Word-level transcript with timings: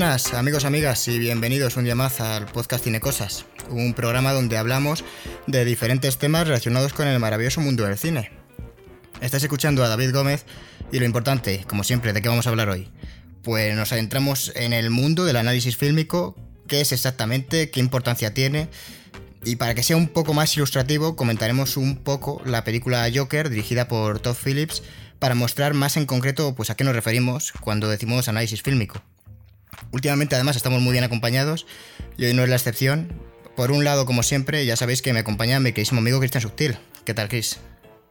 buenas 0.00 0.32
amigos, 0.32 0.64
amigas 0.64 1.08
y 1.08 1.18
bienvenidos 1.18 1.76
un 1.76 1.84
día 1.84 1.94
más 1.94 2.22
al 2.22 2.46
podcast 2.46 2.84
Cine 2.84 3.00
Cosas, 3.00 3.44
un 3.68 3.92
programa 3.92 4.32
donde 4.32 4.56
hablamos 4.56 5.04
de 5.46 5.62
diferentes 5.66 6.16
temas 6.16 6.46
relacionados 6.46 6.94
con 6.94 7.06
el 7.06 7.18
maravilloso 7.18 7.60
mundo 7.60 7.84
del 7.84 7.98
cine. 7.98 8.30
Estás 9.20 9.42
escuchando 9.42 9.84
a 9.84 9.88
David 9.88 10.14
Gómez 10.14 10.46
y 10.90 11.00
lo 11.00 11.04
importante, 11.04 11.66
como 11.68 11.84
siempre, 11.84 12.14
¿de 12.14 12.22
qué 12.22 12.30
vamos 12.30 12.46
a 12.46 12.48
hablar 12.48 12.70
hoy? 12.70 12.88
Pues 13.42 13.76
nos 13.76 13.92
adentramos 13.92 14.52
en 14.56 14.72
el 14.72 14.88
mundo 14.88 15.26
del 15.26 15.36
análisis 15.36 15.76
fílmico, 15.76 16.34
qué 16.66 16.80
es 16.80 16.92
exactamente, 16.92 17.70
qué 17.70 17.80
importancia 17.80 18.32
tiene 18.32 18.70
y 19.44 19.56
para 19.56 19.74
que 19.74 19.82
sea 19.82 19.98
un 19.98 20.08
poco 20.08 20.32
más 20.32 20.56
ilustrativo 20.56 21.14
comentaremos 21.14 21.76
un 21.76 21.98
poco 21.98 22.40
la 22.46 22.64
película 22.64 23.06
Joker 23.14 23.50
dirigida 23.50 23.86
por 23.86 24.18
Todd 24.18 24.36
Phillips 24.42 24.82
para 25.18 25.34
mostrar 25.34 25.74
más 25.74 25.98
en 25.98 26.06
concreto 26.06 26.54
pues 26.54 26.70
a 26.70 26.74
qué 26.74 26.84
nos 26.84 26.94
referimos 26.94 27.52
cuando 27.60 27.90
decimos 27.90 28.28
análisis 28.28 28.62
fílmico. 28.62 29.02
Últimamente 29.92 30.34
además 30.34 30.56
estamos 30.56 30.80
muy 30.80 30.92
bien 30.92 31.04
acompañados 31.04 31.66
y 32.16 32.24
hoy 32.24 32.34
no 32.34 32.42
es 32.42 32.48
la 32.48 32.56
excepción. 32.56 33.12
Por 33.56 33.72
un 33.72 33.84
lado, 33.84 34.06
como 34.06 34.22
siempre, 34.22 34.64
ya 34.64 34.76
sabéis 34.76 35.02
que 35.02 35.12
me 35.12 35.20
acompaña 35.20 35.58
mi 35.60 35.72
queridísimo 35.72 36.00
amigo 36.00 36.20
Cristian 36.20 36.42
Subtil. 36.42 36.78
¿Qué 37.04 37.14
tal, 37.14 37.28
Chris? 37.28 37.58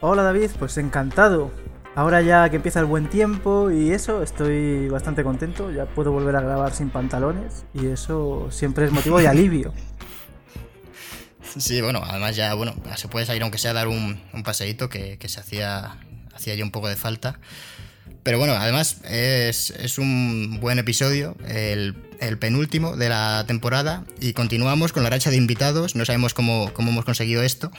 Hola 0.01 0.23
David, 0.23 0.51
pues 0.59 0.77
encantado. 0.77 1.51
Ahora 1.95 2.21
ya 2.21 2.49
que 2.49 2.57
empieza 2.57 2.79
el 2.79 2.85
buen 2.85 3.09
tiempo 3.09 3.71
y 3.71 3.91
eso, 3.91 4.21
estoy 4.21 4.89
bastante 4.89 5.23
contento. 5.23 5.71
Ya 5.71 5.85
puedo 5.85 6.11
volver 6.11 6.35
a 6.35 6.41
grabar 6.41 6.73
sin 6.73 6.89
pantalones 6.89 7.65
y 7.73 7.87
eso 7.87 8.49
siempre 8.51 8.85
es 8.85 8.91
motivo 8.91 9.19
de 9.19 9.27
alivio. 9.29 9.73
Sí, 11.57 11.81
bueno, 11.81 12.01
además 12.05 12.35
ya, 12.35 12.53
bueno, 12.53 12.75
se 12.95 13.07
puede 13.07 13.25
salir 13.25 13.41
aunque 13.41 13.57
sea 13.57 13.73
dar 13.73 13.87
un, 13.87 14.21
un 14.33 14.43
paseíto 14.43 14.87
que, 14.87 15.17
que 15.17 15.29
se 15.29 15.39
hacía, 15.39 15.97
hacía 16.33 16.53
ya 16.55 16.63
un 16.63 16.71
poco 16.71 16.87
de 16.87 16.95
falta. 16.95 17.39
Pero 18.23 18.37
bueno, 18.37 18.53
además 18.53 18.97
es, 19.09 19.71
es 19.71 19.97
un 19.97 20.59
buen 20.59 20.79
episodio, 20.79 21.35
el, 21.47 21.95
el, 22.19 22.37
penúltimo 22.37 22.95
de 22.95 23.09
la 23.09 23.45
temporada, 23.47 24.03
y 24.19 24.33
continuamos 24.33 24.91
con 24.91 25.03
la 25.03 25.09
racha 25.09 25.29
de 25.29 25.37
invitados. 25.37 25.95
No 25.95 26.05
sabemos 26.05 26.33
cómo, 26.33 26.71
cómo 26.73 26.91
hemos 26.91 27.05
conseguido 27.05 27.43
esto, 27.43 27.71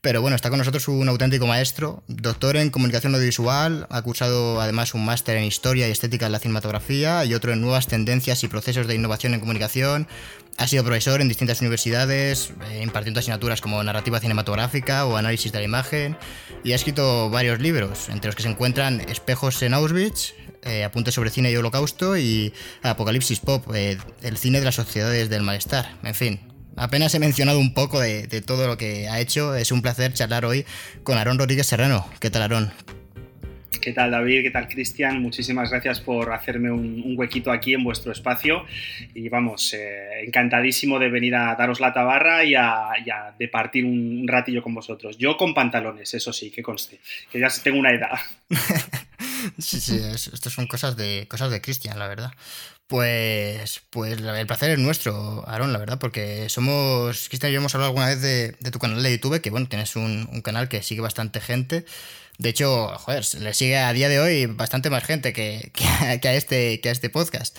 pero 0.00 0.20
bueno, 0.22 0.36
está 0.36 0.48
con 0.48 0.58
nosotros 0.58 0.86
un 0.88 1.08
auténtico 1.08 1.46
maestro, 1.46 2.02
doctor 2.06 2.56
en 2.56 2.70
comunicación 2.70 3.14
audiovisual, 3.14 3.86
ha 3.90 4.02
cursado 4.02 4.60
además 4.60 4.94
un 4.94 5.04
máster 5.04 5.36
en 5.36 5.44
historia 5.44 5.88
y 5.88 5.90
estética 5.90 6.26
de 6.26 6.32
la 6.32 6.38
cinematografía 6.38 7.24
y 7.24 7.34
otro 7.34 7.52
en 7.52 7.60
nuevas 7.60 7.88
tendencias 7.88 8.44
y 8.44 8.48
procesos 8.48 8.86
de 8.86 8.94
innovación 8.94 9.34
en 9.34 9.40
comunicación. 9.40 10.06
Ha 10.56 10.66
sido 10.66 10.84
profesor 10.84 11.20
en 11.20 11.28
distintas 11.28 11.60
universidades, 11.60 12.52
eh, 12.70 12.80
impartiendo 12.82 13.20
asignaturas 13.20 13.60
como 13.60 13.82
narrativa 13.82 14.20
cinematográfica 14.20 15.06
o 15.06 15.16
análisis 15.16 15.52
de 15.52 15.58
la 15.58 15.64
imagen, 15.64 16.16
y 16.64 16.72
ha 16.72 16.76
escrito 16.76 17.30
varios 17.30 17.60
libros, 17.60 18.08
entre 18.08 18.28
los 18.28 18.34
que 18.34 18.42
se 18.42 18.48
encuentran 18.48 19.00
Espejos 19.00 19.62
en 19.62 19.74
Auschwitz, 19.74 20.34
eh, 20.62 20.84
Apuntes 20.84 21.14
sobre 21.14 21.30
cine 21.30 21.50
y 21.52 21.56
holocausto 21.56 22.16
y 22.16 22.52
Apocalipsis 22.82 23.40
Pop, 23.40 23.64
eh, 23.74 23.98
el 24.22 24.36
cine 24.36 24.58
de 24.58 24.64
las 24.64 24.74
sociedades 24.74 25.28
del 25.28 25.42
malestar. 25.42 25.96
En 26.02 26.14
fin, 26.14 26.40
apenas 26.78 27.14
he 27.14 27.18
mencionado 27.18 27.58
un 27.58 27.74
poco 27.74 28.00
de, 28.00 28.26
todo 28.42 28.66
lo 28.66 28.76
que 28.76 29.08
ha 29.08 29.20
hecho. 29.20 29.54
Es 29.54 29.72
un 29.72 29.82
placer 29.82 30.12
charlar 30.12 30.44
hoy 30.44 30.64
con 31.02 31.18
Aarón 31.18 31.38
Rodríguez 31.38 31.66
Serrano. 31.66 32.06
¿Qué 32.20 32.30
tal, 32.30 32.42
Aarón? 32.42 32.97
¿Qué 33.80 33.92
tal 33.92 34.10
David? 34.10 34.42
¿Qué 34.42 34.50
tal 34.50 34.68
Cristian? 34.68 35.22
Muchísimas 35.22 35.70
gracias 35.70 36.00
por 36.00 36.32
hacerme 36.32 36.70
un, 36.70 37.02
un, 37.04 37.18
huequito 37.18 37.50
aquí 37.52 37.74
en 37.74 37.84
vuestro 37.84 38.12
espacio 38.12 38.64
y 39.14 39.28
vamos, 39.28 39.72
eh, 39.74 40.24
encantadísimo 40.24 40.98
de 40.98 41.08
venir 41.08 41.34
a 41.34 41.54
daros 41.54 41.80
la 41.80 41.92
tabarra 41.92 42.44
y 42.44 42.54
a, 42.54 42.90
y 43.04 43.10
a 43.10 43.34
departir 43.38 43.84
un, 43.84 44.20
un, 44.20 44.28
ratillo 44.28 44.62
con 44.62 44.74
vosotros. 44.74 45.16
Yo 45.18 45.36
con 45.36 45.54
pantalones, 45.54 46.12
eso 46.14 46.32
sí, 46.32 46.50
que 46.50 46.62
conste, 46.62 47.00
que 47.30 47.40
ya 47.40 47.48
tengo 47.62 47.78
una 47.78 47.90
edad. 47.90 48.18
sí, 49.58 49.80
sí, 49.80 50.00
esto 50.14 50.50
son 50.50 50.66
cosas 50.66 50.96
de, 50.96 51.26
cosas 51.28 51.50
de 51.50 51.60
Cristian, 51.60 51.98
la 51.98 52.08
verdad. 52.08 52.32
Pues, 52.88 53.82
pues 53.90 54.18
el 54.18 54.46
placer 54.46 54.70
es 54.70 54.78
nuestro, 54.78 55.46
Aaron, 55.46 55.74
la 55.74 55.78
verdad, 55.78 55.98
porque 55.98 56.48
somos, 56.48 57.28
Cristian 57.28 57.50
y 57.50 57.54
yo 57.54 57.60
hemos 57.60 57.74
hablado 57.74 57.90
alguna 57.90 58.06
vez 58.06 58.22
de, 58.22 58.52
de, 58.60 58.70
tu 58.70 58.78
canal 58.78 59.02
de 59.02 59.12
YouTube, 59.12 59.42
que 59.42 59.50
bueno, 59.50 59.68
tienes 59.68 59.94
un, 59.94 60.26
un 60.32 60.40
canal 60.40 60.70
que 60.70 60.82
sigue 60.82 61.02
bastante 61.02 61.40
gente. 61.42 61.84
De 62.38 62.50
hecho, 62.50 62.88
joder, 62.98 63.24
le 63.40 63.52
sigue 63.52 63.76
a 63.78 63.92
día 63.92 64.08
de 64.08 64.20
hoy 64.20 64.46
bastante 64.46 64.90
más 64.90 65.04
gente 65.04 65.32
que, 65.32 65.72
que, 66.22 66.28
a, 66.28 66.34
este, 66.34 66.80
que 66.80 66.88
a 66.88 66.92
este 66.92 67.10
podcast. 67.10 67.56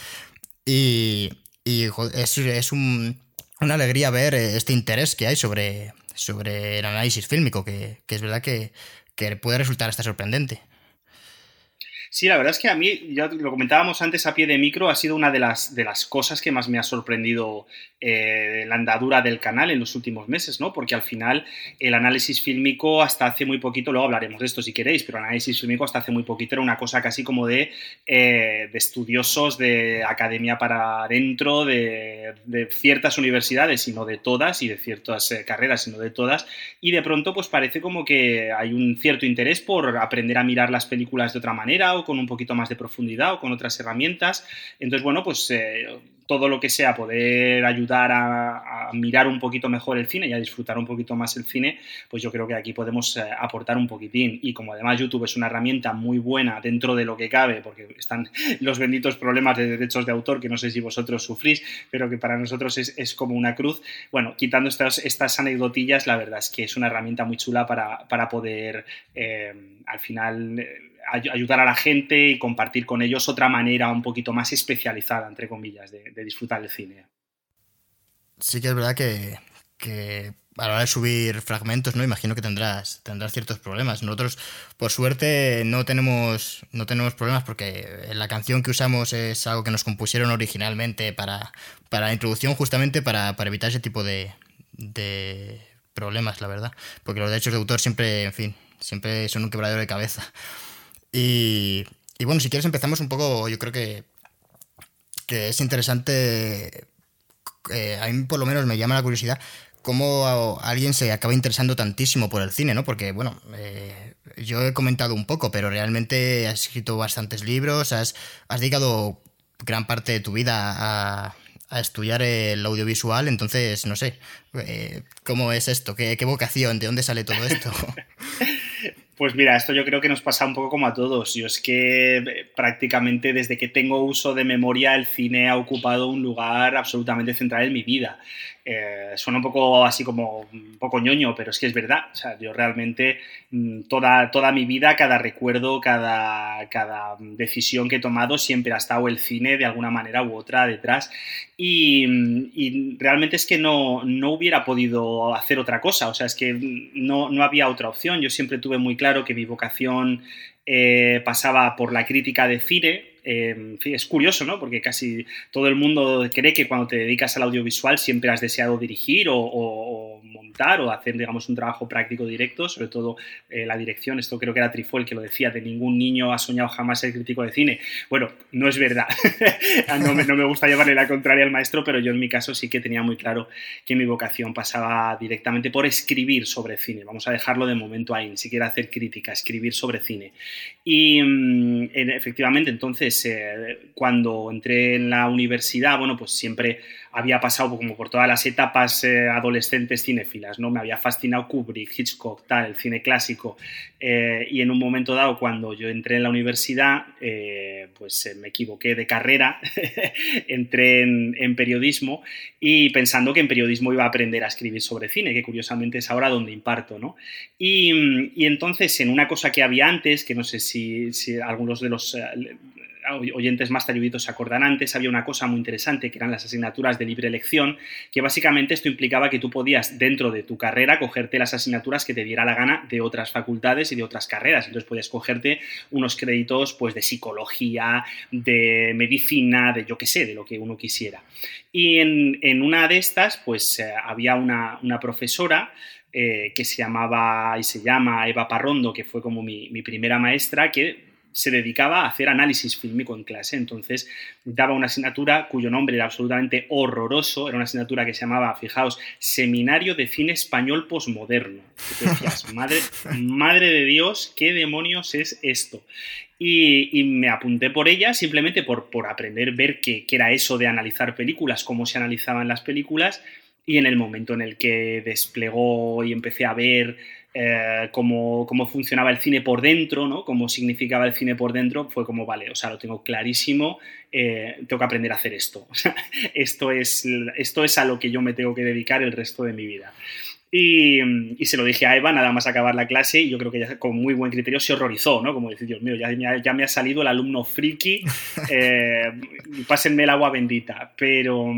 Y, 0.65 1.29
y 1.63 1.89
es, 2.13 2.37
es 2.37 2.71
un, 2.71 3.21
una 3.59 3.73
alegría 3.75 4.09
ver 4.09 4.33
este 4.35 4.73
interés 4.73 5.15
que 5.15 5.27
hay 5.27 5.35
sobre, 5.35 5.93
sobre 6.15 6.79
el 6.79 6.85
análisis 6.85 7.27
fílmico, 7.27 7.65
que, 7.65 8.01
que 8.05 8.15
es 8.15 8.21
verdad 8.21 8.41
que, 8.41 8.71
que 9.15 9.35
puede 9.35 9.57
resultar 9.57 9.89
hasta 9.89 10.03
sorprendente. 10.03 10.61
Sí, 12.19 12.27
la 12.27 12.35
verdad 12.35 12.51
es 12.51 12.59
que 12.59 12.67
a 12.67 12.75
mí, 12.75 13.13
ya 13.13 13.27
lo 13.27 13.49
comentábamos 13.49 14.01
antes 14.01 14.25
a 14.25 14.33
pie 14.33 14.45
de 14.45 14.57
micro, 14.57 14.89
ha 14.89 14.95
sido 14.95 15.15
una 15.15 15.31
de 15.31 15.39
las, 15.39 15.73
de 15.73 15.85
las 15.85 16.05
cosas 16.05 16.41
que 16.41 16.51
más 16.51 16.67
me 16.67 16.77
ha 16.77 16.83
sorprendido 16.83 17.65
eh, 18.01 18.65
la 18.67 18.75
andadura 18.75 19.21
del 19.21 19.39
canal 19.39 19.71
en 19.71 19.79
los 19.79 19.95
últimos 19.95 20.27
meses, 20.27 20.59
¿no? 20.59 20.73
Porque 20.73 20.95
al 20.95 21.01
final 21.01 21.45
el 21.79 21.93
análisis 21.93 22.41
fílmico 22.41 23.01
hasta 23.01 23.25
hace 23.25 23.45
muy 23.45 23.57
poquito, 23.59 23.93
luego 23.93 24.05
hablaremos 24.05 24.39
de 24.39 24.47
esto 24.47 24.61
si 24.61 24.73
queréis, 24.73 25.03
pero 25.03 25.17
el 25.17 25.23
análisis 25.23 25.61
fílmico 25.61 25.85
hasta 25.85 25.99
hace 25.99 26.11
muy 26.11 26.23
poquito 26.23 26.55
era 26.55 26.61
una 26.61 26.77
cosa 26.77 27.01
casi 27.01 27.23
como 27.23 27.47
de, 27.47 27.71
eh, 28.05 28.69
de 28.69 28.77
estudiosos 28.77 29.57
de 29.57 30.03
academia 30.03 30.57
para 30.57 31.03
adentro, 31.03 31.63
de, 31.63 32.35
ciertas 32.71 33.17
universidades, 33.17 33.87
y 33.87 33.93
no 33.93 34.03
de 34.03 34.17
todas, 34.17 34.61
y 34.61 34.67
de 34.67 34.77
ciertas 34.77 35.31
eh, 35.31 35.45
carreras, 35.45 35.83
sino 35.83 35.97
de 35.99 36.09
todas, 36.09 36.47
y 36.81 36.91
de 36.91 37.01
pronto 37.01 37.33
pues 37.33 37.47
parece 37.47 37.79
como 37.79 38.03
que 38.03 38.51
hay 38.51 38.73
un 38.73 38.97
cierto 38.97 39.25
interés 39.25 39.61
por 39.61 39.97
aprender 39.97 40.37
a 40.37 40.43
mirar 40.43 40.69
las 40.69 40.85
películas 40.85 41.31
de 41.31 41.39
otra 41.39 41.53
manera 41.53 41.95
con 42.09 42.17
un 42.17 42.25
poquito 42.25 42.55
más 42.55 42.69
de 42.69 42.75
profundidad 42.75 43.33
o 43.33 43.39
con 43.39 43.51
otras 43.51 43.79
herramientas. 43.79 44.43
Entonces, 44.79 45.03
bueno, 45.03 45.23
pues 45.23 45.51
eh, 45.51 45.85
todo 46.25 46.47
lo 46.47 46.59
que 46.59 46.69
sea 46.69 46.95
poder 46.95 47.65
ayudar 47.65 48.11
a, 48.11 48.89
mirar 48.93 49.27
un 49.27 49.39
poquito 49.39 49.69
mejor 49.69 49.99
el 49.99 50.07
cine 50.07 50.27
y 50.27 50.33
a 50.33 50.39
disfrutar 50.39 50.77
un 50.79 50.85
poquito 50.85 51.15
más 51.15 51.37
el 51.37 51.43
cine, 51.43 51.79
pues 52.09 52.23
yo 52.23 52.31
creo 52.31 52.47
que 52.47 52.55
aquí 52.55 52.73
podemos 52.73 53.17
eh, 53.17 53.23
aportar 53.39 53.77
un 53.77 53.87
poquitín. 53.87 54.39
Y 54.41 54.53
como 54.53 54.73
además 54.73 54.99
YouTube 54.99 55.25
es 55.25 55.37
una 55.37 55.45
herramienta 55.45 55.93
muy 55.93 56.17
buena 56.17 56.59
dentro 56.61 56.95
de 56.95 57.05
lo 57.05 57.15
que 57.15 57.29
cabe, 57.29 57.61
porque 57.61 57.95
están 57.97 58.29
los 58.61 58.79
benditos 58.79 59.15
problemas 59.17 59.57
de 59.57 59.67
derechos 59.67 60.07
de 60.07 60.11
autor 60.11 60.39
que 60.39 60.49
no 60.49 60.57
sé 60.57 60.71
si 60.71 60.79
vosotros 60.79 61.23
sufrís, 61.23 61.63
pero 61.91 62.09
que 62.09 62.17
para 62.17 62.37
nosotros 62.37 62.79
es, 62.79 62.95
es 62.97 63.13
como 63.13 63.35
una 63.35 63.53
cruz. 63.53 63.81
Bueno, 64.11 64.35
quitando 64.35 64.69
estas, 64.69 64.97
estas 64.99 65.39
anecdotillas, 65.39 66.07
la 66.07 66.17
verdad 66.17 66.39
es 66.39 66.49
que 66.49 66.63
es 66.63 66.75
una 66.75 66.87
herramienta 66.87 67.25
muy 67.25 67.37
chula 67.37 67.67
para, 67.67 68.07
para 68.07 68.27
poder 68.27 68.85
eh, 69.13 69.53
al 69.85 69.99
final 69.99 70.65
ayudar 71.11 71.59
a 71.59 71.65
la 71.65 71.75
gente 71.75 72.29
y 72.29 72.39
compartir 72.39 72.85
con 72.85 73.01
ellos 73.01 73.29
otra 73.29 73.49
manera 73.49 73.89
un 73.89 74.01
poquito 74.01 74.33
más 74.33 74.51
especializada, 74.53 75.27
entre 75.27 75.47
comillas, 75.47 75.91
de, 75.91 76.23
disfrutar 76.23 76.61
el 76.61 76.69
cine. 76.69 77.05
Sí 78.39 78.61
que 78.61 78.69
es 78.69 78.75
verdad 78.75 78.95
que, 78.95 79.37
que, 79.77 80.33
a 80.57 80.67
la 80.67 80.73
hora 80.73 80.79
de 80.81 80.87
subir 80.87 81.41
fragmentos, 81.41 81.95
¿no? 81.95 82.03
Imagino 82.03 82.35
que 82.35 82.41
tendrás, 82.41 83.01
tendrás 83.03 83.33
ciertos 83.33 83.59
problemas. 83.59 84.03
Nosotros, 84.03 84.37
por 84.77 84.91
suerte, 84.91 85.63
no 85.65 85.85
tenemos, 85.85 86.65
no 86.71 86.85
tenemos 86.85 87.15
problemas 87.15 87.43
porque 87.43 88.09
la 88.13 88.27
canción 88.27 88.63
que 88.63 88.71
usamos 88.71 89.13
es 89.13 89.45
algo 89.47 89.63
que 89.63 89.71
nos 89.71 89.83
compusieron 89.83 90.31
originalmente 90.31 91.13
para, 91.13 91.51
para 91.89 92.07
la 92.07 92.13
introducción, 92.13 92.55
justamente 92.55 93.01
para, 93.01 93.35
para 93.35 93.49
evitar 93.49 93.69
ese 93.69 93.79
tipo 93.79 94.03
de, 94.03 94.33
de 94.73 95.61
problemas, 95.93 96.41
la 96.41 96.47
verdad. 96.47 96.71
Porque 97.03 97.19
los 97.19 97.29
derechos 97.29 97.53
de 97.53 97.59
autor 97.59 97.79
siempre, 97.79 98.23
en 98.23 98.33
fin, 98.33 98.55
siempre 98.79 99.27
son 99.29 99.43
un 99.43 99.49
quebradero 99.49 99.79
de 99.79 99.87
cabeza. 99.87 100.23
Y, 101.11 101.85
y, 102.17 102.25
bueno, 102.25 102.39
si 102.39 102.49
quieres 102.49 102.65
empezamos 102.65 102.99
un 102.99 103.09
poco, 103.09 103.49
yo 103.49 103.57
creo 103.57 103.71
que, 103.71 104.03
que 105.25 105.49
es 105.49 105.61
interesante, 105.61 106.87
eh, 107.71 107.99
a 108.01 108.07
mí 108.07 108.23
por 108.23 108.39
lo 108.39 108.45
menos 108.45 108.65
me 108.65 108.77
llama 108.77 108.95
la 108.95 109.03
curiosidad, 109.03 109.39
cómo 109.81 110.59
alguien 110.61 110.93
se 110.93 111.11
acaba 111.11 111.33
interesando 111.33 111.75
tantísimo 111.75 112.29
por 112.29 112.41
el 112.41 112.51
cine, 112.51 112.73
¿no? 112.73 112.83
Porque, 112.83 113.11
bueno, 113.11 113.41
eh, 113.55 114.15
yo 114.37 114.65
he 114.65 114.73
comentado 114.73 115.13
un 115.13 115.25
poco, 115.25 115.51
pero 115.51 115.69
realmente 115.69 116.47
has 116.47 116.61
escrito 116.61 116.97
bastantes 116.97 117.43
libros, 117.43 117.91
has, 117.91 118.15
has 118.47 118.59
dedicado 118.59 119.21
gran 119.65 119.87
parte 119.87 120.11
de 120.11 120.19
tu 120.19 120.31
vida 120.31 120.75
a, 120.77 121.35
a 121.69 121.79
estudiar 121.79 122.21
el 122.21 122.65
audiovisual, 122.65 123.27
entonces, 123.27 123.85
no 123.85 123.95
sé, 123.95 124.19
eh, 124.53 125.03
¿cómo 125.23 125.51
es 125.53 125.67
esto? 125.67 125.95
¿Qué, 125.95 126.17
¿Qué 126.17 126.25
vocación? 126.25 126.79
¿De 126.79 126.87
dónde 126.87 127.03
sale 127.03 127.23
todo 127.23 127.43
esto? 127.45 127.71
Pues 129.19 129.35
mira, 129.35 129.57
esto 129.57 129.73
yo 129.73 129.83
creo 129.83 129.99
que 129.99 130.07
nos 130.07 130.21
pasa 130.21 130.45
un 130.45 130.53
poco 130.53 130.69
como 130.69 130.87
a 130.87 130.93
todos. 130.93 131.33
Yo 131.33 131.45
es 131.45 131.59
que 131.59 132.19
eh, 132.19 132.49
prácticamente 132.55 133.33
desde 133.33 133.57
que 133.57 133.67
tengo 133.67 134.01
uso 134.01 134.33
de 134.33 134.45
memoria 134.45 134.95
el 134.95 135.05
cine 135.05 135.49
ha 135.49 135.57
ocupado 135.57 136.07
un 136.07 136.21
lugar 136.21 136.77
absolutamente 136.77 137.33
central 137.33 137.65
en 137.65 137.73
mi 137.73 137.83
vida. 137.83 138.17
Eh, 138.65 139.13
suena 139.15 139.37
un 139.39 139.43
poco 139.43 139.85
así 139.85 140.03
como 140.03 140.41
un 140.51 140.77
poco 140.77 140.99
ñoño, 140.99 141.33
pero 141.35 141.51
es 141.51 141.59
que 141.59 141.67
es 141.67 141.73
verdad. 141.73 142.05
O 142.11 142.15
sea, 142.15 142.37
yo 142.37 142.53
realmente 142.53 143.19
mm, 143.51 143.83
toda, 143.83 144.29
toda 144.31 144.51
mi 144.51 144.65
vida, 144.65 144.95
cada 144.95 145.17
recuerdo, 145.17 145.79
cada, 145.81 146.67
cada 146.69 147.15
decisión 147.19 147.89
que 147.89 147.97
he 147.97 147.99
tomado, 147.99 148.37
siempre 148.37 148.73
ha 148.73 148.77
estado 148.77 149.07
el 149.07 149.17
cine 149.17 149.57
de 149.57 149.65
alguna 149.65 149.89
manera 149.89 150.23
u 150.23 150.35
otra 150.35 150.67
detrás. 150.67 151.11
Y, 151.57 152.05
y 152.53 152.97
realmente 152.99 153.35
es 153.37 153.45
que 153.45 153.57
no, 153.57 154.03
no, 154.03 154.31
hubiera 154.33 154.65
podido 154.65 155.33
hacer 155.33 155.59
otra 155.59 155.81
cosa. 155.81 156.09
O 156.09 156.13
sea, 156.13 156.27
es 156.27 156.35
que 156.35 156.53
no, 156.93 157.29
no 157.29 157.43
había 157.43 157.69
otra 157.69 157.89
opción. 157.89 158.21
Yo 158.21 158.29
siempre 158.29 158.57
tuve 158.59 158.77
muy 158.77 158.95
claro 158.95 159.25
que 159.25 159.33
mi 159.33 159.45
vocación 159.45 160.23
eh, 160.65 161.21
pasaba 161.25 161.75
por 161.75 161.91
la 161.91 162.05
crítica 162.05 162.47
de 162.47 162.59
cine 162.59 163.09
fin, 163.79 163.95
es 163.95 164.05
curioso, 164.05 164.45
¿no? 164.45 164.59
Porque 164.59 164.81
casi 164.81 165.25
todo 165.51 165.67
el 165.67 165.75
mundo 165.75 166.27
cree 166.33 166.53
que 166.53 166.67
cuando 166.67 166.87
te 166.87 166.97
dedicas 166.97 167.35
al 167.37 167.43
audiovisual 167.43 167.97
siempre 167.97 168.29
has 168.29 168.41
deseado 168.41 168.77
dirigir 168.77 169.27
o, 169.29 170.21
montar 170.23 170.81
o 170.81 170.91
hacer, 170.91 171.17
digamos, 171.17 171.49
un 171.49 171.55
trabajo 171.55 171.87
práctico 171.87 172.25
directo, 172.25 172.69
sobre 172.69 172.87
todo 172.87 173.17
eh, 173.49 173.65
la 173.65 173.77
dirección. 173.77 174.19
Esto 174.19 174.37
creo 174.37 174.53
que 174.53 174.59
era 174.59 174.71
Trifol 174.71 175.05
que 175.05 175.15
lo 175.15 175.21
decía, 175.21 175.49
de 175.49 175.61
ningún 175.61 175.97
niño 175.97 176.33
ha 176.33 176.37
soñado 176.37 176.69
jamás 176.69 176.99
ser 176.99 177.13
crítico 177.13 177.43
de 177.43 177.51
cine. 177.51 177.79
Bueno, 178.09 178.31
no 178.51 178.67
es 178.67 178.77
verdad. 178.77 179.07
no, 180.01 180.13
me, 180.13 180.23
no 180.23 180.35
me 180.35 180.43
gusta 180.43 180.67
llevarle 180.67 180.95
la 180.95 181.07
contraria 181.07 181.43
al 181.43 181.51
maestro, 181.51 181.83
pero 181.83 181.99
yo 181.99 182.11
en 182.11 182.19
mi 182.19 182.29
caso 182.29 182.53
sí 182.55 182.69
que 182.69 182.79
tenía 182.79 183.03
muy 183.03 183.15
claro 183.15 183.49
que 183.85 183.95
mi 183.95 184.05
vocación 184.05 184.53
pasaba 184.53 185.17
directamente 185.19 185.71
por 185.71 185.85
escribir 185.85 186.45
sobre 186.45 186.77
cine. 186.77 187.03
Vamos 187.03 187.27
a 187.27 187.31
dejarlo 187.31 187.65
de 187.65 187.75
momento 187.75 188.13
ahí, 188.15 188.29
ni 188.29 188.37
siquiera 188.37 188.67
hacer 188.67 188.89
crítica, 188.89 189.31
escribir 189.31 189.73
sobre 189.73 189.99
cine. 189.99 190.33
Y 190.83 191.21
mm, 191.21 191.89
efectivamente, 191.93 192.69
entonces, 192.69 193.18
eh, 193.25 193.91
cuando 193.93 194.49
entré 194.51 194.95
en 194.95 195.09
la 195.09 195.27
universidad, 195.27 195.97
bueno, 195.97 196.17
pues 196.17 196.31
siempre 196.31 196.79
había 197.11 197.39
pasado 197.39 197.75
como 197.75 197.95
por 197.95 198.09
todas 198.09 198.27
las 198.27 198.45
etapas 198.45 199.03
eh, 199.03 199.27
adolescentes 199.27 200.03
cinéfilas, 200.03 200.59
¿no? 200.59 200.69
Me 200.69 200.79
había 200.79 200.97
fascinado 200.97 201.47
Kubrick, 201.47 201.97
Hitchcock, 201.97 202.45
tal, 202.45 202.67
el 202.67 202.75
cine 202.75 203.01
clásico. 203.01 203.57
Eh, 203.99 204.47
y 204.51 204.61
en 204.61 204.69
un 204.69 204.77
momento 204.77 205.15
dado, 205.15 205.39
cuando 205.39 205.73
yo 205.73 205.89
entré 205.89 206.17
en 206.17 206.23
la 206.23 206.29
universidad, 206.29 207.05
pues 207.97 208.35
me 208.39 208.49
equivoqué 208.49 208.95
de 208.95 209.07
carrera, 209.07 209.59
entré 210.47 211.01
en, 211.01 211.55
periodismo 211.55 212.21
y 212.59 212.91
pensando 212.91 213.33
que 213.33 213.39
en 213.39 213.47
periodismo 213.47 213.91
iba 213.91 214.03
a 214.03 214.07
aprender 214.07 214.43
a 214.43 214.47
escribir 214.47 214.81
sobre 214.81 215.09
cine, 215.09 215.33
que 215.33 215.43
curiosamente 215.43 215.97
es 215.97 216.09
ahora 216.11 216.29
donde 216.29 216.51
imparto, 216.51 216.99
¿no? 216.99 217.15
Y, 217.57 218.45
entonces, 218.45 218.99
en 218.99 219.09
una 219.09 219.27
cosa 219.27 219.51
que 219.51 219.63
había 219.63 219.87
antes, 219.87 220.23
que 220.23 220.35
no 220.35 220.43
sé 220.43 220.59
si 220.59 221.11
algunos 221.43 221.81
de 221.81 221.89
los 221.89 222.15
oyentes 223.11 223.69
más 223.69 223.85
talluditos 223.85 224.23
se 224.23 224.31
acordan 224.31 224.63
antes, 224.63 224.95
había 224.95 225.09
una 225.09 225.25
cosa 225.25 225.47
muy 225.47 225.57
interesante 225.57 226.11
que 226.11 226.17
eran 226.17 226.31
las 226.31 226.45
asignaturas 226.45 226.99
de 226.99 227.05
libre 227.05 227.27
elección, 227.27 227.77
que 228.11 228.21
básicamente 228.21 228.73
esto 228.73 228.87
implicaba 228.87 229.29
que 229.29 229.39
tú 229.39 229.49
podías 229.49 229.97
dentro 229.97 230.31
de 230.31 230.43
tu 230.43 230.57
carrera 230.57 230.99
cogerte 230.99 231.39
las 231.39 231.53
asignaturas 231.53 232.05
que 232.05 232.13
te 232.13 232.23
diera 232.23 232.45
la 232.45 232.55
gana 232.55 232.85
de 232.89 233.01
otras 233.01 233.31
facultades 233.31 233.91
y 233.91 233.95
de 233.95 234.03
otras 234.03 234.27
carreras. 234.27 234.67
Entonces 234.67 234.87
podías 234.87 235.09
cogerte 235.09 235.59
unos 235.91 236.15
créditos 236.15 236.73
pues 236.73 236.93
de 236.93 237.01
psicología, 237.01 238.03
de 238.31 238.93
medicina, 238.95 239.73
de 239.73 239.85
yo 239.85 239.97
qué 239.97 240.05
sé, 240.05 240.25
de 240.25 240.33
lo 240.33 240.45
que 240.45 240.59
uno 240.59 240.77
quisiera. 240.77 241.23
Y 241.71 241.99
en, 241.99 242.61
una 242.61 242.87
de 242.87 242.97
estas 242.97 243.37
pues 243.37 243.79
eh, 243.79 243.91
había 244.03 244.35
una, 244.35 244.99
profesora 244.99 245.73
eh, 246.11 246.51
que 246.55 246.65
se 246.65 246.77
llamaba 246.77 247.55
y 247.59 247.63
se 247.63 247.81
llama 247.81 248.27
Eva 248.27 248.47
Parrondo, 248.47 248.91
que 248.91 249.03
fue 249.03 249.21
como 249.21 249.41
mi, 249.41 249.69
mi 249.69 249.81
primera 249.81 250.17
maestra, 250.17 250.71
que 250.71 251.08
se 251.39 251.51
dedicaba 251.51 252.01
a 252.01 252.09
hacer 252.09 252.27
análisis 252.27 252.75
fílmico 252.75 253.15
en 253.15 253.23
clase. 253.23 253.55
Entonces, 253.55 254.09
daba 254.43 254.73
una 254.73 254.87
asignatura 254.87 255.47
cuyo 255.47 255.69
nombre 255.69 255.95
era 255.95 256.03
absolutamente 256.03 256.65
horroroso. 256.67 257.47
Era 257.47 257.55
una 257.55 257.63
asignatura 257.63 258.05
que 258.05 258.13
se 258.13 258.19
llamaba, 258.21 258.53
fijaos, 258.57 258.99
Seminario 259.19 259.95
de 259.95 260.07
Cine 260.07 260.33
Español 260.33 260.85
Postmoderno. 260.89 261.61
madre, 262.53 262.79
madre 263.17 263.67
de 263.71 263.85
Dios, 263.85 264.33
¿qué 264.35 264.51
demonios 264.51 265.15
es 265.15 265.39
esto? 265.41 265.81
Y, 266.37 267.03
me 267.05 267.29
apunté 267.29 267.69
por 267.69 267.87
ella 267.87 268.13
simplemente 268.13 268.63
por, 268.63 268.89
por 268.89 269.07
aprender, 269.07 269.53
ver 269.53 269.79
qué, 269.79 270.05
qué 270.05 270.17
era 270.17 270.33
eso 270.33 270.57
de 270.57 270.67
analizar 270.67 271.15
películas, 271.15 271.63
cómo 271.63 271.85
se 271.85 271.99
analizaban 271.99 272.49
las 272.49 272.59
películas. 272.59 273.23
Y 273.65 273.77
en 273.77 273.85
el 273.85 273.95
momento 273.95 274.33
en 274.33 274.41
el 274.41 274.57
que 274.57 275.01
desplegó 275.05 276.03
y 276.03 276.11
empecé 276.11 276.43
a 276.43 276.53
ver 276.53 276.97
eh, 277.33 277.89
cómo, 277.91 278.47
funcionaba 278.71 279.11
el 279.11 279.19
cine 279.19 279.41
por 279.41 279.61
dentro, 279.61 280.07
¿no? 280.07 280.25
Cómo 280.25 280.49
significaba 280.49 281.05
el 281.05 281.13
cine 281.13 281.35
por 281.35 281.53
dentro, 281.53 281.89
fue 281.89 282.05
como, 282.05 282.25
vale, 282.25 282.49
o 282.49 282.55
sea, 282.55 282.71
lo 282.71 282.77
tengo 282.77 283.03
clarísimo, 283.03 283.79
eh, 284.11 284.55
tengo 284.67 284.79
que 284.79 284.85
aprender 284.85 285.11
a 285.11 285.15
hacer 285.15 285.33
esto. 285.33 285.67
esto, 286.33 286.71
es, 286.71 287.05
esto 287.37 287.63
es 287.63 287.77
a 287.77 287.85
lo 287.85 287.99
que 287.99 288.11
yo 288.11 288.21
me 288.21 288.33
tengo 288.33 288.55
que 288.55 288.63
dedicar 288.63 289.03
el 289.03 289.11
resto 289.11 289.43
de 289.43 289.53
mi 289.53 289.65
vida. 289.65 289.93
Y, 290.51 290.99
se 291.45 291.57
lo 291.57 291.63
dije 291.63 291.85
a 291.85 291.95
Eva 291.95 292.11
nada 292.11 292.31
más 292.31 292.47
acabar 292.47 292.73
la 292.73 292.87
clase 292.87 293.21
y 293.21 293.29
yo 293.29 293.37
creo 293.37 293.51
que 293.51 293.59
ella 293.59 293.77
con 293.77 293.95
muy 293.95 294.15
buen 294.15 294.31
criterio 294.31 294.59
se 294.59 294.73
horrorizó, 294.73 295.21
¿no? 295.21 295.33
Como 295.33 295.51
decir, 295.51 295.67
Dios 295.67 295.81
mío, 295.81 295.95
ya, 295.95 296.11
ya, 296.41 296.53
me 296.53 296.63
ha 296.63 296.67
salido 296.67 297.03
el 297.03 297.07
alumno 297.07 297.43
friki, 297.43 298.03
eh, 298.49 299.11
pásenme 299.67 300.03
el 300.03 300.09
agua 300.09 300.31
bendita. 300.31 300.91
Pero 300.97 301.53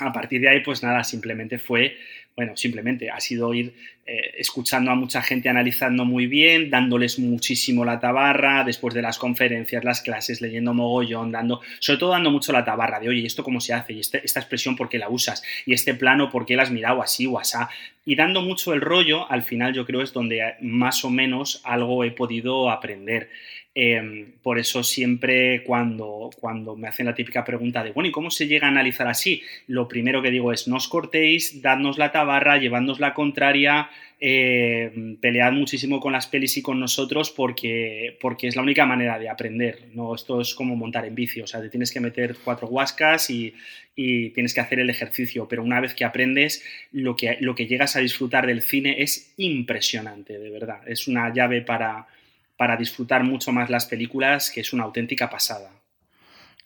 a 0.00 0.12
partir 0.12 0.40
de 0.40 0.48
ahí, 0.48 0.60
pues 0.60 0.82
nada, 0.82 1.04
simplemente 1.04 1.58
fue 1.58 1.96
bueno, 2.36 2.56
simplemente 2.56 3.10
ha 3.10 3.20
sido 3.20 3.52
ir 3.52 3.74
eh, 4.04 4.34
escuchando 4.38 4.90
a 4.90 4.94
mucha 4.94 5.22
gente 5.22 5.48
analizando 5.48 6.04
muy 6.04 6.26
bien, 6.26 6.70
dándoles 6.70 7.18
muchísimo 7.18 7.84
la 7.84 8.00
tabarra, 8.00 8.64
después 8.64 8.94
de 8.94 9.02
las 9.02 9.18
conferencias, 9.18 9.84
las 9.84 10.00
clases, 10.00 10.40
leyendo 10.40 10.74
mogollón, 10.74 11.30
dando, 11.30 11.60
sobre 11.78 11.98
todo 11.98 12.10
dando 12.10 12.30
mucho 12.30 12.52
la 12.52 12.64
tabarra 12.64 12.98
de, 13.00 13.10
oye, 13.10 13.20
¿y 13.20 13.26
esto 13.26 13.44
cómo 13.44 13.60
se 13.60 13.74
hace? 13.74 13.92
¿Y 13.92 14.00
este, 14.00 14.24
esta 14.24 14.40
expresión 14.40 14.76
por 14.76 14.88
qué 14.88 14.98
la 14.98 15.08
usas? 15.08 15.42
¿Y 15.66 15.74
este 15.74 15.94
plano 15.94 16.30
por 16.30 16.46
qué 16.46 16.56
la 16.56 16.64
has 16.64 16.70
mirado 16.70 17.02
así 17.02 17.26
o 17.26 17.38
así? 17.38 17.58
Y 18.04 18.16
dando 18.16 18.42
mucho 18.42 18.72
el 18.72 18.80
rollo, 18.80 19.30
al 19.30 19.42
final 19.42 19.74
yo 19.74 19.86
creo 19.86 20.02
es 20.02 20.12
donde 20.12 20.54
más 20.60 21.04
o 21.04 21.10
menos 21.10 21.60
algo 21.64 22.02
he 22.02 22.10
podido 22.10 22.70
aprender. 22.70 23.28
Em, 23.74 24.32
por 24.42 24.58
eso 24.58 24.82
siempre 24.82 25.64
cuando, 25.64 26.28
cuando 26.38 26.76
me 26.76 26.88
hacen 26.88 27.06
la 27.06 27.14
típica 27.14 27.42
pregunta 27.42 27.82
de, 27.82 27.92
bueno, 27.92 28.06
¿y 28.06 28.12
cómo 28.12 28.30
se 28.30 28.46
llega 28.46 28.66
a 28.66 28.70
analizar 28.70 29.08
así? 29.08 29.42
Lo 29.66 29.88
primero 29.88 30.20
que 30.20 30.30
digo 30.30 30.52
es, 30.52 30.68
no 30.68 30.76
os 30.76 30.88
cortéis, 30.88 31.62
dadnos 31.62 31.96
la 31.96 32.12
tabarra, 32.12 32.58
llevadnos 32.58 33.00
la 33.00 33.14
contraria, 33.14 33.88
eh, 34.20 35.16
pelead 35.22 35.52
muchísimo 35.52 36.00
con 36.00 36.12
las 36.12 36.26
pelis 36.26 36.58
y 36.58 36.62
con 36.62 36.80
nosotros 36.80 37.30
porque, 37.30 38.18
porque 38.20 38.46
es 38.46 38.56
la 38.56 38.62
única 38.62 38.84
manera 38.84 39.18
de 39.18 39.30
aprender. 39.30 39.86
¿no? 39.94 40.14
Esto 40.14 40.42
es 40.42 40.54
como 40.54 40.76
montar 40.76 41.06
en 41.06 41.14
bici, 41.14 41.40
o 41.40 41.46
sea, 41.46 41.62
te 41.62 41.70
tienes 41.70 41.90
que 41.90 42.00
meter 42.00 42.36
cuatro 42.44 42.68
huascas 42.68 43.30
y, 43.30 43.54
y 43.96 44.30
tienes 44.30 44.52
que 44.52 44.60
hacer 44.60 44.80
el 44.80 44.90
ejercicio, 44.90 45.48
pero 45.48 45.62
una 45.62 45.80
vez 45.80 45.94
que 45.94 46.04
aprendes, 46.04 46.62
lo 46.92 47.16
que, 47.16 47.38
lo 47.40 47.54
que 47.54 47.66
llegas 47.66 47.96
a 47.96 48.00
disfrutar 48.00 48.46
del 48.46 48.60
cine 48.60 49.02
es 49.02 49.32
impresionante, 49.38 50.38
de 50.38 50.50
verdad. 50.50 50.86
Es 50.86 51.08
una 51.08 51.32
llave 51.32 51.62
para 51.62 52.06
para 52.62 52.76
disfrutar 52.76 53.24
mucho 53.24 53.50
más 53.50 53.70
las 53.70 53.86
películas, 53.86 54.48
que 54.48 54.60
es 54.60 54.72
una 54.72 54.84
auténtica 54.84 55.28
pasada. 55.28 55.68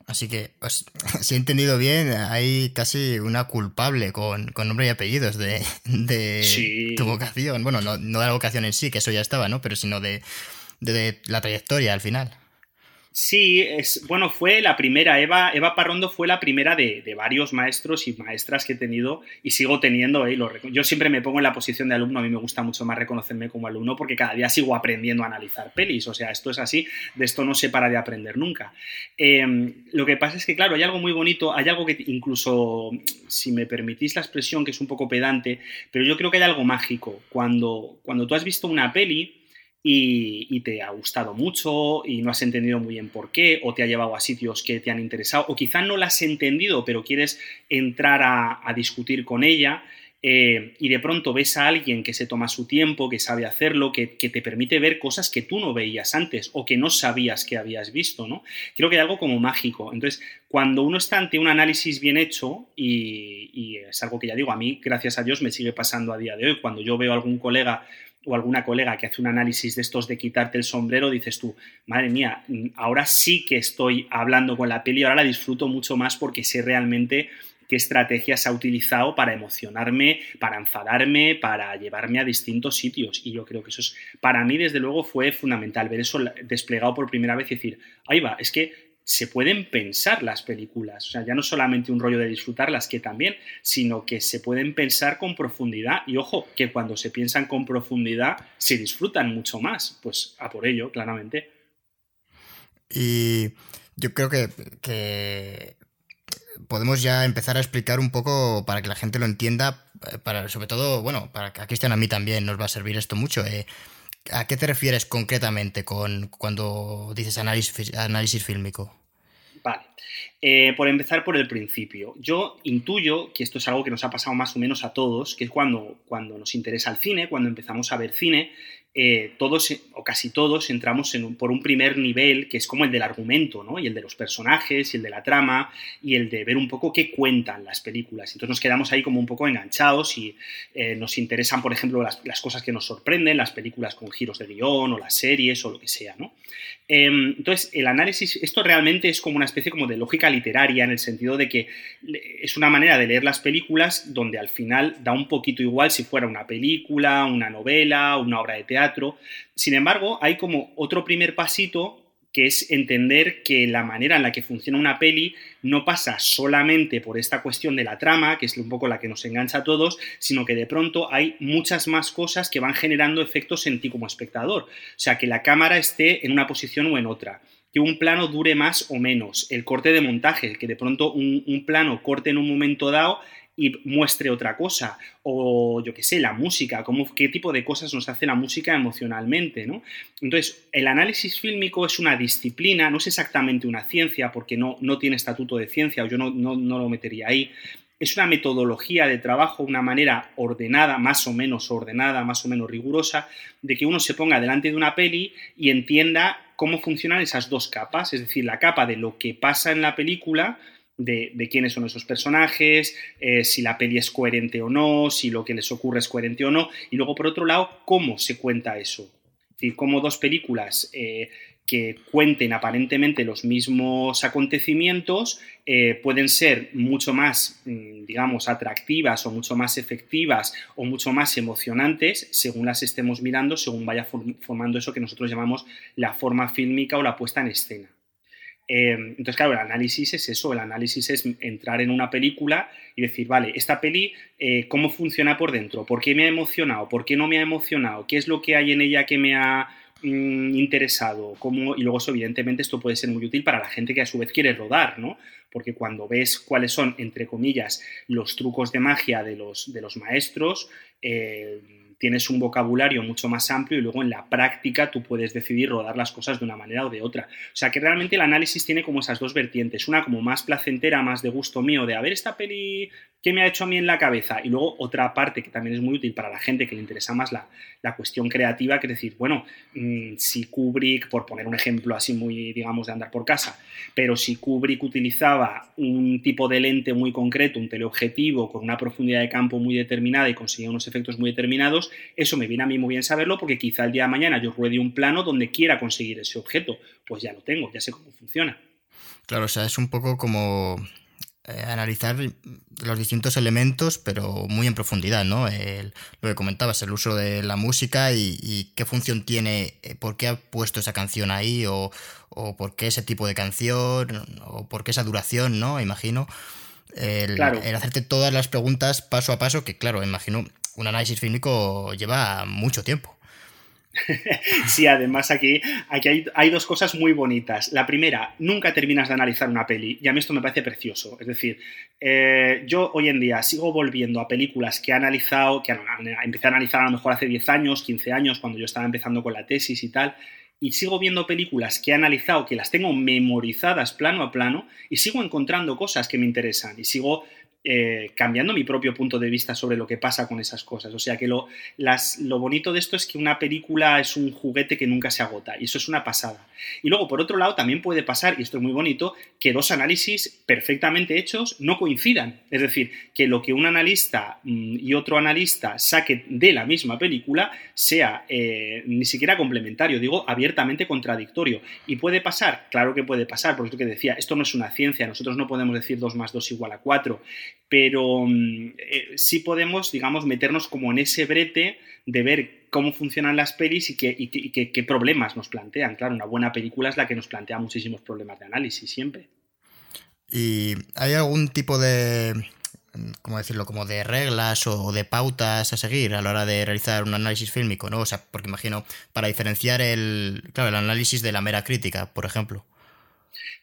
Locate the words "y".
4.85-4.89, 18.09-18.13, 19.43-19.53, 39.89-40.61, 42.05-42.21, 50.81-50.89, 62.75-63.51, 63.53-63.77, 83.25-83.33, 87.51-87.55, 96.09-96.17, 102.91-103.53, 133.79-133.87, 134.95-134.97, 136.03-136.15, 140.17-140.35, 183.57-183.73, 205.57-205.71, 216.91-216.97, 242.97-243.03, 251.77-251.83, 263.79-263.83, 274.45-274.51, 290.29-290.35, 308.11-308.73, 330.01-330.09, 339.83-339.91, 340.59-340.73, 344.89-344.97, 346.79-346.85, 355.59-355.65, 356.83-356.89, 358.39-358.43, 364.81-364.95, 371.89-371.97, 383.91-383.97, 390.31-390.75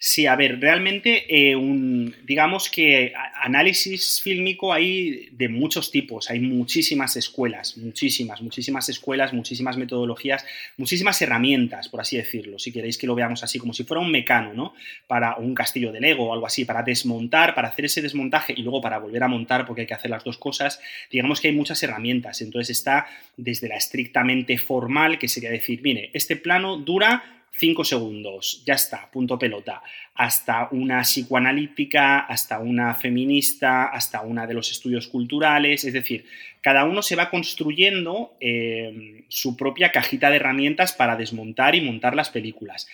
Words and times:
Sí, 0.05 0.27
a 0.27 0.36
ver, 0.36 0.60
realmente 0.60 1.24
eh, 1.29 1.55
un, 1.55 2.13
digamos 2.25 2.69
que 2.69 3.13
análisis 3.41 4.22
fílmico 4.22 4.74
hay 4.74 5.29
de 5.31 5.48
muchos 5.48 5.91
tipos, 5.91 6.29
hay 6.29 6.41
muchísimas 6.41 7.15
escuelas, 7.15 7.77
muchísimas, 7.77 8.41
muchísimas 8.41 8.89
escuelas, 8.89 9.31
muchísimas 9.31 9.77
metodologías, 9.77 10.45
muchísimas 10.75 11.22
herramientas, 11.22 11.88
por 11.88 12.01
así 12.01 12.17
decirlo, 12.17 12.60
si 12.60 12.74
queréis 12.74 12.98
que 12.98 13.07
lo 13.07 13.15
veamos 13.15 13.45
así, 13.45 13.60
como 13.60 13.72
si 13.72 13.86
fuera 13.86 14.01
un 14.01 14.12
mecano, 14.12 14.53
¿no? 14.53 14.74
Para 15.07 15.38
un 15.38 15.55
castillo 15.55 15.93
de 15.93 16.01
Lego 16.01 16.25
o 16.25 16.33
algo 16.33 16.48
así, 16.48 16.65
para 16.65 16.83
desmontar, 16.83 17.55
para 17.55 17.69
hacer 17.69 17.86
ese 17.86 18.01
desmontaje 18.01 18.53
y 18.57 18.62
luego 18.62 18.81
para 18.81 19.00
volver 19.00 19.24
a 19.24 19.29
montar, 19.29 19.65
porque 19.65 19.83
hay 19.83 19.88
que 19.88 19.93
hacer 19.93 20.12
las 20.12 20.25
dos 20.25 20.38
cosas, 20.38 20.81
digamos 21.10 21.39
que 21.39 21.48
hay 21.48 21.55
muchas 21.55 21.81
herramientas, 21.81 22.41
entonces 22.41 22.77
está 22.77 23.07
desde 23.38 23.69
la 23.69 23.77
estrictamente 23.77 24.57
formal, 24.57 25.17
que 25.17 25.29
sería 25.29 25.50
decir, 25.50 25.79
mire, 25.81 26.10
este 26.13 26.36
plano 26.36 26.75
dura 26.75 27.42
5 27.55 27.83
segundos, 27.86 28.63
ya 28.65 28.74
está, 28.74 29.12
punto 29.12 29.38
pelota, 29.38 29.83
hasta 30.15 30.69
una 30.72 31.01
psicoanalítica, 31.01 32.22
hasta 32.22 32.57
una 32.57 32.95
feminista, 32.95 33.86
hasta 33.86 34.22
una 34.22 34.48
de 34.48 34.55
los 34.55 34.72
estudios 34.72 35.07
culturales, 35.07 35.83
es 35.83 35.93
decir, 35.93 36.25
cada 36.62 36.83
uno 36.86 37.03
se 37.03 37.15
va 37.15 37.29
construyendo 37.29 38.36
eh, 38.39 39.24
su 39.27 39.55
propia 39.55 39.91
cajita 39.91 40.31
de 40.31 40.38
herramientas 40.38 40.93
para 40.93 41.15
desmontar 41.15 41.75
y 41.75 41.81
montar 41.81 42.15
las 42.15 42.31
películas. 42.31 42.88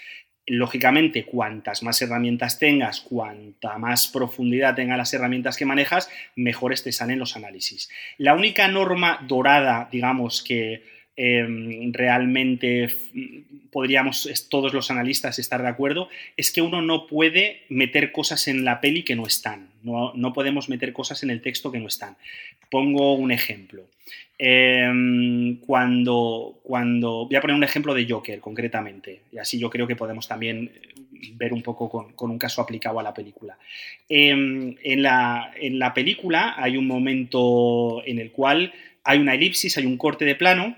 Lógicamente, 0.45 1.25
cuantas 1.25 1.83
más 1.83 2.01
herramientas 2.01 2.59
tengas, 2.59 3.01
cuanta 3.01 3.77
más 3.77 4.07
profundidad 4.07 4.75
tengan 4.75 4.97
las 4.97 5.13
herramientas 5.13 5.55
que 5.55 5.65
manejas, 5.65 6.09
mejores 6.35 6.83
te 6.83 6.91
salen 6.91 7.19
los 7.19 7.35
análisis. 7.37 7.89
La 8.17 8.33
única 8.33 8.67
norma 8.67 9.23
dorada, 9.27 9.87
digamos, 9.91 10.43
que 10.43 10.98
Em, 11.21 11.91
realmente 11.91 12.87
podríamos 13.73 14.47
todos 14.49 14.73
los 14.73 14.89
analistas 14.89 15.37
estar 15.37 15.61
de 15.61 15.67
acuerdo, 15.67 16.07
es 16.37 16.49
que 16.49 16.61
uno 16.61 16.81
no 16.81 17.07
puede 17.07 17.63
meter 17.67 18.13
cosas 18.13 18.47
en 18.47 18.63
la 18.63 18.79
peli 18.79 19.03
que 19.03 19.17
no 19.17 19.27
están. 19.27 19.67
No, 19.83 20.31
podemos 20.33 20.69
meter 20.69 20.93
cosas 20.93 21.21
en 21.23 21.29
el 21.29 21.41
texto 21.41 21.73
que 21.73 21.79
no 21.79 21.87
están. 21.87 22.15
Pongo 22.71 23.15
un 23.15 23.33
ejemplo. 23.33 23.83
Em, 24.37 25.57
cuando, 25.57 26.61
cuando. 26.63 27.25
Voy 27.25 27.35
a 27.35 27.41
poner 27.41 27.57
un 27.57 27.65
ejemplo 27.65 27.93
de 27.93 28.07
Joker, 28.09 28.39
concretamente. 28.39 29.23
Y 29.33 29.39
así 29.39 29.59
yo 29.59 29.69
creo 29.69 29.87
que 29.87 29.97
podemos 29.97 30.25
también 30.25 30.71
ver 31.33 31.51
un 31.51 31.61
poco 31.61 31.89
con, 32.15 32.31
un 32.31 32.39
caso 32.39 32.61
aplicado 32.61 32.97
a 32.97 33.03
la 33.03 33.13
película. 33.13 33.57
Em, 34.07 34.73
en, 34.81 35.03
la, 35.03 35.51
en 35.59 35.79
la 35.79 35.93
película 35.93 36.55
hay 36.57 36.77
un 36.77 36.87
momento 36.87 38.01
en 38.05 38.19
el 38.19 38.31
cual 38.31 38.71
hay 39.03 39.19
una 39.19 39.35
elipsis, 39.35 39.77
hay 39.77 39.85
un 39.85 39.97
corte 39.97 40.23
de 40.23 40.35
plano 40.35 40.77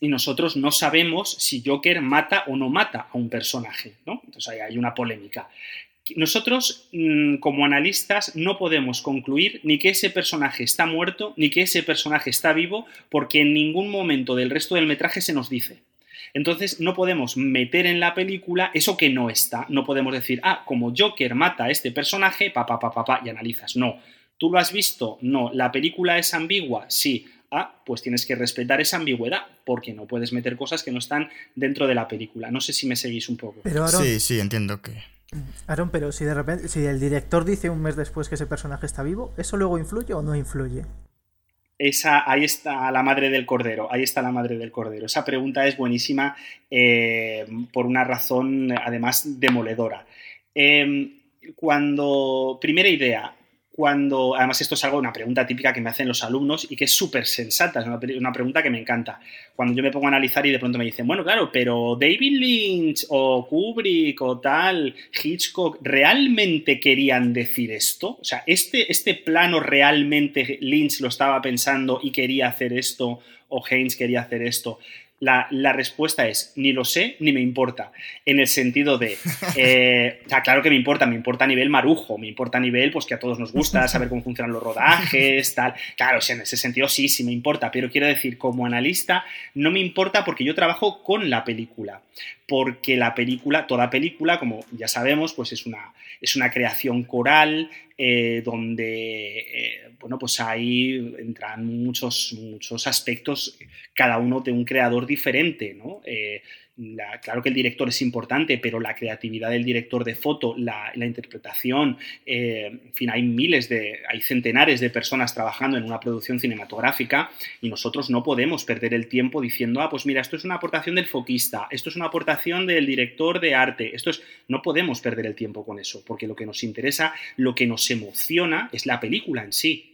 y 0.00 0.08
nosotros 0.08 0.56
no 0.56 0.72
sabemos 0.72 1.36
si 1.38 1.62
Joker 1.64 2.00
mata 2.00 2.44
o 2.46 2.56
no 2.56 2.70
mata 2.70 3.08
a 3.12 3.18
un 3.18 3.28
personaje, 3.28 3.94
¿no? 4.06 4.22
Entonces 4.24 4.48
ahí 4.48 4.60
hay 4.60 4.78
una 4.78 4.94
polémica. 4.94 5.48
Nosotros, 6.16 6.88
mm, 6.92 7.36
como 7.36 7.64
analistas, 7.64 8.34
no 8.34 8.58
podemos 8.58 9.02
concluir 9.02 9.60
ni 9.62 9.78
que 9.78 9.90
ese 9.90 10.10
personaje 10.10 10.64
está 10.64 10.86
muerto, 10.86 11.34
ni 11.36 11.50
que 11.50 11.62
ese 11.62 11.82
personaje 11.82 12.30
está 12.30 12.52
vivo, 12.54 12.86
porque 13.10 13.42
en 13.42 13.52
ningún 13.52 13.90
momento 13.90 14.34
del 14.34 14.50
resto 14.50 14.74
del 14.74 14.86
metraje 14.86 15.20
se 15.20 15.34
nos 15.34 15.50
dice. 15.50 15.82
Entonces 16.32 16.80
no 16.80 16.94
podemos 16.94 17.36
meter 17.36 17.86
en 17.86 18.00
la 18.00 18.14
película 18.14 18.70
eso 18.72 18.96
que 18.96 19.10
no 19.10 19.30
está. 19.30 19.66
No 19.68 19.84
podemos 19.84 20.12
decir, 20.12 20.40
ah, 20.42 20.62
como 20.64 20.92
Joker 20.96 21.34
mata 21.34 21.64
a 21.64 21.70
este 21.70 21.92
personaje, 21.92 22.50
pa, 22.50 22.66
pa, 22.66 22.78
pa, 22.78 22.90
pa, 22.90 23.04
pa 23.04 23.20
y 23.24 23.28
analizas. 23.28 23.76
No. 23.76 24.00
¿Tú 24.38 24.50
lo 24.50 24.58
has 24.58 24.72
visto? 24.72 25.18
No. 25.20 25.50
¿La 25.52 25.70
película 25.70 26.18
es 26.18 26.32
ambigua? 26.32 26.86
Sí 26.88 27.26
ah, 27.50 27.82
pues 27.84 28.02
tienes 28.02 28.26
que 28.26 28.34
respetar 28.34 28.80
esa 28.80 28.96
ambigüedad, 28.96 29.42
porque 29.64 29.92
no 29.92 30.06
puedes 30.06 30.32
meter 30.32 30.56
cosas 30.56 30.82
que 30.82 30.92
no 30.92 30.98
están 30.98 31.28
dentro 31.54 31.86
de 31.86 31.94
la 31.94 32.08
película. 32.08 32.50
No 32.50 32.60
sé 32.60 32.72
si 32.72 32.86
me 32.86 32.96
seguís 32.96 33.28
un 33.28 33.36
poco. 33.36 33.62
sí, 33.88 34.20
sí, 34.20 34.40
entiendo 34.40 34.80
que. 34.80 34.92
Aaron, 35.66 35.90
pero 35.90 36.10
si 36.10 36.24
de 36.24 36.34
repente, 36.34 36.68
si 36.68 36.84
el 36.84 36.98
director 36.98 37.44
dice 37.44 37.70
un 37.70 37.80
mes 37.80 37.94
después 37.94 38.28
que 38.28 38.34
ese 38.34 38.46
personaje 38.46 38.86
está 38.86 39.02
vivo, 39.02 39.32
¿eso 39.36 39.56
luego 39.56 39.78
influye 39.78 40.12
o 40.12 40.22
no 40.22 40.34
influye? 40.34 40.82
Esa, 41.78 42.30
ahí 42.30 42.44
está 42.44 42.90
la 42.90 43.02
madre 43.02 43.30
del 43.30 43.46
cordero, 43.46 43.90
ahí 43.90 44.02
está 44.02 44.22
la 44.22 44.32
madre 44.32 44.58
del 44.58 44.72
cordero. 44.72 45.06
Esa 45.06 45.24
pregunta 45.24 45.66
es 45.66 45.76
buenísima 45.76 46.36
eh, 46.70 47.46
por 47.72 47.86
una 47.86 48.04
razón 48.04 48.72
además 48.72 49.40
demoledora. 49.40 50.04
Eh, 50.54 51.20
cuando, 51.56 52.58
primera 52.60 52.88
idea, 52.88 53.34
cuando, 53.80 54.36
además 54.36 54.60
esto 54.60 54.74
es 54.74 54.84
algo, 54.84 54.98
una 54.98 55.10
pregunta 55.10 55.46
típica 55.46 55.72
que 55.72 55.80
me 55.80 55.88
hacen 55.88 56.06
los 56.06 56.22
alumnos 56.22 56.70
y 56.70 56.76
que 56.76 56.84
es 56.84 56.94
súper 56.94 57.24
sensata, 57.24 57.80
es 57.80 57.86
una, 58.18 58.30
pregunta 58.30 58.62
que 58.62 58.68
me 58.68 58.78
encanta. 58.78 59.18
Cuando 59.56 59.74
yo 59.74 59.82
me 59.82 59.90
pongo 59.90 60.04
a 60.04 60.08
analizar 60.08 60.44
y 60.44 60.50
de 60.50 60.58
pronto 60.58 60.76
me 60.76 60.84
dicen, 60.84 61.06
bueno, 61.06 61.24
claro, 61.24 61.50
pero 61.50 61.96
David 61.98 62.38
Lynch 62.38 63.06
o 63.08 63.46
Kubrick 63.48 64.20
o 64.20 64.38
tal, 64.38 64.94
Hitchcock, 65.24 65.78
¿realmente 65.80 66.78
querían 66.78 67.32
decir 67.32 67.72
esto? 67.72 68.18
O 68.20 68.24
sea, 68.24 68.44
¿este, 68.46 68.92
este 68.92 69.14
plano 69.14 69.60
realmente 69.60 70.58
Lynch 70.60 71.00
lo 71.00 71.08
estaba 71.08 71.40
pensando 71.40 72.00
y 72.02 72.10
quería 72.10 72.48
hacer 72.48 72.74
esto? 72.74 73.20
o 73.50 73.62
Haynes 73.68 73.96
quería 73.96 74.22
hacer 74.22 74.42
esto. 74.42 74.78
La, 75.20 75.72
respuesta 75.74 76.26
es 76.26 76.54
ni 76.56 76.72
lo 76.72 76.84
sé 76.84 77.16
ni 77.20 77.32
me 77.32 77.40
importa. 77.40 77.92
En 78.24 78.40
el 78.40 78.46
sentido 78.46 78.96
de, 78.96 79.18
eh, 79.54 80.22
o 80.26 80.28
sea, 80.28 80.42
claro 80.42 80.62
que 80.62 80.70
me 80.70 80.76
importa, 80.76 81.06
me 81.06 81.14
importa 81.14 81.44
a 81.44 81.48
nivel 81.48 81.68
marujo, 81.68 82.16
me 82.16 82.26
importa 82.26 82.56
a 82.56 82.60
nivel 82.60 82.90
pues 82.90 83.04
que 83.04 83.14
a 83.14 83.18
todos 83.18 83.38
nos 83.38 83.52
gusta 83.52 83.86
saber 83.86 84.08
cómo 84.08 84.22
funcionan 84.22 84.52
los 84.52 84.62
rodajes, 84.62 85.54
tal. 85.54 85.74
Claro, 85.96 86.20
en 86.26 86.40
ese 86.40 86.56
sentido 86.56 86.88
sí, 86.88 87.08
sí 87.08 87.22
me 87.22 87.32
importa, 87.32 87.70
pero 87.70 87.90
quiero 87.90 88.06
decir, 88.06 88.38
como 88.38 88.64
analista, 88.64 89.24
no 89.54 89.70
me 89.70 89.80
importa 89.80 90.24
porque 90.24 90.44
yo 90.44 90.54
trabajo 90.54 91.02
con 91.02 91.28
la 91.28 91.44
película. 91.44 92.00
Porque 92.48 92.96
la 92.96 93.14
película, 93.14 93.66
toda 93.66 93.90
película, 93.90 94.38
como 94.38 94.64
ya 94.72 94.88
sabemos, 94.88 95.34
pues 95.34 95.52
es 95.52 95.66
una, 95.66 95.92
es 96.20 96.36
una 96.36 96.50
creación 96.50 97.04
coral 97.04 97.70
eh, 97.96 98.42
donde, 98.44 99.38
eh, 99.38 99.90
bueno, 99.98 100.18
pues 100.18 100.40
ahí 100.40 101.14
entran 101.18 101.66
muchos, 101.66 102.32
muchos 102.32 102.86
aspectos, 102.86 103.58
cada 103.94 104.18
uno 104.18 104.40
de 104.40 104.52
un 104.52 104.64
creador 104.64 105.06
diferente, 105.06 105.74
¿no? 105.74 106.00
Eh, 106.04 106.42
claro 107.22 107.42
que 107.42 107.48
el 107.48 107.54
director 107.54 107.88
es 107.88 108.00
importante, 108.02 108.58
pero 108.58 108.80
la 108.80 108.94
creatividad 108.94 109.50
del 109.50 109.64
director 109.64 110.04
de 110.04 110.14
foto, 110.14 110.54
la, 110.56 110.92
interpretación, 110.94 111.98
eh, 112.24 112.66
en 112.66 112.92
fin, 112.94 113.10
hay 113.10 113.22
miles 113.22 113.68
de, 113.68 114.00
hay 114.08 114.20
centenares 114.22 114.80
de 114.80 114.90
personas 114.90 115.34
trabajando 115.34 115.76
en 115.76 115.84
una 115.84 116.00
producción 116.00 116.40
cinematográfica 116.40 117.30
y 117.60 117.68
nosotros 117.68 118.10
no 118.10 118.22
podemos 118.22 118.64
perder 118.64 118.94
el 118.94 119.08
tiempo 119.08 119.40
diciendo, 119.40 119.80
ah, 119.80 119.90
pues 119.90 120.06
mira, 120.06 120.20
esto 120.20 120.36
es 120.36 120.44
una 120.44 120.54
aportación 120.56 120.94
del 120.94 121.06
foquista, 121.06 121.68
esto 121.70 121.90
es 121.90 121.96
una 121.96 122.06
aportación 122.06 122.66
del 122.66 122.86
director 122.86 123.40
de 123.40 123.54
arte, 123.54 123.94
esto 123.94 124.10
es, 124.10 124.22
no 124.48 124.62
podemos 124.62 125.00
perder 125.00 125.26
el 125.26 125.34
tiempo 125.34 125.64
con 125.64 125.78
eso, 125.78 126.02
porque 126.06 126.26
lo 126.26 126.36
que 126.36 126.46
nos 126.46 126.62
interesa, 126.62 127.14
lo 127.36 127.54
que 127.54 127.66
nos 127.66 127.90
emociona 127.90 128.70
es 128.72 128.86
la 128.86 129.00
película 129.00 129.42
en 129.42 129.52
sí. 129.52 129.89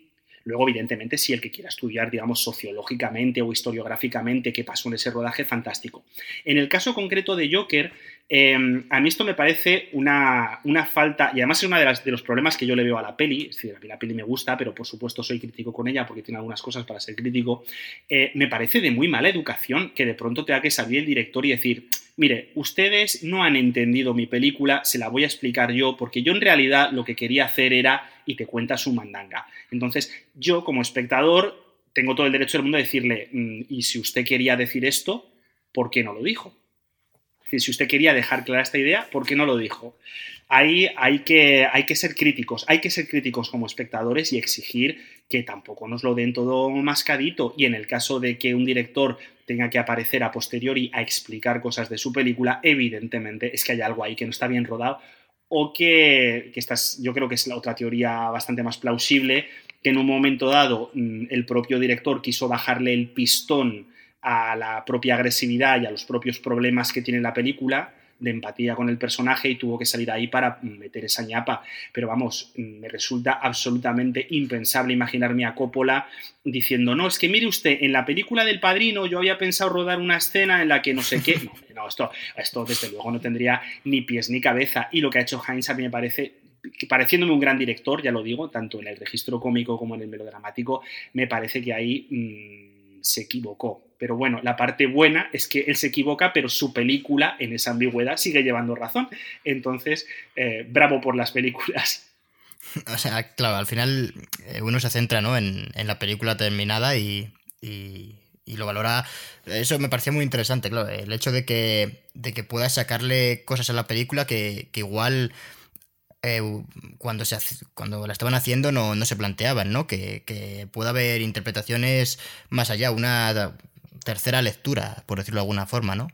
Luego, 0.47 0.69
evidentemente, 0.69 1.19
si 1.19 1.33
el 1.33 1.41
que 1.41 1.51
quiera 1.51 1.69
estudiar, 1.69 2.09
digamos, 2.09 2.41
sociológicamente 2.41 3.43
o 3.43 3.53
historiográficamente 3.53 4.53
qué 4.53 4.63
pasó 4.63 4.89
en 4.89 4.95
ese 4.95 5.11
rodaje, 5.11 5.45
fantástico. 5.45 6.05
En 6.45 6.57
el 6.57 6.69
caso 6.69 6.95
concreto 6.95 7.35
de 7.35 7.53
Joker, 7.53 7.91
em, 8.29 8.85
a 8.89 9.01
mí 9.01 9.09
esto 9.09 9.25
me 9.25 9.35
parece 9.35 9.89
una, 9.93 10.61
falta, 10.89 11.33
y 11.35 11.41
además 11.41 11.59
es 11.59 11.65
uno 11.65 11.77
de, 11.77 11.85
de, 11.85 12.11
los 12.13 12.23
problemas 12.23 12.57
que 12.57 12.65
yo 12.65 12.77
le 12.77 12.85
veo 12.85 12.97
a 12.97 13.03
la 13.03 13.17
peli, 13.17 13.49
es 13.51 13.57
decir, 13.57 13.75
a 13.75 13.81
mí 13.81 13.89
la 13.89 13.99
peli 13.99 14.15
me 14.15 14.23
gusta, 14.23 14.57
pero 14.57 14.73
por 14.73 14.87
supuesto 14.87 15.21
soy 15.25 15.41
crítico 15.41 15.73
con 15.73 15.89
ella 15.89 16.07
porque 16.07 16.23
tiene 16.23 16.39
algunas 16.39 16.63
cosas 16.63 16.85
para 16.85 17.01
ser 17.01 17.17
crítico, 17.17 17.65
eh, 18.09 18.31
me 18.35 18.47
parece 18.47 18.81
de 18.81 18.93
muy 18.93 19.09
mala 19.09 19.29
educación 19.29 19.91
que 19.97 20.07
de 20.07 20.15
pronto 20.15 20.45
tenga 20.45 20.63
que 20.63 20.71
salir 20.71 21.01
el 21.01 21.07
director 21.07 21.45
y 21.45 21.51
decir, 21.51 21.89
mire, 22.17 22.51
ustedes 22.55 23.23
no 23.23 23.45
han 23.45 23.57
entendido 23.57 24.15
mi 24.15 24.27
película, 24.27 24.85
se 24.85 24.99
la 24.99 25.09
voy 25.09 25.23
a 25.23 25.27
explicar 25.27 25.73
yo, 25.73 25.97
porque 25.97 26.23
yo 26.23 26.33
en 26.33 26.41
realidad 26.41 26.91
lo 26.93 27.05
que 27.05 27.17
quería 27.17 27.45
hacer 27.45 27.73
era 27.73 28.11
y 28.25 28.37
te 28.37 28.47
cuenta 28.47 28.77
su 28.77 28.93
mandanga. 28.93 29.47
Entonces, 29.71 30.13
yo 30.35 30.65
como 30.65 30.83
espectador 30.83 31.65
tengo 31.93 32.15
todo 32.15 32.27
el 32.27 32.33
derecho 32.33 32.59
del 32.59 32.65
mundo 32.65 32.79
de 32.79 32.85
decirle, 32.85 33.29
mm, 33.33 33.61
y 33.69 33.83
si 33.83 33.99
usted 33.99 34.25
quería 34.25 34.57
decir 34.57 34.85
esto, 34.85 35.31
¿por 35.73 35.91
qué 35.91 36.03
no 36.03 36.13
lo 36.13 36.23
dijo? 36.23 36.55
Si 37.51 37.71
usted 37.71 37.87
quería 37.87 38.13
dejar 38.13 38.45
clara 38.45 38.63
esta 38.63 38.79
idea, 38.79 39.09
¿por 39.11 39.25
qué 39.25 39.37
no 39.37 39.47
lo 39.47 39.57
dijo? 39.57 39.97
Ahí 40.49 40.89
hay 40.97 41.21
que, 41.21 41.67
hay 41.71 41.87
que 41.87 41.95
ser 41.95 42.15
críticos, 42.15 42.65
hay 42.69 42.81
que 42.81 42.91
ser 42.91 43.09
críticos 43.09 43.51
como 43.51 43.67
espectadores 43.67 44.33
y 44.33 44.39
exigir 44.39 45.01
que 45.29 45.43
tampoco 45.43 45.89
nos 45.89 46.03
lo 46.03 46.15
den 46.15 46.33
todo 46.33 46.71
mascadito. 46.71 47.55
Y 47.57 47.65
en 47.65 47.75
el 47.75 47.87
caso 47.87 48.21
de 48.21 48.39
que 48.39 48.55
un 48.55 48.65
director 48.65 49.19
tenga 49.45 49.71
que 49.71 49.79
aparecer 49.79 50.23
a 50.23 50.33
posteriori 50.33 50.91
a 50.93 51.03
explicar 51.03 51.61
cosas 51.61 51.89
de 51.89 51.99
su 51.99 52.12
película, 52.12 52.61
evidentemente 52.62 53.55
es 53.55 53.65
que 53.65 53.73
hay 53.73 53.81
algo 53.81 54.05
ahí 54.05 54.17
que 54.17 54.25
no 54.25 54.31
está 54.31 54.47
bien 54.49 54.65
rodado 54.65 54.99
o 55.49 55.73
que, 55.73 56.51
que 56.53 56.61
yo 57.01 57.15
creo 57.15 57.29
que 57.29 57.37
es 57.37 57.47
la 57.47 57.57
otra 57.57 57.75
teoría 57.75 58.31
bastante 58.31 58.62
más 58.62 58.79
plausible, 58.79 59.47
que 59.83 59.91
en 59.91 59.99
un 59.99 60.07
momento 60.07 60.49
dado 60.49 60.91
mm, 60.95 61.27
el 61.31 61.47
propio 61.47 61.79
director 61.79 62.21
quiso 62.21 62.49
bajarle 62.49 62.93
el 62.93 63.11
pistón 63.11 63.87
a 64.23 64.57
la 64.57 64.85
propia 64.85 65.15
agresividad 65.15 65.81
y 65.81 65.87
a 65.87 65.91
los 65.91 66.05
propios 66.05 66.41
problemas 66.41 66.93
que 66.93 67.03
tiene 67.03 67.21
la 67.21 67.33
película, 67.33 67.95
de 68.19 68.31
empatía 68.31 68.75
con 68.75 68.89
el 68.89 68.99
personaje 68.99 69.49
y 69.49 69.57
tuvo 69.57 69.79
que 69.79 69.85
salir 69.85 70.11
ahí 70.11 70.29
para 70.29 70.59
meter 70.63 71.05
esa 71.05 71.23
ñapa. 71.23 71.63
Pero 71.93 72.09
vamos, 72.09 72.53
me 72.57 72.89
resulta 72.89 73.33
absolutamente 73.33 74.27
impensable 74.31 74.95
imaginarme 74.95 75.45
a 75.45 75.55
Coppola 75.55 76.09
diciendo, 76.45 76.95
no, 76.95 77.09
es 77.09 77.19
que 77.19 77.29
mire 77.29 77.47
usted, 77.47 77.79
en 77.81 77.93
la 77.93 78.05
película 78.05 78.45
del 78.45 78.61
padrino 78.61 79.07
yo 79.07 79.19
había 79.19 79.39
pensado 79.39 79.71
rodar 79.71 80.01
una 80.01 80.17
escena 80.17 80.63
en 80.63 80.69
la 80.69 80.83
que 80.83 80.95
no 80.95 81.03
sé 81.03 81.23
qué. 81.23 81.41
No, 81.45 81.53
no 81.83 81.89
esto, 81.89 82.11
esto 82.37 82.65
desde 82.65 82.91
luego 82.91 83.11
no 83.11 83.21
tendría 83.21 83.61
ni 83.85 84.01
pies 84.01 84.31
ni 84.31 84.41
cabeza. 84.41 84.89
Y 84.93 85.01
lo 85.01 85.11
que 85.11 85.19
ha 85.19 85.23
hecho 85.23 85.43
Heinz 85.47 85.69
a 85.69 85.75
mí 85.75 85.83
me 85.83 85.91
parece 85.91 86.47
pareciéndome 86.89 87.33
un 87.33 87.41
gran 87.41 87.59
director, 87.59 88.03
ya 88.03 88.11
lo 88.11 88.23
digo, 88.23 88.51
tanto 88.51 88.81
en 88.81 88.89
el 88.89 88.97
registro 88.97 89.39
cómico 89.41 89.79
como 89.79 89.95
en 89.95 90.03
el 90.03 90.09
melodramático, 90.09 90.83
me 91.13 91.27
parece 91.27 91.63
que 91.63 91.73
ahí 91.73 92.07
mm, 92.11 93.03
se 93.03 93.23
equivocó. 93.23 93.86
Pero 93.99 94.17
bueno, 94.17 94.41
la 94.43 94.57
parte 94.57 94.87
buena 94.87 95.31
es 95.33 95.47
que 95.47 95.61
él 95.61 95.77
se 95.77 95.89
equivoca, 95.89 96.33
pero 96.33 96.49
su 96.49 96.73
película 96.73 97.37
en 97.39 97.53
esa 97.53 97.71
ambigüedad 97.71 98.17
sigue 98.17 98.43
llevando 98.43 98.75
razón. 98.75 99.09
Entonces, 99.45 100.07
eh, 100.35 100.67
bravo 100.69 101.01
por 101.01 101.17
las 101.17 101.33
películas. 101.33 102.03
O 102.93 102.99
sea, 102.99 103.35
claro, 103.35 103.57
al 103.57 103.67
final 103.67 104.13
eh, 104.45 104.61
uno 104.61 104.81
se 104.81 104.91
centra 104.91 105.23
¿no? 105.23 105.37
en, 105.37 105.71
la 105.73 105.99
película 105.99 106.37
terminada 106.37 106.97
y, 106.97 107.33
lo 108.45 108.67
valora. 108.67 109.07
Eso 109.47 109.79
me 109.79 109.89
parecía 109.89 110.13
muy 110.13 110.25
interesante, 110.25 110.69
claro. 110.69 110.89
El 110.89 111.13
hecho 111.13 111.33
de 111.33 111.45
que, 111.45 112.03
de 112.15 112.35
que 112.35 112.45
puedas 112.45 112.75
sacarle 112.75 113.45
cosas 113.45 113.71
a 113.71 113.73
la 113.73 113.87
película 113.87 114.27
que, 114.27 114.69
que 114.73 114.81
igual 114.81 115.33
eh, 116.23 116.43
cuando, 116.99 117.25
se 117.25 117.39
cuando 117.75 118.07
la 118.07 118.13
estaban 118.13 118.35
haciendo 118.35 118.73
no, 118.73 119.05
se 119.05 119.17
planteaban, 119.17 119.73
¿no? 119.73 119.87
Que, 119.87 120.25
que 120.27 120.67
pueda 120.71 120.91
haber 120.91 121.21
interpretaciones 121.21 122.19
más 122.49 122.71
allá, 122.71 122.91
una 122.91 123.57
tercera 124.05 124.43
lectura, 124.43 125.05
por 125.07 125.19
decirlo 125.19 125.41
de 125.41 125.43
alguna 125.43 125.67
forma, 125.67 125.95
¿no? 125.95 126.09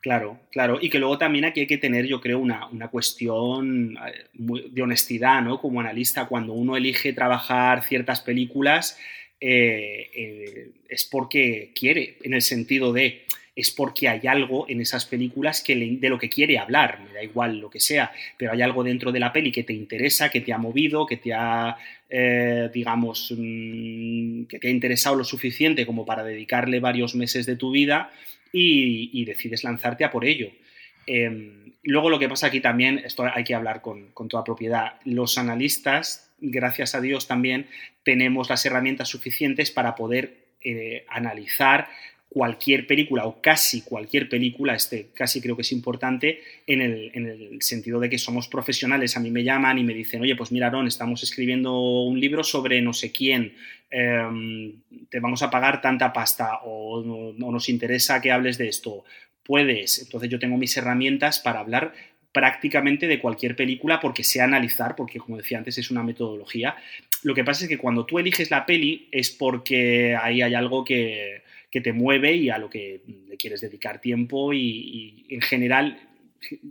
Claro, 0.00 0.40
claro. 0.50 0.78
Y 0.80 0.90
que 0.90 0.98
luego 0.98 1.18
también 1.18 1.44
aquí 1.44 1.60
hay 1.60 1.66
que 1.66 1.78
tener, 1.78 2.06
yo 2.06 2.20
creo, 2.20 2.38
una, 2.38 2.88
cuestión 2.90 3.96
eh, 4.06 4.28
de 4.32 4.82
honestidad, 4.82 5.42
¿no? 5.42 5.60
Como 5.60 5.80
analista, 5.80 6.26
cuando 6.26 6.52
uno 6.52 6.76
elige 6.76 7.12
trabajar 7.12 7.82
ciertas 7.84 8.20
películas, 8.20 8.98
eh, 9.40 10.70
es 10.88 11.04
porque 11.04 11.72
quiere, 11.74 12.18
en 12.22 12.34
el 12.34 12.42
sentido 12.42 12.92
de 12.92 13.24
es 13.56 13.70
porque 13.70 14.08
hay 14.08 14.26
algo 14.26 14.66
en 14.68 14.80
esas 14.80 15.06
películas 15.06 15.62
que 15.62 15.76
de 15.76 16.08
lo 16.08 16.18
que 16.18 16.28
quiere 16.28 16.58
hablar, 16.58 17.00
me 17.00 17.12
da 17.12 17.22
igual 17.22 17.58
lo 17.58 17.70
que 17.70 17.78
sea, 17.78 18.12
pero 18.36 18.52
hay 18.52 18.62
algo 18.62 18.82
dentro 18.82 19.12
de 19.12 19.20
la 19.20 19.32
peli 19.32 19.52
que 19.52 19.62
te 19.62 19.72
interesa, 19.72 20.28
que 20.28 20.40
te 20.40 20.52
ha 20.52 20.58
movido, 20.58 21.06
que 21.06 21.18
te 21.18 21.32
ha, 21.32 21.76
eh, 22.10 22.68
digamos, 22.74 23.32
mm, 23.36 24.44
que 24.44 24.58
te 24.58 24.68
ha 24.68 24.70
interesado 24.70 25.14
lo 25.14 25.24
suficiente 25.24 25.86
como 25.86 26.04
para 26.04 26.24
dedicarle 26.24 26.80
varios 26.80 27.14
meses 27.14 27.46
de 27.46 27.56
tu 27.56 27.70
vida 27.70 28.10
y, 28.52 29.24
decides 29.24 29.64
lanzarte 29.64 30.04
a 30.04 30.10
por 30.10 30.24
ello. 30.24 30.50
Em, 31.06 31.72
luego 31.82 32.10
lo 32.10 32.18
que 32.18 32.28
pasa 32.28 32.48
aquí 32.48 32.60
también, 32.60 32.98
esto 33.04 33.24
hay 33.32 33.44
que 33.44 33.54
hablar 33.54 33.82
con, 33.82 34.12
toda 34.28 34.44
propiedad, 34.44 34.94
los 35.04 35.38
analistas, 35.38 36.32
gracias 36.40 36.94
a 36.94 37.00
Dios 37.00 37.28
también, 37.28 37.66
tenemos 38.02 38.50
las 38.50 38.66
herramientas 38.66 39.08
suficientes 39.08 39.70
para 39.70 39.94
poder 39.94 40.44
eh, 40.60 41.04
analizar 41.08 41.88
cualquier 42.34 42.84
película 42.88 43.26
o 43.26 43.40
casi 43.40 43.82
cualquier 43.82 44.28
película, 44.28 44.74
este 44.74 45.10
casi 45.14 45.40
creo 45.40 45.54
que 45.54 45.62
es 45.62 45.70
importante 45.70 46.40
en 46.66 46.82
el, 46.82 47.62
sentido 47.62 48.00
de 48.00 48.10
que 48.10 48.18
somos 48.18 48.48
profesionales, 48.48 49.16
a 49.16 49.20
mí 49.20 49.30
me 49.30 49.44
llaman 49.44 49.78
y 49.78 49.84
me 49.84 49.94
dicen, 49.94 50.20
oye, 50.20 50.34
pues 50.34 50.50
mira, 50.50 50.66
Aaron, 50.66 50.88
estamos 50.88 51.22
escribiendo 51.22 51.78
un 52.02 52.18
libro 52.18 52.42
sobre 52.42 52.82
no 52.82 52.92
sé 52.92 53.12
quién, 53.12 53.54
em, 53.88 54.72
te 55.08 55.20
vamos 55.20 55.44
a 55.44 55.50
pagar 55.50 55.80
tanta 55.80 56.12
pasta 56.12 56.58
o, 56.64 57.04
nos 57.36 57.68
interesa 57.68 58.20
que 58.20 58.32
hables 58.32 58.58
de 58.58 58.66
esto, 58.66 59.04
puedes, 59.44 60.02
entonces 60.02 60.28
yo 60.28 60.40
tengo 60.40 60.56
mis 60.56 60.76
herramientas 60.76 61.38
para 61.38 61.60
hablar 61.60 61.94
prácticamente 62.32 63.06
de 63.06 63.20
cualquier 63.20 63.54
película 63.54 64.00
porque 64.00 64.24
sé 64.24 64.40
analizar, 64.40 64.96
porque 64.96 65.20
como 65.20 65.36
decía 65.36 65.58
antes 65.58 65.78
es 65.78 65.92
una 65.92 66.02
metodología. 66.02 66.74
Lo 67.22 67.32
que 67.32 67.44
pasa 67.44 67.62
es 67.62 67.68
que 67.68 67.78
cuando 67.78 68.04
tú 68.06 68.18
eliges 68.18 68.50
la 68.50 68.66
peli 68.66 69.08
es 69.12 69.30
porque 69.30 70.16
ahí 70.20 70.42
hay 70.42 70.54
algo 70.54 70.84
que, 70.84 71.43
que 71.74 71.80
te 71.80 71.92
mueve 71.92 72.36
y 72.36 72.50
a 72.50 72.58
lo 72.58 72.70
que 72.70 73.02
le 73.28 73.36
quieres 73.36 73.60
dedicar 73.60 74.00
tiempo 74.00 74.52
y, 74.54 75.26
en 75.28 75.42
general 75.42 76.08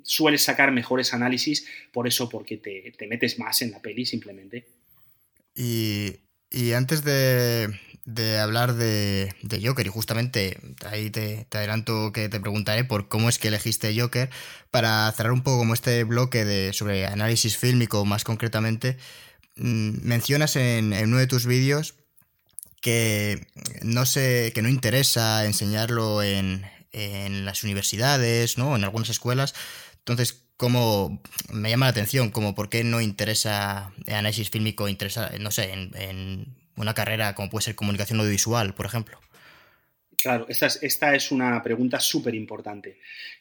sueles 0.04 0.44
sacar 0.44 0.72
mejores 0.72 1.14
análisis 1.14 1.68
por 1.92 2.08
eso, 2.08 2.30
porque 2.30 2.56
te, 2.56 3.08
metes 3.08 3.38
más 3.38 3.62
en 3.62 3.72
la 3.72 3.82
peli 3.82 4.06
simplemente. 4.06 4.66
Y, 5.56 6.22
antes 6.74 7.04
de, 7.04 7.68
hablar 8.40 8.76
de, 8.76 9.34
Joker, 9.62 9.86
y 9.86 9.90
justamente 9.90 10.56
ahí 10.86 11.10
te, 11.10 11.48
adelanto 11.52 12.14
que 12.14 12.30
te 12.30 12.40
preguntaré 12.40 12.86
por 12.86 13.10
cómo 13.10 13.28
es 13.28 13.40
que 13.40 13.50
elegiste 13.50 14.00
Joker, 14.00 14.30
para 14.72 15.12
cerrar 15.12 15.34
un 15.34 15.44
poco 15.44 15.58
como 15.58 15.74
este 15.74 16.06
bloque 16.06 16.46
de, 16.46 16.72
sobre 16.72 17.08
análisis 17.08 17.58
fílmico 17.58 18.06
más 18.06 18.24
concretamente, 18.24 18.96
mm, 19.58 20.08
mencionas 20.08 20.56
en, 20.56 20.94
en 20.94 21.10
uno 21.10 21.18
de 21.18 21.28
tus 21.28 21.46
vídeos 21.46 21.96
que 22.84 23.40
no 23.82 24.06
sé, 24.06 24.52
que 24.54 24.62
no 24.62 24.68
interesa 24.68 25.46
enseñarlo 25.46 26.22
en, 26.22 26.66
las 27.46 27.64
universidades, 27.64 28.60
¿no? 28.60 28.76
En 28.76 28.84
algunas 28.84 29.10
escuelas. 29.10 29.56
Entonces, 30.00 30.46
como 30.58 31.24
me 31.52 31.72
llama 31.72 31.88
la 31.88 31.92
atención, 31.92 32.30
como 32.30 32.54
por 32.54 32.70
qué 32.70 32.84
no 32.84 33.02
interesa 33.02 33.92
análisis 34.06 34.52
fílmico, 34.52 34.88
interesa, 34.88 35.32
no 35.40 35.50
sé, 35.50 35.72
en, 35.72 36.46
una 36.76 36.94
carrera 36.94 37.34
como 37.34 37.50
puede 37.50 37.64
ser 37.64 37.76
comunicación 37.76 38.20
audiovisual, 38.20 38.76
por 38.76 38.86
ejemplo. 38.86 39.20
Claro, 40.18 40.46
esta 40.50 40.68
es, 40.68 40.80
esta 40.84 41.16
es 41.16 41.32
una 41.32 41.64
pregunta 41.64 42.00
súper 42.00 42.36
importante. 42.36 43.00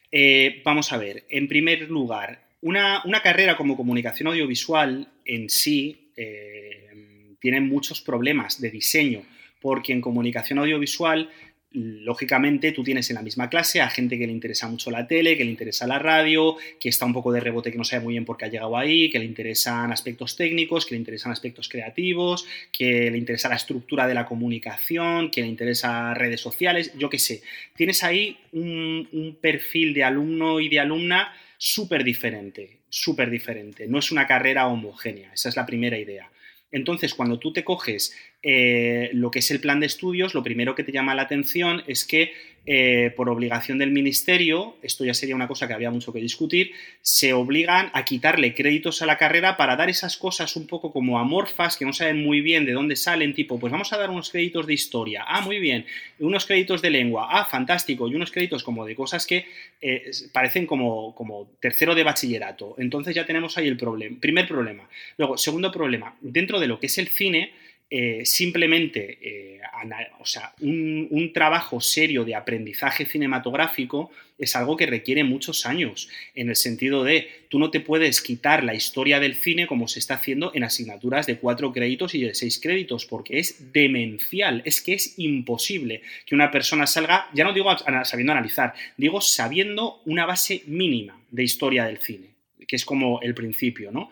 Eh, 0.09 0.61
vamos 0.63 0.91
a 0.93 0.97
ver, 0.97 1.25
en 1.29 1.47
primer 1.47 1.89
lugar, 1.89 2.47
una, 2.61 3.03
carrera 3.21 3.57
como 3.57 3.75
comunicación 3.75 4.29
audiovisual 4.29 5.11
en 5.25 5.49
sí 5.49 6.11
eh, 6.15 7.35
tiene 7.39 7.59
muchos 7.59 8.01
problemas 8.01 8.61
de 8.61 8.71
diseño 8.71 9.25
porque 9.63 9.93
en 9.93 10.01
comunicación 10.01 10.59
audiovisual, 10.59 11.29
lógicamente, 11.71 12.73
tú 12.73 12.83
tienes 12.83 13.09
en 13.09 13.15
la 13.15 13.21
misma 13.21 13.49
clase 13.49 13.79
a 13.79 13.89
gente 13.89 14.19
que 14.19 14.27
le 14.27 14.33
interesa 14.33 14.67
mucho 14.67 14.91
la 14.91 15.07
tele, 15.07 15.37
que 15.37 15.45
le 15.45 15.51
interesa 15.51 15.87
la 15.87 15.99
radio, 15.99 16.57
que 16.81 16.89
está 16.89 17.05
un 17.05 17.13
poco 17.13 17.31
de 17.31 17.39
rebote, 17.39 17.71
que 17.71 17.77
no 17.77 17.85
sabe 17.85 18.03
muy 18.03 18.13
bien 18.13 18.25
por 18.25 18.35
qué 18.35 18.43
ha 18.43 18.49
llegado 18.49 18.75
ahí, 18.75 19.09
que 19.09 19.19
le 19.19 19.25
interesan 19.25 19.93
aspectos 19.93 20.35
técnicos, 20.35 20.85
que 20.85 20.95
le 20.95 20.99
interesan 20.99 21.31
aspectos 21.31 21.69
creativos, 21.69 22.45
que 22.73 23.09
le 23.09 23.17
interesa 23.17 23.47
la 23.47 23.55
estructura 23.55 24.05
de 24.05 24.15
la 24.15 24.25
comunicación, 24.25 25.31
que 25.31 25.39
le 25.39 25.47
interesa 25.47 26.13
redes 26.13 26.41
sociales, 26.41 26.91
yo 26.97 27.09
qué 27.09 27.19
sé. 27.19 27.41
Tienes 27.73 28.03
ahí 28.03 28.37
un, 28.51 29.07
un 29.13 29.37
perfil 29.39 29.93
de 29.93 30.03
alumno 30.03 30.59
y 30.59 30.67
de 30.67 30.81
alumna 30.81 31.33
súper 31.57 32.03
diferente, 32.03 32.79
súper 32.89 33.29
diferente. 33.29 33.87
No 33.87 33.97
es 33.97 34.11
una 34.11 34.27
carrera 34.27 34.67
homogénea, 34.67 35.31
esa 35.33 35.47
es 35.47 35.55
la 35.55 35.65
primera 35.65 35.97
idea. 35.97 36.29
Entonces, 36.73 37.13
cuando 37.13 37.37
tú 37.37 37.53
te 37.53 37.63
coges 37.63 38.13
eh, 38.43 39.09
lo 39.13 39.31
que 39.31 39.39
es 39.39 39.49
el 39.51 39.61
plan 39.61 39.79
de 39.79 39.85
estudios, 39.85 40.33
lo 40.33 40.43
primero 40.43 40.75
que 40.75 40.83
te 40.83 40.91
llama 40.91 41.15
la 41.15 41.21
atención 41.23 41.81
es 41.87 42.05
que 42.05 42.33
eh, 42.65 43.11
por 43.17 43.27
obligación 43.27 43.77
del 43.77 43.91
ministerio, 43.91 44.77
esto 44.81 45.03
ya 45.03 45.13
sería 45.13 45.35
una 45.35 45.49
cosa 45.49 45.67
que 45.67 45.73
había 45.73 45.91
mucho 45.91 46.13
que 46.13 46.19
discutir, 46.19 46.71
se 47.01 47.33
obligan 47.33 47.89
a 47.91 48.05
quitarle 48.05 48.53
créditos 48.53 49.01
a 49.01 49.05
la 49.05 49.17
carrera 49.17 49.57
para 49.57 49.75
dar 49.75 49.89
esas 49.89 50.15
cosas 50.15 50.55
un 50.55 50.67
poco 50.67 50.93
como 50.93 51.19
amorfas 51.19 51.75
que 51.75 51.83
no 51.83 51.91
saben 51.91 52.23
muy 52.23 52.39
bien 52.39 52.65
de 52.65 52.71
dónde 52.71 52.95
salen, 52.95 53.33
tipo, 53.33 53.59
pues 53.59 53.71
vamos 53.71 53.91
a 53.91 53.97
dar 53.97 54.09
unos 54.09 54.29
créditos 54.29 54.65
de 54.65 54.73
historia, 54.73 55.25
ah, 55.27 55.41
muy 55.41 55.59
bien, 55.59 55.85
unos 56.19 56.45
créditos 56.45 56.81
de 56.81 56.89
lengua, 56.89 57.27
ah, 57.31 57.43
fantástico, 57.43 58.07
y 58.07 58.15
unos 58.15 58.31
créditos 58.31 58.63
como 58.63 58.85
de 58.85 58.95
cosas 58.95 59.27
que 59.27 59.45
eh, 59.81 60.11
parecen 60.31 60.65
como, 60.65 61.13
como 61.15 61.49
tercero 61.59 61.95
de 61.95 62.03
bachillerato. 62.03 62.75
Entonces 62.77 63.13
ya 63.13 63.25
tenemos 63.25 63.57
ahí 63.57 63.67
el 63.67 63.75
problema, 63.75 64.17
primer 64.21 64.47
problema. 64.47 64.87
Luego, 65.17 65.37
segundo 65.37 65.69
problema, 65.69 66.15
dentro 66.21 66.61
de 66.61 66.67
lo 66.67 66.79
que 66.79 66.87
es 66.87 66.97
el 66.97 67.09
cine, 67.09 67.51
eh, 67.95 68.25
simplemente 68.25 69.19
eh, 69.21 69.61
o 70.19 70.25
sea, 70.25 70.51
un, 70.61 71.31
trabajo 71.31 71.79
serio 71.79 72.25
de 72.25 72.33
aprendizaje 72.33 73.05
cinematográfico 73.05 74.09
es 74.39 74.55
algo 74.55 74.75
que 74.75 74.87
requiere 74.87 75.23
muchos 75.23 75.67
años, 75.67 76.09
en 76.33 76.49
el 76.49 76.55
sentido 76.55 77.03
de 77.03 77.29
tú 77.49 77.59
no 77.59 77.69
te 77.69 77.81
puedes 77.81 78.23
quitar 78.23 78.63
la 78.63 78.73
historia 78.73 79.19
del 79.19 79.35
cine 79.35 79.67
como 79.67 79.87
se 79.87 79.99
está 79.99 80.15
haciendo 80.15 80.51
en 80.55 80.63
asignaturas 80.63 81.27
de 81.27 81.37
cuatro 81.37 81.71
créditos 81.71 82.15
y 82.15 82.21
de 82.21 82.33
seis 82.33 82.59
créditos, 82.59 83.05
porque 83.05 83.37
es 83.37 83.71
demencial, 83.71 84.63
es 84.65 84.81
que 84.81 84.93
es 84.93 85.13
imposible 85.19 86.01
que 86.25 86.33
una 86.33 86.49
persona 86.49 86.87
salga, 86.87 87.29
ya 87.35 87.43
no 87.43 87.53
digo 87.53 87.69
sabiendo 88.05 88.33
analizar, 88.33 88.73
digo 88.97 89.21
sabiendo 89.21 90.01
una 90.05 90.25
base 90.25 90.63
mínima 90.65 91.21
de 91.29 91.43
historia 91.43 91.85
del 91.85 91.99
cine 91.99 92.33
que 92.65 92.77
es 92.77 92.85
como 92.85 93.21
el 93.21 93.33
principio, 93.33 93.91
¿no? 93.91 94.09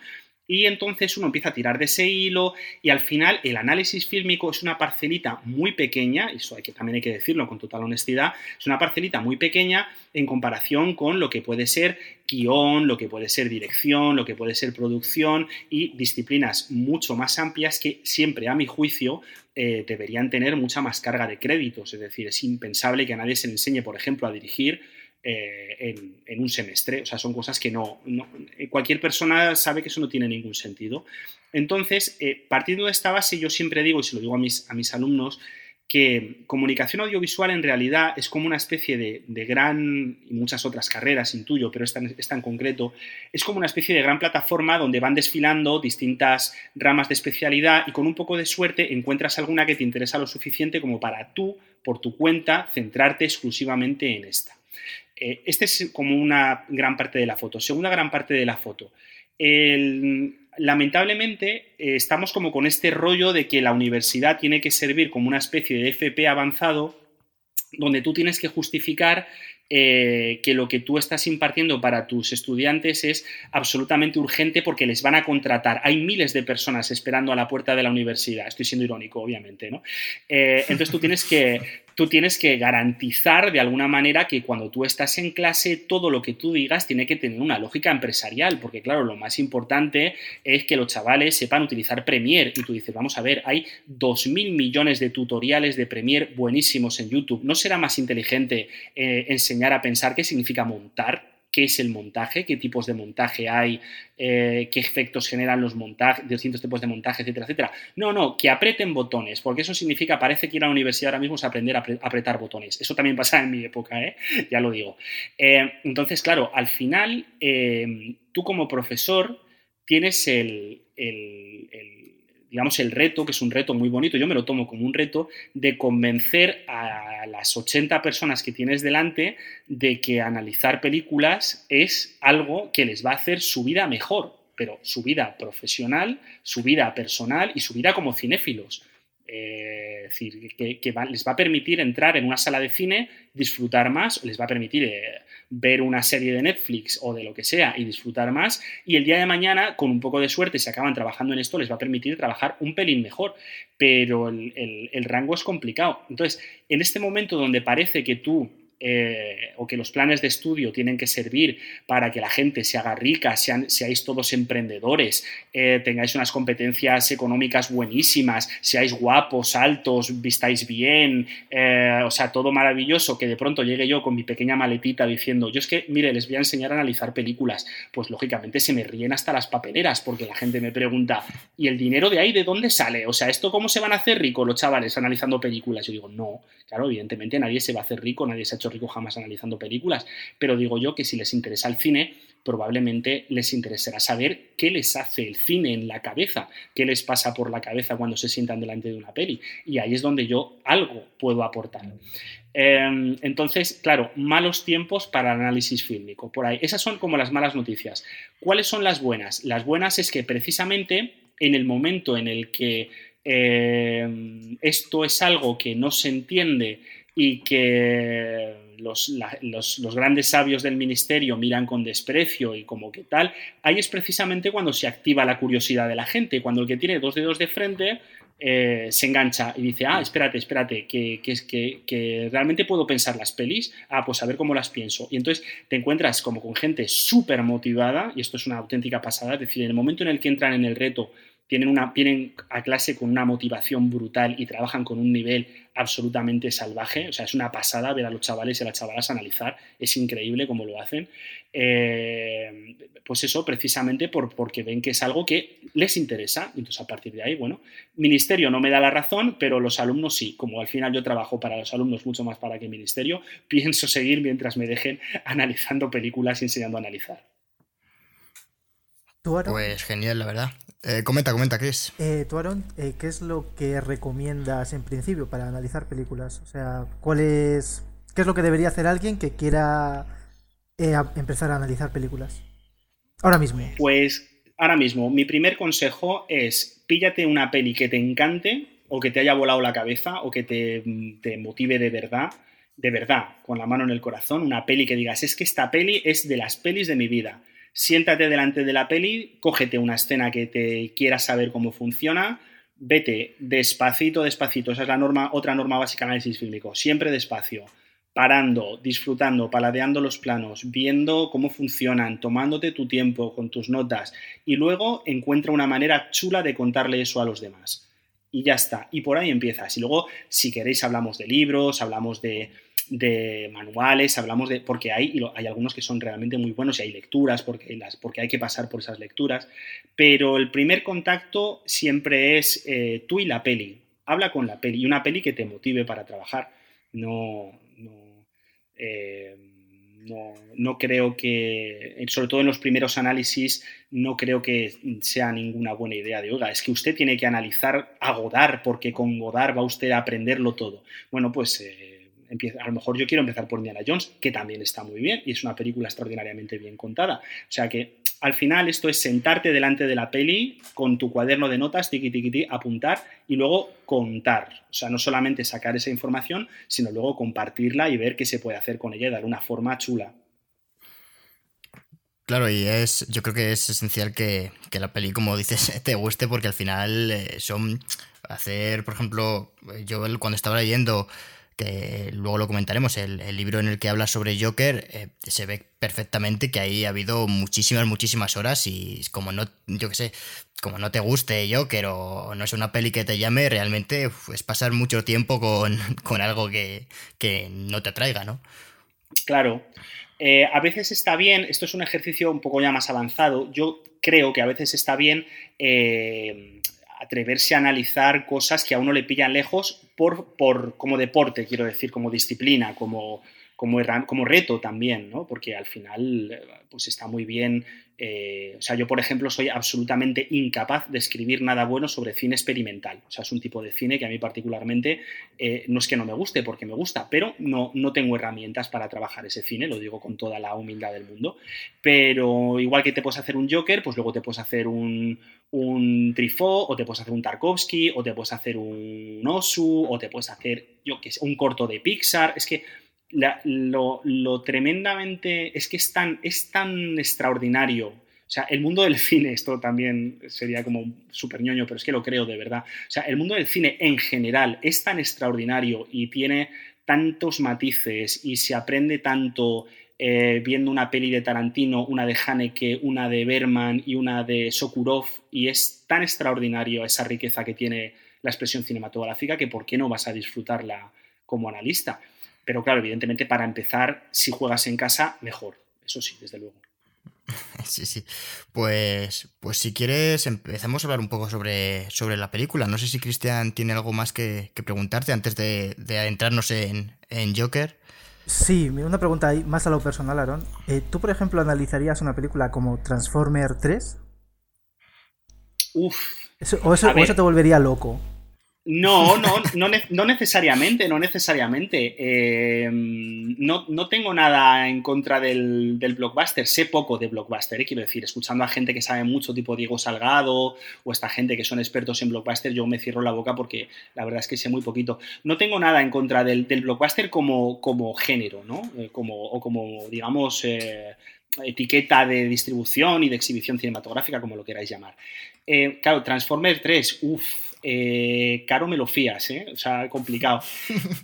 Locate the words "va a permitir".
141.26-141.80, 144.38-144.84, 151.70-152.18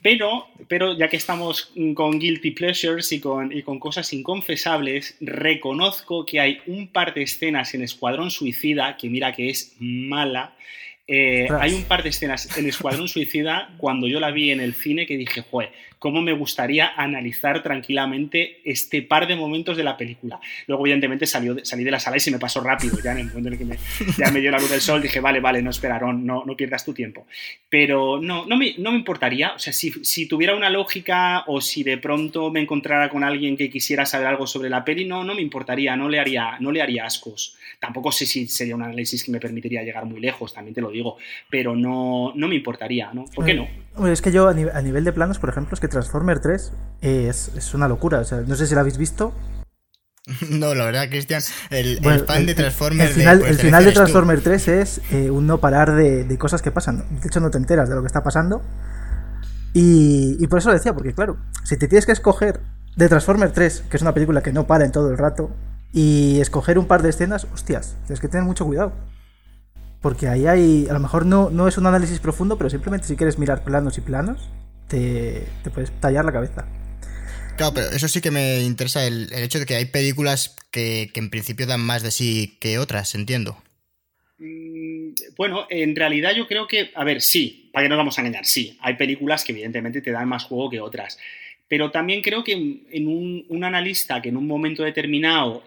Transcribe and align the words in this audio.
Pero, 0.02 0.48
pero 0.67 0.98
ya 0.98 1.10
que 1.10 1.17
estamos 1.17 1.74
con 1.96 2.20
guilty 2.20 2.52
pleasures 2.52 3.12
y 3.12 3.20
con, 3.20 3.52
y 3.52 3.62
con 3.62 3.80
cosas 3.80 4.12
inconfesables, 4.13 5.17
reconozco 5.20 6.26
que 6.26 6.39
hay 6.39 6.62
un 6.67 6.88
par 6.88 7.13
de 7.13 7.24
escenas 7.24 7.74
en 7.74 7.84
Escuadrón 7.84 8.32
Suicida 8.32 8.98
que 8.98 9.10
mira 9.10 9.34
que 9.34 9.50
es 9.50 9.76
mala 9.80 10.56
eh, 11.10 11.48
hay 11.62 11.74
un 11.74 11.84
par 11.84 12.04
de 12.04 12.10
escenas 12.10 12.58
en 12.58 12.67
Escuadrón 12.67 13.08
Suicida 13.08 13.74
cuando 13.78 14.08
yo 14.08 14.20
la 14.20 14.32
vi 14.32 14.52
en 14.52 14.60
el 14.60 14.74
cine 14.74 15.06
que 15.06 15.15
dije, 15.15 15.41
joder, 15.50 15.72
cómo 16.00 16.22
me 16.22 16.34
gustaría 16.34 16.92
analizar 16.96 17.64
tranquilamente 17.64 18.62
este 18.64 19.02
par 19.02 19.28
de 19.28 19.36
momentos 19.36 19.78
de 19.78 19.84
la 19.84 19.98
película. 19.98 20.40
Luego, 20.68 20.86
evidentemente, 20.86 21.26
salí 21.26 21.84
de 21.84 21.92
la 21.92 22.00
sala 22.00 22.18
y 22.18 22.20
se 22.20 22.32
me 22.32 22.40
pasó 22.40 22.62
rápido. 22.62 22.98
Ya 23.04 23.12
en 23.12 23.20
el 23.20 23.28
momento 23.28 23.48
en 23.48 23.54
el 23.54 23.60
que 23.60 24.32
me, 24.32 24.40
dio 24.40 24.52
la 24.52 24.60
luz 24.60 24.70
del 24.70 24.82
sol, 24.82 25.02
dije, 25.02 25.20
vale, 25.20 25.40
vale, 25.40 25.62
no 25.62 25.70
esperaron, 25.70 26.26
no, 26.26 26.44
pierdas 26.58 26.86
tu 26.86 26.94
tiempo. 26.94 27.28
Pero 27.70 28.20
no, 28.22 28.46
no 28.46 28.58
me, 28.58 28.68
importaría. 28.68 29.54
O 29.54 29.60
sea, 29.60 29.74
si, 29.74 29.92
si, 30.04 30.28
tuviera 30.28 30.56
una 30.56 30.70
lógica 30.70 31.44
o 31.48 31.62
si 31.62 31.84
de 31.84 31.98
pronto 31.98 32.52
me 32.52 32.62
encontrara 32.62 33.10
con 33.10 33.24
alguien 33.24 33.58
que 33.58 33.70
quisiera 33.70 34.06
saber 34.06 34.28
algo 34.28 34.48
sobre 34.48 34.70
la 34.70 34.84
peli, 34.84 35.06
no, 35.06 35.24
no 35.24 35.36
me 35.36 35.42
importaría, 35.42 35.96
no 35.96 36.10
le 36.10 36.20
haría, 36.20 36.58
no 36.60 36.72
le 36.72 36.82
haría 36.82 37.06
ascos. 37.06 37.56
Tampoco 37.80 38.12
sé 38.12 38.26
si 38.26 38.48
sería 38.48 38.76
un 38.76 38.82
análisis 38.82 39.24
que 39.24 39.32
me 39.32 39.40
permitiría 39.40 39.84
llegar 39.84 40.06
muy 40.06 40.20
lejos, 40.20 40.54
también 40.54 40.74
te 40.74 40.82
lo 40.82 40.90
digo, 40.90 41.18
pero 41.50 41.76
no, 41.76 42.34
no 42.36 42.48
me 42.48 42.56
importaría, 42.56 43.12
¿no? 43.14 43.26
¿Por 43.26 43.46
qué 43.46 43.54
no? 43.54 43.68
Es 44.06 44.22
que 44.22 44.32
yo 44.32 44.48
a, 44.48 44.54
nivel 44.54 45.04
de 45.04 45.12
planos, 45.12 45.40
por 45.40 45.50
ejemplo, 45.50 45.74
es 45.74 45.80
que 45.80 45.87
Transformer 45.88 46.39
3 46.39 46.71
es, 47.02 47.52
es 47.56 47.73
una 47.73 47.88
locura. 47.88 48.19
O 48.19 48.26
sea, 48.26 48.41
no 48.41 48.56
sé 48.56 48.67
si 48.67 48.76
la 48.76 48.82
habéis 48.82 48.97
visto. 48.97 49.34
No, 50.50 50.76
la 50.76 50.86
verdad, 50.86 51.10
Cristian, 51.10 51.41
el, 51.70 51.99
fan 52.26 52.45
de 52.45 52.53
Transformer. 52.53 53.07
El 53.07 53.14
final, 53.14 53.41
el 53.43 53.57
final 53.57 53.86
de 53.86 53.91
Transformer 53.93 54.41
3 54.41 54.68
es 54.68 55.01
eh, 55.12 55.32
un 55.32 55.47
no 55.47 55.59
parar 55.59 55.95
de, 55.95 56.26
de, 56.26 56.38
cosas 56.38 56.62
que 56.62 56.70
pasan. 56.70 57.05
De 57.22 57.28
hecho, 57.28 57.39
no 57.39 57.49
te 57.49 57.57
enteras 57.57 57.88
de 57.88 57.95
lo 57.95 58.01
que 58.01 58.07
está 58.07 58.24
pasando. 58.24 58.62
Y, 59.74 60.36
y, 60.39 60.47
por 60.47 60.59
eso 60.59 60.70
lo 60.70 60.76
decía, 60.76 60.93
porque 60.93 61.14
claro, 61.14 61.38
si 61.64 61.78
te 61.78 61.88
tienes 61.88 62.05
que 62.05 62.12
escoger 62.12 62.59
de 62.95 63.09
Transformer 63.09 63.51
3, 63.51 63.86
que 63.89 63.97
es 63.97 64.01
una 64.01 64.14
película 64.14 64.41
que 64.41 64.51
no 64.51 64.66
para 64.66 64.86
en 64.86 64.91
todo 64.91 65.12
el 65.12 65.18
rato, 65.18 65.51
y 65.93 66.39
escoger 66.41 66.80
un 66.80 66.88
par 66.88 67.03
de 67.03 67.09
escenas, 67.09 67.47
hostias, 67.53 67.95
tienes 68.05 68.20
que 68.20 68.28
tener 68.28 68.45
mucho 68.45 68.66
cuidado. 68.66 68.93
Porque 70.01 70.28
ahí 70.28 70.47
hay, 70.47 70.88
a 70.89 70.93
lo 70.93 70.99
mejor 70.99 71.26
no, 71.26 71.49
no 71.49 71.68
es 71.68 71.78
un 71.78 71.86
análisis 71.86 72.20
profundo, 72.20 72.57
pero 72.57 72.70
simplemente 72.70 73.07
si 73.07 73.16
quieres 73.16 73.39
mirar 73.39 73.64
planos 73.64 73.97
y 73.97 74.01
planos, 74.01 74.49
te, 74.88 75.44
puedes 75.74 75.92
tallar 76.00 76.26
la 76.26 76.32
cabeza. 76.32 76.66
Claro, 77.58 77.74
pero 77.74 77.88
eso 77.90 78.08
sí 78.08 78.22
que 78.22 78.32
me 78.32 78.62
interesa 78.62 79.06
el, 79.06 79.30
hecho 79.34 79.60
de 79.60 79.66
que 79.66 79.76
hay 79.76 79.86
películas 79.86 80.56
que, 80.72 81.12
en 81.14 81.30
principio 81.30 81.66
dan 81.66 81.82
más 81.82 82.04
de 82.04 82.12
sí 82.12 82.58
que 82.60 82.78
otras, 82.78 83.16
entiendo. 83.16 83.58
Mm, 84.38 85.14
bueno, 85.36 85.66
en 85.70 85.96
realidad 85.96 86.34
yo 86.36 86.48
creo 86.48 86.68
que, 86.68 86.92
a 86.94 87.04
ver, 87.04 87.22
sí, 87.22 87.70
para 87.74 87.86
que 87.86 87.90
no 87.90 87.98
vamos 87.98 88.18
a 88.18 88.22
engañar, 88.22 88.46
sí, 88.46 88.78
hay 88.82 88.94
películas 88.94 89.44
que 89.44 89.54
evidentemente 89.54 90.02
te 90.02 90.12
dan 90.12 90.30
más 90.30 90.44
juego 90.44 90.70
que 90.70 90.80
otras 90.80 91.18
Pero 91.68 91.90
también 91.90 92.22
creo 92.22 92.44
que 92.44 92.54
en 92.54 93.08
un, 93.08 93.64
analista 93.64 94.22
que 94.22 94.30
en 94.30 94.38
un 94.38 94.46
momento 94.46 94.84
determinado 94.84 95.64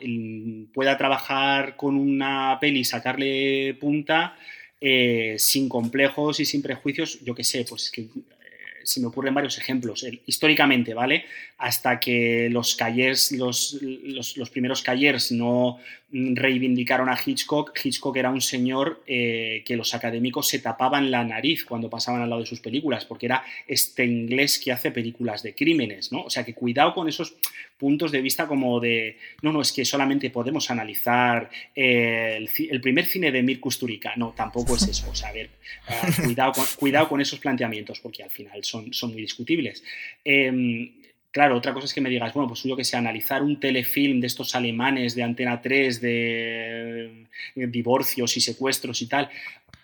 pueda 0.72 0.96
trabajar 0.96 1.76
con 1.76 1.96
una 1.96 2.56
peli 2.60 2.80
y 2.80 2.84
sacarle 2.84 3.74
punta, 3.80 4.36
eh, 4.80 5.34
sin 5.38 5.68
complejos 5.68 6.38
y 6.38 6.46
sin 6.46 6.62
prejuicios, 6.62 7.20
yo 7.24 7.34
qué 7.34 7.44
sé, 7.44 7.66
pues 7.68 7.90
que 7.90 8.06
se 8.90 9.00
me 9.00 9.06
ocurren 9.06 9.34
varios 9.34 9.56
ejemplos. 9.58 10.04
históricamente, 10.26 10.94
¿vale? 10.94 11.24
Hasta 11.58 12.00
que 12.00 12.48
los 12.50 12.74
Callers, 12.74 13.32
los, 13.32 13.78
los, 13.80 14.50
primeros 14.50 14.82
Callers 14.82 15.30
no 15.30 15.78
reivindicaron 16.12 17.08
a 17.08 17.18
Hitchcock, 17.24 17.72
Hitchcock 17.82 18.16
era 18.16 18.30
un 18.30 18.40
señor 18.40 19.02
eh, 19.06 19.62
que 19.64 19.76
los 19.76 19.94
académicos 19.94 20.48
se 20.48 20.58
tapaban 20.58 21.10
la 21.10 21.24
nariz 21.24 21.64
cuando 21.64 21.88
pasaban 21.88 22.22
al 22.22 22.30
lado 22.30 22.42
de 22.42 22.46
sus 22.46 22.60
películas, 22.60 23.04
porque 23.04 23.26
era 23.26 23.44
este 23.66 24.04
inglés 24.04 24.58
que 24.58 24.72
hace 24.72 24.90
películas 24.90 25.42
de 25.42 25.54
crímenes, 25.54 26.10
¿no? 26.10 26.22
O 26.22 26.30
sea 26.30 26.44
que 26.44 26.54
cuidado 26.54 26.94
con 26.94 27.08
esos 27.08 27.36
puntos 27.78 28.12
de 28.12 28.20
vista 28.20 28.46
como 28.46 28.80
de, 28.80 29.16
no, 29.42 29.52
no, 29.52 29.62
es 29.62 29.72
que 29.72 29.84
solamente 29.84 30.30
podemos 30.30 30.70
analizar 30.70 31.48
eh, 31.74 32.46
el, 32.70 32.80
primer 32.80 33.06
cine 33.06 33.30
de 33.32 33.42
Mir 33.42 33.60
Kusturica. 33.60 34.12
No, 34.16 34.34
tampoco 34.36 34.76
es 34.76 34.88
eso. 34.88 35.08
O 35.10 35.14
sea, 35.14 35.30
a 35.30 35.32
ver, 35.32 35.50
eh, 35.88 36.22
cuidado, 36.24 36.52
con, 36.52 36.66
cuidado 36.76 37.08
con 37.08 37.20
esos 37.20 37.38
planteamientos, 37.38 38.00
porque 38.00 38.22
al 38.22 38.30
final 38.30 38.62
son, 38.64 38.92
son 38.92 39.12
muy 39.12 39.22
discutibles. 39.22 39.82
Em, 40.24 40.92
claro, 41.30 41.56
otra 41.56 41.72
cosa 41.72 41.86
es 41.86 41.94
que 41.94 42.00
me 42.00 42.10
digas, 42.10 42.32
bueno, 42.34 42.48
pues 42.48 42.62
yo 42.62 42.76
que 42.76 42.84
sé, 42.84 42.96
analizar 42.96 43.42
un 43.42 43.58
telefilm 43.58 44.20
de 44.20 44.26
estos 44.26 44.54
alemanes 44.54 45.14
de 45.14 45.22
Antena 45.22 45.60
3, 45.60 46.00
de 46.00 47.26
divorcios 47.54 48.36
y 48.36 48.40
secuestros 48.40 49.02
y 49.02 49.06
tal 49.06 49.30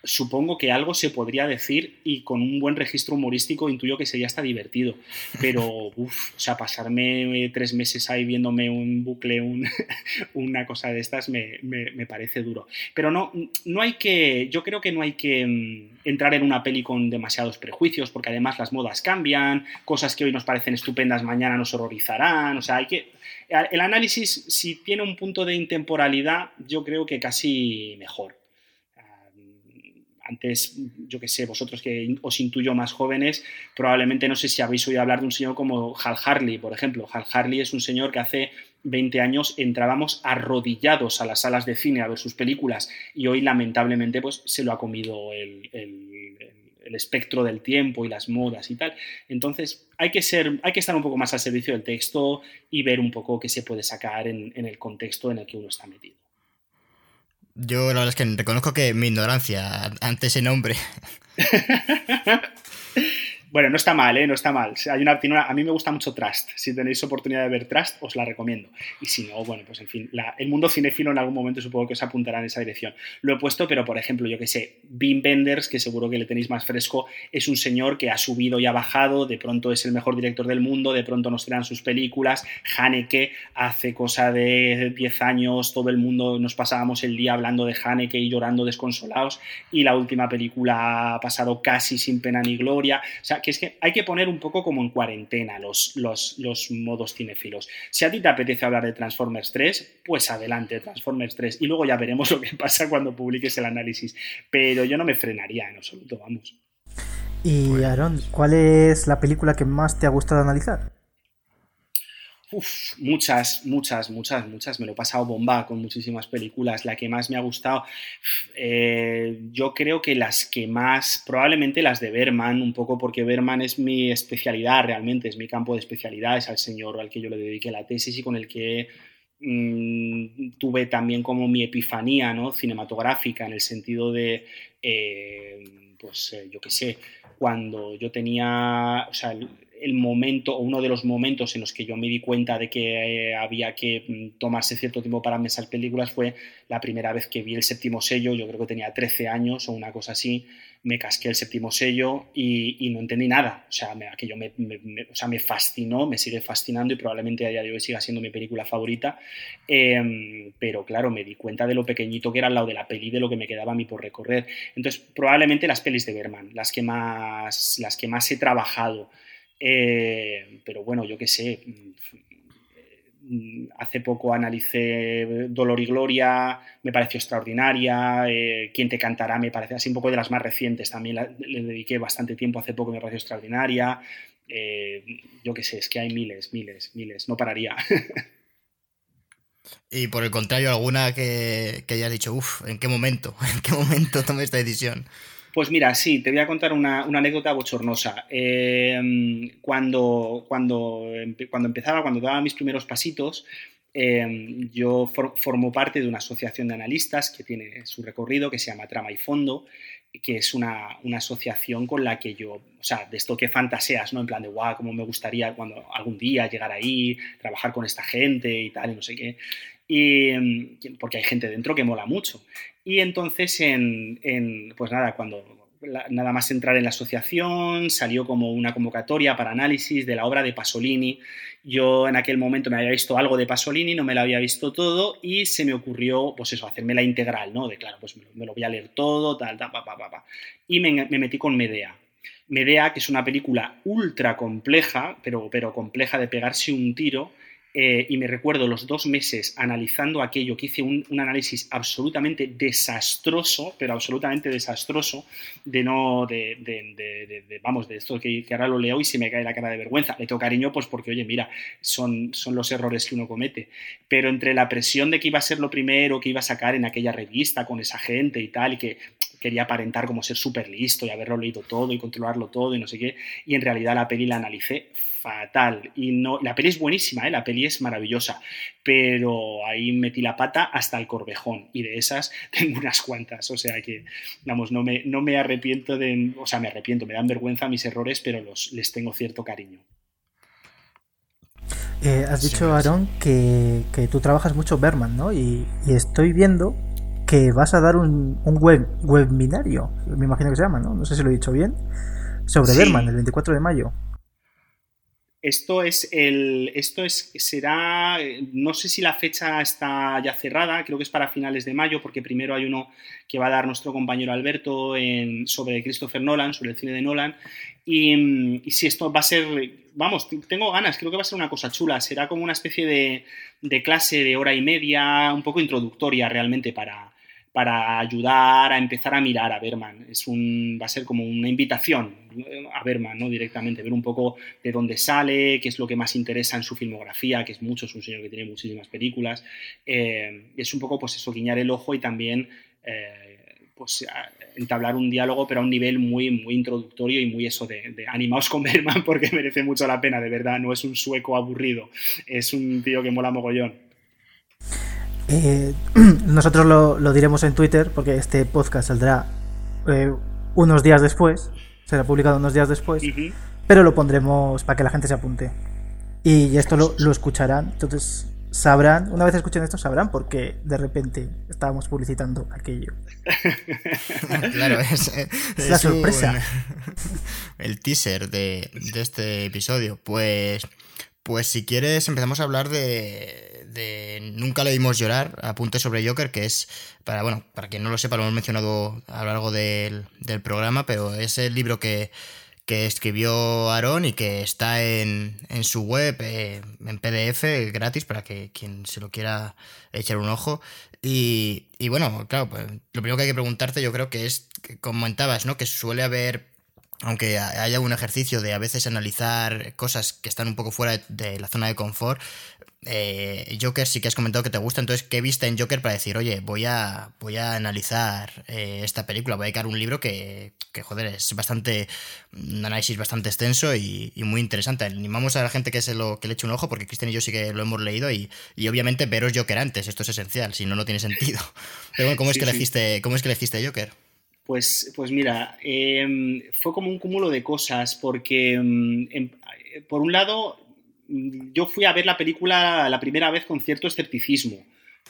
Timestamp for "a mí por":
163.72-164.00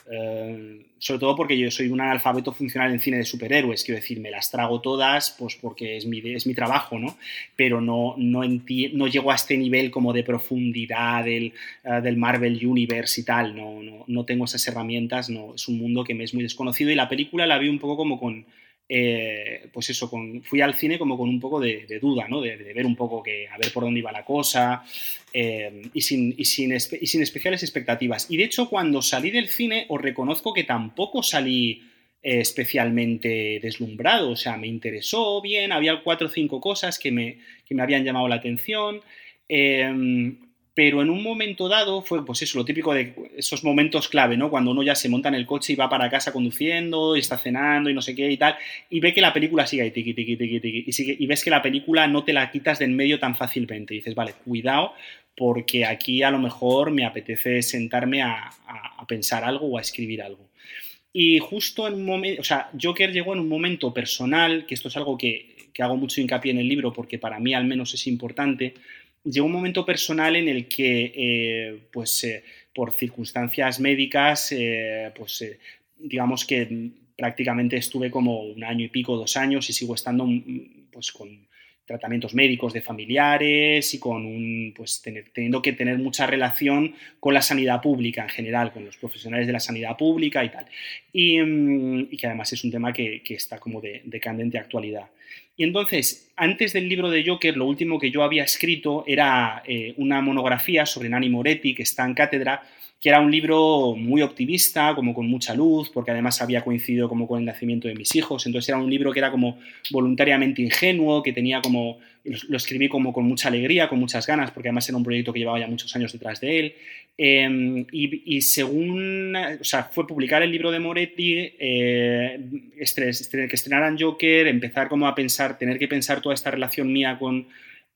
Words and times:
Eh, 0.09 0.85
sobre 0.99 1.19
todo 1.19 1.35
porque 1.35 1.57
yo 1.57 1.69
soy 1.69 1.89
un 1.89 1.99
analfabeto 1.99 2.53
funcional 2.53 2.91
en 2.93 2.99
cine 2.99 3.17
de 3.17 3.25
superhéroes, 3.25 3.83
quiero 3.83 3.99
decir, 3.99 4.21
me 4.21 4.31
las 4.31 4.49
trago 4.49 4.79
todas 4.79 5.35
pues 5.37 5.55
porque 5.55 5.97
es 5.97 6.05
mi, 6.05 6.19
es 6.19 6.47
mi 6.47 6.53
trabajo, 6.53 6.97
¿no? 6.97 7.17
Pero 7.57 7.81
no, 7.81 8.15
no, 8.17 8.41
no 8.43 9.07
llego 9.07 9.31
a 9.31 9.35
este 9.35 9.57
nivel 9.57 9.91
como 9.91 10.13
de 10.13 10.23
profundidad 10.23 11.25
del, 11.25 11.51
eh, 11.83 12.01
del 12.01 12.15
Marvel 12.15 12.65
Universe 12.65 13.19
y 13.19 13.25
tal, 13.25 13.55
no, 13.55 13.83
no, 13.83 14.05
no, 14.07 14.25
tengo 14.25 14.45
esas 14.45 14.65
herramientas, 14.67 15.29
no, 15.29 15.55
es 15.55 15.67
un 15.67 15.77
mundo 15.77 16.05
que 16.05 16.15
me 16.15 16.23
es 16.23 16.33
muy 16.33 16.43
desconocido 16.43 16.89
y 16.89 16.95
la 16.95 17.09
película 17.09 17.45
la 17.45 17.57
vi 17.57 17.67
un 17.67 17.79
poco 17.79 17.97
como 17.97 18.17
con, 18.17 18.45
eh, 18.89 19.67
pues 19.73 19.89
eso, 19.89 20.09
fui 20.43 20.61
al 20.61 20.75
cine 20.75 20.97
como 20.97 21.17
con 21.17 21.27
un 21.27 21.39
poco 21.39 21.59
de, 21.59 21.99
duda, 22.01 22.27
¿no? 22.27 22.39
De, 22.41 22.55
ver 22.55 22.85
un 22.85 22.95
poco 22.95 23.21
que, 23.21 23.47
a 23.47 23.57
ver 23.57 23.71
por 23.73 23.83
dónde 23.83 23.99
iba 23.99 24.11
la 24.11 24.23
cosa 24.23 24.83
eh, 25.33 25.89
y, 25.93 26.01
sin, 26.01 26.33
y, 26.37 26.45
sin 26.45 26.71
especiales 26.71 27.63
expectativas. 27.63 28.27
Y 28.29 28.37
de 28.37 28.45
hecho, 28.45 28.69
cuando 28.69 29.01
salí 29.01 29.29
del 29.29 29.49
cine, 29.49 29.85
os 29.89 30.01
reconozco 30.01 30.53
que 30.53 30.63
tampoco 30.63 31.21
salí 31.21 31.83
eh, 32.23 32.39
especialmente 32.39 33.59
deslumbrado, 33.61 34.31
o 34.31 34.35
sea, 34.37 34.55
me 34.55 34.67
interesó 34.67 35.41
bien, 35.41 35.73
había 35.73 36.01
cuatro 36.01 36.27
o 36.27 36.31
cinco 36.31 36.61
cosas 36.61 36.97
que 36.97 37.11
me, 37.11 37.39
que 37.65 37.75
me 37.75 37.83
habían 37.83 38.05
llamado 38.05 38.27
la 38.29 38.35
atención 38.35 39.01
pero 40.77 41.01
en 41.01 41.09
un 41.09 41.23
momento 41.23 41.67
dado 41.67 42.03
fue, 42.03 42.23
pues 42.23 42.43
eso, 42.43 42.59
lo 42.59 42.63
típico 42.63 42.93
de 42.93 43.31
esos 43.35 43.63
momentos 43.63 44.07
clave, 44.07 44.37
¿no? 44.37 44.51
Cuando 44.51 44.69
uno 44.69 44.83
ya 44.83 44.93
se 44.93 45.09
monta 45.09 45.27
en 45.27 45.33
el 45.33 45.47
coche 45.47 45.73
y 45.73 45.75
va 45.75 45.89
para 45.89 46.07
casa 46.07 46.31
conduciendo 46.31 47.15
y 47.15 47.19
está 47.19 47.35
cenando 47.35 47.89
y 47.89 47.95
no 47.95 48.01
sé 48.03 48.13
qué 48.13 48.29
y 48.29 48.37
tal, 48.37 48.55
y 48.87 48.99
ve 48.99 49.11
que 49.11 49.19
la 49.19 49.33
película 49.33 49.65
sigue 49.65 49.81
ahí, 49.81 49.89
tiqui, 49.89 50.13
tiqui, 50.13 50.37
tiqui, 50.37 50.59
tiqui, 50.59 50.83
y, 50.85 50.91
sigue, 50.91 51.17
y 51.19 51.25
ves 51.25 51.43
que 51.43 51.49
la 51.49 51.63
película 51.63 52.07
no 52.07 52.23
te 52.23 52.31
la 52.31 52.51
quitas 52.51 52.77
de 52.77 52.85
en 52.85 52.95
medio 52.95 53.17
tan 53.17 53.35
fácilmente. 53.35 53.95
Y 53.95 53.97
dices, 53.97 54.13
vale, 54.13 54.33
cuidado, 54.45 54.93
porque 55.35 55.83
aquí 55.83 56.21
a 56.21 56.29
lo 56.29 56.37
mejor 56.37 56.91
me 56.91 57.05
apetece 57.05 57.63
sentarme 57.63 58.21
a, 58.21 58.51
pensar 59.07 59.43
algo 59.45 59.65
o 59.65 59.79
a 59.79 59.81
escribir 59.81 60.21
algo. 60.21 60.47
Y 61.11 61.39
justo 61.39 61.87
en 61.87 61.95
un 61.95 62.05
momento, 62.05 62.41
o 62.41 62.45
sea, 62.45 62.69
Joker 62.79 63.11
llegó 63.11 63.33
en 63.33 63.39
un 63.39 63.49
momento 63.49 63.91
personal, 63.95 64.67
que 64.67 64.75
esto 64.75 64.89
es 64.89 64.97
algo 64.97 65.17
que, 65.17 65.71
que 65.73 65.81
hago 65.81 65.97
mucho 65.97 66.21
hincapié 66.21 66.51
en 66.51 66.59
el 66.59 66.67
libro 66.67 66.93
porque 66.93 67.17
para 67.17 67.39
mí 67.39 67.55
al 67.55 67.65
menos 67.65 67.95
es 67.95 68.05
importante, 68.05 68.75
llegó 69.31 69.45
un 69.45 69.51
momento 69.51 69.85
personal 69.85 70.35
en 70.35 70.47
el 70.47 70.67
que, 70.67 71.13
eh, 71.15 71.79
pues, 71.91 72.23
eh, 72.23 72.43
por 72.73 72.91
circunstancias 72.91 73.79
médicas, 73.79 74.51
eh, 74.51 75.11
pues, 75.15 75.43
digamos 75.97 76.45
que 76.45 76.91
prácticamente 77.15 77.77
estuve 77.77 78.11
como 78.11 78.41
un 78.41 78.63
año 78.63 78.85
y 78.85 78.89
pico, 78.89 79.17
dos 79.17 79.35
años, 79.37 79.69
y 79.69 79.73
sigo 79.73 79.95
estando, 79.95 80.25
mm, 80.25 80.89
pues, 80.91 81.11
con 81.11 81.47
tratamientos 81.85 82.33
médicos 82.33 82.73
de 82.73 82.81
familiares 82.81 83.93
y 83.93 83.99
con 83.99 84.25
un, 84.25 84.73
pues, 84.75 85.01
teniendo 85.33 85.61
que 85.61 85.73
tener 85.73 85.97
mucha 85.97 86.27
relación 86.27 86.93
con 87.19 87.33
la 87.33 87.41
sanidad 87.41 87.81
pública 87.81 88.23
en 88.23 88.29
general, 88.29 88.73
con 88.73 88.85
los 88.85 88.97
profesionales 88.97 89.47
de 89.47 89.53
la 89.53 89.59
sanidad 89.61 89.95
pública 89.97 90.43
y 90.43 90.49
tal. 90.49 90.65
Y, 91.13 91.39
mm, 91.41 92.09
que 92.17 92.27
además 92.27 92.51
es 92.53 92.63
un 92.63 92.71
tema 92.71 92.93
que, 92.93 93.21
está 93.29 93.57
como 93.59 93.81
de, 93.81 94.01
de 94.03 94.19
candente 94.19 94.57
actualidad. 94.59 95.07
Y 95.57 95.63
entonces, 95.63 96.29
antes 96.35 96.71
del 96.71 96.87
libro 96.87 97.09
de 97.09 97.25
Joker, 97.25 97.57
lo 97.57 97.65
último 97.65 97.99
que 97.99 98.11
yo 98.11 98.21
había 98.21 98.43
escrito 98.43 99.03
era 99.07 99.63
eh, 99.65 99.95
una 99.97 100.21
monografía 100.21 100.85
sobre 100.85 101.09
Nani 101.09 101.29
Moretti, 101.29 101.73
que 101.73 101.81
está 101.81 102.05
en 102.05 102.13
cátedra, 102.13 102.63
que 102.99 103.09
era 103.09 103.19
un 103.19 103.29
libro 103.29 103.95
muy 103.95 104.23
optimista, 104.23 104.95
como 104.95 105.13
con 105.13 105.27
mucha 105.27 105.53
luz, 105.53 105.89
porque 105.93 106.11
además 106.11 106.41
había 106.41 106.63
coincidido 106.63 107.07
como 107.07 107.27
con 107.27 107.39
el 107.39 107.45
nacimiento 107.45 107.87
de 107.87 107.93
mis 107.93 108.15
hijos, 108.15 108.45
entonces 108.47 108.69
era 108.69 108.79
un 108.79 108.89
libro 108.89 109.11
que 109.11 109.19
era 109.19 109.29
como 109.29 109.59
voluntariamente 109.91 110.63
ingenuo, 110.63 111.21
que 111.21 111.31
tenía 111.31 111.61
como, 111.61 111.99
lo 112.23 112.57
escribí 112.57 112.89
como 112.89 113.13
con 113.13 113.25
mucha 113.25 113.49
alegría, 113.49 113.87
con 113.87 113.99
muchas 113.99 114.25
ganas, 114.25 114.49
porque 114.49 114.69
además 114.69 114.89
era 114.89 114.97
un 114.97 115.03
proyecto 115.03 115.31
que 115.31 115.39
llevaba 115.39 115.59
ya 115.59 115.67
muchos 115.67 115.95
años 115.95 116.11
detrás 116.11 116.41
de 116.41 116.59
él, 116.59 116.75
em, 117.19 117.85
y, 117.91 118.41
según, 118.41 119.35
o 119.35 119.63
sea, 119.63 119.83
fue 119.83 120.07
publicar 120.07 120.41
el 120.41 120.51
libro 120.51 120.71
de 120.71 120.79
Moretti, 120.79 121.51
eh, 121.59 122.39
que 122.75 123.55
estrenaran 123.55 123.97
Joker, 123.99 124.47
empezar 124.47 124.89
como 124.89 125.07
a 125.07 125.13
pensar, 125.13 125.59
tener 125.59 125.77
que 125.77 125.87
pensar 125.87 126.19
toda 126.19 126.33
esta 126.33 126.49
relación 126.49 126.91
mía 126.91 127.17
con 127.19 127.45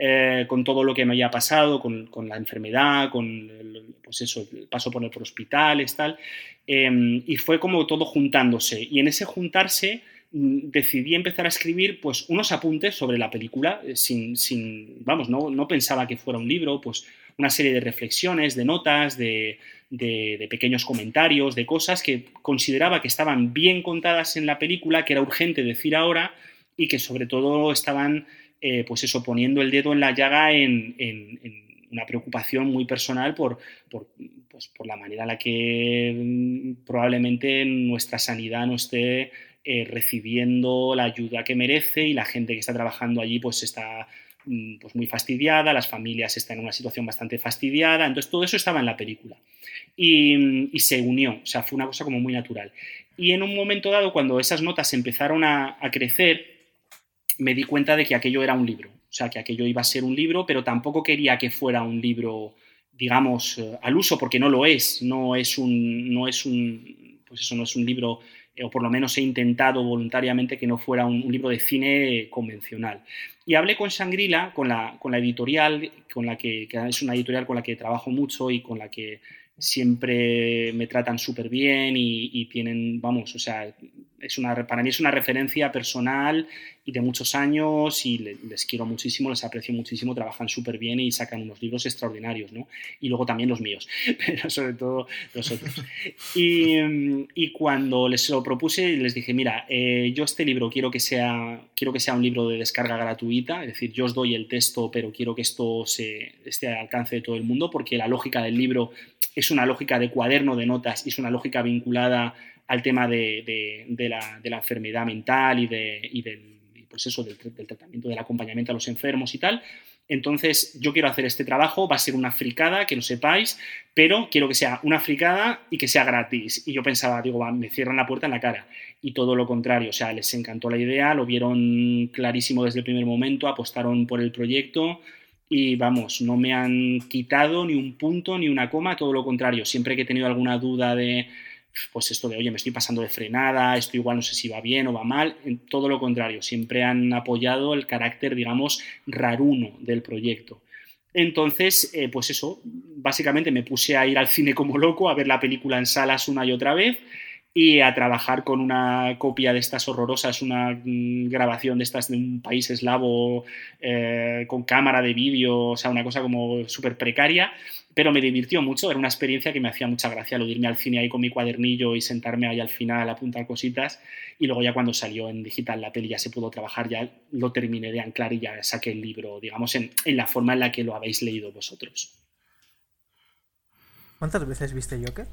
eh, 0.04 0.46
con 0.48 0.64
todo 0.64 0.84
lo 0.84 0.96
que 0.96 1.06
me 1.06 1.14
había 1.14 1.30
pasado, 1.30 1.80
con, 1.80 2.10
la 2.28 2.36
enfermedad, 2.36 3.12
con 3.12 3.24
el, 3.28 3.84
pues 4.04 4.22
eso, 4.22 4.48
el 4.52 4.66
paso 4.66 4.90
por 4.90 5.04
el 5.04 5.12
hospitales, 5.14 5.96
tal. 5.96 6.18
Em, 6.66 7.22
y 7.28 7.38
fue 7.38 7.60
como 7.60 7.86
todo 7.86 8.06
juntándose. 8.06 8.82
Y 8.82 9.00
en 9.00 9.10
ese 9.10 9.26
juntarse 9.26 10.02
mm, 10.32 10.72
decidí 10.72 11.14
empezar 11.14 11.46
a 11.46 11.50
escribir 11.50 12.02
pues 12.02 12.28
unos 12.30 12.52
apuntes 12.52 12.96
sobre 12.96 13.20
la 13.20 13.30
película 13.30 13.80
eh, 13.86 13.96
sin, 13.96 14.36
sin 14.38 15.06
vamos, 15.06 15.30
no, 15.30 15.52
no, 15.52 15.68
pensaba 15.68 16.08
que 16.08 16.18
fuera 16.18 16.40
un 16.40 16.48
libro, 16.48 16.82
pues 16.82 17.06
una 17.38 17.52
serie 17.52 17.72
de 17.72 17.80
reflexiones, 17.80 18.56
de 18.56 18.66
notas, 18.66 19.20
de, 19.20 19.60
pequeños 20.50 20.84
comentarios, 20.84 21.54
de 21.54 21.68
cosas 21.68 22.02
que 22.02 22.26
consideraba 22.42 23.04
que 23.04 23.08
estaban 23.08 23.54
bien 23.54 23.84
contadas 23.84 24.36
en 24.36 24.48
la 24.48 24.58
película, 24.58 25.06
que 25.06 25.14
era 25.14 25.22
urgente 25.22 25.62
decir 25.62 25.96
ahora 25.96 26.34
y 26.76 26.88
que 26.88 26.98
sobre 26.98 27.28
todo 27.28 27.72
estaban 27.72 28.26
eh, 28.64 28.84
pues 28.88 29.04
eso, 29.04 29.24
poniendo 29.24 29.60
el 29.62 29.72
dedo 29.72 29.92
en 29.92 30.00
la 30.00 30.14
llaga 30.14 30.52
en, 30.54 30.96
una 31.92 32.06
preocupación 32.06 32.68
muy 32.68 32.86
personal 32.86 33.34
por, 33.34 33.58
pues 33.90 34.68
por, 34.68 34.86
la 34.86 34.96
manera 34.96 35.24
en 35.24 35.28
la 35.28 35.38
que 35.40 36.14
mm, 36.16 36.86
probablemente 36.86 37.66
nuestra 37.66 38.20
sanidad 38.20 38.68
no 38.68 38.76
esté 38.76 39.32
eh, 39.64 39.86
recibiendo 39.90 40.94
la 40.96 41.06
ayuda 41.06 41.44
que 41.44 41.56
merece 41.56 42.08
y 42.08 42.14
la 42.14 42.24
gente 42.24 42.54
que 42.54 42.60
está 42.60 42.74
trabajando 42.74 43.20
allí 43.20 43.40
pues 43.40 43.64
está 43.64 44.08
mm, 44.46 44.78
pues 44.78 44.96
muy 44.96 45.08
fastidiada, 45.08 45.74
las 45.74 45.88
familias 45.88 46.38
están 46.38 46.60
en 46.60 46.64
una 46.64 46.72
situación 46.72 47.08
bastante 47.08 47.40
fastidiada, 47.40 48.06
entonces 48.06 48.30
todo 48.30 48.44
eso 48.44 48.58
estaba 48.58 48.80
en 48.80 48.86
la 48.86 48.96
película 48.96 49.38
y, 49.98 50.70
se 50.80 51.02
unió, 51.02 51.42
o 51.44 51.46
sea, 51.46 51.64
fue 51.64 51.78
una 51.78 51.88
cosa 51.88 52.04
como 52.04 52.20
muy 52.20 52.34
natural. 52.34 52.72
Y 53.18 53.32
en 53.32 53.42
un 53.44 53.56
momento 53.56 53.92
dado, 53.92 54.14
cuando 54.14 54.40
esas 54.40 54.62
notas 54.62 54.94
empezaron 54.94 55.44
a 55.44 55.78
crecer, 55.92 56.61
me 57.42 57.56
di 57.56 57.64
cuenta 57.64 57.96
de 57.96 58.06
que 58.06 58.16
aquello 58.16 58.44
era 58.44 58.54
un 58.54 58.66
libro, 58.66 58.90
o 58.90 59.14
sea, 59.14 59.30
que 59.30 59.40
aquello 59.40 59.66
iba 59.66 59.82
a 59.82 59.84
ser 59.84 60.04
un 60.04 60.16
libro, 60.16 60.46
pero 60.46 60.64
tampoco 60.64 61.02
quería 61.02 61.38
que 61.38 61.50
fuera 61.50 61.82
un 61.82 62.00
libro, 62.00 62.54
digamos, 62.94 63.58
eh, 63.58 63.78
al 63.82 63.98
uso, 63.98 64.18
porque 64.18 64.40
no 64.40 64.48
lo 64.48 64.66
es, 64.66 65.02
no 65.02 65.36
es 65.36 65.58
un, 65.58 66.14
no 66.14 66.28
es 66.28 66.46
un, 66.46 67.20
pues 67.28 67.42
eso 67.42 67.56
no 67.56 67.64
es 67.64 67.76
un 67.76 67.84
libro, 67.84 68.20
eh, 68.56 68.64
o 68.64 68.70
por 68.70 68.84
lo 68.84 68.90
menos 68.90 69.18
he 69.18 69.22
intentado 69.22 69.84
voluntariamente 69.84 70.58
que 70.58 70.68
no 70.68 70.78
fuera 70.78 71.06
un, 71.06 71.32
libro 71.32 71.50
de 71.50 71.60
cine 71.60 72.28
convencional. 72.30 73.04
Y 73.46 73.56
hablé 73.56 73.76
con 73.76 73.90
Sangrila, 73.90 74.54
con 74.54 74.68
la, 74.68 74.98
con 75.00 75.12
la 75.12 75.18
editorial, 75.18 75.92
con 76.14 76.28
la 76.28 76.38
que, 76.38 76.68
que 76.70 76.78
es 76.88 77.02
una 77.02 77.16
editorial 77.16 77.48
con 77.48 77.56
la 77.56 77.64
que 77.64 77.76
trabajo 77.76 78.12
mucho 78.12 78.52
y 78.52 78.62
con 78.62 78.78
la 78.78 78.90
que 78.90 79.20
siempre 79.62 80.74
me 80.74 80.88
tratan 80.88 81.20
súper 81.20 81.50
bien 81.50 81.96
y, 81.96 82.46
tienen, 82.46 83.00
vamos, 83.00 83.36
o 83.36 83.40
sea, 83.40 83.74
es 84.22 84.38
una, 84.38 84.68
para 84.68 84.84
mí 84.84 84.90
es 84.90 85.00
una 85.00 85.12
referencia 85.12 85.72
personal 85.72 86.48
y 86.86 86.92
de 86.92 87.02
muchos 87.02 87.36
años 87.36 88.06
y 88.06 88.18
les 88.18 88.66
quiero 88.66 88.86
muchísimo, 88.86 89.30
les 89.30 89.44
aprecio 89.44 89.74
muchísimo, 89.74 90.16
trabajan 90.16 90.50
súper 90.50 90.78
bien 90.78 91.00
y 91.00 91.12
sacan 91.12 91.44
unos 91.44 91.62
libros 91.62 91.86
extraordinarios, 91.86 92.52
¿no? 92.52 92.68
Y 93.00 93.10
luego 93.10 93.26
también 93.26 93.50
los 93.50 93.62
míos, 93.62 93.88
pero 94.26 94.50
sobre 94.50 94.74
todo 94.74 95.08
los 95.34 95.52
otros. 95.52 95.84
Y, 96.36 97.52
cuando 97.52 98.08
les 98.08 98.30
lo 98.30 98.42
propuse, 98.42 98.96
les 98.98 99.14
dije, 99.14 99.34
mira, 99.34 99.66
eh, 99.70 100.12
yo 100.16 100.24
este 100.24 100.46
libro 100.46 100.70
quiero 100.70 100.90
que, 100.90 101.00
sea, 101.00 101.62
quiero 101.76 101.94
que 101.94 102.00
sea 102.00 102.16
un 102.16 102.24
libro 102.24 102.48
de 102.48 102.58
descarga 102.58 102.98
gratuita, 102.98 103.62
es 103.62 103.74
decir, 103.74 103.92
yo 103.92 104.06
os 104.06 104.14
doy 104.14 104.34
el 104.34 104.48
texto, 104.48 104.90
pero 104.90 105.12
quiero 105.12 105.36
que 105.36 105.42
esto 105.42 105.86
se, 105.86 106.36
esté 106.46 106.70
al 106.70 106.78
alcance 106.78 107.18
de 107.18 107.22
todo 107.22 107.36
el 107.36 107.44
mundo, 107.44 107.70
porque 107.70 107.98
la 107.98 108.08
lógica 108.08 108.42
del 108.42 108.58
libro 108.58 108.92
es 109.36 109.52
una 109.52 109.66
lógica 109.66 110.00
de 110.00 110.10
cuaderno 110.10 110.56
de 110.56 110.66
notas 110.66 111.06
y 111.06 111.10
es 111.10 111.20
una 111.20 111.30
lógica 111.30 111.62
vinculada 111.62 112.36
al 112.72 112.82
tema 112.82 113.06
de, 113.06 113.84
la, 114.08 114.40
enfermedad 114.58 115.06
mental 115.06 115.60
y, 115.60 115.68
del, 115.68 116.62
pues 116.90 117.04
del, 117.04 117.68
tratamiento, 117.68 118.08
del 118.08 118.18
acompañamiento 118.18 118.72
a 118.72 118.76
los 118.76 118.88
enfermos 118.88 119.36
y 119.36 119.40
tal. 119.40 119.62
Entonces, 120.08 120.80
yo 120.80 120.94
quiero 120.94 121.10
hacer 121.10 121.26
este 121.26 121.44
trabajo, 121.44 121.90
va 121.90 121.98
a 121.98 122.00
ser 122.00 122.16
una 122.16 122.32
fricada, 122.32 122.86
que 122.86 122.96
lo 122.96 123.02
sepáis, 123.02 123.60
pero 123.94 124.30
quiero 124.32 124.48
que 124.48 124.56
sea 124.56 124.80
una 124.84 125.02
fricada 125.02 125.68
y 125.70 125.78
que 125.78 125.90
sea 125.90 126.06
gratis. 126.06 126.66
Y 126.66 126.72
yo 126.72 126.82
pensaba, 126.82 127.22
digo, 127.22 127.44
me 127.52 127.70
cierran 127.70 127.98
la 127.98 128.08
puerta 128.08 128.28
en 128.28 128.32
la 128.32 128.40
cara. 128.40 128.66
Y 129.02 129.12
todo 129.12 129.36
lo 129.36 129.46
contrario, 129.46 129.90
o 129.90 129.94
sea, 129.94 130.14
les 130.14 130.34
encantó 130.34 130.70
la 130.70 130.78
idea, 130.78 131.14
lo 131.14 131.26
vieron 131.26 132.08
clarísimo 132.14 132.64
desde 132.64 132.80
el 132.80 132.86
primer 132.86 133.06
momento, 133.06 133.50
apostaron 133.50 134.08
por 134.08 134.22
el 134.22 134.32
proyecto, 134.32 135.02
y 135.50 135.76
vamos, 135.76 136.22
no 136.22 136.38
me 136.38 136.54
han 136.54 137.02
quitado 137.10 137.66
ni 137.66 137.74
un 137.74 137.98
punto 137.98 138.38
ni 138.38 138.48
una 138.48 138.70
coma, 138.70 138.96
todo 138.96 139.12
lo 139.12 139.26
contrario, 139.26 139.66
siempre 139.66 139.98
que 139.98 140.04
he 140.04 140.06
tenido 140.06 140.26
alguna 140.26 140.58
duda 140.58 140.96
de, 140.96 141.28
pues 141.92 142.12
esto 142.12 142.30
de, 142.30 142.38
oye, 142.38 142.52
me 142.52 142.58
estoy 142.58 142.72
pasando 142.72 143.02
de 143.02 143.10
frenada, 143.10 143.78
esto 143.78 143.98
igual 143.98 144.18
no 144.18 144.22
sé 144.22 144.36
si 144.36 144.48
va 144.48 144.62
bien 144.62 144.88
o 144.88 144.94
va 144.94 145.04
mal, 145.04 145.36
todo 145.70 145.90
lo 145.90 146.00
contrario, 146.00 146.42
siempre 146.42 146.84
han 146.84 147.14
apoyado 147.14 147.74
el 147.74 147.88
carácter, 147.88 148.36
digamos, 148.36 148.84
raruno 149.08 149.72
del 149.80 150.02
proyecto. 150.02 150.62
Entonces, 151.14 151.92
eh, 151.94 152.10
pues 152.10 152.30
eso, 152.30 152.62
básicamente 152.64 153.52
me 153.52 153.64
puse 153.64 153.98
a 153.98 154.08
ir 154.08 154.18
al 154.18 154.28
cine 154.28 154.54
como 154.54 154.78
loco, 154.78 155.10
a 155.10 155.16
ver 155.16 155.28
la 155.28 155.40
película 155.40 155.78
en 155.78 155.86
salas 155.86 156.28
una 156.28 156.46
y 156.46 156.52
otra 156.52 156.74
vez 156.74 156.98
y 157.54 157.82
a 157.82 157.94
trabajar 157.94 158.44
con 158.44 158.62
una 158.62 159.16
copia 159.18 159.52
de 159.52 159.60
estas 159.60 159.88
horrorosas, 159.90 160.42
una 160.42 160.72
mm, 160.72 161.30
grabación 161.30 161.80
de 161.80 161.84
estas 161.84 162.10
de 162.10 162.18
un 162.18 162.42
país 162.42 162.70
eslavo 162.70 163.44
eh, 163.82 164.46
con 164.48 164.64
cámara 164.64 165.02
de 165.02 165.14
vídeo, 165.14 165.70
o 165.70 165.78
sea, 165.78 165.92
una 165.92 166.04
cosa 166.04 166.22
como 166.22 166.68
súper 166.70 166.98
precaria, 166.98 167.52
pero 167.94 168.14
me 168.14 168.22
divirtió 168.22 168.62
mucho, 168.62 168.90
era 168.90 168.98
una 168.98 169.10
experiencia 169.10 169.52
que 169.52 169.60
me 169.60 169.68
hacía 169.68 169.86
mucha 169.88 170.08
gracia 170.08 170.38
lo 170.38 170.48
irme 170.48 170.68
al 170.68 170.78
cine 170.78 171.00
ahí 171.00 171.10
con 171.10 171.20
mi 171.20 171.30
cuadernillo 171.30 171.94
y 171.94 172.02
sentarme 172.02 172.48
ahí 172.48 172.62
al 172.62 172.70
final 172.70 173.10
a 173.10 173.14
apuntar 173.14 173.46
cositas 173.46 174.00
y 174.40 174.48
luego 174.48 174.62
ya 174.62 174.74
cuando 174.74 174.94
salió 174.94 175.28
en 175.28 175.44
digital 175.44 175.82
la 175.82 175.92
peli 175.92 176.08
ya 176.08 176.20
se 176.20 176.30
pudo 176.30 176.50
trabajar, 176.50 176.88
ya 176.88 177.10
lo 177.32 177.52
terminé 177.52 177.92
de 177.92 178.00
anclar 178.00 178.32
y 178.32 178.40
ya 178.40 178.64
saqué 178.64 178.92
el 178.92 179.02
libro, 179.02 179.42
digamos, 179.42 179.76
en, 179.76 179.92
en 180.06 180.16
la 180.16 180.26
forma 180.26 180.54
en 180.54 180.62
la 180.62 180.72
que 180.72 180.86
lo 180.86 180.96
habéis 180.96 181.22
leído 181.22 181.52
vosotros. 181.52 182.16
¿Cuántas 184.20 184.48
veces 184.48 184.74
viste 184.74 184.98
Joker? 185.04 185.28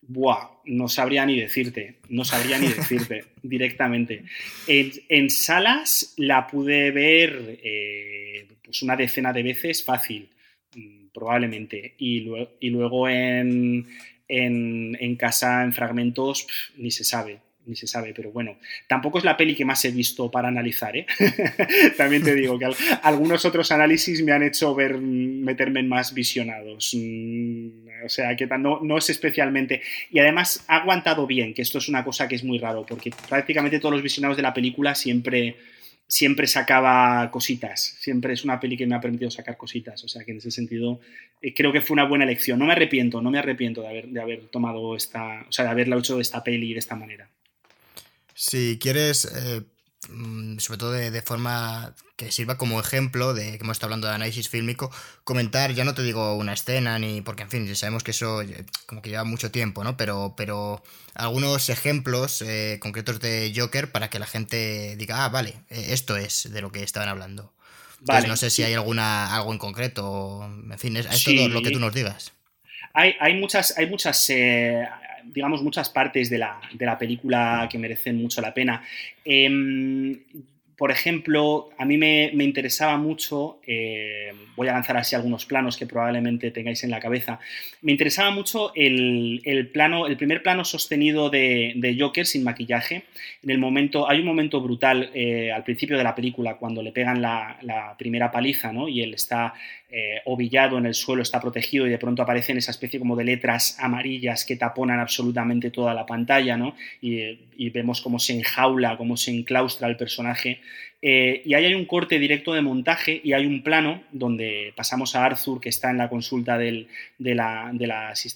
Buah, 0.00 0.62
no 0.64 0.88
sabría 0.88 1.26
ni 1.26 1.38
decirte, 1.38 1.96
no 2.08 2.24
sabría 2.24 2.58
ni 2.58 2.68
decirte 2.68 3.24
directamente. 3.42 4.24
En, 4.66 5.30
salas 5.30 6.14
la 6.16 6.46
pude 6.46 6.90
ver 6.90 7.58
eh, 7.62 8.46
pues 8.64 8.82
una 8.82 8.96
decena 8.96 9.32
de 9.32 9.42
veces 9.42 9.84
fácil, 9.84 10.30
mm, 10.74 11.08
probablemente. 11.12 11.94
Y, 11.98 12.20
luego, 12.70 13.08
en, 13.08 13.86
en, 14.28 15.16
casa, 15.16 15.62
en 15.62 15.72
fragmentos, 15.72 16.46
ni 16.76 16.90
se 16.90 17.04
sabe 17.04 17.40
ni 17.68 17.76
se 17.76 17.86
sabe, 17.86 18.14
pero 18.14 18.32
bueno, 18.32 18.56
tampoco 18.86 19.18
es 19.18 19.24
la 19.24 19.36
peli 19.36 19.54
que 19.54 19.64
más 19.64 19.84
he 19.84 19.90
visto 19.90 20.30
para 20.30 20.48
analizar, 20.48 20.96
¿eh? 20.96 21.06
También 21.98 22.24
te 22.24 22.34
digo 22.34 22.58
que 22.58 22.66
algunos 23.02 23.44
otros 23.44 23.70
análisis 23.70 24.22
me 24.22 24.32
han 24.32 24.42
hecho 24.42 24.74
ver, 24.74 24.96
meterme 24.96 25.80
en 25.80 25.88
más 25.88 26.14
visionados. 26.14 26.94
O 28.08 28.10
sea, 28.10 28.34
que 28.34 28.46
no, 28.46 28.80
no 28.82 28.98
es 28.98 29.08
especialmente... 29.10 29.82
Y 30.10 30.18
además 30.18 30.64
ha 30.66 30.78
aguantado 30.78 31.26
bien, 31.26 31.54
que 31.54 31.62
esto 31.62 31.78
es 31.78 31.88
una 31.88 32.04
cosa 32.04 32.26
que 32.26 32.34
es 32.34 32.42
muy 32.42 32.58
raro, 32.58 32.84
porque 32.84 33.12
prácticamente 33.28 33.78
todos 33.78 33.94
los 33.94 34.02
visionados 34.02 34.36
de 34.36 34.42
la 34.42 34.52
película 34.52 34.94
siempre 34.94 35.56
siempre 36.08 36.46
sacaba 36.46 37.30
cositas. 37.30 37.96
Siempre 38.00 38.32
es 38.32 38.42
una 38.42 38.58
peli 38.58 38.76
que 38.76 38.86
me 38.86 38.96
ha 38.96 39.00
permitido 39.00 39.30
sacar 39.30 39.56
cositas. 39.56 40.02
O 40.02 40.08
sea 40.08 40.24
que 40.24 40.32
en 40.32 40.38
ese 40.38 40.50
sentido 40.50 41.00
eh, 41.40 41.54
creo 41.54 41.70
que 41.70 41.82
fue 41.82 41.94
una 41.94 42.04
buena 42.04 42.24
elección. 42.24 42.58
No 42.58 42.64
me 42.64 42.72
arrepiento, 42.72 43.20
no 43.20 43.30
me 43.30 43.38
arrepiento 43.38 43.82
de 43.82 43.88
haber, 43.88 44.08
de 44.08 44.20
haber 44.20 44.46
tomado 44.46 44.96
esta, 44.96 45.44
o 45.46 45.52
sea, 45.52 45.66
de 45.66 45.70
haberla 45.70 45.98
hecho 45.98 46.16
de 46.16 46.22
esta 46.22 46.42
peli 46.42 46.72
de 46.72 46.78
esta 46.78 46.96
manera. 46.96 47.28
Si 48.34 48.78
quieres, 48.80 49.26
eh, 49.26 49.62
sobre 50.06 50.78
todo 50.78 50.92
de, 50.92 51.22
forma 51.22 51.94
que 52.16 52.30
sirva 52.30 52.56
como 52.56 52.80
ejemplo 52.80 53.34
de 53.34 53.58
que 53.58 53.64
hemos 53.64 53.76
estado 53.76 53.88
hablando 53.88 54.06
de 54.06 54.14
análisis 54.14 54.48
fílmico, 54.48 54.90
comentar, 55.24 55.72
ya 55.72 55.84
no 55.84 55.94
te 55.94 56.02
digo 56.02 56.34
una 56.34 56.52
escena, 56.52 56.98
ni 56.98 57.20
porque 57.20 57.42
en 57.42 57.50
fin, 57.50 57.66
ya 57.66 57.74
sabemos 57.74 58.04
que 58.04 58.12
eso 58.12 58.42
eh, 58.42 58.64
como 58.86 59.02
que 59.02 59.10
lleva 59.10 59.24
mucho 59.24 59.50
tiempo, 59.50 59.82
¿no? 59.84 59.96
Pero, 59.96 60.34
pero 60.36 60.82
algunos 61.14 61.68
ejemplos 61.68 62.42
eh, 62.42 62.78
concretos 62.80 63.20
de 63.20 63.52
Joker 63.54 63.90
para 63.90 64.08
que 64.08 64.18
la 64.18 64.26
gente 64.26 64.96
diga, 64.96 65.24
ah, 65.24 65.28
vale, 65.28 65.54
esto 65.68 66.16
es 66.16 66.50
de 66.50 66.62
lo 66.62 66.70
que 66.70 66.82
estaban 66.82 67.08
hablando. 67.08 67.52
Vale. 68.00 68.28
no 68.28 68.36
sé 68.36 68.50
si 68.50 68.62
hay 68.62 68.74
alguna, 68.74 69.34
algo 69.34 69.52
en 69.52 69.58
concreto, 69.58 70.44
en 70.44 70.78
fin, 70.78 70.96
es, 70.96 71.24
todo 71.24 71.48
lo 71.48 71.62
que 71.62 71.72
tú 71.72 71.80
nos 71.80 71.92
digas. 71.92 72.32
Hay, 72.94 73.14
hay 73.20 73.34
muchas, 73.34 73.76
hay 73.76 73.88
muchas 73.88 74.30
digamos, 75.32 75.62
muchas 75.62 75.90
partes 75.90 76.30
de 76.30 76.38
la, 76.38 76.98
película 76.98 77.68
que 77.70 77.78
merecen 77.78 78.20
mucho 78.20 78.40
la 78.40 78.54
pena. 78.54 78.82
Em, 79.24 80.18
por 80.78 80.92
ejemplo, 80.92 81.70
a 81.76 81.84
mí 81.84 81.98
me, 81.98 82.30
interesaba 82.32 82.96
mucho, 82.98 83.58
eh, 83.66 84.32
voy 84.54 84.68
a 84.68 84.74
lanzar 84.74 84.96
así 84.96 85.16
algunos 85.16 85.44
planos 85.44 85.76
que 85.76 85.86
probablemente 85.86 86.52
tengáis 86.52 86.84
en 86.84 86.90
la 86.90 87.00
cabeza, 87.00 87.40
me 87.82 87.90
interesaba 87.90 88.30
mucho 88.30 88.70
el, 88.76 89.70
plano, 89.72 90.06
el 90.06 90.16
primer 90.16 90.40
plano 90.40 90.64
sostenido 90.64 91.30
de, 91.30 91.96
Joker 91.98 92.26
sin 92.26 92.44
maquillaje. 92.44 93.02
En 93.42 93.50
el 93.50 93.58
momento, 93.58 94.08
hay 94.08 94.20
un 94.20 94.26
momento 94.26 94.60
brutal 94.60 95.10
eh, 95.14 95.50
al 95.50 95.64
principio 95.64 95.98
de 95.98 96.04
la 96.04 96.14
película 96.14 96.58
cuando 96.58 96.80
le 96.80 96.92
pegan 96.92 97.20
la, 97.20 97.58
la 97.62 97.96
primera 97.98 98.30
paliza, 98.30 98.72
¿no? 98.72 98.88
Y 98.88 99.02
él 99.02 99.14
está 99.14 99.54
eh, 99.90 100.20
ovillado 100.26 100.76
en 100.76 100.84
el 100.84 100.94
suelo, 100.94 101.22
está 101.22 101.40
protegido 101.40 101.86
y 101.86 101.90
de 101.90 101.96
pronto 101.96 102.22
aparecen 102.22 102.58
esa 102.58 102.72
especie 102.72 102.98
como 102.98 103.16
de 103.16 103.24
letras 103.24 103.78
amarillas 103.78 104.44
que 104.44 104.56
taponan 104.56 105.00
absolutamente 105.00 105.70
toda 105.70 105.94
la 105.94 106.04
pantalla, 106.04 106.58
¿no? 106.58 106.76
Y, 107.00 107.70
vemos 107.70 108.02
cómo 108.02 108.18
se 108.18 108.34
enjaula, 108.34 108.98
cómo 108.98 109.16
se 109.16 109.30
enclaustra 109.30 109.88
el 109.88 109.96
personaje. 109.96 110.60
Eh, 111.00 111.42
y 111.44 111.54
ahí 111.54 111.64
hay 111.64 111.74
un 111.74 111.84
corte 111.84 112.18
directo 112.18 112.52
de 112.54 112.60
montaje 112.60 113.20
y 113.22 113.32
hay 113.32 113.46
un 113.46 113.62
plano 113.62 114.02
donde 114.10 114.72
pasamos 114.76 115.14
a 115.14 115.24
Arthur, 115.24 115.60
que 115.60 115.68
está 115.68 115.90
en 115.90 115.98
la 115.98 116.08
consulta 116.08 116.58
de, 116.58 116.88
la, 117.18 117.72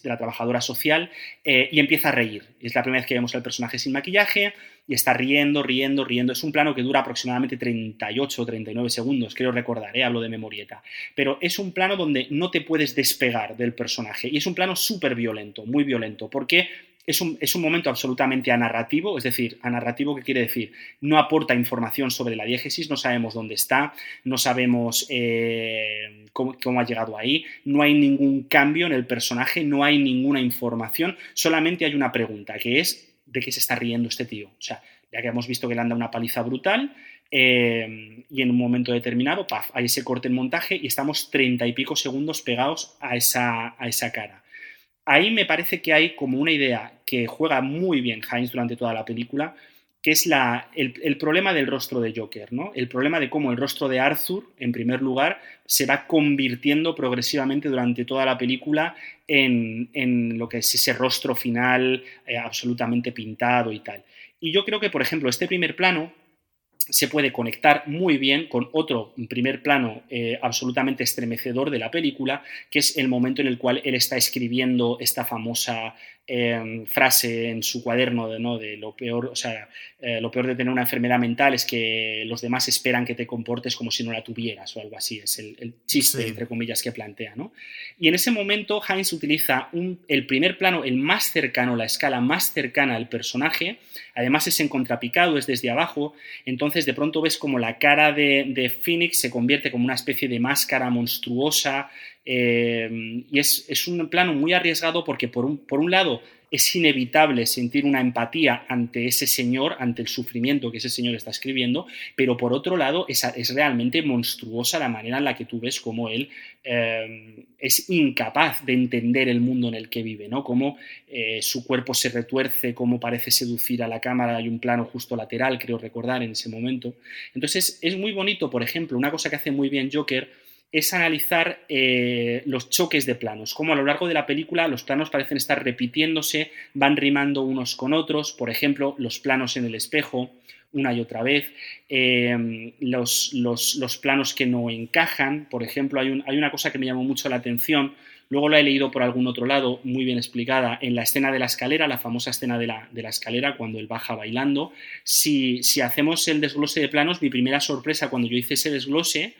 trabajadora 0.03 0.61
social, 0.61 1.11
eh, 1.45 1.69
y 1.73 1.81
empieza 1.81 2.11
a 2.11 2.13
reír. 2.13 2.45
Es 2.61 2.75
la 2.75 2.83
primera 2.83 3.01
vez 3.01 3.09
que 3.09 3.15
vemos 3.15 3.35
al 3.35 3.43
personaje 3.43 3.79
sin 3.79 3.93
maquillaje, 3.93 4.55
y 4.87 4.95
está 4.95 5.13
riendo, 5.13 5.63
riendo, 5.63 6.05
riendo. 6.05 6.33
Es 6.33 6.43
un 6.43 6.53
plano 6.53 6.75
que 6.75 6.83
dura 6.83 7.01
aproximadamente 7.01 7.57
38 7.57 8.43
o 8.43 8.47
39 8.47 8.91
segundos, 8.91 9.35
creo 9.35 9.53
recordar, 9.53 9.97
¿eh? 9.97 10.05
hablo 10.05 10.21
de 10.21 10.29
memorieta. 10.29 10.83
Pero 11.15 11.39
es 11.41 11.59
un 11.59 11.73
plano 11.73 11.97
donde 11.97 12.27
no 12.31 12.51
te 12.51 12.63
puedes 12.63 12.95
despegar 12.95 13.57
del 13.57 13.75
personaje 13.75 14.29
y 14.29 14.39
es 14.39 14.47
un 14.47 14.55
plano 14.55 14.75
súper 14.75 15.15
violento, 15.15 15.65
muy 15.67 15.85
violento, 15.85 16.29
porque 16.29 16.69
es 17.07 17.21
un, 17.21 17.37
es 17.41 17.55
un, 17.55 17.63
momento 17.63 17.91
absolutamente 17.91 18.53
anarrativo, 18.53 19.19
es 19.19 19.25
decir, 19.25 19.59
anarrativo, 19.63 20.15
¿qué 20.15 20.23
quiere 20.23 20.43
decir? 20.43 20.73
No 21.01 21.19
aporta 21.19 21.55
información 21.55 22.11
sobre 22.11 22.37
la 22.37 22.45
diégesis, 22.45 22.89
no 22.89 22.97
sabemos 22.97 23.35
dónde 23.35 23.55
está, 23.55 23.93
no 24.25 24.39
sabemos 24.39 25.07
eh, 25.11 26.27
cómo, 26.33 26.57
cómo, 26.63 26.81
ha 26.81 26.87
llegado 26.87 27.19
ahí, 27.19 27.45
no 27.65 27.83
hay 27.83 27.95
ningún 27.95 28.45
cambio 28.45 28.87
en 28.87 28.93
el 28.93 29.07
personaje, 29.07 29.65
no 29.65 29.83
hay 29.83 29.99
ninguna 29.99 30.41
información, 30.41 31.17
solamente 31.35 31.85
hay 31.85 31.95
una 31.95 32.13
pregunta, 32.13 32.59
que 32.59 32.79
es 32.79 33.13
de 33.27 33.41
qué 33.41 33.51
se 33.51 33.61
está 33.61 33.75
riendo 33.75 34.09
este 34.09 34.25
tío. 34.25 34.49
O 34.49 34.63
sea, 34.63 34.83
ya 35.13 35.21
que 35.21 35.29
hemos 35.29 35.47
visto 35.47 35.69
que 35.69 35.75
le 35.75 35.81
anda 35.81 35.97
una 35.97 36.11
paliza 36.11 36.43
brutal 36.43 36.95
eh, 37.31 38.25
y 38.31 38.43
en 38.43 38.51
un 38.51 38.57
momento 38.57 38.93
determinado, 38.93 39.47
paf, 39.47 39.71
hay 39.75 39.87
ese 39.87 40.05
corte 40.05 40.29
en 40.29 40.35
montaje 40.35 40.79
y 40.81 40.87
estamos 40.87 41.31
treinta 41.31 41.67
y 41.67 41.73
pico 41.73 41.97
segundos 41.97 42.43
pegados 42.43 42.97
a 43.01 43.17
esa, 43.17 43.75
a 43.79 43.89
esa 43.89 44.13
cara. 44.13 44.42
Ahí 45.05 45.31
me 45.31 45.47
parece 45.47 45.83
que 45.83 45.93
hay 45.93 46.15
como 46.15 46.39
una 46.39 46.53
idea 46.53 46.93
que 47.05 47.27
juega 47.27 47.61
muy 47.61 48.01
bien 48.01 48.23
Heinz 48.31 48.53
durante 48.53 48.77
toda 48.77 48.95
la 48.95 49.05
película, 49.05 49.55
que 50.01 50.11
es 50.11 50.27
la, 50.27 50.69
el, 50.75 51.17
problema 51.17 51.55
del 51.55 51.69
rostro 51.69 52.01
de 52.01 52.13
Joker, 52.15 52.53
¿no? 52.53 52.73
El 52.75 52.89
problema 52.89 53.21
de 53.21 53.31
cómo 53.31 53.53
el 53.53 53.57
rostro 53.57 53.89
de 53.89 54.01
Arthur, 54.01 54.45
en 54.59 54.73
primer 54.73 55.01
lugar, 55.01 55.41
se 55.65 55.87
va 55.87 56.09
convirtiendo 56.09 56.95
progresivamente 56.95 57.69
durante 57.69 58.05
toda 58.05 58.27
la 58.27 58.37
película 58.37 58.97
en, 59.29 60.39
lo 60.39 60.49
que 60.49 60.59
es 60.59 60.75
ese 60.75 60.93
rostro 60.93 61.37
final 61.37 62.03
eh, 62.27 62.37
absolutamente 62.37 63.13
pintado 63.13 63.71
y 63.71 63.79
tal. 63.79 64.03
Y 64.41 64.53
yo 64.53 64.65
creo 64.65 64.81
que, 64.81 64.91
por 64.91 65.03
ejemplo, 65.03 65.31
este 65.31 65.47
primer 65.47 65.77
plano 65.77 66.13
se 66.89 67.09
puede 67.09 67.33
conectar 67.33 67.85
muy 67.87 68.19
bien 68.19 68.49
con 68.49 68.69
otro 68.73 69.15
primer 69.29 69.63
plano 69.63 70.03
eh, 70.11 70.39
absolutamente 70.43 71.05
estremecedor 71.05 71.71
de 71.71 71.79
la 71.79 71.91
película, 71.91 72.43
que 72.71 72.81
es 72.81 72.97
el 72.97 73.09
momento 73.09 73.41
en 73.41 73.49
el 73.49 73.59
cual 73.59 73.81
él 73.85 73.95
está 73.95 74.17
escribiendo 74.17 74.99
esta 75.01 75.25
famosa 75.25 75.95
Em, 76.25 76.87
frase 76.87 77.49
en 77.51 77.65
su 77.65 77.83
cuaderno 77.83 78.29
de, 78.29 78.39
¿no? 78.39 78.57
de 78.57 78.77
lo 78.77 78.95
peor, 78.95 79.27
o 79.27 79.35
sea, 79.35 79.69
eh, 80.01 80.21
lo 80.21 80.31
peor 80.31 80.47
de 80.47 80.55
tener 80.55 80.73
una 80.73 80.83
enfermedad 80.83 81.19
mental 81.19 81.53
es 81.53 81.65
que 81.65 82.23
los 82.27 82.41
demás 82.41 82.69
esperan 82.69 83.05
que 83.05 83.17
te 83.17 83.27
comportes 83.27 83.75
como 83.75 83.91
si 83.91 84.05
no 84.05 84.13
la 84.13 84.23
tuvieras 84.23 84.77
o 84.77 84.81
algo 84.81 84.97
así, 84.97 85.19
es 85.19 85.41
el, 85.41 85.75
chiste, 85.85 86.29
entre 86.29 86.47
comillas, 86.47 86.81
que 86.81 86.93
plantea, 86.93 87.35
¿no? 87.35 87.53
Y 87.99 88.07
en 88.07 88.15
ese 88.15 88.31
momento 88.31 88.81
Heinz 88.89 89.13
utiliza 89.13 89.69
el 90.07 90.27
primer 90.27 90.59
plano, 90.59 90.85
el 90.85 90.97
más 90.97 91.33
cercano, 91.33 91.75
la 91.75 91.87
escala 91.87 92.21
más 92.21 92.53
cercana 92.53 92.95
al 92.95 93.09
personaje, 93.09 93.79
además 94.15 94.47
es 94.47 94.61
en 94.61 94.69
contrapicado, 94.69 95.39
es 95.39 95.49
desde 95.49 95.71
abajo, 95.71 96.15
entonces 96.47 96.87
de 96.87 96.95
pronto 96.95 97.21
ves 97.21 97.37
como 97.37 97.59
la 97.59 97.79
cara 97.79 98.13
de, 98.13 98.45
de 98.47 98.71
Phoenix 98.71 99.19
se 99.19 99.29
convierte 99.29 99.73
como 99.73 99.87
una 99.87 99.95
especie 99.95 100.29
de 100.29 100.39
máscara 100.39 100.89
monstruosa, 100.89 101.91
eh, 102.25 103.25
y 103.31 103.39
es, 103.39 103.89
un 103.89 104.09
plano 104.09 104.33
muy 104.33 104.53
arriesgado 104.53 105.05
porque 105.05 105.29
por 105.29 105.45
un, 105.45 105.59
por 105.59 105.81
un 105.81 105.91
lado 105.91 106.23
es 106.53 106.77
inevitable 106.77 107.47
sentir 107.47 107.87
una 107.87 108.03
empatía 108.03 108.67
ante 108.69 109.07
ese 109.07 109.27
señor, 109.27 109.75
ante 109.79 110.03
el 110.03 110.09
sufrimiento 110.09 110.71
que 110.71 110.79
ese 110.79 110.91
señor 110.91 111.15
está 111.15 111.31
escribiendo, 111.31 111.87
pero 112.15 112.37
por 112.37 112.53
otro 112.53 112.77
lado 112.77 113.07
es, 113.09 113.25
es 113.25 113.55
realmente 113.55 114.03
monstruosa 114.03 114.79
la 114.79 114.91
manera 114.91 115.17
en 115.17 115.25
la 115.25 115.35
que 115.35 115.47
tú 115.47 115.59
ves 115.61 115.81
cómo 115.81 116.11
él 116.11 116.29
eh, 116.63 117.47
es 117.59 117.89
incapaz 117.89 118.67
de 118.67 118.75
entender 118.75 119.31
el 119.31 119.41
mundo 119.41 119.69
en 119.69 119.75
el 119.75 119.89
que 119.89 120.03
vive, 120.03 120.29
¿no? 120.29 120.45
Cómo 120.45 120.77
eh, 121.09 121.41
su 121.41 121.65
cuerpo 121.65 121.95
se 121.95 122.11
retuerce, 122.11 122.75
cómo 122.75 123.01
parece 123.01 123.31
seducir 123.31 123.83
a 123.83 123.89
la 123.89 124.01
cámara, 124.01 124.37
hay 124.37 124.47
un 124.47 124.59
plano 124.59 124.85
justo 124.85 125.17
lateral, 125.17 125.59
creo 125.59 125.79
recordar 125.79 126.23
en 126.23 126.33
ese 126.33 126.51
momento. 126.51 126.95
Entonces 127.35 127.79
es 127.81 127.97
muy 127.97 128.13
bonito, 128.13 128.51
por 128.51 128.63
ejemplo, 128.63 128.99
una 128.99 129.11
cosa 129.11 129.31
que 129.31 129.37
hace 129.37 129.51
muy 129.51 129.71
bien 129.71 129.89
Joker, 129.91 130.29
es 130.73 130.95
analizar 130.95 131.61
eh, 131.69 132.43
los 132.47 132.71
choques 132.71 133.05
de 133.05 133.15
planos, 133.15 133.53
como 133.53 133.75
a 133.75 133.77
lo 133.77 133.85
largo 133.85 134.09
de 134.09 134.15
la 134.15 134.27
película 134.27 134.69
los 134.69 134.83
planos 134.83 135.11
parecen 135.11 135.37
estar 135.37 135.63
repitiéndose, 135.63 136.51
van 136.73 136.97
rimando 136.97 137.43
unos 137.43 137.77
con 137.77 137.93
otros, 137.93 138.33
por 138.33 138.49
ejemplo, 138.49 138.95
los 138.99 139.21
planos 139.21 139.57
en 139.59 139.67
el 139.67 139.75
espejo 139.75 140.31
una 140.73 140.95
y 140.95 141.01
otra 141.01 141.23
vez, 141.23 141.53
eh, 141.89 142.73
los, 142.81 143.35
los, 143.35 143.99
planos 143.99 144.35
que 144.35 144.47
no 144.47 144.71
encajan, 144.71 145.47
por 145.51 145.63
ejemplo, 145.63 146.01
hay, 146.01 146.23
hay, 146.27 146.39
una 146.39 146.51
cosa 146.51 146.73
que 146.73 146.79
me 146.79 146.87
llamó 146.87 147.05
mucho 147.05 147.29
la 147.29 147.37
atención, 147.37 147.93
luego 148.31 148.49
la 148.49 148.59
he 148.59 148.63
leído 148.63 148.91
por 148.91 149.03
algún 149.03 149.27
otro 149.27 149.45
lado, 149.45 149.81
muy 149.85 150.07
bien 150.07 150.17
explicada, 150.17 150.79
en 150.81 150.95
la 150.95 151.03
escena 151.03 151.31
de 151.31 151.39
la 151.39 151.47
escalera, 151.47 151.87
la 151.89 151.99
famosa 151.99 152.31
escena 152.31 152.59
de 152.59 152.67
la, 152.67 152.89
de 152.91 153.03
la 153.03 153.11
escalera, 153.11 153.57
cuando 153.59 153.79
él 153.79 153.87
baja 153.87 154.15
bailando, 154.15 154.73
si, 155.05 155.63
si 155.63 155.83
hacemos 155.83 156.27
el 156.29 156.41
desglose 156.41 156.81
de 156.81 156.89
planos, 156.89 157.21
mi 157.21 157.29
primera 157.29 157.61
sorpresa 157.61 158.09
cuando 158.09 158.29
yo 158.29 158.39
hice 158.39 158.55
ese 158.55 158.71
desglose, 158.71 159.35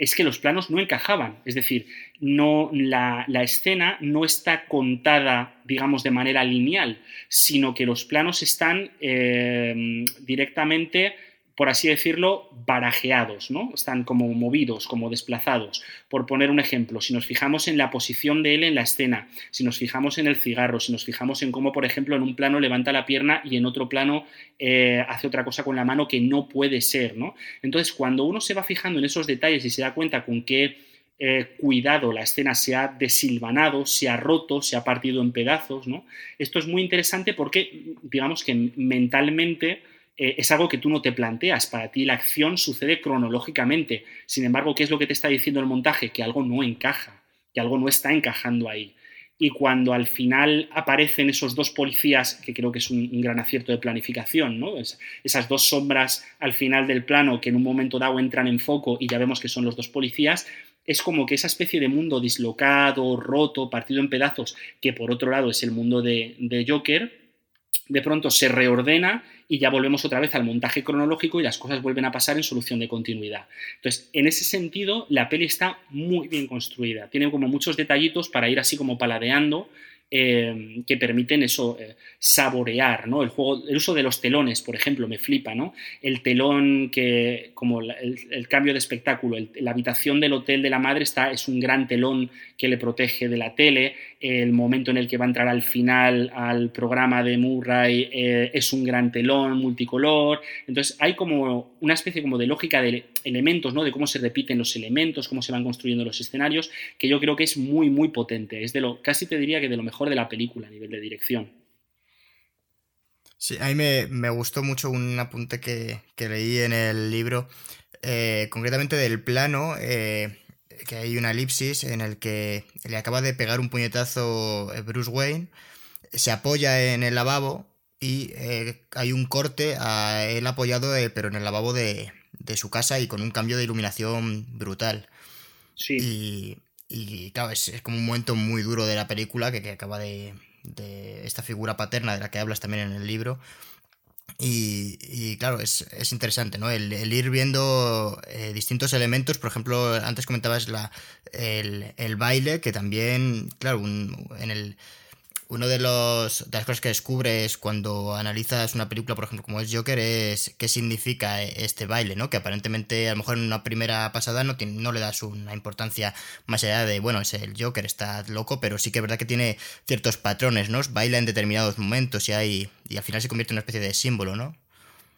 es 0.00 0.14
que 0.14 0.24
los 0.24 0.38
planos 0.38 0.70
no 0.70 0.80
encajaban. 0.80 1.36
Es 1.44 1.54
decir, 1.54 1.86
no, 2.20 2.70
la, 2.72 3.26
escena 3.42 3.98
no 4.00 4.24
está 4.24 4.64
contada, 4.64 5.60
digamos, 5.66 6.02
de 6.02 6.10
manera 6.10 6.42
lineal, 6.42 7.02
sino 7.28 7.74
que 7.74 7.84
los 7.84 8.06
planos 8.06 8.42
están 8.42 8.92
eh, 9.02 10.06
directamente 10.20 11.14
por 11.54 11.68
así 11.68 11.88
decirlo, 11.88 12.48
barajeados, 12.66 13.50
¿no? 13.50 13.70
Están 13.74 14.04
como 14.04 14.28
movidos, 14.28 14.86
como 14.86 15.10
desplazados. 15.10 15.82
Por 16.08 16.26
poner 16.26 16.50
un 16.50 16.60
ejemplo, 16.60 17.00
si 17.00 17.12
nos 17.12 17.26
fijamos 17.26 17.68
en 17.68 17.76
la 17.76 17.90
posición 17.90 18.42
de 18.42 18.54
él 18.54 18.64
en 18.64 18.74
la 18.74 18.82
escena, 18.82 19.28
si 19.50 19.64
nos 19.64 19.78
fijamos 19.78 20.18
en 20.18 20.26
el 20.26 20.36
cigarro, 20.36 20.80
si 20.80 20.92
nos 20.92 21.04
fijamos 21.04 21.42
en 21.42 21.52
cómo, 21.52 21.72
por 21.72 21.84
ejemplo, 21.84 22.16
en 22.16 22.22
un 22.22 22.36
plano 22.36 22.60
levanta 22.60 22.92
la 22.92 23.04
pierna 23.04 23.42
y 23.44 23.56
en 23.56 23.66
otro 23.66 23.88
plano 23.88 24.24
eh, 24.58 25.04
hace 25.08 25.26
otra 25.26 25.44
cosa 25.44 25.64
con 25.64 25.76
la 25.76 25.84
mano 25.84 26.08
que 26.08 26.20
no 26.20 26.48
puede 26.48 26.80
ser, 26.80 27.16
¿no? 27.16 27.34
Entonces, 27.62 27.92
cuando 27.92 28.24
uno 28.24 28.40
se 28.40 28.54
va 28.54 28.62
fijando 28.62 28.98
en 28.98 29.04
esos 29.04 29.26
detalles 29.26 29.64
y 29.64 29.70
se 29.70 29.82
da 29.82 29.92
cuenta 29.92 30.24
con 30.24 30.42
qué 30.42 30.78
eh, 31.22 31.56
cuidado 31.58 32.14
la 32.14 32.22
escena 32.22 32.54
se 32.54 32.74
ha 32.74 32.88
desilvanado, 32.88 33.84
se 33.84 34.08
ha 34.08 34.16
roto, 34.16 34.62
se 34.62 34.74
ha 34.74 34.84
partido 34.84 35.20
en 35.20 35.32
pedazos, 35.32 35.86
¿no? 35.86 36.06
Esto 36.38 36.58
es 36.58 36.66
muy 36.66 36.80
interesante 36.80 37.34
porque, 37.34 37.94
digamos 38.02 38.42
que 38.42 38.54
mentalmente 38.76 39.82
eh, 40.22 40.34
es 40.36 40.50
algo 40.50 40.68
que 40.68 40.76
tú 40.76 40.90
no 40.90 41.00
te 41.00 41.12
planteas. 41.12 41.66
Para 41.66 41.90
ti 41.90 42.04
la 42.04 42.12
acción 42.12 42.58
sucede 42.58 43.00
cronológicamente. 43.00 44.04
Sin 44.26 44.44
embargo, 44.44 44.74
¿qué 44.74 44.82
es 44.82 44.90
lo 44.90 44.98
que 44.98 45.06
te 45.06 45.14
está 45.14 45.28
diciendo 45.28 45.60
el 45.60 45.66
montaje? 45.66 46.10
Que 46.10 46.22
algo 46.22 46.44
no 46.44 46.62
encaja, 46.62 47.22
que 47.54 47.60
algo 47.60 47.78
no 47.78 47.88
está 47.88 48.12
encajando 48.12 48.68
ahí. 48.68 48.94
Y 49.38 49.48
cuando 49.48 49.94
al 49.94 50.06
final 50.06 50.68
aparecen 50.72 51.30
esos 51.30 51.54
dos 51.54 51.70
policías, 51.70 52.34
que 52.34 52.52
creo 52.52 52.70
que 52.70 52.80
es 52.80 52.90
un, 52.90 53.22
gran 53.22 53.38
acierto 53.38 53.72
de 53.72 53.78
planificación, 53.78 54.60
¿no? 54.60 54.74
esas 55.24 55.48
dos 55.48 55.66
sombras 55.66 56.26
al 56.38 56.52
final 56.52 56.86
del 56.86 57.06
plano 57.06 57.40
que 57.40 57.48
en 57.48 57.56
un 57.56 57.62
momento 57.62 57.98
dado 57.98 58.18
entran 58.18 58.46
en 58.46 58.58
foco 58.58 58.98
y 59.00 59.08
ya 59.08 59.16
vemos 59.16 59.40
que 59.40 59.48
son 59.48 59.64
los 59.64 59.76
dos 59.76 59.88
policías, 59.88 60.46
es 60.84 61.00
como 61.00 61.24
que 61.24 61.36
esa 61.36 61.46
especie 61.46 61.80
de 61.80 61.88
mundo 61.88 62.20
dislocado, 62.20 63.16
roto, 63.16 63.70
partido 63.70 64.00
en 64.00 64.10
pedazos, 64.10 64.54
que 64.82 64.92
por 64.92 65.10
otro 65.10 65.30
lado 65.30 65.48
es 65.48 65.62
el 65.62 65.70
mundo 65.70 66.02
de, 66.02 66.36
de 66.38 66.66
Joker, 66.68 67.19
de 67.88 68.02
pronto 68.02 68.30
se 68.30 68.48
reordena 68.48 69.24
y 69.48 69.58
ya 69.58 69.68
volvemos 69.68 70.04
otra 70.04 70.20
vez 70.20 70.34
al 70.36 70.44
montaje 70.44 70.84
cronológico 70.84 71.40
y 71.40 71.42
las 71.42 71.58
cosas 71.58 71.82
vuelven 71.82 72.04
a 72.04 72.12
pasar 72.12 72.36
en 72.36 72.44
solución 72.44 72.78
de 72.78 72.88
continuidad. 72.88 73.46
Entonces, 73.76 74.08
en 74.12 74.28
ese 74.28 74.44
sentido, 74.44 75.06
la 75.08 75.28
peli 75.28 75.44
está 75.44 75.80
muy 75.90 76.28
bien 76.28 76.46
construida. 76.46 77.08
Tiene 77.10 77.30
como 77.30 77.48
muchos 77.48 77.76
detallitos 77.76 78.28
para 78.28 78.48
ir 78.48 78.60
así 78.60 78.76
como 78.76 78.96
paladeando 78.96 79.68
eh, 80.12 80.82
que 80.88 80.96
permiten 80.96 81.44
eso, 81.44 81.78
eh, 81.78 81.94
saborear, 82.18 83.06
¿no? 83.06 83.22
El 83.22 83.28
juego, 83.28 83.62
el 83.68 83.76
uso 83.76 83.94
de 83.94 84.02
los 84.02 84.20
telones, 84.20 84.60
por 84.60 84.74
ejemplo, 84.74 85.06
me 85.06 85.18
flipa, 85.18 85.54
¿no? 85.54 85.72
El 86.02 86.20
telón 86.22 86.90
que, 86.90 87.52
como 87.54 87.80
el, 87.80 88.48
cambio 88.48 88.72
de 88.72 88.80
espectáculo, 88.80 89.36
la 89.54 89.70
habitación 89.70 90.18
del 90.18 90.32
hotel 90.32 90.62
de 90.62 90.70
la 90.70 90.80
madre 90.80 91.04
está, 91.04 91.30
es 91.30 91.46
un 91.46 91.60
gran 91.60 91.86
telón 91.86 92.28
que 92.58 92.66
le 92.66 92.76
protege 92.76 93.28
de 93.28 93.36
la 93.36 93.54
tele, 93.54 93.94
el 94.20 94.52
momento 94.52 94.90
en 94.90 94.98
el 94.98 95.08
que 95.08 95.16
va 95.16 95.24
a 95.24 95.28
entrar 95.28 95.48
al 95.48 95.62
final 95.62 96.30
al 96.34 96.70
programa 96.70 97.22
de 97.22 97.38
Murray 97.38 98.10
eh, 98.12 98.50
es 98.52 98.72
un 98.74 98.84
gran 98.84 99.10
telón 99.10 99.56
multicolor, 99.56 100.42
entonces 100.66 100.96
hay 101.00 101.16
como 101.16 101.76
una 101.80 101.94
especie 101.94 102.20
como 102.20 102.36
de 102.36 102.46
lógica 102.46 102.82
de 102.82 103.06
elementos, 103.24 103.72
¿no? 103.72 103.82
De 103.82 103.92
cómo 103.92 104.06
se 104.06 104.18
repiten 104.18 104.58
los 104.58 104.76
elementos, 104.76 105.26
cómo 105.26 105.40
se 105.40 105.52
van 105.52 105.64
construyendo 105.64 106.04
los 106.04 106.20
escenarios, 106.20 106.70
que 106.98 107.08
yo 107.08 107.18
creo 107.18 107.34
que 107.34 107.44
es 107.44 107.56
muy, 107.56 107.88
muy 107.88 108.08
potente, 108.08 108.62
es 108.62 108.74
de 108.74 108.82
lo, 108.82 109.00
casi 109.00 109.24
te 109.24 109.38
diría 109.38 109.60
que 109.60 109.70
de 109.70 109.76
lo 109.78 109.82
mejor 109.82 110.10
de 110.10 110.16
la 110.16 110.28
película 110.28 110.68
a 110.68 110.70
nivel 110.70 110.90
de 110.90 111.00
dirección. 111.00 111.50
Sí, 113.38 113.56
a 113.58 113.68
mí 113.68 113.74
me, 113.74 114.28
gustó 114.28 114.62
mucho 114.62 114.90
un 114.90 115.18
apunte 115.18 115.60
que, 115.60 116.02
leí 116.18 116.58
en 116.58 116.74
el 116.74 117.10
libro, 117.10 117.48
eh, 118.02 118.48
concretamente 118.50 118.96
del 118.96 119.22
plano, 119.22 119.76
eh, 119.80 120.36
que 120.86 120.96
hay 120.96 121.16
una 121.16 121.30
elipsis 121.30 121.84
en 121.84 122.00
el 122.00 122.18
que 122.18 122.64
le 122.84 122.96
acaba 122.96 123.22
de 123.22 123.34
pegar 123.34 123.60
un 123.60 123.68
puñetazo 123.68 124.72
eh, 124.74 124.82
Bruce 124.82 125.10
Wayne, 125.10 125.48
se 126.12 126.30
apoya 126.30 126.92
en 126.94 127.02
el 127.02 127.14
lavabo 127.14 127.66
y 128.00 128.32
hay 128.94 129.12
un 129.12 129.26
corte 129.26 129.76
a 129.78 130.24
él 130.24 130.46
apoyado, 130.46 130.92
pero 131.14 131.28
en 131.28 131.36
el 131.36 131.44
lavabo 131.44 131.72
de, 131.72 132.12
su 132.56 132.70
casa 132.70 132.98
y 132.98 133.06
con 133.06 133.20
un 133.20 133.30
cambio 133.30 133.58
de 133.58 133.64
iluminación 133.64 134.46
brutal. 134.58 135.08
Sí. 135.74 136.58
Y, 136.88 137.30
claro, 137.30 137.50
es, 137.50 137.70
como 137.82 137.98
un 137.98 138.06
momento 138.06 138.34
muy 138.34 138.62
duro 138.62 138.86
de 138.86 138.96
la 138.96 139.06
película 139.06 139.52
que, 139.52 139.70
acaba 139.70 139.98
de, 139.98 140.34
de, 140.64 141.26
esta 141.26 141.42
figura 141.42 141.76
paterna 141.76 142.14
de 142.14 142.20
la 142.20 142.30
que 142.30 142.38
hablas 142.38 142.58
también 142.58 142.90
en 142.90 142.96
el 142.96 143.06
libro. 143.06 143.38
Y, 144.42 145.36
claro, 145.38 145.60
es, 145.60 145.84
interesante, 146.12 146.56
¿no? 146.58 146.70
El, 146.70 146.92
ir 147.12 147.28
viendo 147.30 148.20
eh, 148.26 148.52
distintos 148.54 148.92
elementos, 148.94 149.38
por 149.38 149.50
ejemplo, 149.50 149.94
antes 149.94 150.24
comentabas 150.24 150.68
la, 150.68 150.90
el, 151.32 151.92
el 151.96 152.16
baile, 152.16 152.60
que 152.60 152.72
también, 152.72 153.50
claro, 153.58 153.80
en 153.84 154.50
el 154.50 154.76
uno 155.50 155.66
de, 155.66 155.80
los, 155.80 156.48
de 156.48 156.58
las 156.58 156.64
cosas 156.64 156.80
que 156.80 156.88
descubres 156.88 157.58
cuando 157.58 158.14
analizas 158.14 158.76
una 158.76 158.88
película, 158.88 159.16
por 159.16 159.24
ejemplo, 159.24 159.42
como 159.42 159.60
es 159.60 159.74
Joker, 159.74 159.98
es 159.98 160.54
qué 160.56 160.68
significa 160.68 161.42
este 161.42 161.86
baile, 161.86 162.14
¿no? 162.14 162.30
Que 162.30 162.36
aparentemente 162.36 163.08
a 163.08 163.12
lo 163.12 163.18
mejor 163.18 163.36
en 163.36 163.44
una 163.44 163.64
primera 163.64 164.12
pasada 164.12 164.44
no, 164.44 164.56
no 164.64 164.92
le 164.92 165.00
das 165.00 165.24
una 165.24 165.52
importancia 165.52 166.14
más 166.46 166.62
allá 166.62 166.86
de, 166.86 167.00
bueno, 167.00 167.20
es 167.20 167.34
el 167.34 167.60
Joker, 167.60 167.84
está 167.84 168.22
loco, 168.28 168.60
pero 168.60 168.78
sí 168.78 168.92
que 168.92 169.00
es 169.00 169.02
verdad 169.02 169.18
que 169.18 169.24
tiene 169.24 169.58
ciertos 169.88 170.16
patrones, 170.16 170.70
¿no? 170.70 170.80
Baila 170.90 171.18
en 171.18 171.26
determinados 171.26 171.78
momentos 171.78 172.28
y, 172.28 172.32
hay, 172.32 172.70
y 172.88 172.96
al 172.96 173.02
final 173.02 173.20
se 173.20 173.28
convierte 173.28 173.52
en 173.52 173.56
una 173.56 173.60
especie 173.62 173.80
de 173.80 173.92
símbolo, 173.92 174.36
¿no? 174.36 174.54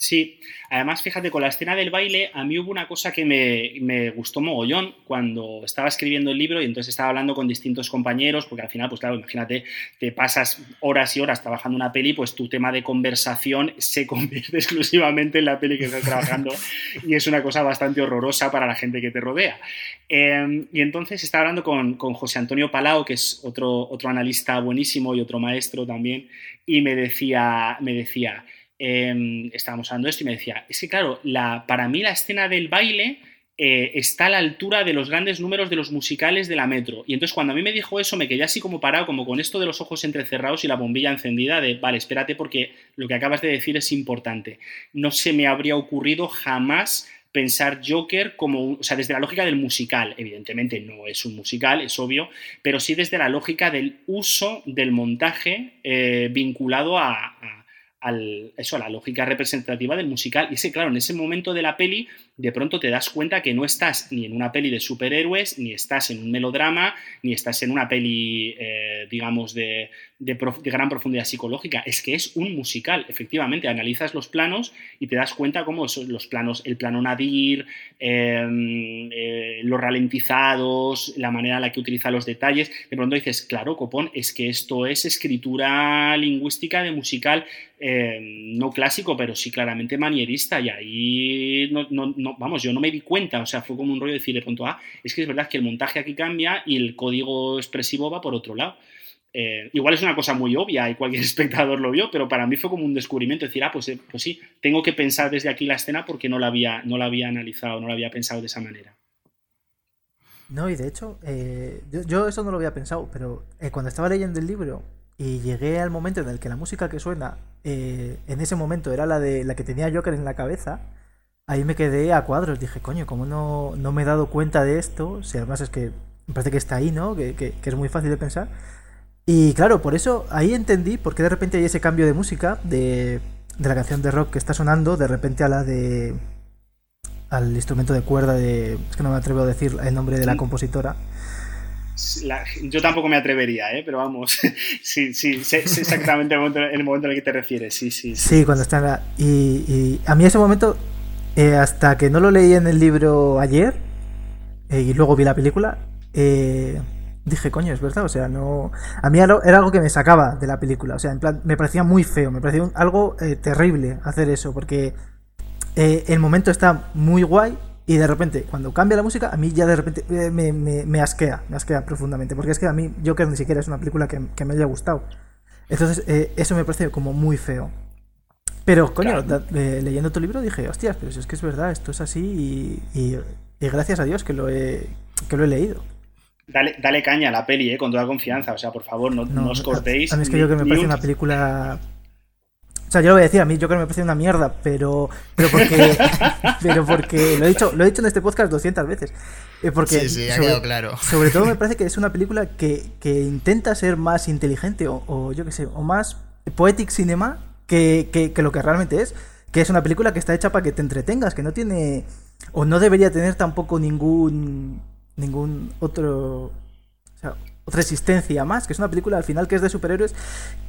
Sí, 0.03 0.41
además 0.69 1.01
fíjate, 1.01 1.31
con 1.31 1.43
la 1.43 1.49
escena 1.49 1.77
del 1.77 1.91
baile, 1.91 2.33
a 2.35 2.43
mí 2.43 2.59
hubo 2.59 2.73
una 2.73 2.89
cosa 2.89 3.13
que 3.13 3.25
me, 3.25 4.11
gustó 4.11 4.41
mogollón 4.41 4.97
cuando 5.05 5.63
estaba 5.65 5.87
escribiendo 5.87 6.33
el 6.33 6.39
libro 6.39 6.61
y 6.61 6.65
entonces 6.65 6.91
estaba 6.91 7.11
hablando 7.11 7.37
con 7.37 7.47
distintos 7.47 7.89
compañeros, 7.89 8.47
porque 8.47 8.63
al 8.63 8.69
final, 8.69 8.89
pues 8.89 8.99
claro, 8.99 9.15
imagínate, 9.15 9.63
te 10.01 10.11
pasas 10.11 10.61
horas 10.81 11.17
y 11.17 11.21
horas 11.21 11.41
trabajando 11.41 11.77
una 11.77 11.93
peli, 11.93 12.15
pues 12.15 12.35
tu 12.35 12.49
tema 12.49 12.73
de 12.73 12.83
conversación 12.83 13.75
se 13.79 14.05
convierte 14.09 14.57
exclusivamente 14.57 15.39
en 15.39 15.45
la 15.45 15.61
peli 15.61 15.79
que 15.79 15.85
estás 15.85 16.03
trabajando 16.03 16.53
y 17.07 17.15
es 17.15 17.29
una 17.29 17.41
cosa 17.41 17.63
bastante 17.63 18.03
horrorosa 18.03 18.51
para 18.51 18.67
la 18.67 18.75
gente 18.75 19.01
que 19.01 19.13
te 19.13 19.21
rodea. 19.21 19.61
Em, 20.09 20.67
y 20.73 20.81
entonces 20.81 21.23
estaba 21.23 21.43
hablando 21.43 21.63
con, 21.63 21.95
con, 21.95 22.13
José 22.15 22.41
Antonio 22.41 22.73
Palao, 22.73 23.05
que 23.05 23.15
es 23.15 23.41
otro, 23.45 23.89
otro 23.89 24.09
analista 24.09 24.59
buenísimo 24.59 25.15
y 25.15 25.21
otro 25.21 25.39
maestro 25.39 25.87
también, 25.87 26.29
y 26.67 26.81
me 26.81 26.97
decía, 26.97 27.77
me 27.81 27.95
decía, 27.95 28.45
Em, 28.85 29.49
estábamos 29.53 29.93
hablando 29.93 30.07
de 30.07 30.11
esto 30.11 30.25
y 30.25 30.27
me 30.27 30.33
decía, 30.33 30.67
es 30.69 30.81
que 30.81 30.89
claro, 30.89 31.21
la, 31.23 31.67
para 31.69 31.89
mí 31.89 32.03
la 32.03 32.11
escena 32.11 32.49
del 32.49 32.67
baile 32.67 33.21
eh, 33.57 33.93
está 33.95 34.27
a 34.27 34.31
la 34.31 34.39
altura 34.39 34.83
de 34.83 34.93
los 34.93 35.09
grandes 35.09 35.39
números 35.39 35.71
de 35.71 35.77
los 35.77 35.93
musicales 35.93 36.49
de 36.49 36.57
la 36.57 36.67
metro. 36.67 37.05
Y 37.07 37.15
entonces 37.15 37.33
cuando 37.33 37.53
a 37.53 37.55
mí 37.57 37.63
me 37.63 37.71
dijo 37.71 38.01
eso 38.01 38.17
me 38.17 38.27
quedé 38.27 38.43
así 38.43 38.59
como 38.59 38.81
parado, 38.81 39.07
como 39.07 39.25
con 39.25 39.39
esto 39.39 39.61
de 39.61 39.67
los 39.67 39.81
ojos 39.81 40.03
entrecerrados 40.03 40.65
y 40.65 40.67
la 40.67 40.75
bombilla 40.75 41.13
encendida 41.13 41.61
de, 41.61 41.75
vale, 41.75 41.97
espérate 41.97 42.35
porque 42.35 42.73
lo 42.97 43.07
que 43.07 43.15
acabas 43.15 43.41
de 43.41 43.53
decir 43.53 43.77
es 43.77 43.93
importante. 43.93 44.59
No 44.93 45.13
se 45.13 45.33
me 45.33 45.47
habría 45.47 45.77
ocurrido 45.77 46.27
jamás 46.27 47.09
pensar 47.31 47.83
Joker 47.87 48.35
como, 48.35 48.73
o 48.73 48.83
sea, 48.83 48.97
desde 48.97 49.13
la 49.13 49.21
lógica 49.21 49.45
del 49.45 49.55
musical, 49.55 50.17
evidentemente 50.19 50.81
no 50.81 51.07
es 51.07 51.25
un 51.25 51.37
musical, 51.37 51.83
es 51.83 51.97
obvio, 52.01 52.31
pero 52.63 52.81
sí 52.81 52.97
desde 52.97 53.17
la 53.17 53.29
lógica 53.29 53.71
del 53.71 54.01
uso 54.09 54.65
del 54.67 54.91
montaje 54.91 55.75
eh, 55.85 56.31
vinculado 56.33 56.99
a 56.99 57.62
al, 58.03 58.53
eso, 58.57 58.77
a 58.77 58.81
la 58.81 58.89
lógica 58.89 59.25
representativa 59.25 59.97
del 59.97 60.09
musical. 60.09 60.49
Y 60.51 60.55
es 60.55 60.73
claro, 60.73 60.91
en 60.91 60.97
ese 60.97 61.15
momento 61.15 61.55
de 61.55 61.63
la 61.63 61.77
peli, 61.77 62.09
de 62.37 62.51
pronto 62.51 62.81
te 62.81 62.89
das 62.89 63.11
cuenta 63.11 63.43
que 63.43 63.53
no 63.53 63.65
estás 63.65 64.11
ni 64.11 64.25
en 64.25 64.33
una 64.33 64.53
peli 64.53 64.71
de 64.71 64.81
superhéroes, 64.81 65.59
ni 65.59 65.73
estás 65.73 66.11
en 66.11 66.19
un 66.19 66.31
melodrama, 66.31 66.95
ni 67.23 67.33
estás 67.33 67.63
en 67.63 67.71
una 67.71 67.89
peli, 67.89 68.55
eh, 68.59 69.07
digamos, 69.11 69.53
de, 69.53 69.91
de, 70.19 70.39
gran 70.65 70.89
profundidad 70.89 71.25
psicológica. 71.25 71.83
Es 71.85 72.01
que 72.03 72.15
es 72.15 72.35
un 72.37 72.57
musical, 72.57 73.05
efectivamente. 73.09 73.69
Analizas 73.69 74.15
los 74.15 74.29
planos 74.29 74.73
y 74.99 75.09
te 75.09 75.17
das 75.17 75.35
cuenta 75.35 75.65
cómo 75.65 75.89
son 75.89 76.11
los 76.11 76.27
planos, 76.27 76.63
el 76.65 76.77
plano 76.77 77.03
nadir, 77.03 77.67
em, 77.99 79.11
eh, 79.13 79.61
los 79.65 79.81
ralentizados, 79.81 81.15
la 81.19 81.31
manera 81.31 81.57
en 81.57 81.63
la 81.63 81.73
que 81.73 81.81
utiliza 81.81 82.11
los 82.11 82.25
detalles. 82.25 82.71
De 82.91 82.97
pronto 82.97 83.15
dices, 83.15 83.43
claro, 83.43 83.77
copón, 83.77 84.11
es 84.15 84.33
que 84.33 84.49
esto 84.49 84.87
es 84.87 85.05
escritura 85.05 86.17
lingüística 86.17 86.83
de 86.83 86.93
musical 86.93 87.45
Em, 87.85 88.57
no 88.57 88.71
clásico, 88.71 89.17
pero 89.17 89.35
sí 89.35 89.51
claramente 89.51 89.99
manierista. 89.99 90.61
Y 90.61 90.69
ahí, 90.69 91.69
no, 91.73 92.22
vamos, 92.39 92.63
yo 92.63 92.73
no 92.73 92.81
me 92.81 92.91
di 92.91 93.01
cuenta, 93.01 93.41
o 93.41 93.47
sea, 93.47 93.63
fue 93.63 93.77
como 93.77 93.93
un 93.93 94.01
rollo 94.01 94.13
de 94.13 94.19
decir 94.19 94.35
de 94.35 94.43
pronto, 94.43 94.67
ah, 94.67 94.81
es 95.03 95.15
que 95.15 95.23
es 95.23 95.29
verdad 95.29 95.49
que 95.49 95.59
el 95.59 95.65
montaje 95.65 95.99
aquí 95.99 96.15
cambia 96.15 96.63
y 96.67 96.77
el 96.77 96.97
código 96.97 97.59
expresivo 97.59 98.11
va 98.11 98.21
por 98.21 98.35
otro 98.35 98.55
lado. 98.55 98.77
Eh, 99.35 99.71
igual 99.73 99.95
es 99.95 100.03
una 100.03 100.15
cosa 100.15 100.35
muy 100.35 100.55
obvia 100.57 100.91
y 100.91 100.95
cualquier 100.95 101.23
espectador 101.25 101.81
lo 101.81 101.91
vio, 101.91 102.11
pero 102.11 102.29
para 102.29 102.47
mí 102.47 102.57
fue 102.57 102.71
como 102.71 102.85
un 102.85 102.95
descubrimiento, 102.95 103.47
decir, 103.47 103.65
ah, 103.65 103.71
pues, 103.73 103.89
eh, 103.89 103.99
pues 104.11 104.23
sí, 104.23 104.41
tengo 104.61 104.83
que 104.83 104.93
pensar 104.93 105.31
desde 105.31 105.49
aquí 105.49 105.65
la 105.65 105.75
escena 105.75 106.05
porque 106.05 106.29
no 106.29 106.39
la 106.39 106.49
había, 106.49 106.83
no 106.83 106.99
la 106.99 107.07
había 107.07 107.29
analizado, 107.29 107.81
no 107.81 107.89
la 107.89 107.95
había 107.95 108.11
pensado 108.11 108.41
de 108.41 108.47
esa 108.47 108.61
manera. 108.61 108.95
No, 110.49 110.69
y 110.69 110.77
de 110.77 110.87
hecho, 110.87 111.19
eh, 111.25 111.83
yo, 112.07 112.29
eso 112.29 112.45
no 112.45 112.51
lo 112.51 112.59
había 112.59 112.75
pensado, 112.75 113.09
pero 113.11 113.47
cuando 113.71 113.89
estaba 113.89 114.11
leyendo 114.11 114.39
el 114.39 114.47
libro 114.47 114.83
y 115.17 115.41
llegué 115.41 115.79
al 115.79 115.89
momento 115.89 116.21
en 116.21 116.29
el 116.29 116.39
que 116.41 116.51
la 116.51 116.57
música 116.57 116.91
que 116.91 117.01
suena 117.01 117.39
en 117.65 118.41
ese 118.41 118.55
momento 118.55 118.93
era 118.93 119.07
la 119.07 119.19
de 119.19 119.45
la 119.45 119.55
que 119.55 119.65
tenía 119.65 119.91
Joker 119.91 120.13
en 120.13 120.27
la 120.27 120.35
cabeza, 120.35 120.81
ahí 121.47 121.65
me 121.65 121.75
quedé 121.75 122.13
a 122.13 122.25
cuadros. 122.25 122.59
Dije, 122.59 122.81
coño, 122.81 123.07
¿cómo 123.07 123.27
no, 123.27 123.75
no 123.77 123.93
me 123.93 124.03
he 124.03 124.05
dado 124.05 124.27
cuenta 124.27 124.65
de 124.65 124.79
esto? 124.79 125.23
Si 125.23 125.39
además 125.39 125.61
es 125.61 125.71
que 125.71 125.91
me 126.27 126.35
parece 126.35 126.51
que 126.51 126.57
está 126.57 126.77
ahí, 126.77 126.91
¿no? 126.91 127.15
Que, 127.17 127.35
que, 127.35 127.55
es 127.63 127.75
muy 127.75 127.89
fácil 127.89 128.11
de 128.11 128.17
pensar. 128.17 128.49
Y 129.27 129.55
claro, 129.55 129.83
por 129.83 129.95
eso 129.95 130.27
ahí 130.31 130.55
entendí 130.55 130.99
por 130.99 131.15
qué 131.15 131.23
de 131.23 131.29
repente 131.29 131.59
hay 131.59 131.65
ese 131.65 131.81
cambio 131.81 132.07
de 132.07 132.13
música 132.13 132.59
de, 132.65 133.21
de 133.59 133.69
la 133.69 133.75
canción 133.75 134.03
de 134.03 134.11
rock 134.11 134.31
que 134.31 134.39
está 134.39 134.55
sonando, 134.55 134.97
de 134.97 135.07
repente 135.07 135.45
a 135.45 135.49
la 135.49 135.63
de. 135.65 136.15
al 137.31 137.55
instrumento 137.55 137.93
de 137.93 138.03
cuerda 138.03 138.35
de. 138.35 138.75
Es 138.91 138.97
que 138.97 139.03
no 139.03 139.11
me 139.11 139.17
atrevo 139.17 139.41
a 139.41 139.47
decir 139.47 139.77
el 139.83 139.95
nombre 139.95 140.19
de 140.19 140.27
la 140.27 140.37
compositora 140.37 140.97
yo 142.63 142.81
tampoco 142.81 143.09
me 143.09 143.17
atrevería, 143.17 143.73
¿eh? 143.73 143.83
pero 143.85 143.99
vamos, 143.99 144.39
sí, 144.83 145.13
sí, 145.13 145.45
sé, 145.45 145.59
exactamente 145.59 146.35
el 146.35 146.41
momento, 146.41 146.61
el 146.61 146.85
momento, 146.85 147.07
en 147.07 147.13
el 147.13 147.19
que 147.19 147.23
te 147.23 147.33
refieres, 147.33 147.75
sí, 147.75 147.91
sí. 147.91 148.17
Sí, 148.17 148.45
cuando 148.45 148.63
está 148.63 148.79
en 148.79 148.85
la... 148.85 149.03
y, 149.19 150.01
a 150.07 150.15
mí 150.15 150.25
ese 150.25 150.39
momento, 150.39 150.77
eh, 151.37 151.57
hasta 151.57 151.97
que 151.97 152.11
no 152.11 152.21
lo 152.21 152.31
leí 152.31 152.55
en 152.55 152.67
el 152.67 152.79
libro 152.79 153.41
ayer 153.41 153.75
eh, 154.69 154.81
y 154.81 154.95
luego 154.95 155.17
vi 155.17 155.25
la 155.25 155.35
película, 155.35 155.79
eh, 156.13 156.81
dije, 157.25 157.51
coño, 157.51 157.73
es 157.73 157.81
verdad, 157.81 158.05
o 158.05 158.09
sea, 158.09 158.29
no... 158.29 158.73
A 159.03 159.11
mí 159.11 159.19
era, 159.19 159.39
algo 159.57 159.71
que 159.71 159.81
me 159.81 159.91
sacaba 159.91 160.37
de 160.37 160.47
la 160.47 160.59
película, 160.59 160.97
o 160.97 160.99
sea, 160.99 161.13
en 161.13 161.21
plan, 161.21 161.41
me 161.45 161.57
parecía 161.57 161.83
muy 161.83 162.05
feo, 162.05 162.31
me 162.31 162.41
parecía 162.41 162.71
algo 162.75 163.17
terrible 163.43 163.99
hacer 164.05 164.29
eso, 164.29 164.53
porque 164.53 164.95
el 165.75 166.19
momento 166.19 166.51
está 166.51 166.91
muy 166.95 167.23
guay, 167.23 167.57
y 167.87 167.97
de 167.97 168.07
repente, 168.07 168.45
cuando 168.49 168.73
cambia 168.73 168.97
la 168.97 169.03
música, 169.03 169.31
a 169.33 169.37
mí 169.37 169.53
ya 169.53 169.67
de 169.67 169.77
repente 169.77 170.05
eh, 170.09 170.31
me, 170.31 170.53
me, 170.53 171.01
asquea, 171.01 171.43
me 171.49 171.57
asquea 171.57 171.85
profundamente. 171.85 172.37
Porque 172.37 172.53
es 172.53 172.59
que 172.59 172.67
a 172.67 172.73
mí 172.73 172.95
Joker 173.05 173.27
ni 173.27 173.37
siquiera 173.37 173.61
es 173.61 173.67
una 173.67 173.79
película 173.79 174.07
que, 174.07 174.45
me 174.45 174.55
haya 174.55 174.67
gustado. 174.67 175.03
Entonces, 175.69 176.05
eso 176.37 176.55
me 176.55 176.65
parece 176.65 176.91
como 176.91 177.13
muy 177.13 177.37
feo. 177.37 177.71
Pero, 178.65 178.95
coño, 178.95 179.25
leyendo 179.51 180.13
tu 180.13 180.21
libro 180.21 180.41
dije, 180.41 180.69
hostias, 180.69 180.97
pero 180.97 181.11
es 181.11 181.27
que 181.27 181.35
es 181.35 181.43
verdad, 181.43 181.73
esto 181.73 181.91
es 181.91 182.01
así 182.01 182.81
y, 182.95 183.19
gracias 183.61 184.01
a 184.01 184.05
Dios 184.05 184.25
que 184.25 184.33
lo 184.33 184.49
he, 184.49 184.87
que 185.29 185.37
lo 185.37 185.45
he 185.45 185.49
leído. 185.49 185.83
Dale, 186.47 186.77
dale 186.83 187.03
caña 187.03 187.29
a 187.29 187.33
la 187.33 187.47
peli, 187.47 187.71
eh, 187.71 187.79
con 187.79 187.91
toda 187.91 188.07
confianza. 188.07 188.53
O 188.53 188.59
sea, 188.59 188.71
por 188.71 188.83
favor, 188.85 189.15
no, 189.15 189.51
os 189.51 189.63
cortéis. 189.63 190.13
A 190.13 190.17
mí 190.17 190.23
es 190.23 190.31
que 190.31 190.39
yo 190.39 190.49
que 190.49 190.57
me 190.57 190.67
parece 190.67 190.85
una 190.85 190.99
película 190.99 191.79
O 192.89 192.91
sea, 192.91 193.01
yo 193.01 193.09
lo 193.09 193.15
voy 193.15 193.21
a 193.21 193.25
decir, 193.25 193.41
a 193.41 193.45
mí 193.45 193.57
Joker 193.61 193.79
me 193.79 193.85
parece 193.85 194.03
una 194.03 194.15
mierda, 194.15 194.55
pero, 194.63 195.09
pero 195.35 195.49
porque, 195.51 195.97
pero 196.63 196.85
porque 196.85 197.39
lo 197.39 197.47
he 197.47 197.49
dicho, 197.49 197.73
lo 197.75 197.85
he 197.85 197.87
dicho 197.87 198.03
en 198.03 198.07
este 198.07 198.21
podcast 198.21 198.51
200 198.51 198.87
veces. 198.87 199.15
Eh, 199.63 199.73
porque 199.73 200.01
Sí, 200.01 200.09
sí, 200.09 200.29
ha 200.29 200.35
sobre, 200.35 200.47
quedado 200.49 200.63
claro. 200.63 200.97
sobre 200.99 201.31
todo 201.31 201.47
me 201.47 201.55
parece 201.57 201.77
que 201.77 201.85
es 201.85 201.97
una 201.97 202.13
película 202.13 202.47
que, 202.57 202.85
que 203.01 203.23
intenta 203.23 203.75
ser 203.75 203.97
más 203.97 204.29
inteligente 204.29 204.89
o, 204.89 205.05
o 205.07 205.33
yo 205.33 205.45
qué 205.45 205.53
sé, 205.53 205.67
o 205.67 205.83
más 205.83 206.19
poetic 206.55 206.91
cinema 206.91 207.39
que, 207.67 208.31
que- 208.35 208.43
lo 208.43 208.53
que 208.53 208.63
realmente 208.63 209.01
es. 209.03 209.15
Que 209.51 209.61
es 209.61 209.69
una 209.71 209.83
película 209.83 210.13
que 210.13 210.19
está 210.19 210.33
hecha 210.35 210.51
para 210.51 210.63
que 210.63 210.73
te 210.73 210.81
entretengas, 210.83 211.35
que 211.35 211.43
no 211.43 211.53
tiene 211.53 212.05
o 212.53 212.65
no 212.65 212.81
debería 212.81 213.11
tener 213.11 213.35
tampoco 213.35 213.79
ningún 213.79 214.81
ningún 215.17 215.73
otro 215.79 216.45
o 216.47 216.53
sea, 217.21 217.35
otra 217.67 217.81
existencia 217.83 218.45
más, 218.47 218.67
que 218.67 218.73
es 218.73 218.79
una 218.79 218.89
película 218.89 219.19
al 219.19 219.25
final 219.25 219.47
que 219.47 219.57
es 219.57 219.63
de 219.63 219.69
superhéroes 219.69 220.15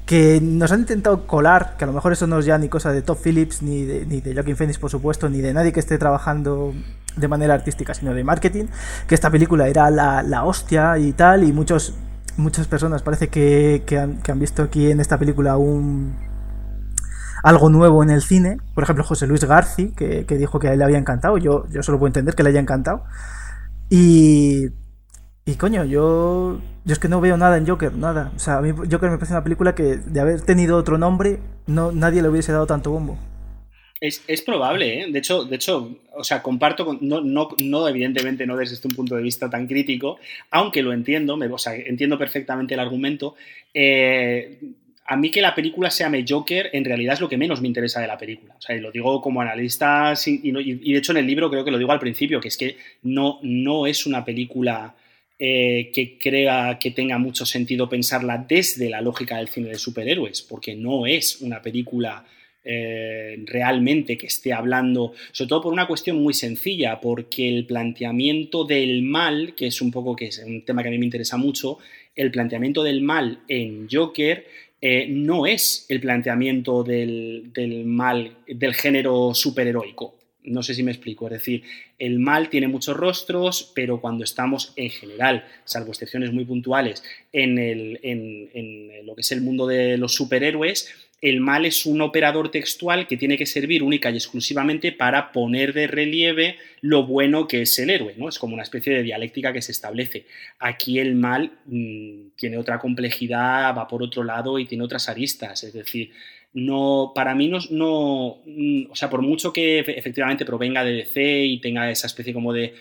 que 0.05 0.39
nos 0.41 0.71
han 0.73 0.81
intentado 0.81 1.25
colar, 1.25 1.75
que 1.77 1.85
a 1.85 1.87
lo 1.87 1.93
mejor 1.93 2.11
eso 2.11 2.27
no 2.27 2.39
es 2.39 2.45
ya 2.45 2.57
ni 2.57 2.67
cosa 2.67 2.91
de 2.91 3.01
Top 3.01 3.17
Phillips, 3.23 3.61
ni 3.61 3.85
de, 3.85 4.05
ni 4.05 4.19
de 4.21 4.33
Joaquin 4.33 4.57
Phoenix, 4.57 4.77
por 4.77 4.91
supuesto, 4.91 5.29
ni 5.29 5.39
de 5.39 5.53
nadie 5.53 5.71
que 5.71 5.79
esté 5.79 5.97
trabajando 5.97 6.73
de 7.15 7.27
manera 7.29 7.53
artística, 7.53 7.93
sino 7.93 8.13
de 8.13 8.23
marketing, 8.25 8.65
que 9.07 9.15
esta 9.15 9.29
película 9.31 9.67
era 9.69 9.89
la, 9.89 10.21
la 10.23 10.43
hostia 10.43 10.97
y 10.97 11.13
tal, 11.13 11.43
y 11.45 11.53
muchos 11.53 11.93
muchas 12.35 12.67
personas 12.67 13.01
parece 13.01 13.29
que, 13.29 13.83
que 13.85 13.97
han, 13.97 14.17
que 14.21 14.31
han 14.31 14.39
visto 14.39 14.61
aquí 14.63 14.91
en 14.91 14.99
esta 14.99 15.17
película 15.17 15.55
un 15.55 16.15
algo 17.43 17.69
nuevo 17.69 18.01
en 18.01 18.09
el 18.09 18.21
cine. 18.21 18.57
Por 18.73 18.83
ejemplo, 18.83 19.03
José 19.03 19.27
Luis 19.27 19.43
Garci, 19.43 19.91
que, 19.95 20.25
que 20.25 20.37
dijo 20.37 20.59
que 20.59 20.69
a 20.69 20.73
él 20.73 20.79
le 20.79 20.85
había 20.85 20.97
encantado. 20.97 21.37
Yo, 21.37 21.65
yo 21.69 21.83
solo 21.83 21.99
puedo 21.99 22.07
entender 22.07 22.33
que 22.33 22.43
le 22.43 22.49
haya 22.49 22.59
encantado. 22.59 23.03
Y, 23.89 24.69
y 25.45 25.55
coño, 25.55 25.83
yo, 25.83 26.59
yo 26.85 26.93
es 26.93 26.99
que 26.99 27.09
no 27.09 27.21
veo 27.21 27.37
nada 27.37 27.57
en 27.57 27.67
Joker, 27.67 27.93
nada. 27.93 28.31
O 28.35 28.39
sea, 28.39 28.57
a 28.57 28.61
mí 28.61 28.71
Joker 28.71 29.11
me 29.11 29.17
parece 29.17 29.33
una 29.33 29.43
película 29.43 29.75
que 29.75 29.97
de 29.97 30.19
haber 30.19 30.41
tenido 30.41 30.77
otro 30.77 30.97
nombre, 30.97 31.39
no, 31.67 31.91
nadie 31.91 32.21
le 32.21 32.29
hubiese 32.29 32.51
dado 32.51 32.65
tanto 32.65 32.91
bombo. 32.91 33.19
Es, 33.99 34.21
es 34.27 34.41
probable, 34.41 35.01
¿eh? 35.01 35.11
De 35.11 35.19
hecho, 35.19 35.45
de 35.45 35.55
hecho, 35.55 35.95
o 36.13 36.23
sea, 36.25 36.41
comparto, 36.41 36.85
con, 36.85 36.97
no, 37.01 37.21
no, 37.21 37.49
no, 37.63 37.87
evidentemente 37.87 38.45
no 38.45 38.57
desde 38.57 38.85
un 38.85 38.95
punto 38.95 39.15
de 39.15 39.21
vista 39.21 39.49
tan 39.49 39.65
crítico, 39.65 40.17
aunque 40.51 40.81
lo 40.81 40.91
entiendo, 40.91 41.37
me, 41.37 41.47
o 41.47 41.57
sea, 41.57 41.73
entiendo 41.75 42.17
perfectamente 42.17 42.73
el 42.73 42.81
argumento. 42.81 43.35
Eh, 43.73 44.59
a 45.05 45.17
mí 45.17 45.31
que 45.31 45.41
la 45.41 45.53
película 45.53 45.91
se 45.91 46.03
llame 46.03 46.25
Joker 46.27 46.69
en 46.73 46.85
realidad 46.85 47.15
es 47.15 47.21
lo 47.21 47.29
que 47.29 47.37
menos 47.37 47.61
me 47.61 47.67
interesa 47.67 47.99
de 47.99 48.07
la 48.07 48.17
película. 48.17 48.55
O 48.57 48.61
sea, 48.61 48.75
y 48.75 48.79
lo 48.79 48.91
digo 48.91 49.21
como 49.21 49.41
analista 49.41 50.13
y, 50.25 50.51
de 50.51 50.97
hecho 50.97 51.11
en 51.11 51.19
el 51.19 51.27
libro 51.27 51.49
creo 51.49 51.65
que 51.65 51.71
lo 51.71 51.77
digo 51.77 51.91
al 51.91 51.99
principio, 51.99 52.39
que 52.39 52.47
es 52.47 52.57
que 52.57 52.77
no, 53.03 53.39
no 53.43 53.85
es 53.85 54.05
una 54.05 54.23
película 54.23 54.95
eh, 55.37 55.91
que 55.93 56.17
crea 56.17 56.77
que 56.79 56.91
tenga 56.91 57.17
mucho 57.17 57.45
sentido 57.45 57.89
pensarla 57.89 58.45
desde 58.47 58.89
la 58.89 59.01
lógica 59.01 59.37
del 59.37 59.49
cine 59.49 59.69
de 59.69 59.75
superhéroes, 59.79 60.41
porque 60.41 60.75
no 60.75 61.05
es 61.05 61.41
una 61.41 61.61
película 61.61 62.23
eh, 62.65 63.43
realmente 63.45 64.17
que 64.17 64.27
esté 64.27 64.53
hablando, 64.53 65.13
sobre 65.33 65.49
todo 65.49 65.63
por 65.63 65.73
una 65.73 65.85
cuestión 65.85 66.23
muy 66.23 66.33
sencilla, 66.33 67.01
porque 67.01 67.49
el 67.49 67.65
planteamiento 67.65 68.63
del 68.63 69.01
mal, 69.01 69.53
que 69.53 69.67
es 69.67 69.81
un 69.81 69.91
poco 69.91 70.15
que 70.15 70.27
es 70.27 70.37
un 70.39 70.63
tema 70.63 70.81
que 70.81 70.87
a 70.87 70.91
mí 70.91 70.97
me 70.97 71.05
interesa 71.05 71.35
mucho, 71.35 71.79
el 72.15 72.31
planteamiento 72.31 72.83
del 72.83 73.01
mal 73.01 73.39
en 73.49 73.87
Joker 73.91 74.45
eh, 74.85 75.07
no 75.07 75.45
es 75.45 75.85
el 75.87 76.01
planteamiento 76.01 76.83
del, 76.83 77.53
mal 77.85 78.35
del 78.45 78.73
género 78.73 79.33
superheroico. 79.33 80.19
No 80.43 80.61
sé 80.61 80.73
si 80.73 80.83
me 80.83 80.91
explico. 80.91 81.27
Es 81.27 81.31
decir, 81.31 81.63
el 81.97 82.19
mal 82.19 82.49
tiene 82.49 82.67
muchos 82.67 82.97
rostros, 82.97 83.71
pero 83.73 84.01
cuando 84.01 84.25
estamos 84.25 84.73
en 84.75 84.89
general, 84.89 85.45
salvo 85.63 85.93
excepciones 85.93 86.33
muy 86.33 86.43
puntuales, 86.43 87.01
en, 87.31 87.59
el, 87.59 87.97
en, 88.03 88.49
en 88.53 89.05
lo 89.05 89.15
que 89.15 89.21
es 89.21 89.31
el 89.31 89.39
mundo 89.39 89.67
de 89.67 89.97
los 89.97 90.15
superhéroes, 90.15 90.93
el 91.23 91.39
mal 91.39 91.65
es 91.65 91.85
un 91.85 92.01
operador 92.01 92.51
textual 92.51 93.07
que 93.07 93.15
tiene 93.15 93.37
que 93.37 93.45
servir 93.45 93.81
única 93.81 94.11
y 94.11 94.15
exclusivamente 94.15 94.91
para 94.91 95.31
poner 95.31 95.71
de 95.71 95.87
relieve 95.87 96.57
lo 96.81 97.05
bueno 97.05 97.47
que 97.47 97.61
es 97.61 97.79
el 97.79 97.91
héroe, 97.91 98.13
¿no? 98.17 98.27
Es 98.27 98.37
como 98.37 98.55
una 98.55 98.63
especie 98.63 98.93
de 98.93 99.03
dialéctica 99.03 99.53
que 99.53 99.61
se 99.61 99.71
establece. 99.71 100.25
Aquí 100.59 100.99
el 100.99 101.15
mal 101.15 101.53
mmm, 101.65 102.31
tiene 102.35 102.57
otra 102.57 102.77
complejidad, 102.77 103.73
va 103.73 103.87
por 103.87 104.03
otro 104.03 104.21
lado 104.21 104.59
y 104.59 104.65
tiene 104.65 104.83
otras 104.83 105.07
aristas, 105.07 105.63
es 105.63 105.71
decir, 105.71 106.11
no, 106.51 107.13
para 107.15 107.33
mí 107.35 107.47
no, 107.47 108.41
mmm, 108.45 108.91
o 108.91 108.95
sea, 108.95 109.09
por 109.09 109.21
mucho 109.21 109.53
que 109.53 109.79
efectivamente 109.79 110.43
provenga 110.43 110.83
de 110.83 110.91
DC 110.91 111.45
y 111.45 111.61
tenga 111.61 111.89
esa 111.89 112.07
especie 112.07 112.33
como 112.33 112.51
de 112.51 112.73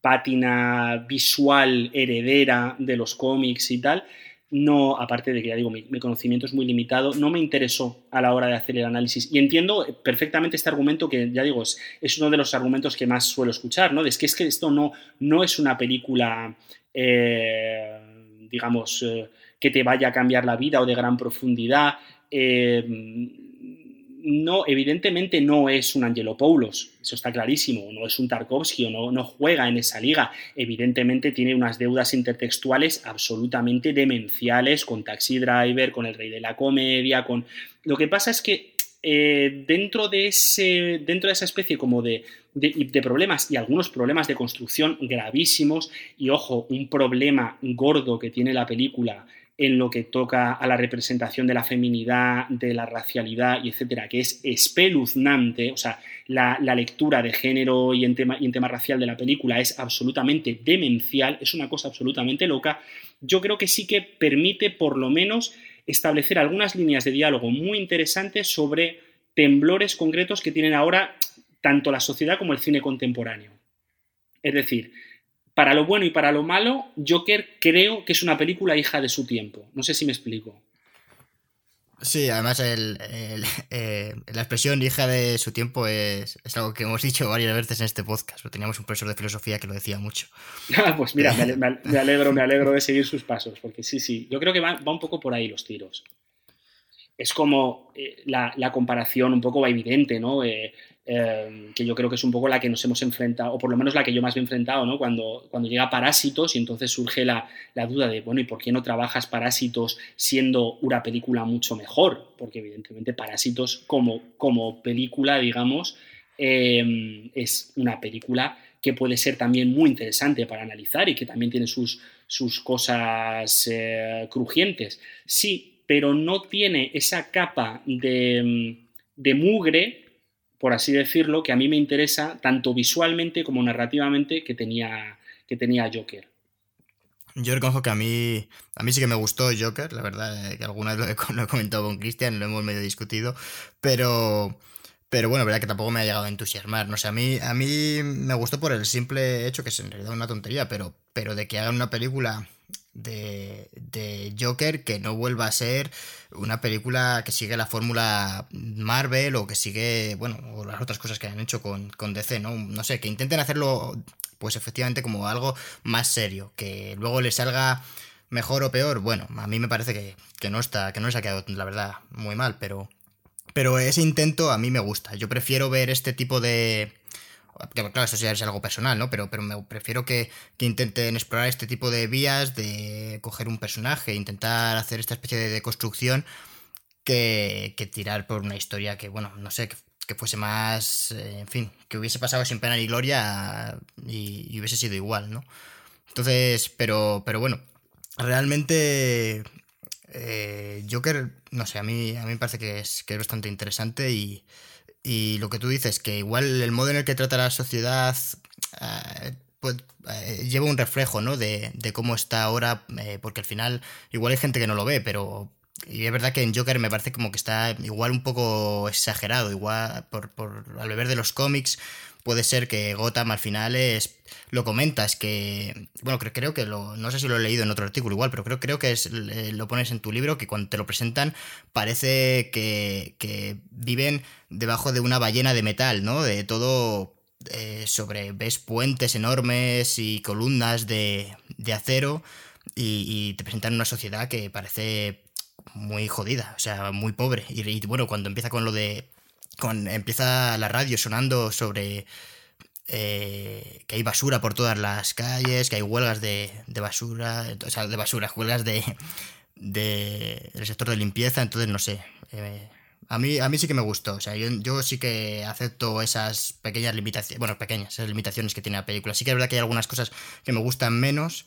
pátina 0.00 1.04
visual 1.06 1.90
heredera 1.92 2.76
de 2.78 2.96
los 2.96 3.14
cómics 3.14 3.70
y 3.72 3.82
tal, 3.82 4.04
no, 4.50 5.00
aparte 5.00 5.32
de 5.32 5.42
que 5.42 5.48
ya 5.48 5.54
digo, 5.54 5.70
mi, 5.70 5.86
mi, 5.90 6.00
conocimiento 6.00 6.46
es 6.46 6.52
muy 6.52 6.66
limitado, 6.66 7.14
no 7.14 7.30
me 7.30 7.38
interesó 7.38 8.04
a 8.10 8.20
la 8.20 8.34
hora 8.34 8.48
de 8.48 8.54
hacer 8.54 8.76
el 8.78 8.84
análisis. 8.84 9.32
Y 9.32 9.38
entiendo 9.38 9.86
perfectamente 10.02 10.56
este 10.56 10.68
argumento 10.68 11.08
que, 11.08 11.30
ya 11.30 11.44
digo, 11.44 11.62
es, 11.62 11.78
es 12.00 12.18
uno 12.18 12.30
de 12.30 12.36
los 12.36 12.52
argumentos 12.52 12.96
que 12.96 13.06
más 13.06 13.26
suelo 13.26 13.52
escuchar, 13.52 13.92
¿no? 13.92 14.04
Es 14.04 14.18
que, 14.18 14.26
es 14.26 14.34
que 14.34 14.46
esto 14.46 14.70
no, 14.70 14.92
no 15.20 15.44
es 15.44 15.58
una 15.60 15.78
película, 15.78 16.56
eh, 16.92 18.00
digamos, 18.50 19.04
eh, 19.04 19.30
que 19.60 19.70
te 19.70 19.84
vaya 19.84 20.08
a 20.08 20.12
cambiar 20.12 20.44
la 20.44 20.56
vida 20.56 20.80
o 20.80 20.86
de 20.86 20.94
gran 20.96 21.16
profundidad. 21.16 21.94
Eh, 22.28 22.84
no, 24.22 24.64
evidentemente 24.66 25.40
no 25.40 25.68
es 25.68 25.94
un 25.94 26.04
Angelopoulos, 26.04 26.90
eso 27.00 27.14
está 27.14 27.32
clarísimo, 27.32 27.90
no 27.92 28.06
es 28.06 28.18
un 28.18 28.28
Tarkovsky 28.28 28.86
o 28.86 28.90
no, 28.90 29.12
no, 29.12 29.24
juega 29.24 29.68
en 29.68 29.78
esa 29.78 30.00
liga, 30.00 30.32
evidentemente 30.56 31.32
tiene 31.32 31.54
unas 31.54 31.78
deudas 31.78 32.14
intertextuales 32.14 33.06
absolutamente 33.06 33.92
demenciales 33.92 34.84
con 34.84 35.04
Taxi 35.04 35.38
Driver, 35.38 35.92
con 35.92 36.06
El 36.06 36.14
Rey 36.14 36.30
de 36.30 36.40
la 36.40 36.56
Comedia, 36.56 37.24
con... 37.24 37.44
Lo 37.84 37.96
que 37.96 38.08
pasa 38.08 38.30
es 38.30 38.42
que 38.42 38.74
eh, 39.02 39.64
dentro, 39.66 40.08
de 40.08 40.26
ese, 40.26 41.00
dentro 41.06 41.28
de 41.28 41.32
esa 41.32 41.46
especie 41.46 41.78
como 41.78 42.02
de, 42.02 42.24
de, 42.52 42.88
de, 42.90 43.02
problemas 43.02 43.50
y 43.50 43.56
algunos 43.56 43.88
problemas 43.88 44.28
de 44.28 44.34
construcción 44.34 44.98
gravísimos 45.00 45.90
y 46.18 46.28
ojo, 46.28 46.66
un 46.68 46.88
problema 46.88 47.56
gordo 47.62 48.18
que 48.18 48.28
tiene 48.28 48.52
la 48.52 48.66
película 48.66 49.26
en 49.62 49.76
lo 49.76 49.90
que 49.90 50.04
toca 50.04 50.54
a 50.54 50.66
la 50.66 50.78
representación 50.78 51.46
de 51.46 51.52
la 51.52 51.62
feminidad, 51.62 52.48
de 52.48 52.72
la 52.72 52.86
racialidad 52.86 53.62
y 53.62 53.68
etcétera, 53.68 54.08
que 54.08 54.20
es 54.20 54.40
espeluznante, 54.42 55.70
o 55.70 55.76
sea, 55.76 56.00
la, 56.28 56.56
la 56.62 56.74
lectura 56.74 57.20
de 57.20 57.30
género 57.30 57.92
y 57.92 58.06
en, 58.06 58.14
tema, 58.14 58.38
y 58.40 58.46
en 58.46 58.52
tema 58.52 58.68
racial 58.68 58.98
de 58.98 59.04
la 59.04 59.18
película 59.18 59.60
es 59.60 59.78
absolutamente 59.78 60.58
demencial, 60.64 61.36
es 61.42 61.52
una 61.52 61.68
cosa 61.68 61.88
absolutamente 61.88 62.46
loca, 62.46 62.80
yo 63.20 63.42
creo 63.42 63.58
que 63.58 63.66
sí 63.66 63.86
que 63.86 64.00
permite 64.00 64.70
por 64.70 64.96
lo 64.96 65.10
menos 65.10 65.54
establecer 65.86 66.38
algunas 66.38 66.74
líneas 66.74 67.04
de 67.04 67.10
diálogo 67.10 67.50
muy 67.50 67.76
interesantes 67.76 68.46
sobre 68.50 69.00
temblores 69.34 69.94
concretos 69.94 70.40
que 70.40 70.52
tienen 70.52 70.72
ahora 70.72 71.16
tanto 71.60 71.92
la 71.92 72.00
sociedad 72.00 72.38
como 72.38 72.54
el 72.54 72.60
cine 72.60 72.80
contemporáneo. 72.80 73.50
Es 74.42 74.54
decir, 74.54 74.92
para 75.60 75.74
lo 75.74 75.84
bueno 75.84 76.06
y 76.06 76.10
para 76.10 76.32
lo 76.32 76.42
malo, 76.42 76.86
Joker 77.06 77.58
creo 77.60 78.02
que 78.06 78.14
es 78.14 78.22
una 78.22 78.38
película 78.38 78.78
hija 78.78 78.98
de 78.98 79.10
su 79.10 79.26
tiempo. 79.26 79.68
No 79.74 79.82
sé 79.82 79.92
si 79.92 80.06
me 80.06 80.12
explico. 80.12 80.58
Sí, 82.00 82.30
además 82.30 82.60
el, 82.60 82.96
el, 83.10 83.44
eh, 83.68 84.14
la 84.32 84.40
expresión 84.40 84.80
hija 84.80 85.06
de 85.06 85.36
su 85.36 85.52
tiempo 85.52 85.86
es, 85.86 86.38
es, 86.44 86.56
algo 86.56 86.72
que 86.72 86.84
hemos 86.84 87.02
dicho 87.02 87.28
varias 87.28 87.54
veces 87.54 87.78
en 87.80 87.84
este 87.84 88.02
podcast. 88.02 88.42
Teníamos 88.48 88.78
un 88.78 88.86
profesor 88.86 89.08
de 89.08 89.16
filosofía 89.16 89.58
que 89.58 89.66
lo 89.66 89.74
decía 89.74 89.98
mucho. 89.98 90.28
Ah, 90.78 90.96
pues 90.96 91.14
mira, 91.14 91.34
me, 91.34 91.98
alegro, 91.98 92.32
me 92.32 92.40
alegro 92.40 92.72
de 92.72 92.80
seguir 92.80 93.04
sus 93.04 93.22
pasos, 93.22 93.60
porque 93.60 93.82
sí, 93.82 94.00
sí, 94.00 94.28
yo 94.30 94.40
creo 94.40 94.54
que 94.54 94.60
va, 94.60 94.76
va 94.76 94.92
un 94.92 94.98
poco 94.98 95.20
por 95.20 95.34
ahí 95.34 95.46
los 95.46 95.66
tiros. 95.66 96.04
Es 97.18 97.34
como 97.34 97.92
eh, 97.94 98.22
la, 98.24 98.54
la, 98.56 98.72
comparación 98.72 99.34
un 99.34 99.42
poco 99.42 99.66
evidente, 99.66 100.18
¿no? 100.20 100.42
Eh, 100.42 100.72
eh, 101.06 101.72
que 101.74 101.84
yo 101.84 101.94
creo 101.94 102.08
que 102.08 102.16
es 102.16 102.24
un 102.24 102.30
poco 102.30 102.48
la 102.48 102.60
que 102.60 102.68
nos 102.68 102.84
hemos 102.84 103.00
enfrentado, 103.02 103.54
o 103.54 103.58
por 103.58 103.70
lo 103.70 103.76
menos 103.76 103.94
la 103.94 104.04
que 104.04 104.12
yo 104.12 104.22
más 104.22 104.36
me 104.36 104.40
he 104.40 104.42
enfrentado, 104.42 104.84
¿no? 104.86 104.98
Cuando, 104.98 105.46
cuando 105.50 105.68
llega 105.68 105.90
Parásitos 105.90 106.54
y 106.54 106.58
entonces 106.58 106.90
surge 106.90 107.24
la, 107.24 107.48
la, 107.74 107.86
duda 107.86 108.06
de, 108.06 108.20
bueno, 108.20 108.40
¿y 108.40 108.44
por 108.44 108.58
qué 108.58 108.70
no 108.70 108.82
trabajas 108.82 109.26
Parásitos 109.26 109.98
siendo 110.16 110.74
una 110.82 111.02
película 111.02 111.44
mucho 111.44 111.74
mejor? 111.74 112.34
Porque 112.36 112.60
evidentemente 112.60 113.12
Parásitos 113.14 113.82
como, 113.86 114.22
como 114.36 114.82
película, 114.82 115.38
digamos, 115.38 115.96
eh, 116.38 117.30
es 117.34 117.72
una 117.76 118.00
película 118.00 118.58
que 118.80 118.94
puede 118.94 119.16
ser 119.16 119.36
también 119.36 119.72
muy 119.72 119.90
interesante 119.90 120.46
para 120.46 120.62
analizar 120.62 121.08
y 121.08 121.14
que 121.14 121.26
también 121.26 121.50
tiene 121.50 121.66
sus, 121.66 122.00
sus 122.26 122.60
cosas 122.60 123.68
eh, 123.70 124.28
crujientes. 124.30 125.00
Sí, 125.26 125.82
pero 125.86 126.14
no 126.14 126.42
tiene 126.42 126.90
esa 126.94 127.30
capa 127.30 127.82
de, 127.84 128.76
de 129.16 129.34
mugre 129.34 130.09
por 130.60 130.74
así 130.74 130.92
decirlo, 130.92 131.42
que 131.42 131.52
a 131.52 131.56
mí 131.56 131.68
me 131.68 131.76
interesa 131.76 132.38
tanto 132.40 132.74
visualmente 132.74 133.42
como 133.42 133.62
narrativamente 133.62 134.44
que 134.44 134.54
tenía, 134.54 135.18
que 135.48 135.56
tenía 135.56 135.90
Joker. 135.92 136.28
Yo 137.34 137.54
reconozco 137.54 137.80
que 137.80 137.90
a 137.90 137.94
mí, 137.94 138.46
a 138.76 138.82
mí 138.82 138.92
sí 138.92 139.00
que 139.00 139.06
me 139.06 139.14
gustó 139.14 139.48
Joker, 139.58 139.92
la 139.94 140.02
verdad, 140.02 140.58
que 140.58 140.64
alguna 140.64 140.94
vez 140.94 140.98
lo 140.98 141.06
he, 141.06 141.16
lo 141.34 141.42
he 141.42 141.46
comentado 141.46 141.84
con 141.84 141.98
Cristian, 141.98 142.38
lo 142.38 142.44
hemos 142.44 142.62
medio 142.62 142.80
discutido, 142.80 143.34
pero, 143.80 144.54
pero 145.08 145.30
bueno, 145.30 145.46
verdad 145.46 145.60
que 145.60 145.66
tampoco 145.66 145.90
me 145.90 146.00
ha 146.00 146.04
llegado 146.04 146.24
a 146.24 146.28
entusiasmar. 146.28 146.88
No 146.88 146.98
sé, 146.98 147.08
a 147.08 147.12
mí, 147.12 147.38
a 147.40 147.54
mí 147.54 148.02
me 148.02 148.34
gustó 148.34 148.60
por 148.60 148.72
el 148.72 148.84
simple 148.84 149.46
hecho 149.46 149.62
que 149.62 149.70
es 149.70 149.80
en 149.80 149.90
realidad 149.90 150.12
una 150.12 150.26
tontería, 150.26 150.68
pero, 150.68 150.94
pero 151.14 151.34
de 151.34 151.48
que 151.48 151.58
hagan 151.58 151.76
una 151.76 151.88
película 151.88 152.48
de, 152.94 154.34
Joker 154.38 154.84
que 154.84 154.98
no 154.98 155.14
vuelva 155.14 155.46
a 155.46 155.52
ser 155.52 155.90
una 156.32 156.60
película 156.60 157.22
que 157.24 157.32
sigue 157.32 157.56
la 157.56 157.66
fórmula 157.66 158.46
Marvel 158.52 159.36
o 159.36 159.46
que 159.46 159.54
sigue, 159.54 160.14
bueno, 160.16 160.38
o 160.54 160.64
las 160.64 160.80
otras 160.80 160.98
cosas 160.98 161.18
que 161.18 161.26
han 161.26 161.40
hecho 161.40 161.62
con, 161.62 161.90
con 161.90 162.14
DC, 162.14 162.40
¿no? 162.40 162.50
No 162.54 162.84
sé, 162.84 163.00
que 163.00 163.08
intenten 163.08 163.40
hacerlo, 163.40 163.96
pues 164.38 164.56
efectivamente, 164.56 165.02
como 165.02 165.28
algo 165.28 165.54
más 165.82 166.08
serio, 166.08 166.52
que 166.56 166.96
luego 166.98 167.20
le 167.20 167.32
salga 167.32 167.82
mejor 168.30 168.62
o 168.62 168.70
peor, 168.70 169.00
bueno, 169.00 169.26
a 169.36 169.46
mí 169.46 169.58
me 169.58 169.68
parece 169.68 169.92
que, 169.92 170.16
que 170.38 170.50
no 170.50 170.60
está, 170.60 170.92
que 170.92 171.00
no 171.00 171.06
les 171.06 171.16
ha 171.16 171.22
quedado, 171.22 171.44
la 171.48 171.64
verdad, 171.64 171.94
muy 172.10 172.36
mal, 172.36 172.56
pero, 172.58 172.88
pero 173.52 173.78
ese 173.78 174.02
intento 174.02 174.52
a 174.52 174.58
mí 174.58 174.70
me 174.70 174.78
gusta. 174.78 175.14
Yo 175.16 175.28
prefiero 175.28 175.68
ver 175.68 175.90
este 175.90 176.12
tipo 176.12 176.40
de, 176.40 176.92
claro, 177.68 178.04
eso 178.04 178.16
ya 178.16 178.32
es 178.32 178.42
algo 178.42 178.60
personal, 178.60 178.98
¿no? 178.98 179.10
Pero, 179.10 179.30
pero 179.30 179.42
me 179.42 179.62
prefiero 179.62 180.04
que, 180.04 180.30
intenten 180.58 181.16
explorar 181.16 181.48
este 181.48 181.66
tipo 181.66 181.90
de 181.90 182.06
vías, 182.06 182.54
de 182.54 183.18
coger 183.22 183.48
un 183.48 183.58
personaje, 183.58 184.14
intentar 184.14 184.76
hacer 184.76 185.00
esta 185.00 185.14
especie 185.14 185.38
de, 185.38 185.62
construcción, 185.62 186.24
que, 187.04 187.74
tirar 187.92 188.26
por 188.26 188.42
una 188.42 188.56
historia 188.56 188.98
que, 188.98 189.08
bueno, 189.08 189.32
no 189.36 189.50
sé, 189.50 189.68
que, 189.68 190.14
fuese 190.16 190.36
más, 190.36 191.12
eh, 191.12 191.40
en 191.40 191.48
fin, 191.48 191.70
que 191.88 191.98
hubiese 191.98 192.18
pasado 192.18 192.44
sin 192.44 192.58
pena 192.60 192.76
ni 192.76 192.86
gloria 192.86 193.78
y, 194.06 194.58
hubiese 194.58 194.76
sido 194.76 194.94
igual, 194.94 195.30
¿no? 195.30 195.44
Entonces, 196.08 196.68
pero, 196.68 197.22
pero 197.24 197.40
bueno, 197.40 197.60
realmente 198.18 199.44
eh, 200.12 200.84
Joker, 200.90 201.30
no 201.52 201.66
sé, 201.66 201.78
a 201.78 201.82
mí, 201.82 202.16
a 202.16 202.24
mí 202.24 202.32
me 202.32 202.38
parece 202.38 202.58
que 202.58 202.80
es, 202.80 203.04
que 203.04 203.14
es 203.14 203.18
bastante 203.18 203.48
interesante 203.48 204.10
y, 204.10 204.44
y 205.02 205.38
lo 205.38 205.50
que 205.50 205.58
tú 205.58 205.68
dices, 205.68 205.98
que 206.00 206.18
igual 206.18 206.62
el 206.62 206.72
modo 206.72 206.90
en 206.90 206.96
el 206.96 207.04
que 207.04 207.14
trata 207.14 207.36
la 207.36 207.50
sociedad 207.50 208.16
eh, 208.80 209.32
pues, 209.60 209.76
eh, 210.08 210.46
lleva 210.48 210.66
un 210.66 210.78
reflejo, 210.78 211.20
¿no? 211.20 211.36
De, 211.36 211.70
de 211.74 211.92
cómo 211.92 212.14
está 212.14 212.42
ahora, 212.42 212.84
eh, 212.98 213.18
porque 213.20 213.40
al 213.40 213.46
final 213.46 213.82
igual 214.10 214.32
hay 214.32 214.38
gente 214.38 214.60
que 214.60 214.66
no 214.66 214.74
lo 214.74 214.84
ve, 214.84 215.00
pero 215.00 215.50
y 215.88 216.06
es 216.06 216.12
verdad 216.12 216.32
que 216.32 216.42
en 216.42 216.54
Joker 216.54 216.78
me 216.78 216.90
parece 216.90 217.12
como 217.12 217.30
que 217.30 217.36
está 217.36 217.76
igual 217.82 218.10
un 218.10 218.22
poco 218.22 218.88
exagerado, 218.88 219.50
igual 219.50 220.06
por, 220.10 220.30
por 220.30 220.64
al 220.78 220.88
beber 220.88 221.08
de 221.08 221.16
los 221.16 221.32
cómics 221.32 221.78
puede 222.22 222.44
ser 222.44 222.68
que 222.68 222.94
Gotham 222.94 223.30
al 223.30 223.38
final 223.38 223.76
lo 224.50 224.64
comentas 224.64 225.16
que 225.16 225.88
bueno 226.02 226.18
creo, 226.18 226.32
creo 226.32 226.54
que 226.54 226.66
lo 226.66 226.96
no 226.96 227.10
sé 227.10 227.18
si 227.18 227.28
lo 227.28 227.36
he 227.36 227.40
leído 227.40 227.62
en 227.62 227.70
otro 227.70 227.84
artículo 227.84 228.14
igual 228.14 228.30
pero 228.30 228.44
creo 228.44 228.60
creo 228.60 228.78
que 228.78 228.92
es, 228.92 229.10
lo 229.10 229.68
pones 229.68 229.90
en 229.90 230.00
tu 230.00 230.12
libro 230.12 230.36
que 230.36 230.46
cuando 230.46 230.68
te 230.68 230.76
lo 230.76 230.86
presentan 230.86 231.34
parece 231.72 232.50
que, 232.52 233.16
que 233.18 233.56
viven 233.70 234.22
debajo 234.50 234.92
de 234.92 235.00
una 235.00 235.18
ballena 235.18 235.54
de 235.54 235.62
metal 235.62 236.04
no 236.04 236.22
de 236.22 236.44
todo 236.44 237.14
eh, 237.52 237.84
sobre 237.86 238.32
ves 238.32 238.58
puentes 238.58 239.14
enormes 239.14 239.98
y 239.98 240.20
columnas 240.20 240.86
de, 240.86 241.34
de 241.56 241.72
acero 241.72 242.22
y, 242.74 243.34
te 243.34 243.44
presentan 243.44 243.74
una 243.74 243.84
sociedad 243.84 244.28
que 244.28 244.50
parece 244.50 245.22
muy 245.74 246.08
jodida 246.08 246.54
o 246.56 246.58
sea 246.58 246.92
muy 246.92 247.12
pobre 247.12 247.44
y, 247.48 247.86
bueno 247.86 248.06
cuando 248.06 248.28
empieza 248.28 248.50
con 248.50 248.64
lo 248.64 248.72
de 248.72 249.08
empieza 249.88 250.56
la 250.58 250.68
radio 250.68 250.96
sonando 250.96 251.52
sobre 251.52 252.06
eh, 252.92 253.84
que 253.86 253.94
hay 253.94 254.02
basura 254.02 254.40
por 254.40 254.52
todas 254.52 254.76
las 254.76 255.14
calles, 255.14 255.70
que 255.70 255.76
hay 255.76 255.82
huelgas 255.82 256.20
de, 256.20 256.50
basura, 256.80 257.46
o 257.64 257.70
sea, 257.70 257.86
de 257.86 257.94
basura, 257.94 258.32
huelgas 258.34 258.64
de, 258.64 258.82
del 259.54 260.66
sector 260.66 260.90
de 260.90 260.96
limpieza, 260.96 261.40
entonces 261.40 261.70
no 261.70 261.78
sé. 261.78 262.02
Eh, 262.32 262.68
a 263.08 263.18
mí, 263.20 263.38
a 263.38 263.48
mí 263.48 263.58
sí 263.58 263.68
que 263.68 263.74
me 263.74 263.82
gustó, 263.82 264.14
o 264.14 264.20
sea, 264.20 264.34
yo, 264.34 264.82
sí 264.82 264.98
que 264.98 265.44
acepto 265.44 266.02
esas 266.02 266.54
pequeñas 266.62 266.96
limitaciones, 266.96 267.38
bueno, 267.38 267.58
pequeñas, 267.58 267.92
esas 267.92 268.08
limitaciones 268.08 268.54
que 268.54 268.62
tiene 268.62 268.78
la 268.78 268.86
película. 268.86 269.14
Sí 269.14 269.24
que 269.24 269.30
es 269.30 269.36
verdad 269.36 269.48
que 269.48 269.56
hay 269.56 269.60
algunas 269.60 269.86
cosas 269.86 270.10
que 270.42 270.52
me 270.52 270.60
gustan 270.60 270.98
menos. 270.98 271.46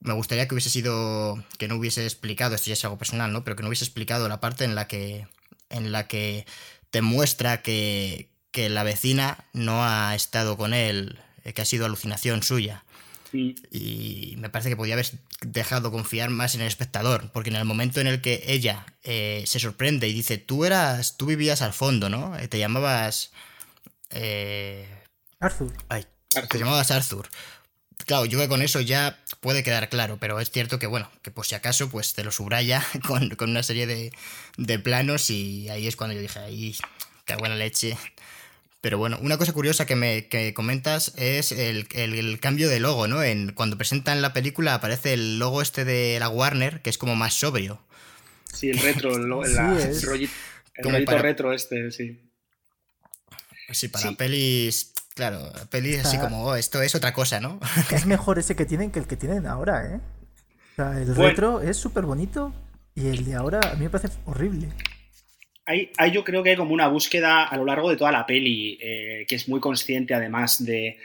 Me 0.00 0.14
gustaría 0.14 0.48
que 0.48 0.54
hubiese 0.54 0.70
sido, 0.70 1.42
que 1.58 1.68
no 1.68 1.76
hubiese 1.76 2.04
explicado, 2.04 2.54
esto 2.54 2.68
ya 2.68 2.72
es 2.72 2.84
algo 2.84 2.98
personal, 2.98 3.32
¿no? 3.32 3.44
Pero 3.44 3.56
que 3.56 3.62
no 3.62 3.68
hubiese 3.68 3.84
explicado 3.84 4.28
la 4.28 4.40
parte 4.40 4.64
en 4.64 4.74
la 4.74 4.88
que, 4.88 5.26
en 5.68 5.92
la 5.92 6.06
que 6.08 6.46
te 6.90 7.02
muestra 7.02 7.62
que, 7.62 8.28
la 8.54 8.82
vecina 8.82 9.44
no 9.52 9.84
ha 9.84 10.14
estado 10.14 10.56
con 10.56 10.74
él, 10.74 11.18
eh, 11.44 11.52
que 11.52 11.62
ha 11.62 11.64
sido 11.64 11.86
alucinación 11.86 12.42
suya. 12.42 12.84
Y 13.32 14.34
me 14.38 14.50
parece 14.50 14.70
que 14.70 14.76
podía 14.76 14.94
haber 14.94 15.06
dejado 15.40 15.92
confiar 15.92 16.30
más 16.30 16.56
en 16.56 16.62
el 16.62 16.66
espectador, 16.66 17.30
porque 17.32 17.50
en 17.50 17.56
el 17.56 17.64
momento 17.64 18.00
en 18.00 18.08
el 18.08 18.20
que 18.20 18.42
ella 18.48 18.86
eh, 19.04 19.44
se 19.46 19.60
sorprende 19.60 20.08
y 20.08 20.12
dice, 20.12 20.36
tú 20.38 20.64
eras, 20.64 21.16
tú 21.16 21.26
vivías 21.26 21.62
al 21.62 21.72
fondo, 21.72 22.08
¿no? 22.08 22.36
Eh, 22.38 22.48
te 22.48 22.58
llamabas... 22.58 23.30
Arthur. 25.38 25.72
Ay, 25.88 26.06
te 26.48 26.58
llamabas 26.58 26.90
Arthur. 26.90 27.28
Claro, 28.06 28.24
yo 28.24 28.38
que 28.38 28.48
con 28.48 28.62
eso 28.62 28.80
ya 28.80 29.18
puede 29.40 29.62
quedar 29.62 29.88
claro, 29.88 30.18
pero 30.20 30.40
es 30.40 30.50
cierto 30.50 30.78
que, 30.78 30.86
bueno, 30.86 31.10
que 31.22 31.30
por 31.30 31.46
si 31.46 31.54
acaso, 31.54 31.90
pues 31.90 32.14
te 32.14 32.24
lo 32.24 32.30
subraya 32.30 32.84
con, 33.06 33.36
una 33.40 33.62
serie 33.62 33.86
de, 33.86 34.78
planos 34.78 35.30
y 35.30 35.68
ahí 35.68 35.86
es 35.86 35.96
cuando 35.96 36.14
yo 36.14 36.22
dije, 36.22 36.38
ahí, 36.38 36.76
qué 37.24 37.36
buena 37.36 37.56
leche. 37.56 37.96
Pero 38.80 38.96
bueno, 38.96 39.18
una 39.20 39.36
cosa 39.36 39.52
curiosa 39.52 39.84
que 39.84 39.94
me 39.94 40.28
comentas 40.54 41.12
es 41.16 41.52
el, 41.52 41.86
cambio 42.40 42.68
de 42.68 42.80
logo, 42.80 43.06
¿no? 43.08 43.22
En, 43.22 43.52
cuando 43.52 43.76
presentan 43.76 44.22
la 44.22 44.32
película 44.32 44.74
aparece 44.74 45.12
el 45.12 45.38
logo 45.38 45.60
este 45.60 45.84
de 45.84 46.18
la 46.18 46.30
Warner, 46.30 46.80
que 46.80 46.88
es 46.88 46.96
como 46.96 47.14
más 47.14 47.34
sobrio. 47.34 47.78
Sí, 48.52 48.70
el 48.70 48.78
retro, 48.78 49.14
el, 49.16 49.28
rollito, 49.28 51.18
retro 51.18 51.52
este, 51.52 51.90
sí. 51.90 52.18
Sí, 53.70 53.88
para 53.88 54.12
pelis 54.12 54.92
Claro, 55.20 55.52
peli 55.70 55.96
así 55.96 56.16
como, 56.16 56.44
oh, 56.44 56.54
esto 56.56 56.80
es 56.80 56.94
otra 56.94 57.12
cosa, 57.12 57.40
¿no? 57.40 57.60
es 57.94 58.06
mejor 58.06 58.38
ese 58.38 58.56
que 58.56 58.64
tienen 58.64 58.90
que 58.90 59.00
el 59.00 59.06
que 59.06 59.16
tienen 59.16 59.46
ahora, 59.46 59.84
¿eh? 59.84 60.00
O 60.72 60.76
sea, 60.76 60.98
el 60.98 61.14
retro 61.14 61.60
es 61.60 61.76
súper 61.76 62.06
bonito 62.06 62.54
y 62.94 63.08
el 63.08 63.26
de 63.26 63.34
ahora 63.34 63.60
a 63.70 63.74
mí 63.74 63.84
me 63.84 63.90
parece 63.90 64.16
horrible. 64.24 64.68
Hay, 65.66 65.90
yo 66.10 66.24
creo 66.24 66.42
que 66.42 66.48
hay 66.48 66.56
como 66.56 66.72
una 66.72 66.88
búsqueda 66.88 67.44
a 67.44 67.54
lo 67.58 67.66
largo 67.66 67.90
de 67.90 67.98
toda 67.98 68.10
la 68.10 68.24
peli, 68.24 68.78
eh, 68.80 69.26
que 69.28 69.34
es 69.34 69.46
muy 69.46 69.60
consciente 69.60 70.14
además 70.14 70.64
de, 70.64 70.96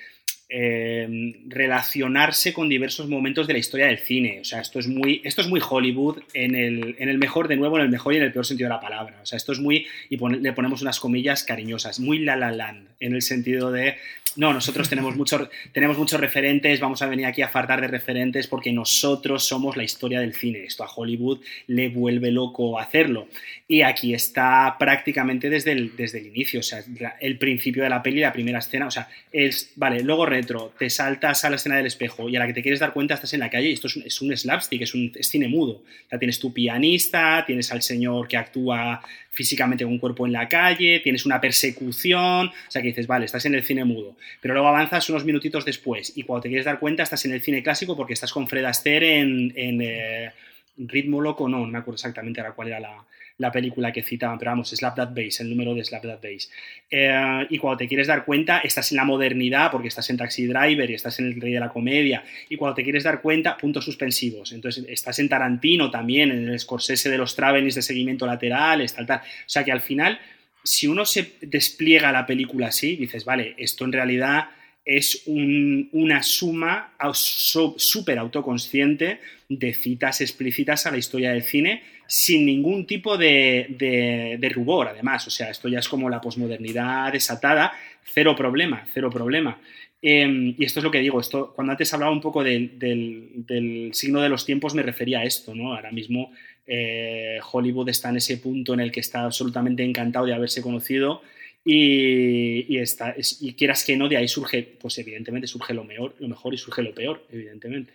Em, 0.47 1.49
relacionarse 1.49 2.53
con 2.53 2.69
diversos 2.69 3.09
momentos 3.09 3.47
de 3.47 3.53
la 3.53 3.59
historia 3.59 3.87
del 3.87 3.97
cine. 3.97 4.41
O 4.41 4.43
sea, 4.43 4.61
esto 4.61 4.77
es 4.77 4.87
muy, 4.87 5.19
esto 5.23 5.41
es 5.41 5.47
muy 5.47 5.59
Hollywood 5.67 6.19
en 6.35 6.53
el, 6.53 6.95
en 6.99 7.09
el, 7.09 7.17
mejor, 7.17 7.47
de 7.47 7.55
nuevo, 7.55 7.77
en 7.77 7.85
el 7.85 7.89
mejor 7.89 8.13
y 8.13 8.17
en 8.17 8.23
el 8.23 8.31
peor 8.31 8.45
sentido 8.45 8.69
de 8.69 8.75
la 8.75 8.79
palabra. 8.79 9.19
O 9.23 9.25
sea, 9.25 9.37
esto 9.37 9.53
es 9.53 9.59
muy, 9.59 9.87
y 10.07 10.17
le 10.17 10.53
ponemos 10.53 10.83
unas 10.83 10.99
comillas 10.99 11.43
cariñosas, 11.43 11.99
muy 11.99 12.19
la 12.19 12.35
la 12.35 12.51
land, 12.51 12.89
en 12.99 13.15
el 13.15 13.23
sentido 13.23 13.71
de 13.71 13.95
no, 14.35 14.53
nosotros 14.53 14.89
tenemos, 14.89 15.15
mucho, 15.17 15.49
tenemos 15.71 15.97
muchos 15.97 16.19
referentes, 16.19 16.79
vamos 16.79 17.01
a 17.01 17.07
venir 17.07 17.25
aquí 17.25 17.41
a 17.41 17.47
fartar 17.47 17.81
de 17.81 17.87
referentes 17.87 18.47
porque 18.47 18.71
nosotros 18.71 19.47
somos 19.47 19.77
la 19.77 19.83
historia 19.83 20.19
del 20.19 20.33
cine. 20.33 20.65
Esto 20.65 20.83
a 20.83 20.91
Hollywood 20.93 21.39
le 21.67 21.89
vuelve 21.89 22.31
loco 22.31 22.79
hacerlo. 22.79 23.27
Y 23.67 23.81
aquí 23.81 24.13
está 24.13 24.75
prácticamente 24.77 25.49
desde 25.49 25.71
el, 25.71 25.95
desde 25.95 26.19
el 26.19 26.27
inicio, 26.27 26.59
o 26.59 26.63
sea, 26.63 26.83
el 27.19 27.39
principio 27.39 27.81
de 27.81 27.89
la 27.89 28.03
peli, 28.03 28.19
la 28.19 28.31
primera 28.31 28.59
escena, 28.59 28.85
o 28.85 28.91
sea, 28.91 29.09
es, 29.31 29.71
vale, 29.75 30.03
luego 30.03 30.27
retro, 30.27 30.71
te 30.77 30.87
saltas 30.91 31.43
a 31.45 31.49
la 31.49 31.55
escena 31.55 31.77
del 31.77 31.87
espejo 31.87 32.29
y 32.29 32.35
a 32.35 32.39
la 32.39 32.45
que 32.45 32.53
te 32.53 32.61
quieres 32.61 32.79
dar 32.79 32.93
cuenta 32.93 33.15
estás 33.15 33.33
en 33.33 33.39
la 33.39 33.49
calle 33.49 33.69
y 33.69 33.73
esto 33.73 33.87
es 33.87 33.95
un, 33.95 34.03
es 34.03 34.21
un 34.21 34.37
slapstick, 34.37 34.83
es 34.83 34.93
un 34.93 35.11
cine 35.19 35.47
mudo. 35.47 35.81
O 35.81 36.09
sea, 36.09 36.19
tienes 36.19 36.39
tu 36.39 36.53
pianista, 36.53 37.43
tienes 37.47 37.71
al 37.71 37.81
señor 37.81 38.27
que 38.27 38.37
actúa 38.37 39.01
físicamente 39.31 39.83
con 39.83 39.93
un 39.93 39.99
cuerpo 39.99 40.27
en 40.27 40.33
la 40.33 40.47
calle, 40.47 40.99
tienes 40.99 41.25
una 41.25 41.41
persecución, 41.41 42.49
o 42.49 42.71
sea 42.71 42.83
que 42.83 42.89
dices, 42.89 43.07
vale, 43.07 43.25
estás 43.25 43.47
en 43.47 43.55
el 43.55 43.63
cine 43.63 43.83
mudo, 43.83 44.15
pero 44.41 44.53
luego 44.53 44.67
avanzas 44.67 45.09
unos 45.09 45.25
minutitos 45.25 45.65
después 45.65 46.15
y 46.15 46.21
cuando 46.21 46.43
te 46.43 46.49
quieres 46.49 46.65
dar 46.65 46.79
cuenta 46.79 47.01
estás 47.01 47.25
en 47.25 47.31
el 47.31 47.41
cine 47.41 47.63
clásico 47.63 47.97
porque 47.97 48.13
estás 48.13 48.31
con 48.31 48.47
Fred 48.47 48.63
Astaire 48.63 49.21
en, 49.21 49.81
eh, 49.81 50.31
Ritmo 50.77 51.19
Loco, 51.19 51.49
no, 51.49 51.59
no 51.59 51.67
me 51.67 51.79
acuerdo 51.79 51.95
exactamente 51.95 52.41
ahora 52.41 52.53
cuál 52.53 52.67
era 52.67 52.79
la, 52.81 53.05
la 53.37 53.51
película 53.51 53.91
que 53.91 54.01
citaban, 54.01 54.37
pero 54.39 54.51
vamos, 54.51 54.69
Slap 54.69 54.95
That 54.95 55.13
Bass, 55.13 55.41
el 55.41 55.49
número 55.49 55.73
de 55.73 55.83
Slap 55.83 56.03
That 56.03 56.19
Bass. 56.21 56.49
Eh, 56.89 57.47
y 57.49 57.57
cuando 57.57 57.77
te 57.77 57.87
quieres 57.87 58.07
dar 58.07 58.23
cuenta, 58.23 58.59
estás 58.59 58.91
en 58.91 58.97
la 58.97 59.03
modernidad, 59.03 59.71
porque 59.71 59.89
estás 59.89 60.09
en 60.09 60.17
Taxi 60.17 60.45
Driver 60.45 60.89
y 60.89 60.93
estás 60.93 61.19
en 61.19 61.25
el 61.25 61.41
Rey 61.41 61.53
de 61.53 61.59
la 61.59 61.69
Comedia, 61.69 62.23
y 62.49 62.55
cuando 62.55 62.75
te 62.75 62.83
quieres 62.83 63.03
dar 63.03 63.21
cuenta, 63.21 63.57
puntos 63.57 63.83
suspensivos. 63.83 64.53
Entonces, 64.53 64.85
estás 64.87 65.19
en 65.19 65.27
Tarantino 65.27 65.91
también, 65.91 66.31
en 66.31 66.49
el 66.49 66.59
Scorsese 66.59 67.09
de 67.09 67.17
los 67.17 67.35
travelings 67.35 67.75
de 67.75 67.81
seguimiento 67.81 68.25
lateral, 68.25 68.85
tal, 68.95 69.05
tal. 69.05 69.19
O 69.19 69.49
sea 69.49 69.63
que 69.63 69.71
al 69.71 69.81
final, 69.81 70.19
si 70.63 70.87
uno 70.87 71.05
se 71.05 71.33
despliega 71.41 72.11
la 72.11 72.25
película 72.25 72.67
así, 72.67 72.95
dices, 72.95 73.25
vale, 73.25 73.53
esto 73.57 73.83
en 73.83 73.91
realidad 73.91 74.49
es 74.85 75.23
una 75.25 76.21
suma 76.21 76.93
súper 77.13 78.19
autoconsciente 78.19 79.19
de 79.49 79.73
citas 79.73 80.21
explícitas 80.21 80.85
a 80.85 80.91
la 80.91 80.97
historia 80.97 81.31
del 81.31 81.41
cine 81.41 81.81
sin 82.07 82.45
ningún 82.45 82.85
tipo 82.85 83.17
de, 83.17 84.51
rubor, 84.53 84.87
además. 84.89 85.25
O 85.25 85.31
sea, 85.31 85.49
esto 85.49 85.67
ya 85.67 85.79
es 85.79 85.89
como 85.89 86.07
la 86.07 86.21
posmodernidad 86.21 87.11
desatada, 87.11 87.73
cero 88.03 88.35
problema, 88.35 88.85
cero 88.93 89.09
problema. 89.09 89.59
Em, 90.01 90.53
y 90.55 90.65
esto 90.65 90.81
es 90.81 90.83
lo 90.83 90.91
que 90.91 90.99
digo, 90.99 91.19
esto, 91.19 91.51
cuando 91.55 91.71
antes 91.71 91.91
hablaba 91.91 92.11
un 92.11 92.21
poco 92.21 92.43
del, 92.43 93.89
signo 93.93 94.21
de 94.21 94.29
los 94.29 94.45
tiempos 94.45 94.75
me 94.75 94.83
refería 94.83 95.21
a 95.21 95.23
esto, 95.23 95.55
¿no? 95.55 95.73
Ahora 95.73 95.91
mismo 95.91 96.31
eh, 96.67 97.39
Hollywood 97.51 97.89
está 97.89 98.09
en 98.09 98.17
ese 98.17 98.37
punto 98.37 98.75
en 98.75 98.81
el 98.81 98.91
que 98.91 98.99
está 98.99 99.23
absolutamente 99.23 99.83
encantado 99.83 100.27
de 100.27 100.35
haberse 100.35 100.61
conocido 100.61 101.23
y, 101.65 102.77
está, 102.77 103.15
y 103.17 103.53
quieras 103.55 103.83
que 103.83 103.97
no, 103.97 104.07
de 104.07 104.17
ahí 104.17 104.27
surge, 104.27 104.77
pues 104.79 104.97
evidentemente 104.99 105.47
surge 105.47 105.73
lo 105.73 105.83
mejor, 105.83 106.15
lo 106.19 106.27
mejor 106.27 106.53
y 106.53 106.57
surge 106.57 106.83
lo 106.83 106.93
peor, 106.93 107.25
evidentemente. 107.31 107.93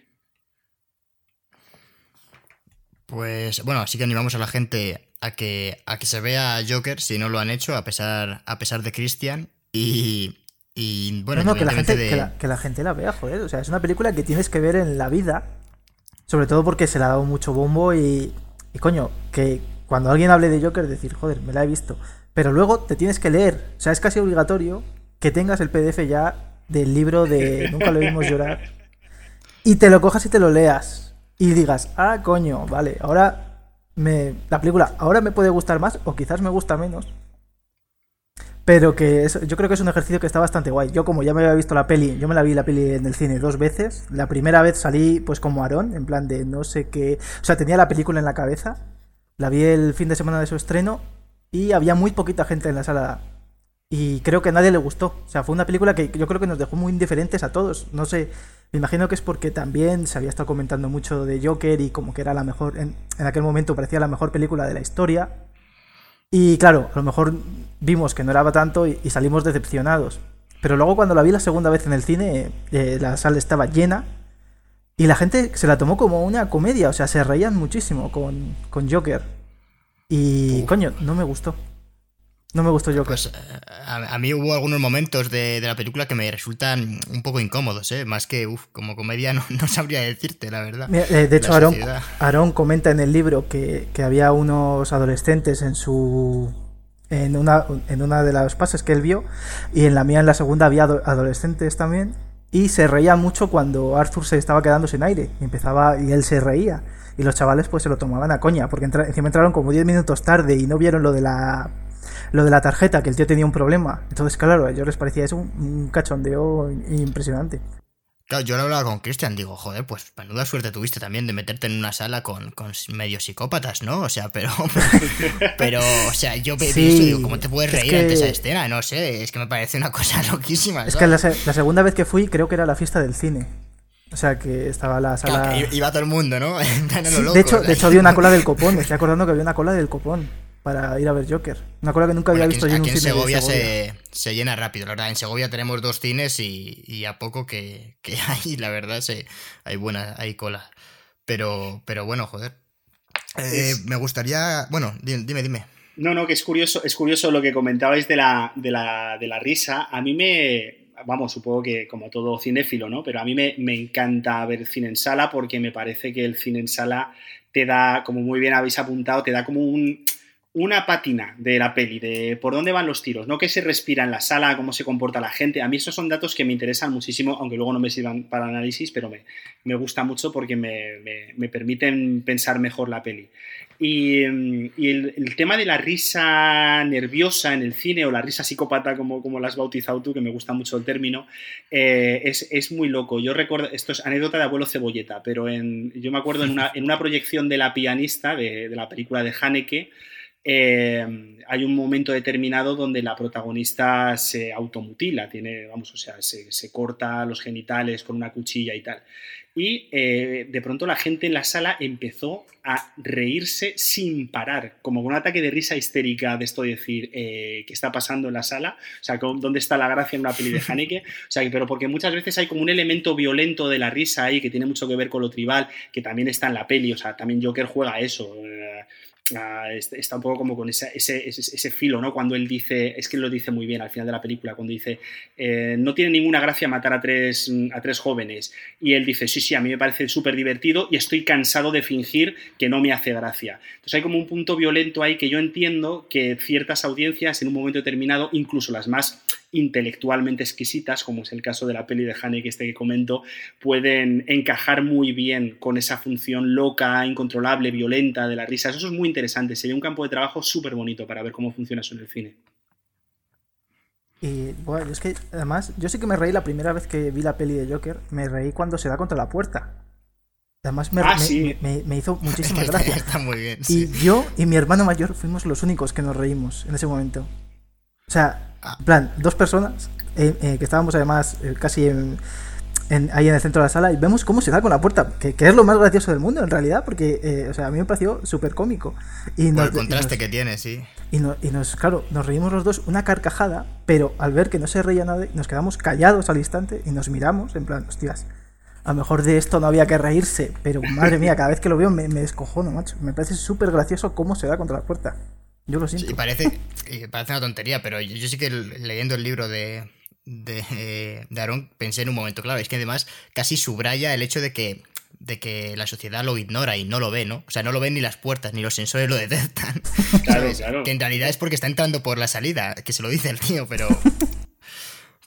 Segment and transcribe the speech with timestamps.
[3.06, 7.00] Pues bueno, así que animamos a la gente a que, a que se vea Joker
[7.00, 9.48] si no lo han hecho, a pesar, a pesar de Christian.
[9.72, 10.38] Y,
[10.74, 12.92] y bueno, No, no, que la, gente, independientemente de- que, la, que la gente la
[12.92, 13.40] vea, joder.
[13.40, 15.44] O sea, es una película que tienes que ver en la vida.
[16.26, 18.32] Sobre todo porque se le ha dado mucho bombo y,
[18.72, 21.98] y coño, que cuando alguien hable de Joker, decir, joder, me la he visto.
[22.34, 23.72] Pero luego te tienes que leer.
[23.76, 24.82] O sea, es casi obligatorio
[25.18, 26.34] que tengas el PDF ya
[26.68, 28.60] del libro de Nunca lo vimos llorar.
[29.64, 31.14] Y te lo cojas y te lo leas.
[31.38, 33.46] Y digas, ah, coño, vale, ahora
[33.94, 37.08] me, la película ahora me puede gustar más o quizás me gusta menos.
[38.64, 40.90] Pero que es- yo creo que es un ejercicio que está bastante guay.
[40.90, 43.06] Yo como ya me había visto la peli, yo me la vi la peli en
[43.06, 44.06] el cine dos veces.
[44.10, 47.18] La primera vez salí pues como Aarón, en plan de no sé qué...
[47.40, 48.76] O sea, tenía la película en la cabeza.
[49.38, 51.00] La vi el fin de semana de su estreno
[51.50, 53.20] y había muy poquita gente en la sala.
[53.90, 55.14] Y creo que a nadie le gustó.
[55.26, 57.88] O sea, fue una película que yo creo que nos dejó muy indiferentes a todos.
[57.92, 58.30] No sé,
[58.72, 62.14] me imagino que es porque también se había estado comentando mucho de Joker y como
[62.14, 65.30] que era la mejor, en, en aquel momento parecía la mejor película de la historia.
[66.30, 67.34] Y claro, a lo mejor
[67.80, 70.20] vimos que no era tanto y, salimos decepcionados.
[70.62, 73.66] Pero luego cuando la vi la segunda vez en el cine, eh, la sala estaba
[73.66, 74.04] llena
[74.96, 78.54] y la gente se la tomó como una comedia, o sea, se reían muchísimo con,
[78.68, 79.39] con Joker.
[80.10, 81.54] Y coño, no me gustó.
[82.52, 83.06] No me gustó Joker.
[83.06, 83.30] Pues eh,
[83.86, 87.38] a, a mí hubo algunos momentos de, de la película que me resultan un poco
[87.38, 88.04] incómodos, ¿eh?
[88.04, 90.88] Más que, uff, como comedia no, no sabría decirte, la verdad.
[90.88, 91.76] Mira, eh, de hecho, Aarón.
[92.18, 96.52] Aarón comenta en el libro que, que había unos adolescentes en su.
[97.08, 99.24] En una, en una de las pases que él vio,
[99.72, 102.14] y en la mía, en la segunda, había ado- adolescentes también,
[102.52, 106.22] y se reía mucho cuando Arthur se estaba quedando sin aire, y empezaba, y él
[106.22, 106.84] se reía,
[107.20, 109.84] y los chavales pues se lo tomaban a coña, porque entra- encima entraron como 10
[109.84, 111.70] minutos tarde y no vieron lo de la
[112.32, 114.02] lo de la tarjeta, que el tío tenía un problema.
[114.08, 117.60] Entonces, claro, a ellos les parecía eso un, un cachondeo impresionante.
[118.28, 121.66] Claro, yo lo hablaba con Christian, digo, joder, pues menuda suerte tuviste también de meterte
[121.66, 124.02] en una sala con, con medio psicópatas, ¿no?
[124.02, 124.50] O sea, pero.
[125.58, 128.12] Pero, o sea, yo Sí, eso y digo, ¿cómo te puedes es reír ante que-
[128.14, 128.68] esa escena?
[128.68, 130.84] No sé, es que me parece una cosa loquísima.
[130.86, 133.46] Es que la segunda vez que fui creo que era la fiesta del cine.
[134.12, 135.68] O sea que estaba la Claro, sala...
[135.68, 136.58] que iba todo el mundo, ¿no?
[137.04, 139.30] Sí, loco, de, hecho, de hecho había una cola del copón, me estoy acordando que
[139.32, 140.28] había una cola del copón
[140.62, 141.56] para ir a ver Joker.
[141.80, 143.40] Una cola que nunca había Bueno, visto aquí, yo en un en cine de Segovia,
[143.40, 143.94] Segovia.
[144.10, 145.08] Se, se llena rápido, la verdad.
[145.08, 149.26] En Segovia tenemos dos cines y, y a poco que, que hay, la verdad, se,
[149.64, 150.70] hay buena, hay cola.
[151.24, 152.52] Pero, pero bueno, joder.
[153.36, 154.66] Eh, Es- Me gustaría.
[154.70, 155.64] Bueno, di- dime, dime.
[155.96, 159.26] No, no, que es curioso, es curioso lo que comentabais de la, de la, de
[159.28, 159.88] la risa.
[159.90, 163.02] A mí me, vamos, supongo que como todo cinéfilo, ¿no?
[163.02, 166.36] Pero a mí me, me encanta ver cine en sala porque me parece que el
[166.36, 167.12] cine en sala
[167.52, 170.04] te da, como muy bien habéis apuntado, te da como un,
[170.52, 174.02] una pátina de la peli, de por dónde van los tiros, no que se respira
[174.04, 175.62] en la sala, cómo se comporta la gente.
[175.62, 178.46] A mí esos son datos que me interesan muchísimo, aunque luego no me sirvan para
[178.46, 179.20] análisis, pero me,
[179.64, 180.98] me gusta mucho porque me-
[181.36, 183.28] me permiten pensar mejor la peli.
[183.80, 188.96] Y, mm, el, tema de la risa nerviosa en el cine o la risa psicópata,
[188.96, 191.26] como, como la has bautizado tú, que me gusta mucho el término,
[191.70, 193.18] eh, es, es muy loco.
[193.20, 196.70] Yo recuerdo, esto es anécdota de abuelo cebolleta, pero en, yo me acuerdo en una,
[196.74, 199.90] en una proyección de La pianista, de, de la película de Haneke,
[200.42, 201.06] eh,
[201.46, 206.72] hay un momento determinado donde la protagonista se automutila, tiene, vamos, o sea, se, se
[206.72, 209.02] corta los genitales con una cuchilla y tal.
[209.54, 215.02] Y eh, de pronto la gente en la sala empezó a reírse sin parar, como
[215.02, 218.34] con un ataque de risa histérica de esto de decir, eh, ¿qué está pasando en
[218.34, 218.76] la sala?
[219.00, 220.98] O sea, ¿cómo- ¿dónde está la gracia en una peli de Haneke?
[220.98, 224.40] O sea, pero porque muchas veces hay como un elemento violento de la risa ahí
[224.40, 226.96] que tiene mucho que ver con lo tribal, que también está en la peli, o
[226.98, 228.34] sea, también Joker juega eso.
[228.44, 228.84] eh,
[229.36, 232.12] ah, est- está un poco como con ese, ese, ese- filo, ¿no?
[232.12, 234.72] Cuando él dice, es que lo dice muy bien al final de la película, cuando
[234.72, 234.98] dice,
[235.36, 238.52] eh, no tiene ninguna gracia matar a tres, a tres jóvenes.
[238.80, 241.82] Y él dice, sí, sí, a mí me parece súper divertido y estoy cansado de
[241.82, 243.60] fingir que no me hace gracia.
[243.76, 247.54] Entonces hay como un punto violento ahí que yo entiendo que ciertas audiencias en un
[247.54, 252.14] momento determinado, incluso las más intelectualmente exquisitas, como es el caso de la peli de
[252.20, 253.22] Haneke este que comento,
[253.60, 258.70] pueden encajar muy bien con esa función loca, incontrolable, violenta de la risa.
[258.70, 259.56] Eso es muy interesante.
[259.56, 262.34] Sería un campo de trabajo súper bonito para ver cómo funciona eso en el cine.
[264.22, 267.22] Y bueno, es que además, yo sí que me reí la primera vez que vi
[267.22, 269.74] la peli de Joker, me reí cuando se da contra la puerta.
[270.62, 271.56] Además me, Ah, me- sí.
[271.62, 272.98] me- me hizo muchísimas gracias.
[272.98, 273.58] está muy bien.
[273.68, 277.26] Y yo y mi hermano mayor fuimos los únicos que nos reímos en ese momento.
[278.06, 278.49] O sea,
[278.84, 282.18] plan, dos personas eh, eh, que estábamos además eh, casi en,
[282.90, 284.80] en- ahí en el centro de la sala y vemos cómo se da con la
[284.80, 287.70] puerta, que, que es lo más gracioso del mundo en realidad, porque o sea, a
[287.70, 288.94] mí me pareció súper cómico.
[289.36, 290.84] Y nos- el contraste y nos- que tiene, sí.
[291.12, 294.58] y, no- y nos, claro, nos reímos los dos una carcajada, pero al ver que
[294.58, 298.26] no se reía nadie, nos quedamos callados al instante y nos miramos en plan, hostias.
[298.82, 301.68] a lo mejor de esto no había que reírse, pero madre mía, cada vez que
[301.68, 302.96] lo veo me, me descojono, macho.
[303.00, 305.16] Me parece súper gracioso cómo se da contra la puerta.
[305.70, 306.10] Yo lo siento.
[306.10, 306.50] Y parece,
[307.10, 309.88] parece una tontería, pero yo, sí que leyendo el libro de,
[310.24, 314.22] de, eh, de Aaron pensé en un momento, claro, es que además casi subraya el
[314.22, 314.82] hecho de que
[315.18, 317.44] de que la sociedad lo ignora y no lo ve, ¿no?
[317.46, 319.82] O sea, no lo ven ni las puertas, ni los sensores lo detectan.
[320.24, 320.82] Claro, claro.
[320.82, 323.38] Que en realidad es porque está entrando por la salida, que se lo dice el
[323.38, 323.88] tío, pero.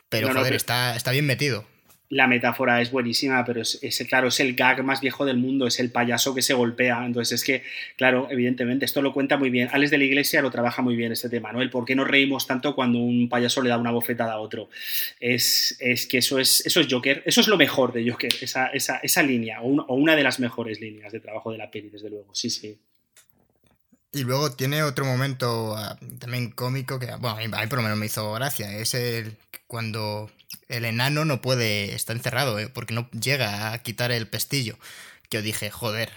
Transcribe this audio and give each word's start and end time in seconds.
Pero, 0.09 0.31
joder, 0.31 0.53
Está, 0.53 0.95
está 0.95 1.09
bien 1.09 1.25
metido 1.25 1.65
la 2.13 2.27
metáfora 2.27 2.79
es 2.79 2.91
buenísima, 2.91 3.43
pero 3.43 3.61
es, 3.61 4.05
claro, 4.07 4.27
es 4.27 4.39
el 4.39 4.55
gag 4.55 4.83
más 4.83 5.01
viejo 5.01 5.25
del 5.25 5.37
mundo, 5.37 5.65
es 5.65 5.79
el 5.79 5.89
payaso 5.89 6.35
que 6.35 6.41
se 6.41 6.53
golpea. 6.53 7.05
Entonces 7.05 7.41
es 7.41 7.43
que, 7.43 7.63
claro, 7.97 8.27
evidentemente, 8.29 8.85
esto 8.85 9.01
lo 9.01 9.13
cuenta 9.13 9.35
muy 9.37 9.49
bien. 9.49 9.69
Alex 9.71 9.91
de 9.91 9.97
la 9.97 10.03
Iglesia 10.03 10.41
lo 10.41 10.51
trabaja 10.51 10.81
muy 10.81 10.95
bien 10.95 11.11
este 11.11 11.27
tema, 11.27 11.51
¿no? 11.51 11.61
El 11.61 11.71
por 11.71 11.85
qué 11.85 11.95
nos 11.95 12.07
reímos 12.07 12.45
tanto 12.45 12.75
cuando 12.75 12.99
un 12.99 13.27
payaso 13.29 13.61
le 13.61 13.69
da 13.69 13.77
una 13.77 13.91
bofetada 13.91 14.33
a 14.33 14.39
otro. 14.39 14.69
Es, 15.19 15.77
que 16.09 16.19
eso 16.19 16.37
es, 16.37 16.65
eso 16.65 16.79
es 16.79 16.87
Joker, 16.89 17.23
eso 17.25 17.41
es 17.41 17.47
lo 17.47 17.57
mejor 17.57 17.93
de 17.93 18.09
Joker, 18.09 18.31
esa, 18.41 18.67
esa, 18.67 19.23
línea, 19.23 19.61
o, 19.61 19.95
una 19.95 20.15
de 20.15 20.23
las 20.23 20.39
mejores 20.39 20.79
líneas 20.79 21.11
de 21.11 21.19
trabajo 21.19 21.51
de 21.51 21.57
la 21.57 21.71
peli, 21.71 21.89
desde 21.89 22.09
luego, 22.09 22.33
sí, 22.33 22.49
sí. 22.49 22.77
Y 24.11 24.23
luego 24.23 24.51
tiene 24.51 24.83
otro 24.83 25.05
momento 25.05 25.75
ah, 25.75 25.97
también 26.19 26.51
cómico 26.51 26.99
que, 26.99 27.07
bueno, 27.15 27.29
a 27.29 27.61
mí 27.61 27.67
por 27.67 27.79
lo 27.79 27.81
menos 27.81 27.97
me 27.97 28.05
hizo 28.05 28.31
gracia. 28.33 28.77
Es 28.77 28.93
el 28.93 29.35
cuando 29.65 30.29
el 30.69 30.85
enano 30.85 31.25
no 31.25 31.41
puede, 31.41 31.93
está 31.93 32.13
encerrado, 32.13 32.59
¿eh? 32.59 32.67
porque 32.67 32.93
no 32.93 33.09
llega 33.11 33.73
a 33.73 33.83
quitar 33.83 34.11
el 34.11 34.27
pestillo. 34.27 34.77
Que 35.29 35.37
yo 35.37 35.41
dije, 35.41 35.69
joder, 35.69 36.09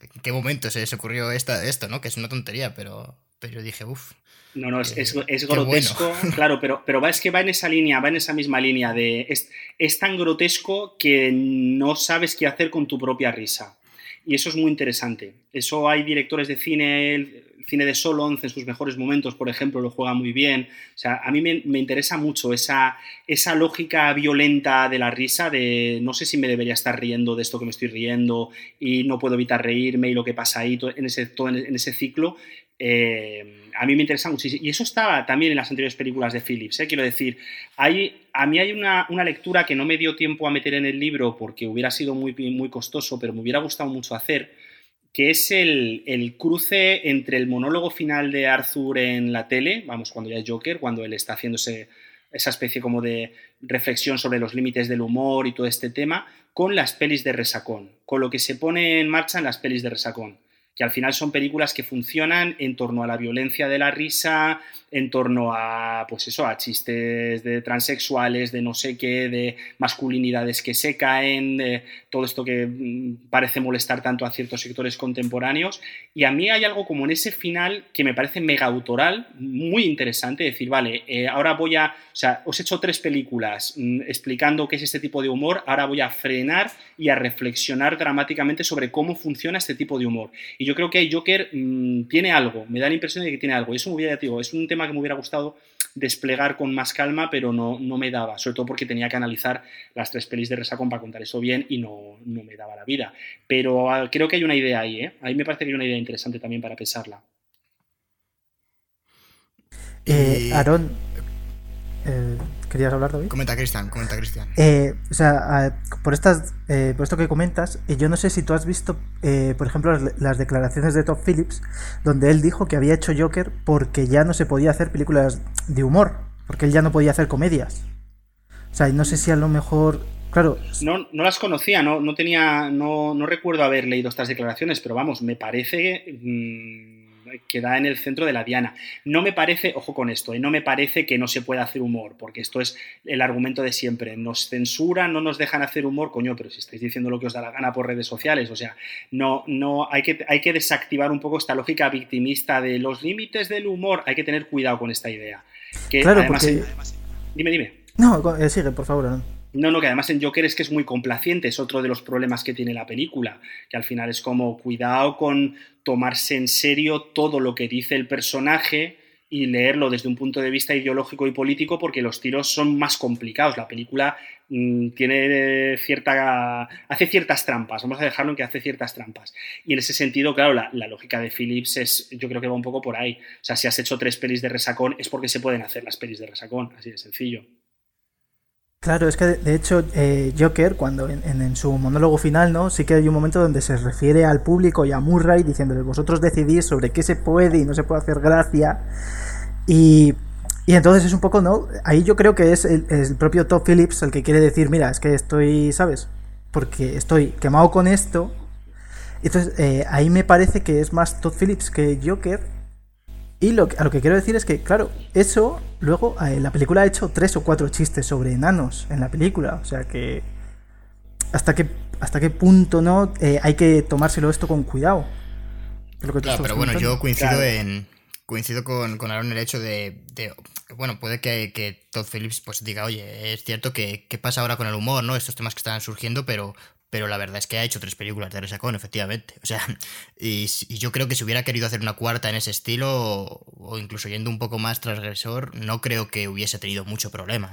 ¿en 0.00 0.20
qué 0.22 0.32
momento 0.32 0.70
se 0.70 0.80
les 0.80 0.92
ocurrió 0.92 1.30
esta, 1.30 1.64
esto, 1.64 1.88
no? 1.88 2.00
Que 2.00 2.08
es 2.08 2.16
una 2.16 2.28
tontería, 2.28 2.74
pero, 2.74 3.16
pero 3.38 3.54
yo 3.54 3.62
dije, 3.62 3.84
uff. 3.84 4.12
No, 4.54 4.70
no, 4.70 4.80
es, 4.80 4.94
es, 4.96 5.48
grotesco, 5.48 6.12
claro, 6.34 6.60
pero, 6.60 6.84
pero 6.86 7.04
es 7.08 7.20
que 7.20 7.30
va 7.30 7.40
en 7.40 7.48
esa 7.48 7.68
línea, 7.68 7.98
va 7.98 8.08
en 8.08 8.16
esa 8.16 8.32
misma 8.32 8.60
línea 8.60 8.92
de... 8.92 9.26
Es, 9.28 9.50
es 9.78 9.98
tan 9.98 10.16
grotesco 10.16 10.96
que 10.96 11.32
no 11.32 11.96
sabes 11.96 12.36
qué 12.36 12.46
hacer 12.46 12.70
con 12.70 12.86
tu 12.86 12.96
propia 12.96 13.32
risa. 13.32 13.76
Y 14.24 14.34
eso 14.34 14.48
es 14.48 14.54
muy 14.56 14.70
interesante. 14.70 15.34
Eso 15.52 15.88
hay 15.88 16.02
directores 16.02 16.48
de 16.48 16.56
cine, 16.56 17.43
cine 17.66 17.84
de 17.84 17.94
Solon 17.94 18.38
en 18.42 18.48
sus 18.48 18.66
mejores 18.66 18.96
momentos, 18.96 19.34
por 19.34 19.48
ejemplo, 19.48 19.80
lo 19.80 19.90
juega 19.90 20.14
muy 20.14 20.32
bien. 20.32 20.68
O 20.94 20.98
sea, 20.98 21.20
a 21.24 21.30
mí 21.30 21.40
me, 21.40 21.78
interesa 21.78 22.16
mucho 22.16 22.52
esa, 22.52 22.96
esa 23.26 23.54
lógica 23.54 24.12
violenta 24.12 24.88
de 24.88 24.98
la 24.98 25.10
risa, 25.10 25.50
de 25.50 25.98
no 26.02 26.14
sé 26.14 26.26
si 26.26 26.36
me 26.36 26.48
debería 26.48 26.74
estar 26.74 26.98
riendo 26.98 27.36
de 27.36 27.42
esto 27.42 27.58
que 27.58 27.64
me 27.64 27.70
estoy 27.70 27.88
riendo 27.88 28.50
y 28.78 29.04
no 29.04 29.18
puedo 29.18 29.34
evitar 29.34 29.62
reírme 29.62 30.10
y 30.10 30.14
lo 30.14 30.24
que 30.24 30.34
pasa 30.34 30.60
ahí 30.60 30.78
en 30.96 31.06
ese, 31.06 31.26
todo 31.26 31.48
en 31.48 31.74
ese 31.74 31.92
ciclo. 31.92 32.36
Eh, 32.78 33.70
a 33.76 33.86
mí 33.86 33.96
me 33.96 34.02
interesa 34.02 34.30
muchísimo. 34.30 34.64
Y 34.64 34.68
eso 34.68 34.82
estaba 34.82 35.26
también 35.26 35.52
en 35.52 35.56
las 35.56 35.70
anteriores 35.70 35.96
películas 35.96 36.32
de 36.32 36.40
Phillips. 36.40 36.80
¿eh? 36.80 36.86
Quiero 36.86 37.02
decir, 37.02 37.38
hay, 37.76 38.14
a 38.32 38.46
mí 38.46 38.58
hay 38.58 38.72
una, 38.72 39.06
una, 39.08 39.24
lectura 39.24 39.66
que 39.66 39.74
no 39.74 39.84
me 39.84 39.96
dio 39.96 40.16
tiempo 40.16 40.46
a 40.46 40.50
meter 40.50 40.74
en 40.74 40.86
el 40.86 40.98
libro 40.98 41.36
porque 41.36 41.66
hubiera 41.66 41.90
sido 41.90 42.14
muy, 42.14 42.34
muy 42.34 42.68
costoso, 42.68 43.18
pero 43.18 43.32
me 43.32 43.40
hubiera 43.40 43.58
gustado 43.58 43.90
mucho 43.90 44.14
hacer 44.14 44.52
que 45.14 45.30
es 45.30 45.52
el, 45.52 46.34
cruce 46.36 47.08
entre 47.08 47.36
el 47.36 47.46
monólogo 47.46 47.88
final 47.88 48.32
de 48.32 48.48
Arthur 48.48 48.98
en 48.98 49.32
la 49.32 49.46
tele, 49.46 49.84
vamos, 49.86 50.10
cuando 50.10 50.28
ya 50.28 50.38
es 50.38 50.44
Joker, 50.46 50.80
cuando 50.80 51.04
él 51.04 51.12
está 51.12 51.34
haciéndose 51.34 51.88
esa 52.32 52.50
especie 52.50 52.80
como 52.80 53.00
de 53.00 53.32
reflexión 53.62 54.18
sobre 54.18 54.40
los 54.40 54.54
límites 54.54 54.88
del 54.88 55.00
humor 55.00 55.46
y 55.46 55.54
todo 55.54 55.68
este 55.68 55.88
tema, 55.88 56.26
con 56.52 56.74
las 56.74 56.94
pelis 56.94 57.22
de 57.22 57.32
resacón, 57.32 57.92
con 58.04 58.20
lo 58.20 58.28
que 58.28 58.40
se 58.40 58.56
pone 58.56 59.00
en 59.00 59.08
marcha 59.08 59.38
en 59.38 59.44
las 59.44 59.58
pelis 59.58 59.84
de 59.84 59.90
resacón 59.90 60.36
que 60.74 60.84
al 60.84 60.90
final 60.90 61.14
son 61.14 61.30
películas 61.30 61.72
que 61.72 61.84
funcionan 61.84 62.56
en 62.58 62.76
torno 62.76 63.02
a 63.02 63.06
la 63.06 63.16
violencia 63.16 63.68
de 63.68 63.78
la 63.78 63.90
risa, 63.90 64.60
en 64.94 65.10
torno 65.10 65.52
a, 65.52 66.06
pues 66.08 66.28
eso, 66.28 66.46
a 66.46 66.56
chistes 66.56 67.42
de 67.42 67.62
transexuales, 67.62 68.52
de 68.52 68.62
no 68.62 68.74
sé 68.74 68.96
qué, 68.96 69.28
de 69.28 69.56
masculinidades 69.78 70.62
que 70.62 70.72
se 70.72 70.96
caen, 70.96 71.56
de 71.56 71.82
todo 72.10 72.24
esto 72.24 72.44
que 72.44 72.64
mm, 72.64 73.28
parece 73.28 73.58
molestar 73.58 74.04
tanto 74.04 74.24
a 74.24 74.30
ciertos 74.30 74.60
sectores 74.60 74.96
contemporáneos. 74.96 75.80
Y 76.14 76.22
a 76.22 76.30
mí 76.30 76.48
hay 76.48 76.62
algo 76.62 76.86
como 76.86 77.06
en 77.06 77.10
ese 77.10 77.32
final 77.32 77.86
que 77.92 78.04
me 78.04 78.14
parece 78.14 78.40
mega 78.40 78.66
autoral, 78.66 79.26
muy 79.36 79.82
interesante, 79.82 80.44
decir, 80.44 80.68
vale, 80.68 81.02
eh, 81.08 81.26
ahora 81.26 81.54
voy 81.54 81.74
a, 81.74 81.86
o 81.86 82.16
sea, 82.16 82.42
os 82.44 82.60
he 82.60 82.62
hecho 82.62 82.78
tres 82.78 83.00
películas 83.00 83.74
mm, 83.76 84.02
explicando 84.02 84.68
qué 84.68 84.76
es 84.76 84.82
este 84.82 85.00
tipo 85.00 85.22
de 85.22 85.28
humor, 85.28 85.64
ahora 85.66 85.86
voy 85.86 86.02
a 86.02 86.10
frenar 86.10 86.70
y 86.96 87.08
a 87.08 87.16
reflexionar 87.16 87.98
dramáticamente 87.98 88.62
sobre 88.62 88.92
cómo 88.92 89.16
funciona 89.16 89.58
este 89.58 89.74
tipo 89.74 89.98
de 89.98 90.06
humor. 90.06 90.30
Y 90.56 90.64
yo 90.64 90.76
creo 90.76 90.88
que 90.88 91.10
Joker 91.10 91.48
mm, 91.52 92.04
tiene 92.04 92.30
algo, 92.30 92.64
me 92.68 92.78
da 92.78 92.86
la 92.86 92.94
impresión 92.94 93.24
de 93.24 93.32
que 93.32 93.38
tiene 93.38 93.56
algo. 93.56 93.72
Y 93.72 93.76
eso 93.76 93.90
hubiera, 93.90 94.14
digo, 94.14 94.40
es 94.40 94.54
un 94.54 94.68
tema 94.68 94.83
que 94.86 94.92
me 94.92 95.00
hubiera 95.00 95.14
gustado 95.14 95.56
desplegar 95.94 96.56
con 96.56 96.74
más 96.74 96.92
calma, 96.92 97.30
pero 97.30 97.52
no, 97.52 97.78
no 97.78 97.96
me 97.96 98.10
daba, 98.10 98.36
sobre 98.38 98.56
todo 98.56 98.66
porque 98.66 98.86
tenía 98.86 99.08
que 99.08 99.16
analizar 99.16 99.62
las 99.94 100.10
tres 100.10 100.26
pelis 100.26 100.48
de 100.48 100.56
Resacón 100.56 100.88
para 100.88 101.00
contar 101.00 101.22
eso 101.22 101.38
bien 101.40 101.66
y 101.68 101.78
no, 101.78 102.18
no 102.24 102.42
me 102.42 102.56
daba 102.56 102.74
la 102.74 102.84
vida. 102.84 103.14
Pero 103.46 103.90
ah, 103.90 104.08
creo 104.10 104.26
que 104.26 104.36
hay 104.36 104.44
una 104.44 104.56
idea 104.56 104.80
ahí, 104.80 105.00
¿eh? 105.00 105.14
Ahí 105.20 105.34
me 105.34 105.44
parece 105.44 105.64
que 105.64 105.70
hay 105.70 105.74
una 105.74 105.84
idea 105.84 105.96
interesante 105.96 106.40
también 106.40 106.60
para 106.60 106.76
pesarla. 106.76 107.22
Eh, 110.06 110.50
Aaron, 110.52 110.90
eh, 112.04 112.36
¿Querías 112.74 112.92
hablar, 112.92 113.12
David? 113.12 113.28
Comenta, 113.28 113.54
Cristian, 113.54 113.88
comenta, 113.88 114.16
Cristian. 114.16 114.48
Eh, 114.56 114.94
o 115.08 115.14
sea, 115.14 115.78
por, 116.02 116.12
estas, 116.12 116.54
eh, 116.68 116.92
por 116.96 117.04
esto 117.04 117.16
que 117.16 117.28
comentas, 117.28 117.78
eh, 117.86 117.96
yo 117.96 118.08
no 118.08 118.16
sé 118.16 118.30
si 118.30 118.42
tú 118.42 118.52
has 118.52 118.66
visto, 118.66 118.96
por 119.56 119.68
ejemplo, 119.68 119.96
las, 120.18 120.38
declaraciones 120.38 120.92
de 120.92 121.04
Todd 121.04 121.18
Phillips, 121.24 121.62
donde 122.02 122.32
él 122.32 122.42
dijo 122.42 122.66
que 122.66 122.74
había 122.74 122.94
hecho 122.94 123.12
Joker 123.16 123.52
porque 123.64 124.08
ya 124.08 124.24
no 124.24 124.34
se 124.34 124.44
podía 124.44 124.72
hacer 124.72 124.90
películas 124.90 125.40
de 125.68 125.84
humor, 125.84 126.16
porque 126.48 126.66
él 126.66 126.72
ya 126.72 126.82
no 126.82 126.90
podía 126.90 127.12
hacer 127.12 127.28
comedias. 127.28 127.84
O 128.72 128.74
sea, 128.74 128.88
no 128.88 129.04
sé 129.04 129.18
si 129.18 129.30
a 129.30 129.36
lo 129.36 129.48
mejor 129.48 130.00
Claro. 130.32 130.58
No, 130.82 131.06
no 131.12 131.22
las 131.22 131.38
conocía, 131.38 131.80
no, 131.80 132.00
no 132.00 132.16
tenía, 132.16 132.68
no, 132.68 133.14
no, 133.14 133.24
recuerdo 133.24 133.62
haber 133.62 133.86
leído 133.86 134.08
estas 134.08 134.26
declaraciones, 134.26 134.80
pero 134.80 134.96
vamos, 134.96 135.22
me 135.22 135.36
parece 135.36 136.18
mm, 136.20 137.03
que 137.40 137.60
da 137.60 137.78
en 137.78 137.86
el 137.86 137.96
centro 137.96 138.26
de 138.26 138.32
la 138.32 138.44
diana. 138.44 138.74
No 139.04 139.22
me 139.22 139.32
parece, 139.32 139.72
ojo 139.76 139.94
con 139.94 140.10
esto, 140.10 140.34
¿eh? 140.34 140.38
no 140.38 140.50
me 140.50 140.62
parece 140.62 141.06
que 141.06 141.18
no 141.18 141.28
se 141.28 141.42
pueda 141.42 141.62
hacer 141.62 141.82
humor, 141.82 142.14
porque 142.18 142.40
esto 142.40 142.60
es 142.60 142.76
el 143.04 143.20
argumento 143.22 143.62
de 143.62 143.72
siempre. 143.72 144.16
Nos 144.16 144.48
censuran, 144.48 145.12
no 145.12 145.20
nos 145.20 145.38
dejan 145.38 145.62
hacer 145.62 145.86
humor, 145.86 146.10
coño, 146.10 146.36
pero 146.36 146.50
si 146.50 146.58
estáis 146.58 146.80
diciendo 146.80 147.10
lo 147.10 147.20
que 147.20 147.26
os 147.26 147.32
da 147.32 147.40
la 147.40 147.50
gana 147.50 147.72
por 147.72 147.86
redes 147.86 148.06
sociales, 148.06 148.50
o 148.50 148.56
sea, 148.56 148.76
no, 149.10 149.44
no, 149.46 149.88
hay 149.90 150.02
que, 150.02 150.24
hay 150.28 150.40
que 150.40 150.52
desactivar 150.52 151.10
un 151.10 151.20
poco 151.20 151.38
esta 151.38 151.54
lógica 151.54 151.88
victimista 151.88 152.60
de 152.60 152.78
los 152.78 153.02
límites 153.02 153.48
del 153.48 153.66
humor, 153.66 154.02
hay 154.06 154.14
que 154.14 154.24
tener 154.24 154.46
cuidado 154.48 154.78
con 154.78 154.90
esta 154.90 155.10
idea. 155.10 155.42
Que 155.90 156.02
claro, 156.02 156.20
además, 156.20 156.46
dime, 157.34 157.50
dime. 157.50 157.72
No, 157.96 158.36
eh, 158.36 158.50
sigue, 158.50 158.70
por 158.70 158.84
favor. 158.84 159.04
No, 159.04 159.22
no, 159.54 159.80
que 159.80 159.86
además 159.86 160.10
en 160.10 160.20
Joker 160.20 160.44
es 160.44 160.54
que 160.54 160.62
es 160.62 160.72
muy 160.72 160.84
complaciente, 160.84 161.48
es 161.48 161.60
otro 161.60 161.80
de 161.80 161.88
los 161.88 162.02
problemas 162.02 162.42
que 162.42 162.54
tiene 162.54 162.74
la 162.74 162.86
película, 162.86 163.40
que 163.70 163.76
al 163.76 163.84
final 163.84 164.10
es 164.10 164.20
como 164.20 164.58
cuidado 164.58 165.16
con 165.16 165.56
tomarse 165.84 166.36
en 166.36 166.48
serio 166.48 167.00
todo 167.02 167.38
lo 167.38 167.54
que 167.54 167.68
dice 167.68 167.94
el 167.94 168.08
personaje 168.08 168.98
y 169.30 169.46
leerlo 169.46 169.90
desde 169.90 170.08
un 170.08 170.16
punto 170.16 170.40
de 170.40 170.50
vista 170.50 170.74
ideológico 170.74 171.26
y 171.26 171.32
político 171.32 171.78
porque 171.78 172.02
los 172.02 172.20
tiros 172.20 172.52
son 172.52 172.78
más 172.78 172.96
complicados. 172.96 173.56
La 173.56 173.68
película 173.68 174.16
mm, 174.48 174.90
tiene 174.90 175.76
cierta. 175.78 176.68
hace 176.88 177.06
ciertas 177.06 177.46
trampas, 177.46 177.82
vamos 177.82 178.00
a 178.00 178.04
dejarlo 178.04 178.32
en 178.32 178.36
que 178.36 178.42
hace 178.42 178.60
ciertas 178.60 178.94
trampas. 178.94 179.34
Y 179.64 179.72
en 179.72 179.78
ese 179.78 179.92
sentido, 179.92 180.34
claro, 180.34 180.54
la, 180.54 180.70
la, 180.72 180.88
lógica 180.88 181.20
de 181.20 181.30
Phillips 181.30 181.76
es, 181.76 182.08
yo 182.10 182.28
creo 182.28 182.40
que 182.40 182.48
va 182.48 182.54
un 182.54 182.62
poco 182.62 182.80
por 182.80 182.96
ahí. 182.96 183.18
O 183.20 183.44
sea, 183.44 183.56
si 183.56 183.66
has 183.66 183.78
hecho 183.78 183.98
tres 183.98 184.16
pelis 184.16 184.42
de 184.42 184.48
resacón 184.48 184.96
es 184.98 185.08
porque 185.08 185.28
se 185.28 185.40
pueden 185.40 185.62
hacer 185.62 185.84
las 185.84 185.96
pelis 185.96 186.18
de 186.18 186.26
resacón, 186.26 186.72
así 186.76 186.90
de 186.90 186.98
sencillo. 186.98 187.44
Claro, 188.84 189.08
es 189.08 189.16
que 189.16 189.24
de 189.24 189.54
hecho 189.54 189.82
eh, 189.94 190.34
Joker, 190.38 190.76
cuando 190.76 191.08
en, 191.08 191.56
su 191.56 191.72
monólogo 191.72 192.18
final, 192.18 192.52
¿no? 192.52 192.68
Sí 192.68 192.84
que 192.84 192.92
hay 192.92 193.08
un 193.08 193.14
momento 193.14 193.40
donde 193.40 193.62
se 193.62 193.78
refiere 193.78 194.26
al 194.26 194.42
público 194.42 194.84
y 194.84 194.92
a 194.92 195.00
Murray 195.00 195.42
diciéndole, 195.42 195.80
vosotros 195.80 196.20
decidís 196.20 196.66
sobre 196.66 196.90
qué 196.90 197.02
se 197.02 197.16
puede 197.16 197.56
y 197.56 197.64
no 197.64 197.72
se 197.72 197.82
puede 197.82 198.02
hacer 198.02 198.20
gracia. 198.20 198.80
Y, 199.66 200.14
y 200.66 200.74
entonces 200.74 201.06
es 201.06 201.14
un 201.14 201.20
poco, 201.20 201.40
¿no? 201.40 201.66
Ahí 201.82 202.02
yo 202.02 202.14
creo 202.14 202.34
que 202.34 202.52
es 202.52 202.66
el, 202.66 203.16
propio 203.18 203.46
Todd 203.46 203.62
Phillips 203.64 204.02
el 204.02 204.10
que 204.10 204.22
quiere 204.22 204.40
decir, 204.40 204.68
mira, 204.68 204.90
es 204.90 205.00
que 205.00 205.14
estoy, 205.14 205.72
¿sabes? 205.72 206.08
Porque 206.50 206.98
estoy 206.98 207.28
quemado 207.40 207.70
con 207.70 207.86
esto. 207.86 208.32
Entonces 209.22 209.58
eh, 209.58 209.86
ahí 209.88 210.10
me 210.10 210.24
parece 210.24 210.60
que 210.60 210.80
es 210.80 210.92
más 210.92 211.22
Todd 211.22 211.32
Phillips 211.32 211.70
que 211.70 211.98
Joker 212.04 212.53
y 213.44 213.52
lo 213.52 213.68
a 213.76 213.84
lo 213.84 213.90
que 213.90 214.00
quiero 214.00 214.16
decir 214.16 214.36
es 214.36 214.46
que, 214.46 214.62
claro, 214.62 214.90
eso 215.12 215.60
luego 215.80 216.16
eh, 216.26 216.40
la 216.40 216.50
película 216.50 216.80
ha 216.80 216.86
hecho 216.86 217.10
tres 217.10 217.36
o 217.36 217.44
cuatro 217.44 217.68
chistes 217.68 218.06
sobre 218.06 218.32
enanos 218.32 218.86
en 218.88 219.00
la 219.00 219.10
película. 219.10 219.60
O 219.60 219.64
sea 219.66 219.84
que. 219.84 220.22
¿Hasta 221.32 221.54
qué, 221.54 221.68
hasta 222.00 222.20
qué 222.20 222.30
punto 222.30 222.80
no 222.80 223.12
eh, 223.20 223.40
hay 223.42 223.54
que 223.54 223.82
tomárselo 223.82 224.30
esto 224.30 224.48
con 224.48 224.62
cuidado? 224.62 225.04
claro, 226.00 226.42
pero 226.42 226.56
bueno, 226.56 226.78
yo 226.78 226.98
coincido 226.98 227.42
en. 227.42 227.86
Coincido 228.24 228.64
con, 228.64 228.96
con 228.96 229.10
Aaron 229.10 229.30
el 229.32 229.36
hecho 229.36 229.60
de, 229.60 230.00
bueno, 230.78 230.98
puede 230.98 231.20
que, 231.20 231.52
que, 231.52 231.86
Todd 231.92 232.06
Phillips 232.10 232.40
pues 232.40 232.64
diga, 232.64 232.84
oye, 232.84 233.34
es 233.34 233.44
cierto 233.44 233.74
que 233.74 234.06
qué 234.08 234.16
pasa 234.16 234.40
ahora 234.40 234.56
con 234.56 234.66
el 234.66 234.74
humor, 234.74 235.04
¿no? 235.04 235.14
Estos 235.14 235.34
temas 235.34 235.54
que 235.54 235.58
están 235.58 235.82
surgiendo, 235.82 236.24
pero, 236.24 236.54
pero 236.94 237.08
la 237.08 237.18
verdad 237.18 237.38
es 237.38 237.48
que 237.48 237.58
ha 237.58 237.64
hecho 237.64 237.80
tres 237.80 237.96
películas 237.96 238.30
de 238.30 238.40
Resacón, 238.40 238.76
efectivamente. 238.76 239.34
O 239.42 239.46
sea, 239.46 239.58
y, 240.16 240.46
yo 240.78 240.92
creo 240.92 241.08
que 241.08 241.16
si 241.16 241.24
hubiera 241.24 241.42
querido 241.42 241.66
hacer 241.66 241.80
una 241.80 241.94
cuarta 241.94 242.30
en 242.30 242.36
ese 242.36 242.52
estilo, 242.52 243.42
o, 243.58 243.78
incluso 243.78 244.08
yendo 244.08 244.30
un 244.30 244.38
poco 244.38 244.60
más 244.60 244.80
transgresor, 244.80 245.56
no 245.56 245.80
creo 245.80 246.06
que 246.06 246.28
hubiese 246.28 246.60
tenido 246.60 246.84
mucho 246.84 247.10
problema. 247.10 247.50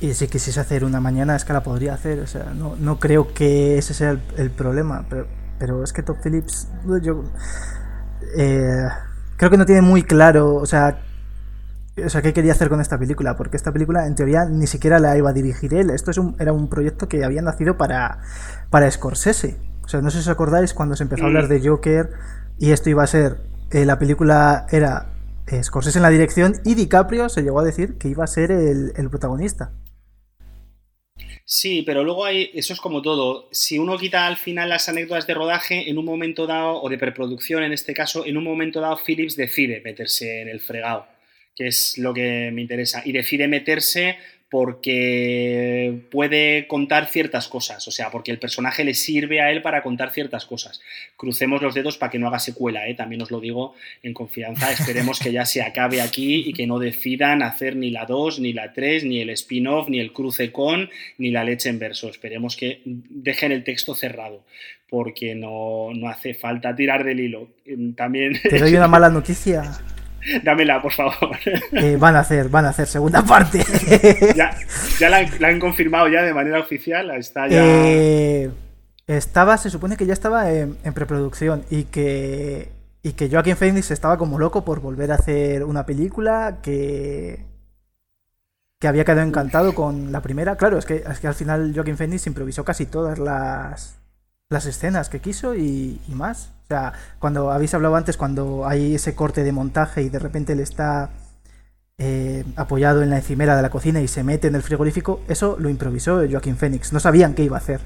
¿eh? 0.00 0.06
Y 0.08 0.14
si 0.14 0.26
quisiese 0.26 0.58
hacer 0.58 0.84
una 0.84 0.98
mañana, 0.98 1.36
es 1.36 1.44
que 1.44 1.52
la 1.52 1.62
podría 1.62 1.94
hacer. 1.94 2.18
O 2.18 2.26
sea, 2.26 2.46
no, 2.52 2.74
no 2.74 2.98
creo 2.98 3.32
que 3.32 3.78
ese 3.78 3.94
sea 3.94 4.18
el, 4.36 4.50
problema. 4.50 5.06
Pero, 5.08 5.28
pero, 5.60 5.84
es 5.84 5.92
que 5.92 6.02
Top 6.02 6.16
Phillips, 6.20 6.66
yo 7.00 7.22
eh, 8.36 8.88
creo 9.36 9.50
que 9.52 9.56
no 9.56 9.66
tiene 9.66 9.82
muy 9.82 10.02
claro, 10.02 10.56
o 10.56 10.66
sea, 10.66 10.98
o 12.04 12.08
sea, 12.08 12.22
¿qué 12.22 12.32
quería 12.32 12.52
hacer 12.52 12.68
con 12.68 12.80
esta 12.80 12.98
película? 12.98 13.36
Porque 13.36 13.56
esta 13.56 13.72
película, 13.72 14.06
en 14.06 14.14
teoría, 14.14 14.44
ni 14.44 14.66
siquiera 14.66 14.98
la 14.98 15.16
iba 15.16 15.30
a 15.30 15.32
dirigir 15.32 15.74
él. 15.74 15.90
Esto 15.90 16.10
es 16.10 16.18
un, 16.18 16.36
era 16.38 16.52
un 16.52 16.68
proyecto 16.68 17.08
que 17.08 17.24
había 17.24 17.42
nacido 17.42 17.76
para, 17.76 18.18
para 18.70 18.90
Scorsese. 18.90 19.56
O 19.84 19.88
sea, 19.88 20.00
no 20.00 20.10
sé 20.10 20.18
si 20.18 20.22
os 20.22 20.28
acordáis 20.28 20.72
cuando 20.74 20.96
se 20.96 21.02
empezó 21.02 21.24
a 21.24 21.26
hablar 21.26 21.48
de 21.48 21.60
Joker 21.66 22.10
y 22.58 22.70
esto 22.70 22.90
iba 22.90 23.02
a 23.02 23.06
ser. 23.06 23.38
Eh, 23.72 23.84
la 23.84 23.98
película 23.98 24.66
era 24.70 25.12
eh, 25.46 25.62
Scorsese 25.62 25.98
en 25.98 26.02
la 26.02 26.10
dirección 26.10 26.54
y 26.64 26.74
DiCaprio 26.74 27.28
se 27.28 27.42
llegó 27.42 27.60
a 27.60 27.64
decir 27.64 27.98
que 27.98 28.08
iba 28.08 28.24
a 28.24 28.28
ser 28.28 28.50
el, 28.50 28.92
el 28.96 29.10
protagonista. 29.10 29.72
Sí, 31.44 31.82
pero 31.84 32.04
luego 32.04 32.24
hay, 32.24 32.50
eso 32.54 32.72
es 32.72 32.80
como 32.80 33.02
todo. 33.02 33.48
Si 33.50 33.78
uno 33.78 33.98
quita 33.98 34.26
al 34.26 34.36
final 34.36 34.68
las 34.68 34.88
anécdotas 34.88 35.26
de 35.26 35.34
rodaje, 35.34 35.90
en 35.90 35.98
un 35.98 36.04
momento 36.04 36.46
dado, 36.46 36.80
o 36.80 36.88
de 36.88 36.96
preproducción 36.96 37.64
en 37.64 37.72
este 37.72 37.92
caso, 37.92 38.24
en 38.24 38.36
un 38.36 38.44
momento 38.44 38.80
dado 38.80 38.96
Phillips 39.04 39.34
decide 39.36 39.82
meterse 39.84 40.42
en 40.42 40.48
el 40.48 40.60
fregado 40.60 41.06
que 41.60 41.66
es 41.66 41.98
lo 41.98 42.14
que 42.14 42.50
me 42.52 42.62
interesa, 42.62 43.02
y 43.04 43.12
decide 43.12 43.46
meterse 43.46 44.16
porque 44.50 46.02
puede 46.10 46.66
contar 46.66 47.06
ciertas 47.06 47.46
cosas, 47.46 47.86
o 47.86 47.92
sea, 47.92 48.10
porque 48.10 48.32
el 48.32 48.40
personaje 48.40 48.82
le 48.82 48.94
sirve 48.94 49.40
a 49.40 49.52
él 49.52 49.62
para 49.62 49.80
contar 49.80 50.10
ciertas 50.10 50.44
cosas. 50.44 50.80
Crucemos 51.16 51.62
los 51.62 51.72
dedos 51.72 51.96
para 51.96 52.10
que 52.10 52.18
no 52.18 52.26
haga 52.26 52.40
secuela, 52.40 52.88
¿eh? 52.88 52.94
también 52.94 53.22
os 53.22 53.30
lo 53.30 53.38
digo 53.38 53.74
en 54.02 54.12
confianza, 54.12 54.72
esperemos 54.72 55.20
que 55.20 55.30
ya 55.30 55.46
se 55.46 55.62
acabe 55.62 56.02
aquí 56.02 56.42
y 56.48 56.52
que 56.52 56.66
no 56.66 56.80
decidan 56.80 57.44
hacer 57.44 57.76
ni 57.76 57.90
la 57.90 58.06
2, 58.06 58.40
ni 58.40 58.52
la 58.52 58.72
3, 58.72 59.04
ni 59.04 59.20
el 59.20 59.30
spin-off, 59.30 59.88
ni 59.88 60.00
el 60.00 60.12
cruce 60.12 60.50
con, 60.50 60.90
ni 61.18 61.30
la 61.30 61.44
leche 61.44 61.68
en 61.68 61.78
verso. 61.78 62.08
Esperemos 62.08 62.56
que 62.56 62.80
dejen 62.84 63.52
el 63.52 63.62
texto 63.62 63.94
cerrado, 63.94 64.44
porque 64.88 65.36
no, 65.36 65.90
no 65.94 66.08
hace 66.08 66.34
falta 66.34 66.74
tirar 66.74 67.04
del 67.04 67.20
hilo. 67.20 67.50
También... 67.94 68.40
Te 68.42 68.58
doy 68.58 68.74
una 68.74 68.88
mala 68.88 69.10
noticia. 69.10 69.80
Dámela, 70.42 70.82
por 70.82 70.92
favor. 70.92 71.36
Eh, 71.72 71.96
van 71.98 72.16
a 72.16 72.20
hacer, 72.20 72.48
van 72.48 72.66
a 72.66 72.70
hacer 72.70 72.86
segunda 72.86 73.22
parte. 73.22 73.64
ya, 74.36 74.50
la, 75.08 75.48
han 75.48 75.60
confirmado 75.60 76.08
ya 76.08 76.22
de 76.22 76.34
manera 76.34 76.60
oficial. 76.60 77.10
Está 77.12 77.48
ya. 77.48 77.62
Eh, 77.64 78.50
estaba, 79.06 79.56
se 79.56 79.70
supone 79.70 79.96
que 79.96 80.06
ya 80.06 80.12
estaba 80.12 80.50
en, 80.50 80.76
preproducción 80.94 81.64
y 81.70 81.84
que 81.84 82.70
y 83.02 83.12
que 83.12 83.30
Joaquin 83.30 83.56
Phoenix 83.56 83.90
estaba 83.90 84.18
como 84.18 84.38
loco 84.38 84.62
por 84.62 84.80
volver 84.80 85.10
a 85.10 85.14
hacer 85.14 85.64
una 85.64 85.86
película 85.86 86.58
que 86.62 87.46
que 88.78 88.88
había 88.88 89.04
quedado 89.04 89.26
encantado 89.26 89.74
con 89.74 90.10
la 90.10 90.22
primera. 90.22 90.56
Claro, 90.56 90.78
es 90.78 90.86
que, 90.86 90.96
es 90.96 91.20
que 91.20 91.26
al 91.26 91.34
final 91.34 91.72
Joaquin 91.74 91.96
Phoenix 91.96 92.26
improvisó 92.26 92.64
casi 92.64 92.86
todas 92.86 93.18
las 93.18 93.99
las 94.50 94.66
escenas 94.66 95.08
que 95.08 95.20
quiso 95.20 95.54
y, 95.54 96.00
más. 96.08 96.50
O 96.64 96.66
sea, 96.68 96.92
cuando 97.18 97.50
habéis 97.50 97.72
hablado 97.72 97.96
antes, 97.96 98.16
cuando 98.16 98.66
hay 98.66 98.96
ese 98.96 99.14
corte 99.14 99.44
de 99.44 99.52
montaje 99.52 100.02
y 100.02 100.08
de 100.08 100.18
repente 100.18 100.52
él 100.52 100.60
está 100.60 101.10
eh, 101.98 102.44
apoyado 102.56 103.02
en 103.02 103.10
la 103.10 103.16
encimera 103.16 103.56
de 103.56 103.62
la 103.62 103.70
cocina 103.70 104.00
y 104.00 104.08
se 104.08 104.24
mete 104.24 104.48
en 104.48 104.56
el 104.56 104.62
frigorífico, 104.62 105.22
eso 105.28 105.56
lo 105.58 105.68
improvisó 105.68 106.20
Joaquín 106.28 106.56
Phoenix. 106.56 106.92
No 106.92 106.98
sabían 106.98 107.34
qué 107.34 107.44
iba 107.44 107.56
a 107.56 107.60
hacer. 107.60 107.80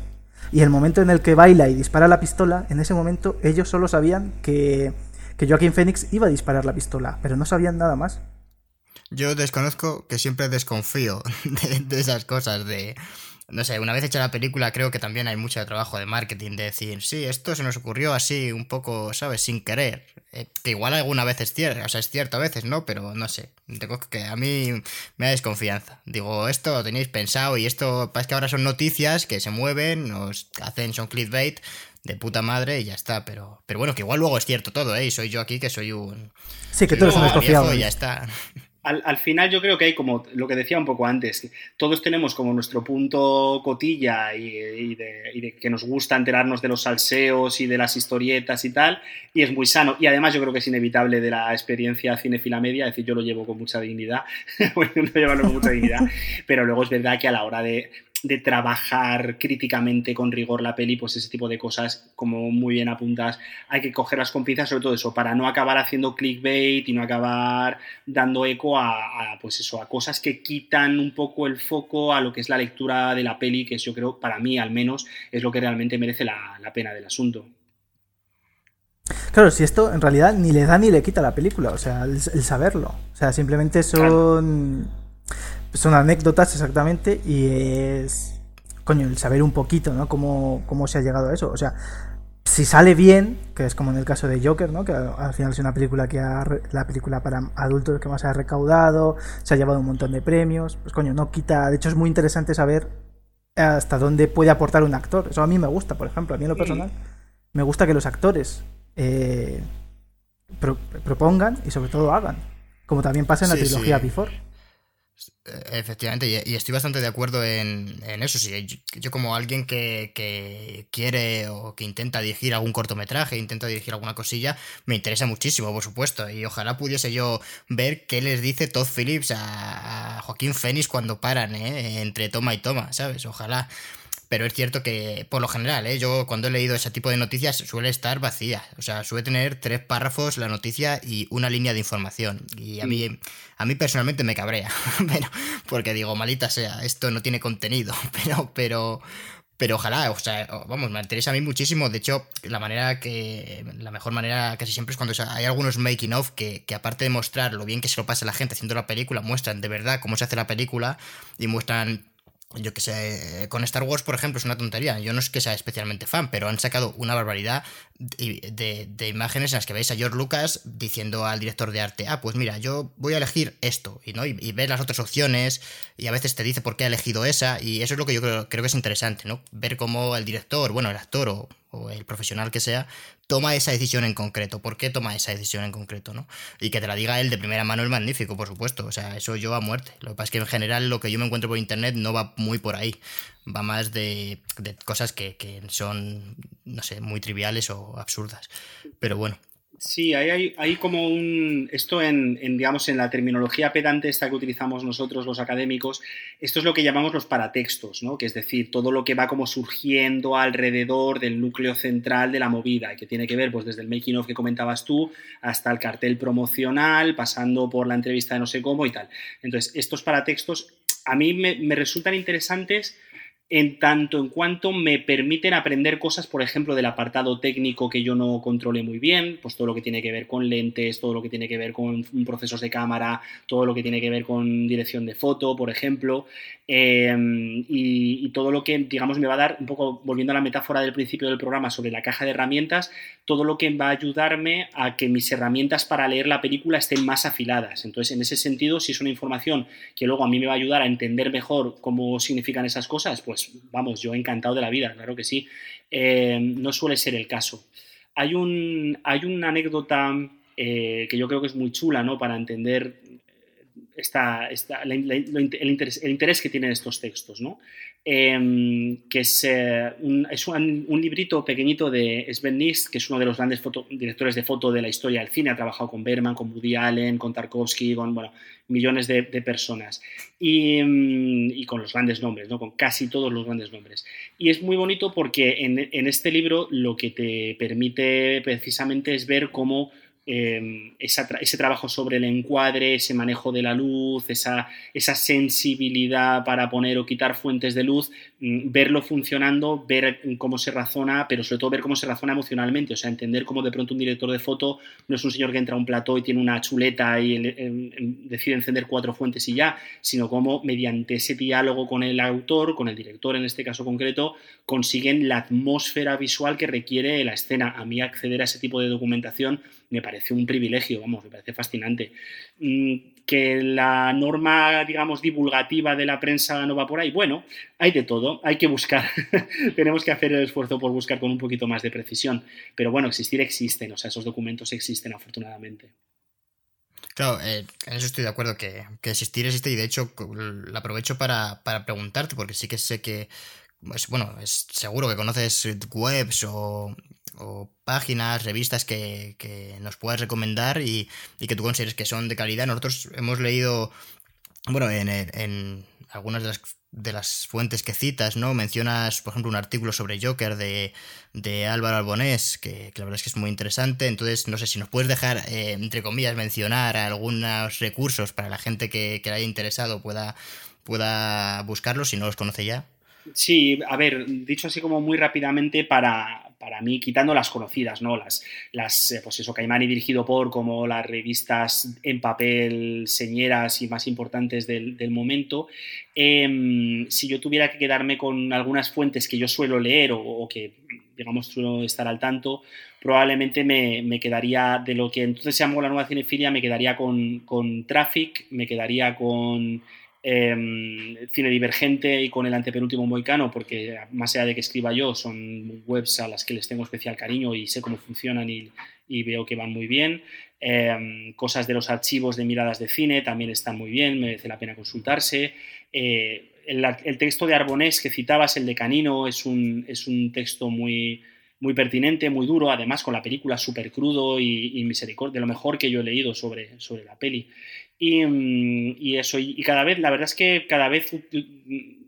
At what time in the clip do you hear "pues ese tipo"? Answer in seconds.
60.97-61.47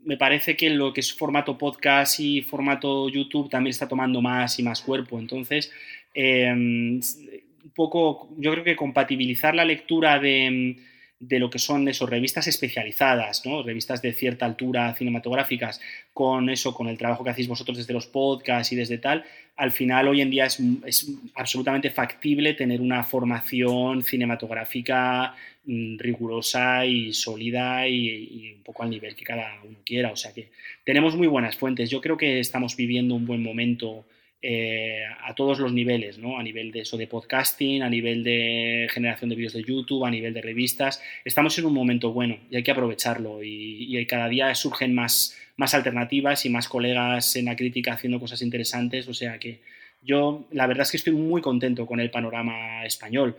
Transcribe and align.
me 0.03 0.17
parece 0.17 0.55
que 0.55 0.69
lo 0.69 0.93
que 0.93 1.01
es 1.01 1.13
formato 1.13 1.57
podcast 1.57 2.19
y 2.19 2.41
formato 2.41 3.09
YouTube 3.09 3.49
también 3.49 3.71
está 3.71 3.87
tomando 3.87 4.21
más 4.21 4.59
y 4.59 4.63
más 4.63 4.81
cuerpo. 4.81 5.19
Entonces, 5.19 5.71
em, 6.13 6.99
un 6.99 7.71
poco, 7.75 8.29
yo 8.37 8.51
creo 8.51 8.63
que 8.63 8.75
compatibilizar 8.75 9.55
la 9.55 9.65
lectura 9.65 10.19
de, 10.19 10.77
de 11.19 11.39
lo 11.39 11.49
que 11.49 11.59
son 11.59 11.87
esos 11.87 12.09
revistas 12.09 12.47
especializadas, 12.47 13.45
¿no? 13.45 13.63
revistas 13.63 14.01
de 14.01 14.13
cierta 14.13 14.45
altura 14.45 14.93
cinematográficas, 14.95 15.81
con 16.13 16.49
eso, 16.49 16.73
con 16.73 16.87
el 16.87 16.97
trabajo 16.97 17.23
que 17.23 17.31
hacéis 17.31 17.47
vosotros 17.47 17.77
desde 17.77 17.93
los 17.93 18.07
podcasts 18.07 18.71
y 18.73 18.75
desde 18.75 18.97
tal, 18.97 19.25
al 19.55 19.71
final 19.71 20.07
hoy 20.07 20.21
en 20.21 20.29
día 20.29 20.45
es, 20.45 20.59
es 20.85 21.11
absolutamente 21.33 21.89
factible 21.89 22.53
tener 22.53 22.81
una 22.81 23.03
formación 23.03 24.03
cinematográfica 24.03 25.35
Mm, 25.69 25.97
rigurosa 25.99 26.85
y 26.85 27.11
sólida 27.11 27.85
y, 27.89 28.53
un 28.55 28.63
poco 28.63 28.83
al 28.83 28.89
nivel 28.89 29.13
que 29.15 29.25
cada 29.25 29.61
uno 29.65 29.77
quiera. 29.85 30.13
O 30.13 30.15
sea 30.15 30.33
que 30.33 30.49
tenemos 30.85 31.17
muy 31.17 31.27
buenas 31.27 31.57
fuentes. 31.57 31.89
Yo 31.89 31.99
creo 31.99 32.15
que 32.15 32.39
estamos 32.39 32.77
viviendo 32.77 33.15
un 33.15 33.25
buen 33.25 33.43
momento 33.43 34.05
eh, 34.41 35.03
a 35.23 35.33
todos 35.33 35.57
los 35.57 35.73
niveles, 35.73 36.19
¿no? 36.19 36.37
A 36.37 36.43
nivel 36.43 36.71
de 36.71 36.81
eso 36.81 36.95
de 36.95 37.07
podcasting, 37.07 37.81
a 37.81 37.89
nivel 37.89 38.23
de 38.23 38.87
generación 38.91 39.29
de 39.29 39.35
vídeos 39.35 39.53
de 39.53 39.63
YouTube, 39.63 40.05
a 40.05 40.11
nivel 40.11 40.33
de 40.33 40.41
revistas. 40.41 41.01
Estamos 41.25 41.57
en 41.57 41.65
un 41.65 41.73
momento 41.73 42.13
bueno 42.13 42.37
y 42.51 42.55
hay 42.55 42.63
que 42.63 42.71
aprovecharlo 42.71 43.41
y, 43.43 43.97
y 43.97 44.05
cada 44.05 44.29
día 44.29 44.53
surgen 44.53 44.93
más, 44.93 45.35
más 45.55 45.73
alternativas 45.73 46.45
y 46.45 46.49
más 46.49 46.67
colegas 46.67 47.35
en 47.35 47.45
la 47.45 47.55
crítica 47.55 47.93
haciendo 47.93 48.19
cosas 48.19 48.41
interesantes, 48.41 49.07
o 49.07 49.13
sea 49.13 49.39
que 49.39 49.61
yo 50.03 50.47
la 50.51 50.67
verdad 50.67 50.83
es 50.83 50.91
que 50.91 50.97
estoy 50.97 51.13
muy 51.13 51.41
contento 51.41 51.85
con 51.85 51.99
el 51.99 52.11
panorama 52.11 52.85
español, 52.85 53.35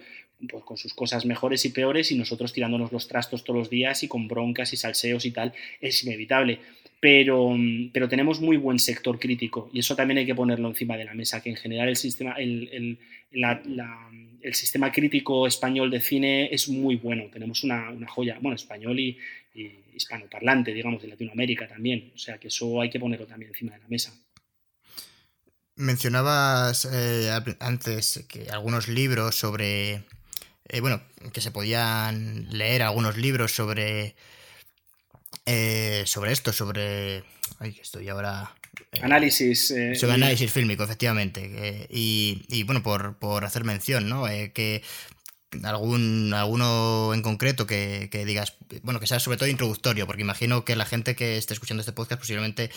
pues 0.50 0.64
con 0.64 0.76
sus 0.76 0.94
cosas 0.94 1.24
mejores 1.24 1.64
y 1.64 1.70
peores 1.70 2.12
y 2.12 2.18
nosotros 2.18 2.52
tirándonos 2.52 2.92
los 2.92 3.08
trastos 3.08 3.44
todos 3.44 3.58
los 3.58 3.70
días 3.70 4.02
y 4.02 4.08
con 4.08 4.28
broncas 4.28 4.72
y 4.72 4.76
salseos 4.76 5.24
y 5.24 5.30
tal, 5.30 5.52
es 5.80 6.04
inevitable 6.04 6.60
pero, 7.00 7.54
pero 7.92 8.08
tenemos 8.08 8.40
muy 8.40 8.56
buen 8.56 8.78
sector 8.78 9.18
crítico 9.18 9.70
y 9.72 9.78
eso 9.78 9.94
también 9.94 10.18
hay 10.18 10.26
que 10.26 10.34
ponerlo 10.34 10.68
encima 10.68 10.96
de 10.96 11.04
la 11.04 11.14
mesa, 11.14 11.40
que 11.40 11.50
en 11.50 11.56
general 11.56 11.88
el 11.88 11.96
sistema, 11.96 12.32
el, 12.34 12.68
el, 12.72 12.98
el 14.40 14.54
sistema 14.54 14.90
crítico 14.90 15.46
español 15.46 15.90
de 15.90 16.00
cine 16.00 16.48
es 16.52 16.68
muy 16.68 16.96
bueno, 16.96 17.24
tenemos 17.32 17.62
una, 17.62 17.90
una 17.90 18.08
joya, 18.08 18.38
bueno, 18.40 18.56
español 18.56 18.98
y, 18.98 19.16
y, 19.54 19.70
hispanoparlante, 19.94 20.72
digamos, 20.72 21.02
de 21.02 21.08
Latinoamérica 21.08 21.68
también, 21.68 22.12
o 22.14 22.18
sea 22.18 22.38
que 22.38 22.48
eso 22.48 22.80
hay 22.80 22.90
que 22.90 23.00
ponerlo 23.00 23.26
también 23.26 23.50
encima 23.50 23.74
de 23.74 23.78
la 23.80 23.88
mesa. 23.88 24.12
Mencionabas 25.76 26.88
eh, 26.92 27.30
antes 27.60 28.24
que 28.28 28.50
algunos 28.50 28.88
libros 28.88 29.36
sobre, 29.36 30.02
eh, 30.68 30.80
bueno, 30.80 31.00
que 31.32 31.40
se 31.40 31.52
podían 31.52 32.48
leer 32.50 32.82
algunos 32.82 33.16
libros 33.16 33.52
sobre 33.52 34.16
eh, 35.50 36.02
sobre 36.04 36.32
esto, 36.32 36.52
sobre. 36.52 37.24
Ay, 37.58 37.72
que 37.72 37.80
estoy 37.80 38.08
ahora. 38.08 38.54
Eh, 38.92 39.00
análisis. 39.02 39.70
Eh, 39.70 39.94
sobre 39.94 40.14
análisis 40.14 40.52
fílmico, 40.52 40.84
efectivamente. 40.84 41.86
Y, 41.90 42.44
y, 42.48 42.64
bueno, 42.64 42.82
por, 42.82 43.16
por, 43.18 43.44
hacer 43.44 43.64
mención, 43.64 44.08
¿no? 44.08 44.26
que 44.26 44.82
algún 45.62 46.34
alguno 46.34 47.14
en 47.14 47.22
concreto 47.22 47.66
que, 47.66 48.10
que, 48.12 48.26
digas, 48.26 48.58
bueno, 48.82 49.00
que 49.00 49.06
sea 49.06 49.18
sobre 49.18 49.38
todo 49.38 49.48
introductorio, 49.48 50.06
porque 50.06 50.20
imagino 50.20 50.66
que 50.66 50.76
la 50.76 50.84
gente 50.84 51.16
que 51.16 51.38
esté 51.38 51.54
escuchando 51.54 51.80
este 51.80 51.92
podcast 51.92 52.20
posiblemente 52.20 52.70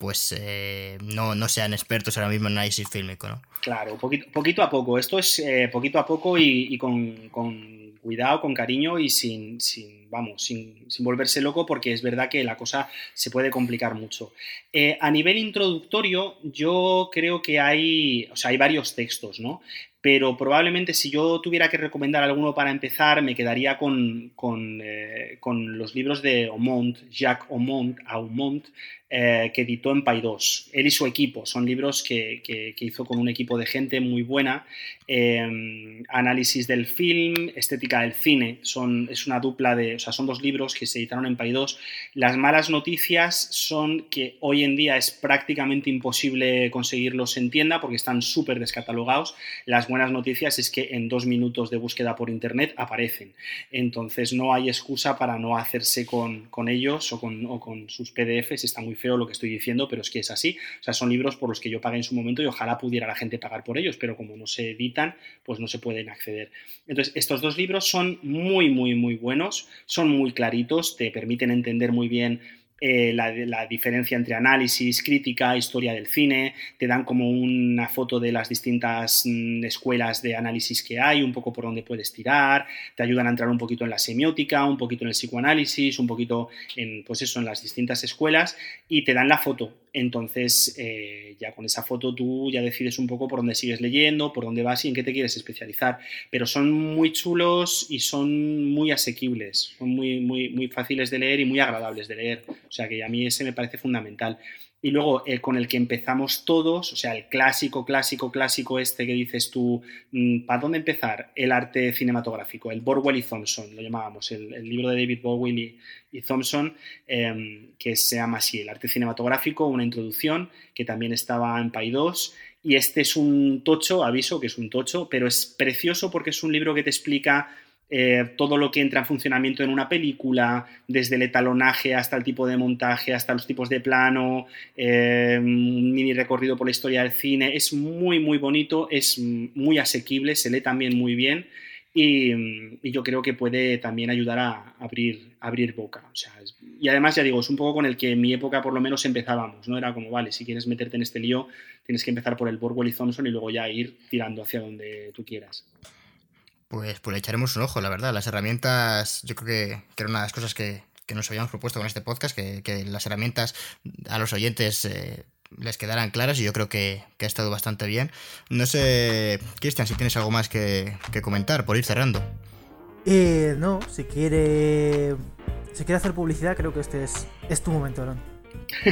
pues 0.00 0.34
eh, 0.34 0.96
no, 1.02 1.34
no, 1.34 1.46
sean 1.46 1.74
expertos 1.74 2.16
ahora 2.16 2.30
mismo 2.30 2.48
en 2.48 2.54
análisis 2.54 2.88
fílmico, 2.88 3.28
¿no? 3.28 3.42
Claro, 3.60 3.98
poquito, 3.98 4.30
poquito 4.32 4.62
a 4.62 4.70
poco. 4.70 4.98
Esto 4.98 5.18
es 5.18 5.38
eh, 5.40 5.68
poquito 5.70 5.98
a 5.98 6.06
poco 6.06 6.38
y, 6.38 6.68
y 6.70 6.78
con, 6.78 7.28
con, 7.28 7.79
cuidado, 8.00 8.40
con 8.40 8.54
cariño 8.54 8.98
y 8.98 9.08
sin, 9.08 9.60
sin 9.60 10.10
vamos, 10.10 10.42
sin, 10.42 10.90
sin, 10.90 11.04
volverse 11.04 11.40
loco 11.40 11.66
porque 11.66 11.92
es 11.92 12.02
verdad 12.02 12.28
que 12.28 12.42
la 12.42 12.56
cosa 12.56 12.88
se 13.14 13.30
puede 13.30 13.50
complicar 13.50 13.94
mucho. 13.94 14.32
Eh, 14.72 14.98
a 15.00 15.10
nivel 15.10 15.38
introductorio, 15.38 16.36
yo 16.42 17.10
creo 17.12 17.42
que 17.42 17.60
hay, 17.60 18.28
o 18.32 18.36
sea, 18.36 18.50
hay 18.50 18.56
varios 18.56 18.94
textos, 18.94 19.40
¿no? 19.40 19.60
pero 20.02 20.36
probablemente 20.36 20.94
si 20.94 21.10
yo 21.10 21.40
tuviera 21.40 21.68
que 21.68 21.76
recomendar 21.76 22.22
alguno 22.22 22.54
para 22.54 22.70
empezar, 22.70 23.20
me 23.22 23.34
quedaría 23.34 23.76
con, 23.76 24.32
con, 24.34 24.80
eh, 24.82 25.36
con 25.40 25.76
los 25.76 25.94
libros 25.94 26.22
de 26.22 26.46
Aumont, 26.46 26.98
Jacques 27.10 27.50
Aumont, 27.50 27.98
Aumont 28.06 28.64
eh, 29.10 29.50
que 29.52 29.62
editó 29.62 29.90
en 29.90 30.04
Paidós. 30.04 30.70
Él 30.72 30.86
y 30.86 30.90
su 30.90 31.04
equipo, 31.04 31.44
son 31.44 31.66
libros 31.66 32.02
que, 32.02 32.42
que, 32.44 32.74
que 32.76 32.84
hizo 32.84 33.04
con 33.04 33.18
un 33.18 33.28
equipo 33.28 33.58
de 33.58 33.66
gente 33.66 34.00
muy 34.00 34.22
buena. 34.22 34.66
Eh, 35.12 36.04
análisis 36.08 36.68
del 36.68 36.86
film, 36.86 37.50
estética 37.56 38.02
del 38.02 38.12
cine, 38.12 38.60
son, 38.62 39.08
es 39.10 39.26
una 39.26 39.40
dupla 39.40 39.74
de, 39.74 39.96
o 39.96 39.98
sea, 39.98 40.12
son 40.12 40.26
dos 40.26 40.40
libros 40.40 40.74
que 40.74 40.86
se 40.86 41.00
editaron 41.00 41.26
en 41.26 41.36
Paidós. 41.36 41.78
Las 42.14 42.36
malas 42.36 42.70
noticias 42.70 43.48
son 43.50 44.02
que 44.10 44.36
hoy 44.38 44.62
en 44.62 44.76
día 44.76 44.96
es 44.96 45.10
prácticamente 45.10 45.90
imposible 45.90 46.70
conseguirlos 46.70 47.36
en 47.36 47.50
tienda 47.50 47.80
porque 47.80 47.96
están 47.96 48.22
súper 48.22 48.60
descatalogados. 48.60 49.34
Las 49.66 49.88
buenas 49.88 50.12
noticias 50.12 50.60
es 50.60 50.70
que 50.70 50.90
en 50.92 51.08
dos 51.08 51.26
minutos 51.26 51.70
de 51.70 51.76
búsqueda 51.76 52.14
por 52.14 52.30
internet 52.30 52.72
aparecen. 52.76 53.32
Entonces 53.72 54.32
no 54.32 54.54
hay 54.54 54.68
excusa 54.68 55.18
para 55.18 55.38
no 55.38 55.56
hacerse 55.56 56.06
con, 56.06 56.46
con 56.50 56.68
ellos 56.68 57.12
o 57.12 57.20
con, 57.20 57.46
o 57.46 57.58
con, 57.58 57.88
sus 57.88 58.12
PDFs. 58.12 58.64
Está 58.64 58.80
muy 58.80 58.94
feo 59.00 59.16
lo 59.16 59.26
que 59.26 59.32
estoy 59.32 59.50
diciendo, 59.50 59.88
pero 59.88 60.02
es 60.02 60.10
que 60.10 60.20
es 60.20 60.30
así. 60.30 60.56
O 60.80 60.82
sea, 60.82 60.94
son 60.94 61.08
libros 61.08 61.36
por 61.36 61.48
los 61.48 61.60
que 61.60 61.70
yo 61.70 61.80
pagué 61.80 61.96
en 61.96 62.04
su 62.04 62.14
momento 62.14 62.42
y 62.42 62.46
ojalá 62.46 62.78
pudiera 62.78 63.06
la 63.06 63.14
gente 63.14 63.38
pagar 63.38 63.64
por 63.64 63.78
ellos, 63.78 63.96
pero 63.96 64.16
como 64.16 64.36
no 64.36 64.46
se 64.46 64.70
editan, 64.70 65.14
pues 65.44 65.58
no 65.58 65.66
se 65.66 65.78
pueden 65.78 66.08
acceder. 66.08 66.50
Entonces, 66.86 67.12
estos 67.16 67.40
dos 67.40 67.56
libros 67.56 67.88
son 67.88 68.18
muy, 68.22 68.70
muy, 68.70 68.94
muy 68.94 69.16
buenos, 69.16 69.68
son 69.86 70.08
muy 70.08 70.32
claritos, 70.32 70.96
te 70.96 71.10
permiten 71.10 71.50
entender 71.50 71.92
muy 71.92 72.08
bien 72.08 72.40
eh, 72.80 73.12
la, 73.12 73.30
la, 73.30 73.66
diferencia 73.66 74.16
entre 74.16 74.34
análisis, 74.34 75.02
crítica, 75.02 75.56
historia 75.56 75.92
del 75.92 76.06
cine, 76.06 76.54
te 76.78 76.86
dan 76.86 77.04
como 77.04 77.28
una 77.28 77.88
foto 77.88 78.18
de 78.18 78.32
las 78.32 78.48
distintas 78.48 79.24
mm, 79.26 79.64
escuelas 79.64 80.22
de 80.22 80.34
análisis 80.34 80.82
que 80.82 80.98
hay, 80.98 81.22
un 81.22 81.32
poco 81.32 81.52
por 81.52 81.64
dónde 81.64 81.82
puedes 81.82 82.12
tirar, 82.12 82.66
te 82.94 83.02
ayudan 83.02 83.26
a 83.26 83.30
entrar 83.30 83.50
un 83.50 83.58
poquito 83.58 83.84
en 83.84 83.90
la 83.90 83.98
semiótica, 83.98 84.64
un 84.64 84.78
poquito 84.78 85.04
en 85.04 85.08
el 85.08 85.14
psicoanálisis, 85.14 85.98
un 85.98 86.06
poquito 86.06 86.48
en, 86.74 87.04
pues 87.04 87.20
eso, 87.20 87.38
en 87.38 87.44
las 87.44 87.62
distintas 87.62 88.02
escuelas 88.02 88.56
y 88.88 89.04
te 89.04 89.12
dan 89.12 89.28
la 89.28 89.38
foto. 89.38 89.79
Entonces, 89.92 90.74
eh, 90.78 91.36
ya 91.38 91.52
con 91.52 91.64
esa 91.64 91.82
foto 91.82 92.14
tú 92.14 92.50
ya 92.50 92.62
decides 92.62 92.98
un 92.98 93.06
poco 93.06 93.28
por 93.28 93.40
dónde 93.40 93.54
sigues 93.54 93.80
leyendo, 93.80 94.32
por 94.32 94.44
dónde 94.44 94.62
vas 94.62 94.84
y 94.84 94.88
en 94.88 94.94
qué 94.94 95.02
te 95.02 95.12
quieres 95.12 95.36
especializar. 95.36 95.98
Pero 96.30 96.46
son 96.46 96.72
muy 96.72 97.12
chulos 97.12 97.86
y 97.88 98.00
son 98.00 98.66
muy 98.66 98.90
asequibles, 98.90 99.74
son 99.78 99.90
muy, 99.90 100.20
muy, 100.20 100.48
muy 100.50 100.68
fáciles 100.68 101.10
de 101.10 101.18
leer 101.18 101.40
y 101.40 101.44
muy 101.44 101.60
agradables 101.60 102.08
de 102.08 102.16
leer. 102.16 102.44
O 102.48 102.72
sea 102.72 102.88
que 102.88 103.02
a 103.02 103.08
mí 103.08 103.26
ese 103.26 103.44
me 103.44 103.52
parece 103.52 103.78
fundamental. 103.78 104.38
Y 104.82 104.92
luego 104.92 105.24
el 105.26 105.42
con 105.42 105.56
el 105.56 105.68
que 105.68 105.76
empezamos 105.76 106.46
todos, 106.46 106.92
o 106.94 106.96
sea, 106.96 107.14
el 107.14 107.26
clásico, 107.26 107.84
clásico, 107.84 108.32
clásico 108.32 108.78
este 108.78 109.06
que 109.06 109.12
dices 109.12 109.50
tú, 109.50 109.82
mm, 110.12 110.46
¿para 110.46 110.60
dónde 110.60 110.78
empezar? 110.78 111.32
El 111.36 111.52
arte 111.52 111.92
cinematográfico, 111.92 112.72
el 112.72 112.80
Borwell 112.80 113.16
y 113.16 113.22
Thompson, 113.22 113.76
lo 113.76 113.82
llamábamos, 113.82 114.32
el, 114.32 114.50
libro 114.66 114.88
de 114.88 115.02
David 115.02 115.20
Borwell 115.22 115.58
y, 116.12 116.22
Thompson, 116.22 116.74
eh, 117.06 117.68
que 117.78 117.94
se 117.94 118.16
llama 118.16 118.38
así, 118.38 118.60
el 118.60 118.68
arte 118.70 118.88
cinematográfico, 118.88 119.66
una 119.66 119.84
introducción, 119.84 120.48
que 120.74 120.84
también 120.84 121.12
estaba 121.12 121.60
en 121.60 121.70
Pay 121.70 121.90
2. 121.90 122.34
Y 122.62 122.76
este 122.76 123.02
es 123.02 123.16
un 123.16 123.62
tocho, 123.64 124.04
aviso 124.04 124.40
que 124.40 124.46
es 124.46 124.58
un 124.58 124.70
tocho, 124.70 125.08
pero 125.08 125.26
es 125.26 125.46
precioso 125.46 126.10
porque 126.10 126.30
es 126.30 126.42
un 126.42 126.52
libro 126.52 126.74
que 126.74 126.82
te 126.82 126.90
explica 126.90 127.54
eh, 127.92 128.34
todo 128.36 128.56
lo 128.56 128.70
que 128.70 128.80
entra 128.80 129.00
en 129.00 129.06
funcionamiento 129.06 129.64
en 129.64 129.70
una 129.70 129.88
película, 129.88 130.66
desde 130.86 131.16
el 131.16 131.22
etalonaje 131.22 131.94
hasta 131.94 132.16
el 132.16 132.22
tipo 132.22 132.46
de 132.46 132.56
montaje, 132.56 133.12
hasta 133.12 133.32
los 133.32 133.48
tipos 133.48 133.68
de 133.68 133.80
plano, 133.80 134.46
eh, 134.76 135.36
un 135.38 135.92
mini 135.92 136.12
recorrido 136.12 136.56
por 136.56 136.68
la 136.68 136.70
historia 136.70 137.02
del 137.02 137.10
cine. 137.10 137.56
Es 137.56 137.72
muy, 137.72 138.20
muy 138.20 138.38
bonito, 138.38 138.88
es 138.90 139.18
muy 139.18 139.78
asequible, 139.78 140.36
se 140.36 140.50
lee 140.50 140.60
también 140.60 140.96
muy 140.96 141.16
bien. 141.16 141.46
Y, 141.92 142.88
yo 142.88 143.02
creo 143.02 143.20
que 143.22 143.34
puede 143.34 143.78
también 143.78 144.10
ayudar 144.10 144.38
a 144.38 144.74
abrir, 144.78 145.32
abrir 145.40 145.74
boca. 145.74 146.04
Y 146.80 146.88
además, 146.88 147.16
ya 147.16 147.24
digo, 147.24 147.40
es 147.40 147.50
un 147.50 147.56
poco 147.56 147.74
con 147.74 147.86
el 147.86 147.96
que 147.96 148.12
en 148.12 148.20
mi 148.20 148.32
época 148.32 148.62
por 148.62 148.72
lo 148.72 148.80
menos 148.80 149.04
empezábamos, 149.04 149.66
¿no? 149.66 149.76
Era 149.76 149.92
como, 149.92 150.10
vale, 150.10 150.30
si 150.30 150.44
quieres 150.44 150.68
meterte 150.68 150.94
en 150.94 151.02
este 151.02 151.18
lío, 151.18 151.48
tienes 151.84 152.04
que 152.04 152.10
empezar 152.10 152.36
por 152.36 152.48
el 152.48 152.58
Borwell 152.58 152.88
y 152.88 152.92
Thompson 152.92 153.26
y 153.26 153.30
luego 153.30 153.50
ya 153.50 153.68
ir 153.68 153.96
tirando 154.08 154.42
hacia 154.42 154.60
donde 154.60 155.10
tú 155.12 155.24
quieras. 155.24 155.64
Pues, 156.70 157.00
pues 157.00 157.12
le 157.12 157.18
echaremos 157.18 157.56
un 157.56 157.62
ojo, 157.62 157.80
la 157.80 157.88
verdad. 157.88 158.14
Las 158.14 158.28
herramientas, 158.28 159.22
yo 159.24 159.34
creo 159.34 159.46
que, 159.46 159.82
que 159.96 160.04
era 160.04 160.08
una 160.08 160.20
de 160.20 160.26
las 160.26 160.32
cosas 160.32 160.54
que, 160.54 160.84
que, 161.04 161.16
nos 161.16 161.28
habíamos 161.28 161.50
propuesto 161.50 161.80
con 161.80 161.86
este 161.88 162.00
podcast, 162.00 162.32
que, 162.32 162.62
que 162.62 162.84
las 162.84 163.04
herramientas 163.06 163.56
a 164.08 164.20
los 164.20 164.32
oyentes 164.32 164.84
eh, 164.84 165.24
les 165.58 165.78
quedaran 165.78 166.12
claras 166.12 166.38
y 166.38 166.44
yo 166.44 166.52
creo 166.52 166.68
que, 166.68 167.02
que, 167.18 167.24
ha 167.24 167.28
estado 167.28 167.50
bastante 167.50 167.88
bien. 167.88 168.12
No 168.50 168.66
sé, 168.66 169.40
Cristian, 169.58 169.88
si 169.88 169.94
tienes 169.94 170.16
algo 170.16 170.30
más 170.30 170.48
que, 170.48 170.96
que 171.10 171.22
comentar 171.22 171.64
por 171.64 171.76
ir 171.76 171.84
cerrando. 171.84 172.22
Eh, 173.04 173.56
no, 173.58 173.80
si 173.90 174.04
quiere, 174.04 175.16
si 175.72 175.84
quiere 175.84 175.96
hacer 175.96 176.14
publicidad, 176.14 176.56
creo 176.56 176.72
que 176.72 176.78
este 176.78 177.02
es, 177.02 177.26
es 177.48 177.62
tu 177.62 177.72
momento, 177.72 178.02
Aaron. 178.02 178.29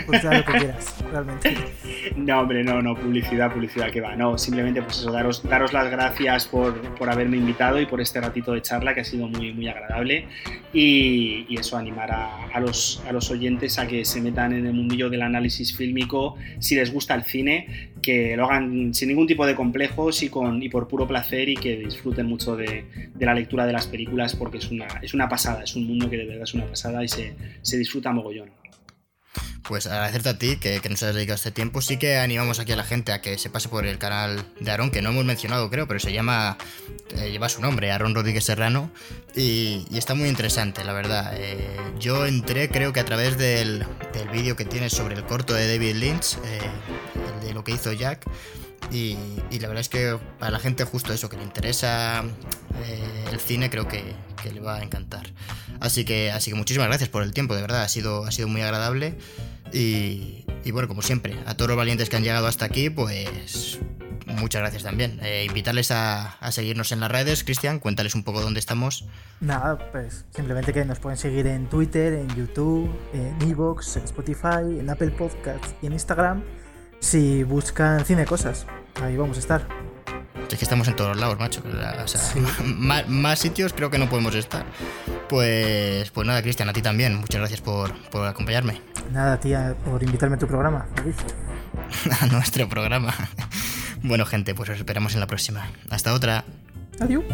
Publicidad 0.07 0.37
lo 0.39 0.45
que 0.45 0.59
quieras, 0.59 0.95
realmente. 1.11 1.57
No, 2.17 2.41
hombre, 2.41 2.65
no, 2.65 2.83
no, 2.83 2.95
publicidad, 2.97 3.53
publicidad 3.53 3.91
que 3.91 4.01
va. 4.01 4.17
No, 4.17 4.37
simplemente 4.39 4.83
pues 4.83 4.99
eso, 4.99 5.13
daros, 5.13 5.43
daros 5.49 5.73
las 5.73 5.91
gracias 5.91 6.47
por, 6.47 6.75
por 6.97 7.11
haberme 7.11 7.37
invitado 7.37 7.81
y 7.81 7.87
por 7.87 8.01
este 8.01 8.21
ratito 8.21 8.53
de 8.53 8.63
charla 8.63 8.95
que 8.95 9.01
ha 9.01 9.05
sido 9.05 9.29
muy, 9.29 9.53
muy 9.53 9.69
agradable. 9.69 10.27
Y, 10.73 11.47
y 11.49 11.57
eso, 11.59 11.77
animar 11.77 12.11
a, 12.11 12.47
a, 12.47 12.61
los, 12.61 13.03
a 13.09 13.13
los 13.13 13.31
oyentes 13.31 13.79
a 13.79 13.87
que 13.87 14.05
se 14.05 14.21
metan 14.21 14.53
en 14.53 14.67
el 14.67 14.73
mundillo 14.73 15.11
del 15.11 15.23
análisis 15.23 15.77
fílmico 15.77 16.37
si 16.59 16.75
les 16.75 16.93
gusta 16.93 17.15
el 17.15 17.25
cine, 17.25 17.93
que 18.03 18.37
lo 18.37 18.47
hagan 18.47 18.95
sin 18.95 19.09
ningún 19.09 19.27
tipo 19.27 19.47
de 19.47 19.55
complejos 19.55 20.23
y, 20.23 20.29
con, 20.29 20.63
y 20.63 20.69
por 20.69 20.89
puro 20.89 21.07
placer 21.07 21.49
y 21.49 21.55
que 21.55 21.77
disfruten 21.77 22.27
mucho 22.27 22.57
de, 22.57 23.11
de 23.15 23.27
la 23.27 23.35
lectura 23.35 23.67
de 23.67 23.73
las 23.73 23.87
películas 23.87 24.35
porque 24.35 24.59
es 24.59 24.71
una, 24.71 24.87
es 25.03 25.15
una 25.15 25.29
pasada, 25.29 25.63
es 25.65 25.77
un 25.77 25.87
mundo 25.87 26.09
que 26.11 26.17
de 26.17 26.27
verdad 26.27 26.45
es 26.45 26.55
una 26.55 26.67
pasada 26.67 27.05
y 27.05 27.09
se, 27.09 27.35
se 27.63 27.79
disfruta 27.79 28.13
mogollón 28.13 28.58
pues 29.69 29.86
agradecerte 29.86 30.28
a 30.31 30.39
ti 30.39 30.57
que, 30.57 30.81
nos 30.89 31.03
has 31.03 31.15
dedicado 31.15 31.36
este 31.36 31.51
tiempo. 31.51 31.82
Sí 31.82 31.99
que 31.99 32.16
animamos 32.16 32.59
aquí 32.59 32.73
a 32.73 32.77
la 32.77 32.85
gente 32.85 33.12
a 33.12 33.20
que 33.20 33.36
se 33.36 33.51
pase 33.51 33.69
por 33.69 33.85
el 33.85 33.99
canal 33.99 34.45
de 34.59 34.70
Aaron, 34.70 34.90
que 34.90 35.03
no 35.03 35.11
hemos 35.11 35.27
mencionado, 35.27 35.69
creo, 35.69 35.86
pero 35.86 36.01
se 36.01 36.11
llama, 36.12 36.57
eh, 37.19 37.31
lleva 37.31 37.51
su 37.51 37.61
nombre, 37.61 37.93
Aaron 37.93 38.15
Rodríguez 38.15 38.45
Serrano, 38.45 38.90
y, 39.36 39.86
está 39.93 40.15
muy 40.15 40.31
interesante, 40.31 40.82
la 40.85 40.95
verdad. 40.95 41.35
Eh, 41.36 41.69
yo 42.01 42.24
entré, 42.24 42.70
creo 42.70 42.95
que 42.95 43.01
a 43.01 43.05
través 43.05 43.36
del, 43.36 43.85
del 44.15 44.28
vídeo 44.31 44.57
que 44.57 44.65
tienes 44.65 44.93
sobre 44.95 45.15
el 45.15 45.24
corto 45.24 45.53
de 45.53 45.69
David 45.69 45.97
Lynch, 45.97 46.39
eh, 46.45 47.47
de 47.47 47.53
lo 47.53 47.62
que 47.62 47.73
hizo 47.73 47.93
Jack. 47.93 48.24
Y, 48.91 49.17
la 49.59 49.69
verdad 49.69 49.81
es 49.81 49.89
que 49.89 50.19
para 50.39 50.51
la 50.51 50.59
gente 50.59 50.85
justo 50.85 51.13
eso, 51.13 51.29
que 51.29 51.37
le 51.37 51.43
interesa 51.43 52.25
eh, 52.85 53.25
el 53.31 53.39
cine, 53.39 53.71
creo 53.71 53.87
que, 53.87 54.15
le 54.51 54.61
va 54.61 54.77
a 54.77 54.83
encantar. 54.83 55.27
Así 55.79 56.07
que, 56.07 56.31
así 56.31 56.51
que 56.51 56.57
muchísimas 56.57 56.89
gracias 56.89 57.11
por 57.11 57.23
el 57.23 57.35
tiempo, 57.35 57.55
de 57.55 57.61
verdad, 57.61 57.83
ha 57.83 57.89
sido, 57.89 58.25
ha 58.25 58.31
sido 58.33 58.49
muy 58.49 58.63
agradable. 58.63 59.19
Y, 59.73 60.45
bueno, 60.73 60.89
como 60.89 61.03
siempre, 61.03 61.37
a 61.47 61.55
todos 61.55 61.69
los 61.69 61.77
valientes 61.77 62.09
que 62.09 62.17
han 62.17 62.23
llegado 62.23 62.47
hasta 62.47 62.65
aquí, 62.65 62.89
pues 62.89 63.79
muchas 64.27 64.63
gracias 64.63 64.85
también. 64.85 65.19
Eh, 65.23 65.45
invitarles 65.47 65.91
a, 65.91 66.39
seguirnos 66.51 66.93
en 66.93 67.01
las 67.01 67.11
redes, 67.11 67.45
Cristian, 67.45 67.79
cuéntales 67.79 68.15
un 68.15 68.23
poco 68.23 68.41
dónde 68.41 68.61
estamos. 68.61 69.07
Nada, 69.41 69.79
pues 69.93 70.25
simplemente 70.35 70.73
que 70.73 70.85
nos 70.87 70.99
pueden 70.99 71.19
seguir 71.19 71.47
en 71.47 71.67
Twitter, 71.69 72.15
en 72.15 72.29
YouTube, 72.35 72.91
en 73.13 73.51
Evox, 73.51 73.99
en 73.99 74.05
Spotify, 74.05 74.79
en 74.79 74.89
Apple 74.89 75.11
Podcasts 75.11 75.75
y 75.83 75.87
en 75.87 75.93
Instagram. 75.93 76.43
Si 77.01 77.45
buscan 77.45 78.05
cine 78.05 78.25
cosas, 78.25 78.66
ahí 79.03 79.16
vamos 79.16 79.37
a 79.37 79.41
estar. 79.41 79.66
Es 80.51 80.59
que 80.59 80.65
estamos 80.65 80.89
en 80.89 80.97
todos 80.97 81.16
lados, 81.16 81.39
macho. 81.39 81.62
más, 83.09 83.39
sitios 83.39 83.73
creo 83.73 83.91
que 83.91 83.99
no 83.99 84.09
podemos 84.09 84.35
estar. 84.35 84.65
Pues, 85.29 86.11
pues 86.11 86.27
nada, 86.27 86.41
Cristian, 86.43 86.69
a 86.69 86.73
ti 86.73 86.81
también. 86.81 87.16
Muchas 87.16 87.41
gracias 87.41 87.61
por, 87.61 87.93
por 88.11 88.27
acompañarme. 88.27 88.81
Nada, 89.12 89.39
tía, 89.39 89.77
por 89.85 90.03
invitarme 90.03 90.37
a 90.37 90.39
tu 90.39 90.47
programa. 90.47 90.87
a 92.20 92.27
nuestro 92.27 92.69
programa. 92.69 93.15
Bueno, 94.01 94.25
gente, 94.25 94.55
pues 94.55 94.70
os 94.70 94.77
esperamos 94.77 95.15
en 95.15 95.20
la 95.20 95.27
próxima. 95.27 95.73
Hasta 95.91 96.15
otra. 96.15 96.45
Adiós. 97.01 97.25